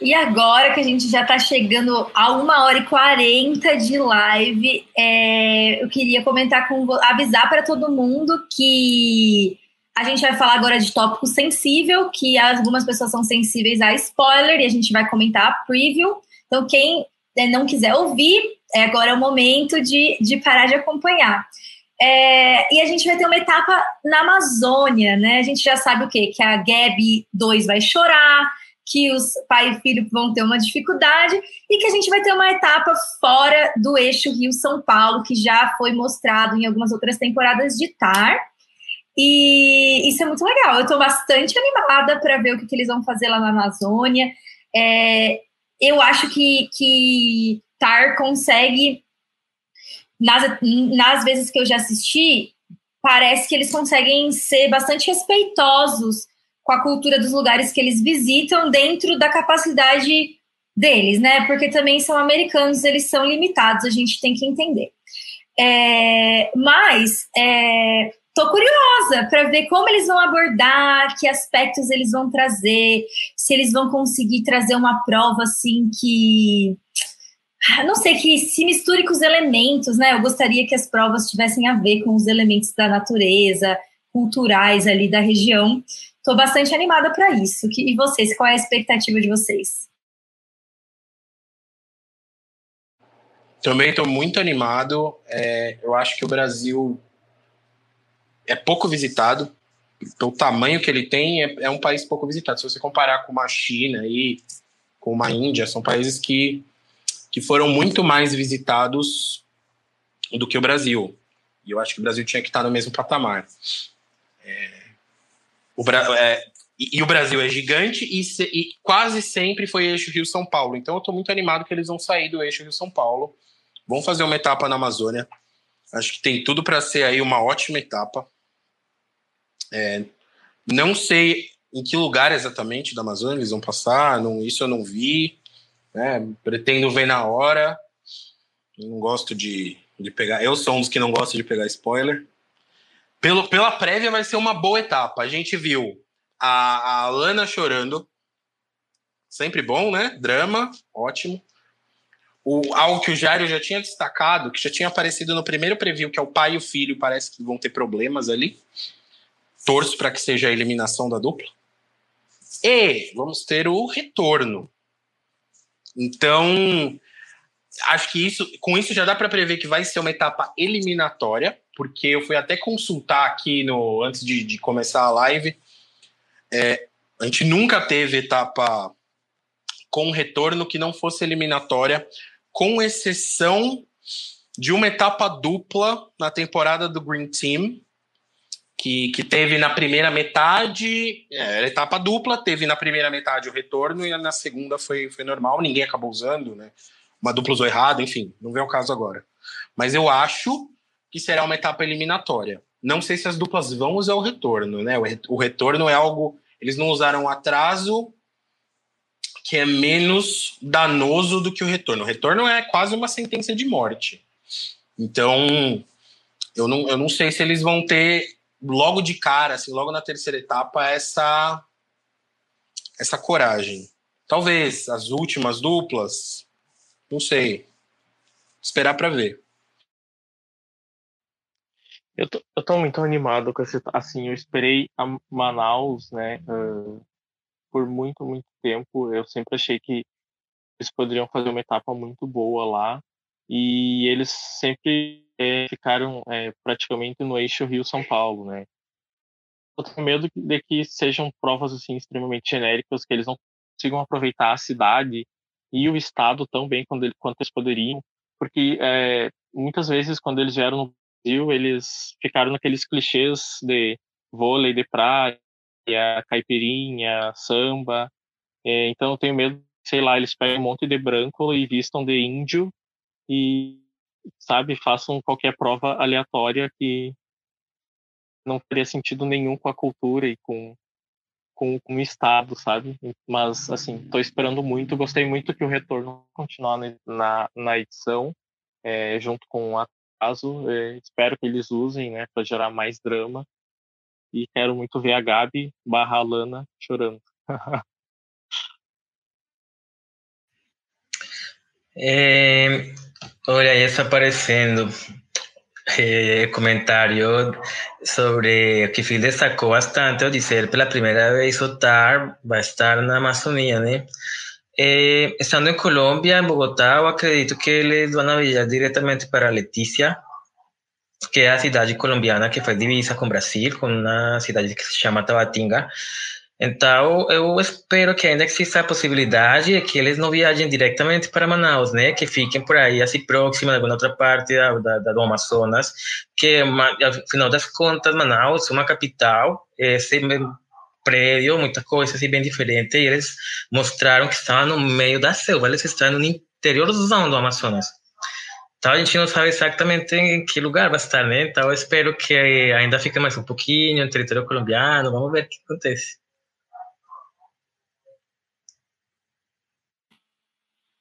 E 0.00 0.14
agora 0.14 0.72
que 0.72 0.80
a 0.80 0.84
gente 0.84 1.08
já 1.08 1.22
está 1.22 1.38
chegando 1.38 2.08
a 2.14 2.32
uma 2.32 2.64
hora 2.64 2.78
e 2.78 2.86
quarenta 2.86 3.76
de 3.76 3.98
live, 3.98 4.86
é, 4.96 5.82
eu 5.82 5.88
queria 5.88 6.22
comentar 6.22 6.68
com 6.68 6.86
avisar 7.02 7.48
para 7.48 7.64
todo 7.64 7.90
mundo 7.90 8.46
que 8.54 9.58
a 9.96 10.04
gente 10.04 10.22
vai 10.22 10.36
falar 10.36 10.54
agora 10.54 10.78
de 10.78 10.94
tópico 10.94 11.26
sensível, 11.26 12.10
que 12.10 12.38
algumas 12.38 12.84
pessoas 12.84 13.10
são 13.10 13.24
sensíveis 13.24 13.80
a 13.80 13.92
spoiler, 13.94 14.60
e 14.60 14.66
a 14.66 14.68
gente 14.68 14.92
vai 14.92 15.08
comentar 15.10 15.48
a 15.48 15.52
preview. 15.66 16.18
Então, 16.46 16.64
quem 16.68 17.04
é, 17.36 17.48
não 17.48 17.66
quiser 17.66 17.94
ouvir, 17.96 18.40
é, 18.72 18.84
agora 18.84 19.10
é 19.10 19.14
o 19.14 19.18
momento 19.18 19.82
de, 19.82 20.16
de 20.20 20.36
parar 20.36 20.66
de 20.66 20.76
acompanhar. 20.76 21.44
É, 22.00 22.72
e 22.72 22.80
a 22.80 22.86
gente 22.86 23.04
vai 23.04 23.16
ter 23.16 23.26
uma 23.26 23.36
etapa 23.36 23.82
na 24.04 24.20
Amazônia, 24.20 25.16
né? 25.16 25.40
A 25.40 25.42
gente 25.42 25.60
já 25.60 25.76
sabe 25.76 26.04
o 26.04 26.08
quê? 26.08 26.30
Que 26.32 26.42
a 26.44 26.58
Gabi 26.58 27.26
2 27.34 27.66
vai 27.66 27.80
chorar, 27.80 28.48
que 28.90 29.12
os 29.12 29.32
pai 29.48 29.70
e 29.70 29.80
filho 29.80 30.08
vão 30.10 30.32
ter 30.32 30.42
uma 30.42 30.58
dificuldade 30.58 31.40
e 31.68 31.78
que 31.78 31.86
a 31.86 31.90
gente 31.90 32.08
vai 32.08 32.22
ter 32.22 32.32
uma 32.32 32.50
etapa 32.50 32.92
fora 33.20 33.72
do 33.76 33.98
eixo 33.98 34.32
Rio-São 34.32 34.80
Paulo, 34.80 35.22
que 35.22 35.34
já 35.34 35.74
foi 35.76 35.92
mostrado 35.92 36.56
em 36.56 36.66
algumas 36.66 36.90
outras 36.90 37.18
temporadas 37.18 37.74
de 37.74 37.88
TAR. 37.98 38.38
E 39.16 40.08
isso 40.08 40.22
é 40.22 40.26
muito 40.26 40.44
legal. 40.44 40.76
Eu 40.76 40.82
estou 40.82 40.98
bastante 40.98 41.58
animada 41.58 42.18
para 42.20 42.38
ver 42.38 42.54
o 42.54 42.58
que, 42.58 42.66
que, 42.66 42.76
eles 42.76 42.86
vão 42.86 43.02
fazer 43.02 43.28
lá 43.28 43.40
na 43.40 43.50
Amazônia. 43.50 44.32
É, 44.74 45.40
eu 45.80 46.00
acho 46.00 46.30
que, 46.30 46.68
que 46.72 47.60
TAR 47.78 48.16
consegue 48.16 49.02
nas, 50.18 50.58
nas 50.62 51.24
vezes 51.24 51.50
que 51.50 51.58
eu 51.58 51.66
já 51.66 51.76
assisti, 51.76 52.52
parece 53.02 53.48
que 53.48 53.54
eles 53.54 53.70
conseguem 53.70 54.32
ser 54.32 54.68
bastante 54.68 55.08
respeitosos 55.08 56.26
com 56.68 56.72
a 56.72 56.82
cultura 56.82 57.18
dos 57.18 57.32
lugares 57.32 57.72
que 57.72 57.80
eles 57.80 58.02
visitam 58.02 58.70
dentro 58.70 59.18
da 59.18 59.30
capacidade 59.30 60.36
deles, 60.76 61.18
né? 61.18 61.46
Porque 61.46 61.70
também 61.70 61.98
são 61.98 62.14
americanos, 62.14 62.84
eles 62.84 63.08
são 63.08 63.24
limitados, 63.24 63.86
a 63.86 63.90
gente 63.90 64.20
tem 64.20 64.34
que 64.34 64.44
entender. 64.44 64.90
É, 65.58 66.50
mas 66.54 67.26
é, 67.34 68.10
tô 68.34 68.50
curiosa 68.50 69.26
para 69.30 69.44
ver 69.44 69.66
como 69.68 69.88
eles 69.88 70.06
vão 70.06 70.18
abordar, 70.18 71.18
que 71.18 71.26
aspectos 71.26 71.88
eles 71.88 72.10
vão 72.10 72.30
trazer, 72.30 73.06
se 73.34 73.54
eles 73.54 73.72
vão 73.72 73.88
conseguir 73.88 74.42
trazer 74.42 74.74
uma 74.74 75.02
prova 75.04 75.44
assim 75.44 75.90
que 75.98 76.76
não 77.86 77.94
sei 77.94 78.16
que 78.16 78.36
se 78.36 78.66
misture 78.66 79.04
com 79.04 79.12
os 79.12 79.22
elementos, 79.22 79.96
né? 79.96 80.12
Eu 80.12 80.20
gostaria 80.20 80.66
que 80.66 80.74
as 80.74 80.86
provas 80.86 81.30
tivessem 81.30 81.66
a 81.66 81.76
ver 81.76 82.02
com 82.02 82.14
os 82.14 82.26
elementos 82.26 82.74
da 82.74 82.88
natureza, 82.88 83.78
culturais 84.12 84.86
ali 84.86 85.08
da 85.08 85.20
região. 85.20 85.82
Estou 86.28 86.36
bastante 86.36 86.74
animada 86.74 87.10
para 87.10 87.30
isso. 87.30 87.66
E 87.74 87.96
vocês, 87.96 88.36
qual 88.36 88.46
é 88.46 88.52
a 88.52 88.54
expectativa 88.54 89.18
de 89.18 89.30
vocês? 89.30 89.88
Também 93.62 93.88
estou 93.88 94.06
muito 94.06 94.38
animado. 94.38 95.16
É, 95.24 95.78
eu 95.82 95.94
acho 95.94 96.18
que 96.18 96.26
o 96.26 96.28
Brasil 96.28 97.00
é 98.46 98.54
pouco 98.54 98.86
visitado. 98.86 99.50
Pelo 100.18 100.30
tamanho 100.30 100.82
que 100.82 100.90
ele 100.90 101.06
tem, 101.06 101.44
é, 101.44 101.62
é, 101.62 101.70
um 101.70 101.80
país 101.80 102.04
pouco 102.04 102.26
visitado. 102.26 102.60
Se 102.60 102.68
você 102.68 102.78
comparar 102.78 103.24
com 103.24 103.32
uma 103.32 103.48
China 103.48 104.06
e 104.06 104.42
com 105.00 105.12
uma 105.12 105.30
Índia, 105.30 105.66
são 105.66 105.80
países 105.80 106.18
que, 106.18 106.62
que 107.32 107.40
foram 107.40 107.68
muito 107.68 108.04
mais 108.04 108.34
visitados 108.34 109.42
do 110.32 110.46
que 110.46 110.58
o 110.58 110.60
Brasil. 110.60 111.18
E 111.64 111.70
eu 111.70 111.80
acho 111.80 111.94
que 111.94 112.00
o 112.00 112.04
Brasil 112.04 112.22
tinha 112.22 112.42
que 112.42 112.50
estar 112.50 112.62
no 112.62 112.70
mesmo 112.70 112.92
patamar. 112.92 113.48
É, 114.44 114.77
o, 115.78 115.90
é, 115.90 116.44
e, 116.76 116.98
e, 116.98 117.02
o 117.02 117.06
Brasil 117.06 117.40
é 117.40 117.48
gigante 117.48 118.04
e, 118.04 118.24
se, 118.24 118.42
e 118.44 118.72
quase 118.82 119.22
sempre 119.22 119.64
foi 119.64 119.86
eixo 119.86 120.10
Rio-São 120.10 120.44
Paulo. 120.44 120.76
Então 120.76 120.96
eu 120.96 120.98
estou 120.98 121.14
muito 121.14 121.30
animado 121.30 121.64
que 121.64 121.72
eles 121.72 121.86
vão 121.86 122.00
sair 122.00 122.28
do 122.28 122.42
eixo 122.42 122.64
Rio-São 122.64 122.90
Paulo. 122.90 123.36
Vão 123.86 124.02
fazer 124.02 124.24
uma 124.24 124.34
etapa 124.34 124.68
na 124.68 124.74
Amazônia. 124.74 125.28
Acho 125.94 126.14
que 126.14 126.22
tem 126.22 126.42
tudo 126.42 126.64
para 126.64 126.80
ser 126.80 127.04
aí 127.04 127.20
uma 127.20 127.40
ótima 127.40 127.78
etapa. 127.78 128.28
É, 129.72 130.04
não 130.66 130.96
sei 130.96 131.50
em 131.72 131.84
que 131.84 131.96
lugar 131.96 132.32
exatamente 132.32 132.94
da 132.94 133.02
Amazônia 133.02 133.36
eles 133.36 133.50
vão 133.50 133.60
passar, 133.60 134.20
não, 134.20 134.42
isso 134.42 134.64
eu 134.64 134.68
não 134.68 134.82
vi. 134.82 135.38
Né? 135.94 136.26
Pretendo 136.42 136.90
ver 136.90 137.06
na 137.06 137.24
hora. 137.24 137.78
não 138.76 138.98
gosto 138.98 139.32
de, 139.32 139.76
de 139.98 140.10
pegar. 140.10 140.42
Eu 140.42 140.56
sou 140.56 140.74
um 140.74 140.80
dos 140.80 140.88
que 140.88 140.98
não 140.98 141.12
gosta 141.12 141.36
de 141.36 141.44
pegar 141.44 141.66
spoiler. 141.66 142.26
Pelo, 143.20 143.48
pela 143.48 143.72
prévia 143.72 144.10
vai 144.10 144.22
ser 144.24 144.36
uma 144.36 144.54
boa 144.54 144.78
etapa. 144.78 145.22
A 145.22 145.28
gente 145.28 145.56
viu 145.56 146.00
a, 146.38 147.04
a 147.04 147.08
Lana 147.08 147.46
chorando. 147.46 148.08
Sempre 149.28 149.60
bom, 149.60 149.90
né? 149.90 150.16
Drama, 150.20 150.70
ótimo. 150.94 151.42
O, 152.44 152.74
algo 152.74 153.00
que 153.00 153.10
o 153.10 153.16
Jairo 153.16 153.46
já 153.46 153.60
tinha 153.60 153.80
destacado, 153.80 154.50
que 154.50 154.62
já 154.62 154.70
tinha 154.70 154.88
aparecido 154.88 155.34
no 155.34 155.44
primeiro 155.44 155.76
preview, 155.76 156.10
que 156.10 156.18
é 156.18 156.22
o 156.22 156.26
pai 156.26 156.54
e 156.54 156.56
o 156.56 156.60
filho, 156.60 156.98
parece 156.98 157.30
que 157.30 157.42
vão 157.42 157.58
ter 157.58 157.70
problemas 157.70 158.28
ali. 158.28 158.58
Torço 159.66 159.98
para 159.98 160.10
que 160.10 160.20
seja 160.20 160.48
a 160.48 160.52
eliminação 160.52 161.10
da 161.10 161.18
dupla. 161.18 161.46
E 162.64 163.12
vamos 163.14 163.44
ter 163.44 163.68
o 163.68 163.86
retorno. 163.86 164.70
Então, 165.96 166.98
acho 167.86 168.12
que 168.12 168.26
isso, 168.26 168.46
com 168.60 168.76
isso 168.76 168.92
já 168.94 169.04
dá 169.04 169.14
para 169.14 169.28
prever 169.28 169.56
que 169.56 169.66
vai 169.66 169.84
ser 169.84 170.00
uma 170.00 170.10
etapa 170.10 170.52
eliminatória 170.56 171.58
porque 171.78 172.08
eu 172.08 172.22
fui 172.22 172.34
até 172.34 172.56
consultar 172.56 173.24
aqui 173.26 173.62
no 173.62 174.02
antes 174.02 174.24
de, 174.26 174.42
de 174.42 174.58
começar 174.58 175.02
a 175.02 175.12
live. 175.12 175.56
É, 176.52 176.88
a 177.20 177.24
gente 177.24 177.44
nunca 177.44 177.80
teve 177.80 178.16
etapa 178.16 178.92
com 179.88 180.10
retorno 180.10 180.66
que 180.66 180.76
não 180.76 180.92
fosse 180.92 181.22
eliminatória, 181.22 182.04
com 182.50 182.82
exceção 182.82 183.86
de 184.58 184.72
uma 184.72 184.88
etapa 184.88 185.28
dupla 185.28 186.08
na 186.18 186.32
temporada 186.32 186.88
do 186.88 187.00
Green 187.00 187.28
Team, 187.28 187.80
que, 188.76 189.10
que 189.12 189.22
teve 189.22 189.56
na 189.56 189.70
primeira 189.70 190.10
metade, 190.10 191.28
é, 191.30 191.64
etapa 191.64 191.96
dupla, 191.96 192.42
teve 192.42 192.66
na 192.66 192.74
primeira 192.74 193.08
metade 193.08 193.48
o 193.48 193.52
retorno 193.52 194.04
e 194.04 194.10
na 194.16 194.32
segunda 194.32 194.78
foi, 194.78 195.08
foi 195.12 195.24
normal, 195.24 195.62
ninguém 195.62 195.84
acabou 195.84 196.10
usando, 196.10 196.56
né? 196.56 196.72
Uma 197.20 197.32
dupla 197.32 197.54
usou 197.54 197.66
errado, 197.66 198.00
enfim, 198.00 198.32
não 198.40 198.52
vem 198.52 198.62
o 198.62 198.68
caso 198.68 198.92
agora. 198.92 199.24
Mas 199.76 199.94
eu 199.94 200.08
acho 200.08 200.68
que 201.10 201.18
será 201.18 201.44
uma 201.44 201.54
etapa 201.54 201.84
eliminatória. 201.84 202.62
Não 202.82 203.02
sei 203.02 203.16
se 203.16 203.26
as 203.26 203.36
duplas 203.36 203.72
vão 203.72 203.94
usar 203.94 204.14
o 204.14 204.20
retorno, 204.20 204.82
né? 204.82 204.96
O 205.28 205.36
retorno 205.36 205.88
é 205.88 205.94
algo. 205.94 206.38
Eles 206.60 206.76
não 206.76 206.88
usaram 206.88 207.24
o 207.24 207.28
atraso, 207.28 208.12
que 209.44 209.56
é 209.56 209.64
menos 209.64 210.58
danoso 210.60 211.40
do 211.40 211.52
que 211.52 211.64
o 211.64 211.66
retorno. 211.66 212.04
O 212.04 212.06
retorno 212.06 212.46
é 212.46 212.62
quase 212.62 212.94
uma 212.94 213.08
sentença 213.08 213.54
de 213.54 213.64
morte. 213.64 214.24
Então, 214.98 215.84
eu 216.54 216.68
não, 216.68 216.88
eu 216.88 216.96
não 216.96 217.08
sei 217.08 217.32
se 217.32 217.42
eles 217.42 217.62
vão 217.62 217.84
ter 217.84 218.26
logo 218.60 219.00
de 219.00 219.14
cara, 219.14 219.54
assim, 219.54 219.72
logo 219.72 219.92
na 219.92 220.02
terceira 220.02 220.38
etapa, 220.38 220.88
essa 220.88 221.64
essa 222.98 223.16
coragem. 223.16 223.88
Talvez 224.26 224.88
as 224.88 225.10
últimas 225.10 225.60
duplas, 225.60 226.44
não 227.10 227.20
sei. 227.20 227.68
Esperar 228.62 228.94
para 228.94 229.08
ver. 229.08 229.42
Eu 232.16 232.28
tô, 232.28 232.42
eu 232.56 232.64
tô 232.64 232.76
muito 232.78 233.00
animado 233.00 233.52
com 233.54 233.62
esse. 233.62 233.80
Assim, 233.92 234.28
eu 234.28 234.34
esperei 234.34 234.90
a 234.96 235.06
Manaus, 235.30 236.10
né? 236.10 236.38
Uh, 236.48 237.04
por 237.70 237.88
muito, 237.88 238.24
muito 238.26 238.46
tempo. 238.60 239.14
Eu 239.14 239.24
sempre 239.26 239.54
achei 239.54 239.78
que 239.78 240.04
eles 240.80 240.90
poderiam 240.92 241.28
fazer 241.28 241.50
uma 241.50 241.60
etapa 241.60 241.94
muito 241.94 242.26
boa 242.26 242.64
lá. 242.64 243.00
E 243.48 244.08
eles 244.08 244.30
sempre 244.30 245.24
é, 245.38 245.68
ficaram 245.68 246.22
é, 246.28 246.52
praticamente 246.64 247.22
no 247.22 247.38
eixo 247.38 247.64
Rio-São 247.64 248.02
Paulo, 248.04 248.44
né? 248.46 248.66
Eu 249.78 249.84
tenho 249.84 250.04
medo 250.04 250.28
de 250.34 250.62
que 250.62 250.84
sejam 250.84 251.30
provas 251.40 251.72
assim 251.72 251.96
extremamente 251.96 252.50
genéricas, 252.50 253.04
que 253.04 253.14
eles 253.14 253.26
não 253.26 253.36
consigam 253.74 254.00
aproveitar 254.00 254.52
a 254.52 254.56
cidade 254.56 255.24
e 255.72 255.88
o 255.88 255.96
estado 255.96 256.46
tão 256.46 256.68
bem 256.68 256.84
quanto 256.86 257.04
eles 257.40 257.50
poderiam, 257.52 258.02
porque 258.38 258.78
é, 258.80 259.30
muitas 259.52 259.88
vezes 259.88 260.20
quando 260.20 260.40
eles 260.40 260.54
vieram 260.54 260.76
no 260.78 260.94
Brasil, 261.24 261.52
eles 261.52 262.14
ficaram 262.20 262.52
naqueles 262.52 262.86
clichês 262.86 263.58
de 263.62 263.98
vôlei 264.32 264.72
de 264.72 264.84
praia, 264.84 265.38
caipirinha, 266.28 267.32
samba. 267.34 268.10
É, 268.64 268.88
então 268.90 269.12
eu 269.12 269.18
tenho 269.18 269.34
medo, 269.34 269.62
sei 269.84 270.00
lá, 270.00 270.16
eles 270.16 270.34
pegam 270.34 270.58
um 270.58 270.62
monte 270.62 270.86
de 270.86 270.98
branco 270.98 271.52
e 271.52 271.66
vistam 271.66 272.04
de 272.04 272.18
índio 272.18 272.70
e, 273.28 273.78
sabe, 274.38 274.76
façam 274.76 275.20
qualquer 275.22 275.56
prova 275.56 275.94
aleatória 275.94 276.70
que 276.78 277.12
não 278.46 278.60
teria 278.68 278.84
sentido 278.84 279.26
nenhum 279.26 279.56
com 279.56 279.68
a 279.68 279.74
cultura 279.74 280.26
e 280.26 280.36
com 280.38 280.74
com, 281.58 281.80
com 281.80 281.96
o 281.96 282.00
estado, 282.00 282.54
sabe? 282.56 282.96
Mas 283.28 283.68
assim, 283.68 283.96
estou 283.96 284.20
esperando 284.20 284.62
muito, 284.62 284.96
gostei 284.96 285.26
muito 285.26 285.52
que 285.52 285.64
o 285.64 285.68
retorno 285.68 286.24
continuar 286.32 286.78
na, 287.04 287.50
na 287.56 287.76
edição, 287.76 288.32
é, 288.84 289.18
junto 289.18 289.44
com 289.48 289.76
a 289.76 289.84
caso, 290.20 290.70
é, 290.70 290.96
espero 290.98 291.36
que 291.36 291.46
eles 291.46 291.72
usem, 291.72 292.12
né, 292.12 292.26
para 292.32 292.44
gerar 292.44 292.70
mais 292.70 293.00
drama. 293.00 293.44
E 294.32 294.46
quero 294.54 294.76
muito 294.76 295.00
ver 295.00 295.14
a 295.14 295.20
Gabi 295.20 295.72
barra 295.84 296.22
Lana 296.22 296.64
chorando. 296.78 297.20
é, 301.96 302.94
olha, 303.48 303.72
aí 303.72 303.82
está 303.82 304.02
aparecendo 304.02 304.86
é, 305.96 306.46
comentário 306.48 307.52
sobre 308.04 308.84
o 308.86 308.92
que 308.92 309.02
Phil 309.02 309.20
destacou 309.20 309.70
bastante 309.70 310.24
ao 310.24 310.30
dizer 310.30 310.68
pela 310.68 310.86
primeira 310.86 311.32
vez 311.32 311.60
o 311.60 311.78
TAR 311.78 312.38
vai 312.44 312.60
estar 312.60 313.00
na 313.02 313.16
Amazônia, 313.16 313.80
né? 313.80 314.06
Eh, 314.80 315.34
estando 315.40 315.70
en 315.70 315.76
Colombia, 315.76 316.38
en 316.38 316.46
Bogotá, 316.46 317.02
o 317.02 317.08
acredito 317.08 317.58
que 317.58 317.70
eles 317.70 318.12
vão 318.12 318.38
viajar 318.38 318.64
diretamente 318.64 319.26
para 319.26 319.50
Letícia, 319.50 320.18
que 321.32 321.40
é 321.40 321.50
a 321.50 321.58
cidade 321.58 321.96
colombiana 321.96 322.48
que 322.48 322.60
faz 322.60 322.78
divisa 322.78 323.16
com 323.16 323.28
Brasil, 323.28 323.76
com 323.78 323.88
uma 323.88 324.38
cidade 324.38 324.74
que 324.76 324.84
se 324.84 324.96
chama 324.96 325.24
Tabatinga. 325.24 325.88
Então, 326.60 327.30
eu 327.30 327.60
espero 327.60 328.14
que 328.16 328.26
ainda 328.26 328.44
exista 328.44 328.80
a 328.80 328.84
possibilidade 328.84 329.72
de 329.72 329.80
que 329.80 329.96
eles 329.96 330.18
não 330.18 330.30
viajem 330.30 330.68
diretamente 330.68 331.28
para 331.28 331.46
Manaus, 331.46 331.92
né? 331.92 332.12
Que 332.12 332.26
fiquem 332.26 332.64
por 332.64 332.76
aí, 332.76 333.00
assim, 333.00 333.24
próximo, 333.24 333.70
alguma 333.70 333.92
outra 333.92 334.14
parte 334.16 334.56
da, 334.56 334.76
da, 334.78 334.98
da 334.98 335.12
do 335.12 335.20
Amazonas, 335.20 335.92
que, 336.36 336.60
ao 336.60 337.12
final 337.30 337.48
das 337.48 337.64
contas, 337.64 338.12
Manaus 338.14 338.68
é 338.68 338.72
uma 338.72 338.84
capital, 338.84 339.68
é, 339.78 339.98
prédio, 341.04 341.58
muita 341.58 341.82
coisa 341.82 342.16
assim 342.16 342.28
bem 342.28 342.42
diferente, 342.42 342.98
e 342.98 343.06
eles 343.06 343.34
mostraram 343.72 344.28
que 344.28 344.34
estavam 344.34 344.76
no 344.76 344.80
meio 344.80 345.18
da 345.18 345.32
selva, 345.32 345.66
eles 345.68 345.84
estavam 345.84 346.18
no 346.18 346.24
interiorzão 346.24 347.30
do 347.30 347.36
Amazonas. 347.36 347.86
Então 348.78 348.92
a 348.92 348.98
gente 348.98 349.16
não 349.16 349.26
sabe 349.26 349.48
exatamente 349.48 350.14
em 350.14 350.44
que 350.44 350.60
lugar 350.60 350.88
vai 350.88 350.98
estar, 350.98 351.24
né? 351.24 351.42
Então 351.42 351.64
eu 351.64 351.72
espero 351.72 352.16
que 352.16 352.34
ainda 352.34 352.98
fique 352.98 353.18
mais 353.18 353.36
um 353.36 353.42
pouquinho 353.42 354.04
em 354.04 354.10
território 354.10 354.44
colombiano, 354.44 355.10
vamos 355.10 355.32
ver 355.32 355.44
o 355.44 355.48
que 355.48 355.56
acontece. 355.64 356.18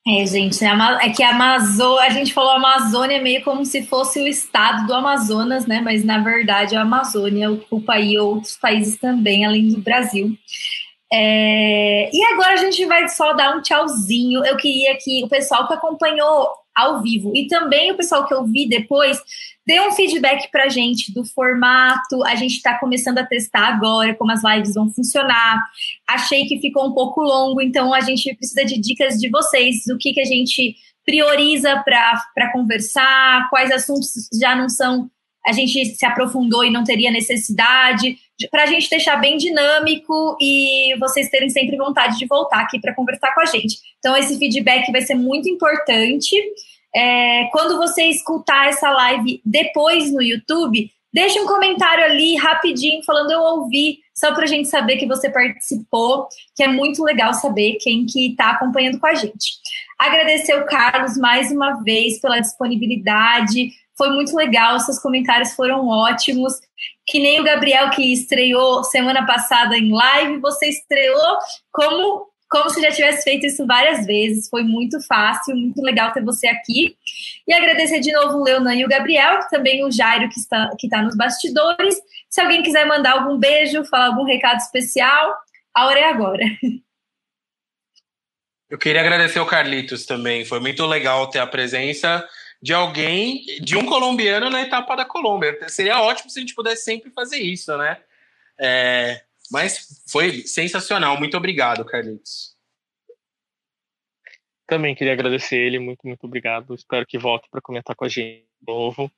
É, 0.09 0.25
gente, 0.25 0.63
é 0.63 1.09
que 1.09 1.21
a 1.21 1.31
Amazônia, 1.31 2.05
a 2.05 2.09
gente 2.09 2.33
falou 2.33 2.51
Amazônia 2.51 3.21
meio 3.21 3.43
como 3.43 3.65
se 3.65 3.85
fosse 3.85 4.21
o 4.21 4.27
estado 4.27 4.87
do 4.87 4.93
Amazonas, 4.93 5.65
né? 5.67 5.81
Mas 5.81 6.05
na 6.05 6.19
verdade 6.19 6.77
a 6.77 6.81
Amazônia 6.83 7.51
ocupa 7.51 7.95
aí 7.95 8.17
outros 8.17 8.55
países 8.55 8.97
também, 8.97 9.45
além 9.45 9.67
do 9.67 9.81
Brasil. 9.81 10.31
É... 11.11 12.09
E 12.13 12.23
agora 12.31 12.53
a 12.53 12.57
gente 12.57 12.85
vai 12.85 13.09
só 13.09 13.33
dar 13.33 13.57
um 13.57 13.61
tchauzinho. 13.61 14.45
Eu 14.45 14.55
queria 14.55 14.97
que 14.97 15.25
o 15.25 15.27
pessoal 15.27 15.67
que 15.67 15.73
acompanhou 15.73 16.51
ao 16.77 17.01
vivo 17.01 17.31
e 17.35 17.47
também 17.47 17.91
o 17.91 17.97
pessoal 17.97 18.27
que 18.27 18.33
eu 18.33 18.45
vi 18.45 18.69
depois 18.69 19.19
dê 19.65 19.81
um 19.81 19.91
feedback 19.91 20.49
pra 20.51 20.69
gente 20.69 21.13
do 21.13 21.25
formato. 21.25 22.23
A 22.23 22.35
gente 22.35 22.55
está 22.55 22.79
começando 22.79 23.17
a 23.17 23.25
testar 23.25 23.67
agora 23.67 24.15
como 24.15 24.31
as 24.31 24.43
lives 24.43 24.75
vão 24.75 24.89
funcionar. 24.89 25.61
Achei 26.07 26.45
que 26.45 26.59
ficou 26.59 26.87
um 26.87 26.93
pouco 26.93 27.21
longo, 27.21 27.61
então 27.61 27.93
a 27.93 27.99
gente 27.99 28.33
precisa 28.35 28.63
de 28.63 28.79
dicas 28.79 29.17
de 29.17 29.29
vocês, 29.29 29.83
do 29.85 29.97
que, 29.97 30.13
que 30.13 30.21
a 30.21 30.25
gente 30.25 30.75
prioriza 31.05 31.83
para 31.83 32.51
conversar, 32.51 33.49
quais 33.49 33.71
assuntos 33.71 34.29
já 34.39 34.55
não 34.55 34.69
são, 34.69 35.09
a 35.45 35.53
gente 35.53 35.85
se 35.95 36.05
aprofundou 36.05 36.65
e 36.65 36.69
não 36.69 36.83
teria 36.83 37.09
necessidade, 37.09 38.17
para 38.51 38.63
a 38.63 38.65
gente 38.67 38.89
deixar 38.89 39.17
bem 39.17 39.37
dinâmico 39.37 40.37
e 40.39 40.95
vocês 40.99 41.29
terem 41.29 41.49
sempre 41.49 41.75
vontade 41.77 42.17
de 42.17 42.27
voltar 42.27 42.61
aqui 42.61 42.79
para 42.79 42.93
conversar 42.93 43.33
com 43.33 43.41
a 43.41 43.45
gente. 43.45 43.77
Então, 43.97 44.15
esse 44.15 44.37
feedback 44.37 44.91
vai 44.91 45.01
ser 45.01 45.15
muito 45.15 45.49
importante. 45.49 46.35
É, 46.95 47.45
quando 47.51 47.77
você 47.77 48.03
escutar 48.03 48.69
essa 48.69 48.89
live 48.91 49.41
depois 49.43 50.13
no 50.13 50.21
YouTube, 50.21 50.89
deixe 51.11 51.39
um 51.39 51.47
comentário 51.47 52.03
ali 52.05 52.35
rapidinho 52.35 53.03
falando 53.03 53.31
eu 53.31 53.39
ouvi, 53.39 53.99
só 54.15 54.33
para 54.33 54.43
a 54.43 54.47
gente 54.47 54.67
saber 54.67 54.97
que 54.97 55.07
você 55.07 55.29
participou, 55.29 56.27
que 56.55 56.63
é 56.63 56.67
muito 56.67 57.03
legal 57.03 57.33
saber 57.33 57.77
quem 57.81 58.05
que 58.05 58.31
está 58.31 58.51
acompanhando 58.51 58.99
com 58.99 59.07
a 59.07 59.15
gente. 59.15 59.53
Agradecer 59.97 60.55
o 60.55 60.65
Carlos 60.65 61.17
mais 61.17 61.51
uma 61.51 61.81
vez 61.83 62.19
pela 62.21 62.39
disponibilidade, 62.39 63.71
foi 63.97 64.11
muito 64.11 64.35
legal, 64.35 64.79
seus 64.79 64.99
comentários 64.99 65.53
foram 65.53 65.87
ótimos. 65.87 66.53
Que 67.07 67.19
nem 67.19 67.39
o 67.39 67.43
Gabriel 67.43 67.89
que 67.89 68.11
estreou 68.11 68.83
semana 68.83 69.25
passada 69.25 69.77
em 69.77 69.91
live, 69.91 70.39
você 70.39 70.67
estreou 70.67 71.37
como 71.71 72.27
como 72.49 72.69
se 72.69 72.81
já 72.81 72.91
tivesse 72.91 73.23
feito 73.23 73.45
isso 73.45 73.65
várias 73.65 74.05
vezes. 74.05 74.49
Foi 74.49 74.63
muito 74.63 75.01
fácil, 75.01 75.55
muito 75.55 75.81
legal 75.81 76.11
ter 76.13 76.23
você 76.23 76.47
aqui. 76.47 76.95
E 77.47 77.53
agradecer 77.53 77.99
de 77.99 78.11
novo 78.11 78.37
o 78.37 78.43
Leonan 78.43 78.75
e 78.75 78.85
o 78.85 78.89
Gabriel, 78.89 79.39
também 79.49 79.83
o 79.83 79.91
Jairo, 79.91 80.29
que 80.29 80.39
está, 80.39 80.69
que 80.77 80.87
está 80.87 81.01
nos 81.01 81.15
bastidores. 81.15 81.99
Se 82.29 82.41
alguém 82.41 82.63
quiser 82.63 82.85
mandar 82.85 83.13
algum 83.13 83.37
beijo, 83.37 83.83
falar 83.85 84.07
algum 84.07 84.23
recado 84.23 84.57
especial, 84.59 85.35
a 85.73 85.87
hora 85.87 85.99
é 85.99 86.09
agora. 86.09 86.43
Eu 88.69 88.77
queria 88.77 88.99
agradecer 88.99 89.39
o 89.39 89.45
Carlitos 89.45 90.05
também. 90.05 90.43
Foi 90.43 90.59
muito 90.59 90.85
legal 90.85 91.29
ter 91.29 91.39
a 91.39 91.47
presença 91.47 92.27
de 92.61 92.73
alguém, 92.73 93.45
de 93.61 93.77
um 93.77 93.85
colombiano 93.85 94.49
na 94.49 94.61
etapa 94.61 94.95
da 94.95 95.05
Colômbia. 95.05 95.57
Seria 95.69 96.01
ótimo 96.01 96.29
se 96.29 96.39
a 96.39 96.41
gente 96.41 96.55
pudesse 96.55 96.83
sempre 96.83 97.11
fazer 97.11 97.37
isso, 97.37 97.75
né? 97.77 98.01
É, 98.59 99.23
mas 99.51 100.03
foi 100.09 100.41
sensacional. 100.45 101.17
Muito 101.17 101.37
obrigado, 101.37 101.85
Carlitos. 101.85 102.55
Também 104.65 104.95
queria 104.95 105.13
agradecer 105.13 105.57
ele, 105.57 105.79
muito, 105.79 106.05
muito 106.05 106.25
obrigado. 106.25 106.73
Espero 106.75 107.05
que 107.05 107.17
volte 107.17 107.47
para 107.49 107.61
comentar 107.61 107.95
com 107.95 108.03
a 108.03 108.09
gente 108.09 108.45
de 108.59 108.65
novo, 108.67 109.09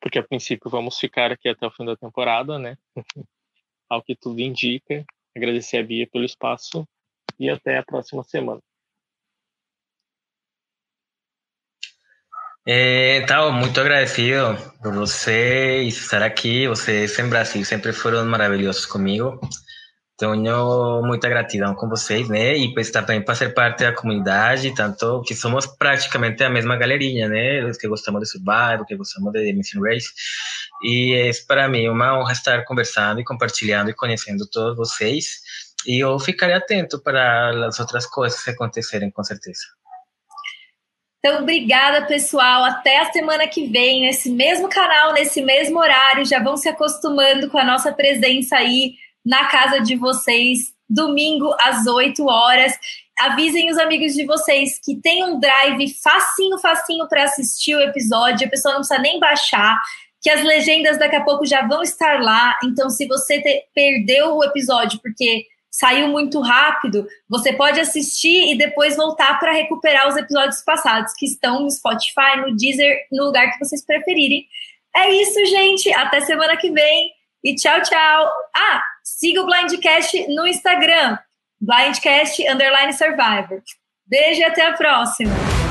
porque 0.00 0.18
a 0.18 0.22
princípio 0.22 0.70
vamos 0.70 0.98
ficar 0.98 1.32
aqui 1.32 1.48
até 1.48 1.66
o 1.66 1.70
fim 1.70 1.84
da 1.84 1.96
temporada, 1.96 2.58
né? 2.58 2.76
Ao 3.88 4.02
que 4.02 4.14
tudo 4.14 4.40
indica. 4.40 5.04
Agradecer 5.36 5.78
a 5.78 5.82
Bia 5.82 6.06
pelo 6.06 6.24
espaço 6.24 6.86
e 7.38 7.50
até 7.50 7.78
a 7.78 7.82
próxima 7.82 8.22
semana. 8.22 8.60
Eh, 12.66 13.18
estaba 13.22 13.50
muy 13.50 13.70
agradecido 13.70 14.56
por 14.82 14.94
você 14.94 15.82
estar 15.84 16.22
aquí. 16.22 16.66
Vocês 16.66 17.18
en 17.18 17.30
Brasil 17.30 17.64
siempre 17.64 17.92
fueron 17.92 18.28
maravillosos 18.28 18.86
conmigo. 18.86 19.40
Tenho 20.16 21.02
muita 21.02 21.28
gratidão 21.30 21.74
com 21.74 21.88
vocês, 21.88 22.28
né? 22.28 22.54
E 22.56 22.74
pues 22.74 22.92
também 22.92 23.22
para 23.24 23.34
ser 23.34 23.54
parte 23.54 23.84
da 23.84 23.94
comunidade, 23.94 24.74
tanto 24.74 25.22
que 25.22 25.34
somos 25.34 25.66
praticamente 25.66 26.44
a 26.44 26.50
mesma 26.50 26.76
galerinha, 26.76 27.28
né? 27.28 27.64
Os 27.64 27.78
que 27.78 27.88
gostamos 27.88 28.20
de 28.20 28.28
Survival, 28.28 28.84
que 28.86 28.96
gostamos 28.96 29.32
de 29.32 29.52
Mission 29.54 29.82
Race. 29.82 30.10
E 30.82 31.14
é 31.14 31.30
para 31.48 31.68
mim 31.68 31.88
uma 31.88 32.18
honra 32.18 32.32
estar 32.32 32.64
conversando 32.66 33.20
e 33.20 33.24
compartilhando 33.24 33.90
e 33.90 33.94
conhecendo 33.94 34.46
todos 34.46 34.76
vocês. 34.76 35.40
E 35.86 36.00
eu 36.00 36.18
ficarei 36.18 36.56
atento 36.56 37.00
para 37.02 37.66
as 37.66 37.80
outras 37.80 38.06
coisas 38.06 38.42
que 38.44 38.50
acontecerem, 38.50 39.10
com 39.10 39.24
certeza. 39.24 39.62
Então, 41.20 41.42
obrigada, 41.42 42.06
pessoal. 42.06 42.64
Até 42.64 42.98
a 42.98 43.12
semana 43.12 43.46
que 43.46 43.66
vem, 43.66 44.06
nesse 44.06 44.30
mesmo 44.30 44.70
canal, 44.70 45.12
nesse 45.12 45.42
mesmo 45.42 45.78
horário. 45.78 46.24
Já 46.24 46.42
vão 46.42 46.56
se 46.56 46.68
acostumando 46.68 47.50
com 47.50 47.58
a 47.58 47.64
nossa 47.64 47.92
presença 47.92 48.56
aí 48.56 48.94
na 49.24 49.44
casa 49.46 49.80
de 49.80 49.96
vocês, 49.96 50.72
domingo 50.88 51.54
às 51.60 51.86
8 51.86 52.24
horas. 52.26 52.72
Avisem 53.18 53.70
os 53.70 53.76
amigos 53.76 54.14
de 54.14 54.24
vocês 54.24 54.80
que 54.82 54.96
tem 54.96 55.22
um 55.22 55.38
drive 55.38 55.94
facinho, 56.02 56.58
facinho 56.58 57.06
para 57.06 57.24
assistir 57.24 57.74
o 57.76 57.80
episódio. 57.80 58.46
A 58.46 58.50
pessoa 58.50 58.72
não 58.72 58.80
precisa 58.80 59.00
nem 59.00 59.20
baixar. 59.20 59.78
Que 60.22 60.30
as 60.30 60.42
legendas 60.42 60.98
daqui 60.98 61.16
a 61.16 61.24
pouco 61.24 61.44
já 61.44 61.66
vão 61.66 61.82
estar 61.82 62.22
lá. 62.22 62.58
Então, 62.64 62.88
se 62.88 63.06
você 63.06 63.42
te, 63.42 63.64
perdeu 63.74 64.36
o 64.36 64.44
episódio 64.44 64.98
porque 65.02 65.44
saiu 65.70 66.08
muito 66.08 66.40
rápido, 66.40 67.06
você 67.28 67.52
pode 67.52 67.78
assistir 67.78 68.52
e 68.52 68.58
depois 68.58 68.96
voltar 68.96 69.38
para 69.38 69.52
recuperar 69.52 70.08
os 70.08 70.16
episódios 70.16 70.62
passados 70.62 71.12
que 71.14 71.26
estão 71.26 71.60
no 71.60 71.70
Spotify, 71.70 72.38
no 72.38 72.56
Deezer, 72.56 73.06
no 73.12 73.26
lugar 73.26 73.50
que 73.52 73.58
vocês 73.58 73.84
preferirem. 73.84 74.46
É 74.94 75.10
isso, 75.12 75.46
gente. 75.46 75.92
Até 75.92 76.20
semana 76.20 76.56
que 76.56 76.70
vem 76.70 77.12
e 77.44 77.54
tchau, 77.54 77.80
tchau. 77.82 78.32
Ah, 78.54 78.82
siga 79.04 79.42
o 79.42 79.46
Blindcast 79.46 80.26
no 80.28 80.46
Instagram, 80.46 81.16
Blindcast 81.60 82.42
Underline 82.48 82.92
Survivor. 82.92 83.62
Beijo 84.06 84.40
e 84.40 84.44
até 84.44 84.66
a 84.66 84.72
próxima. 84.72 85.69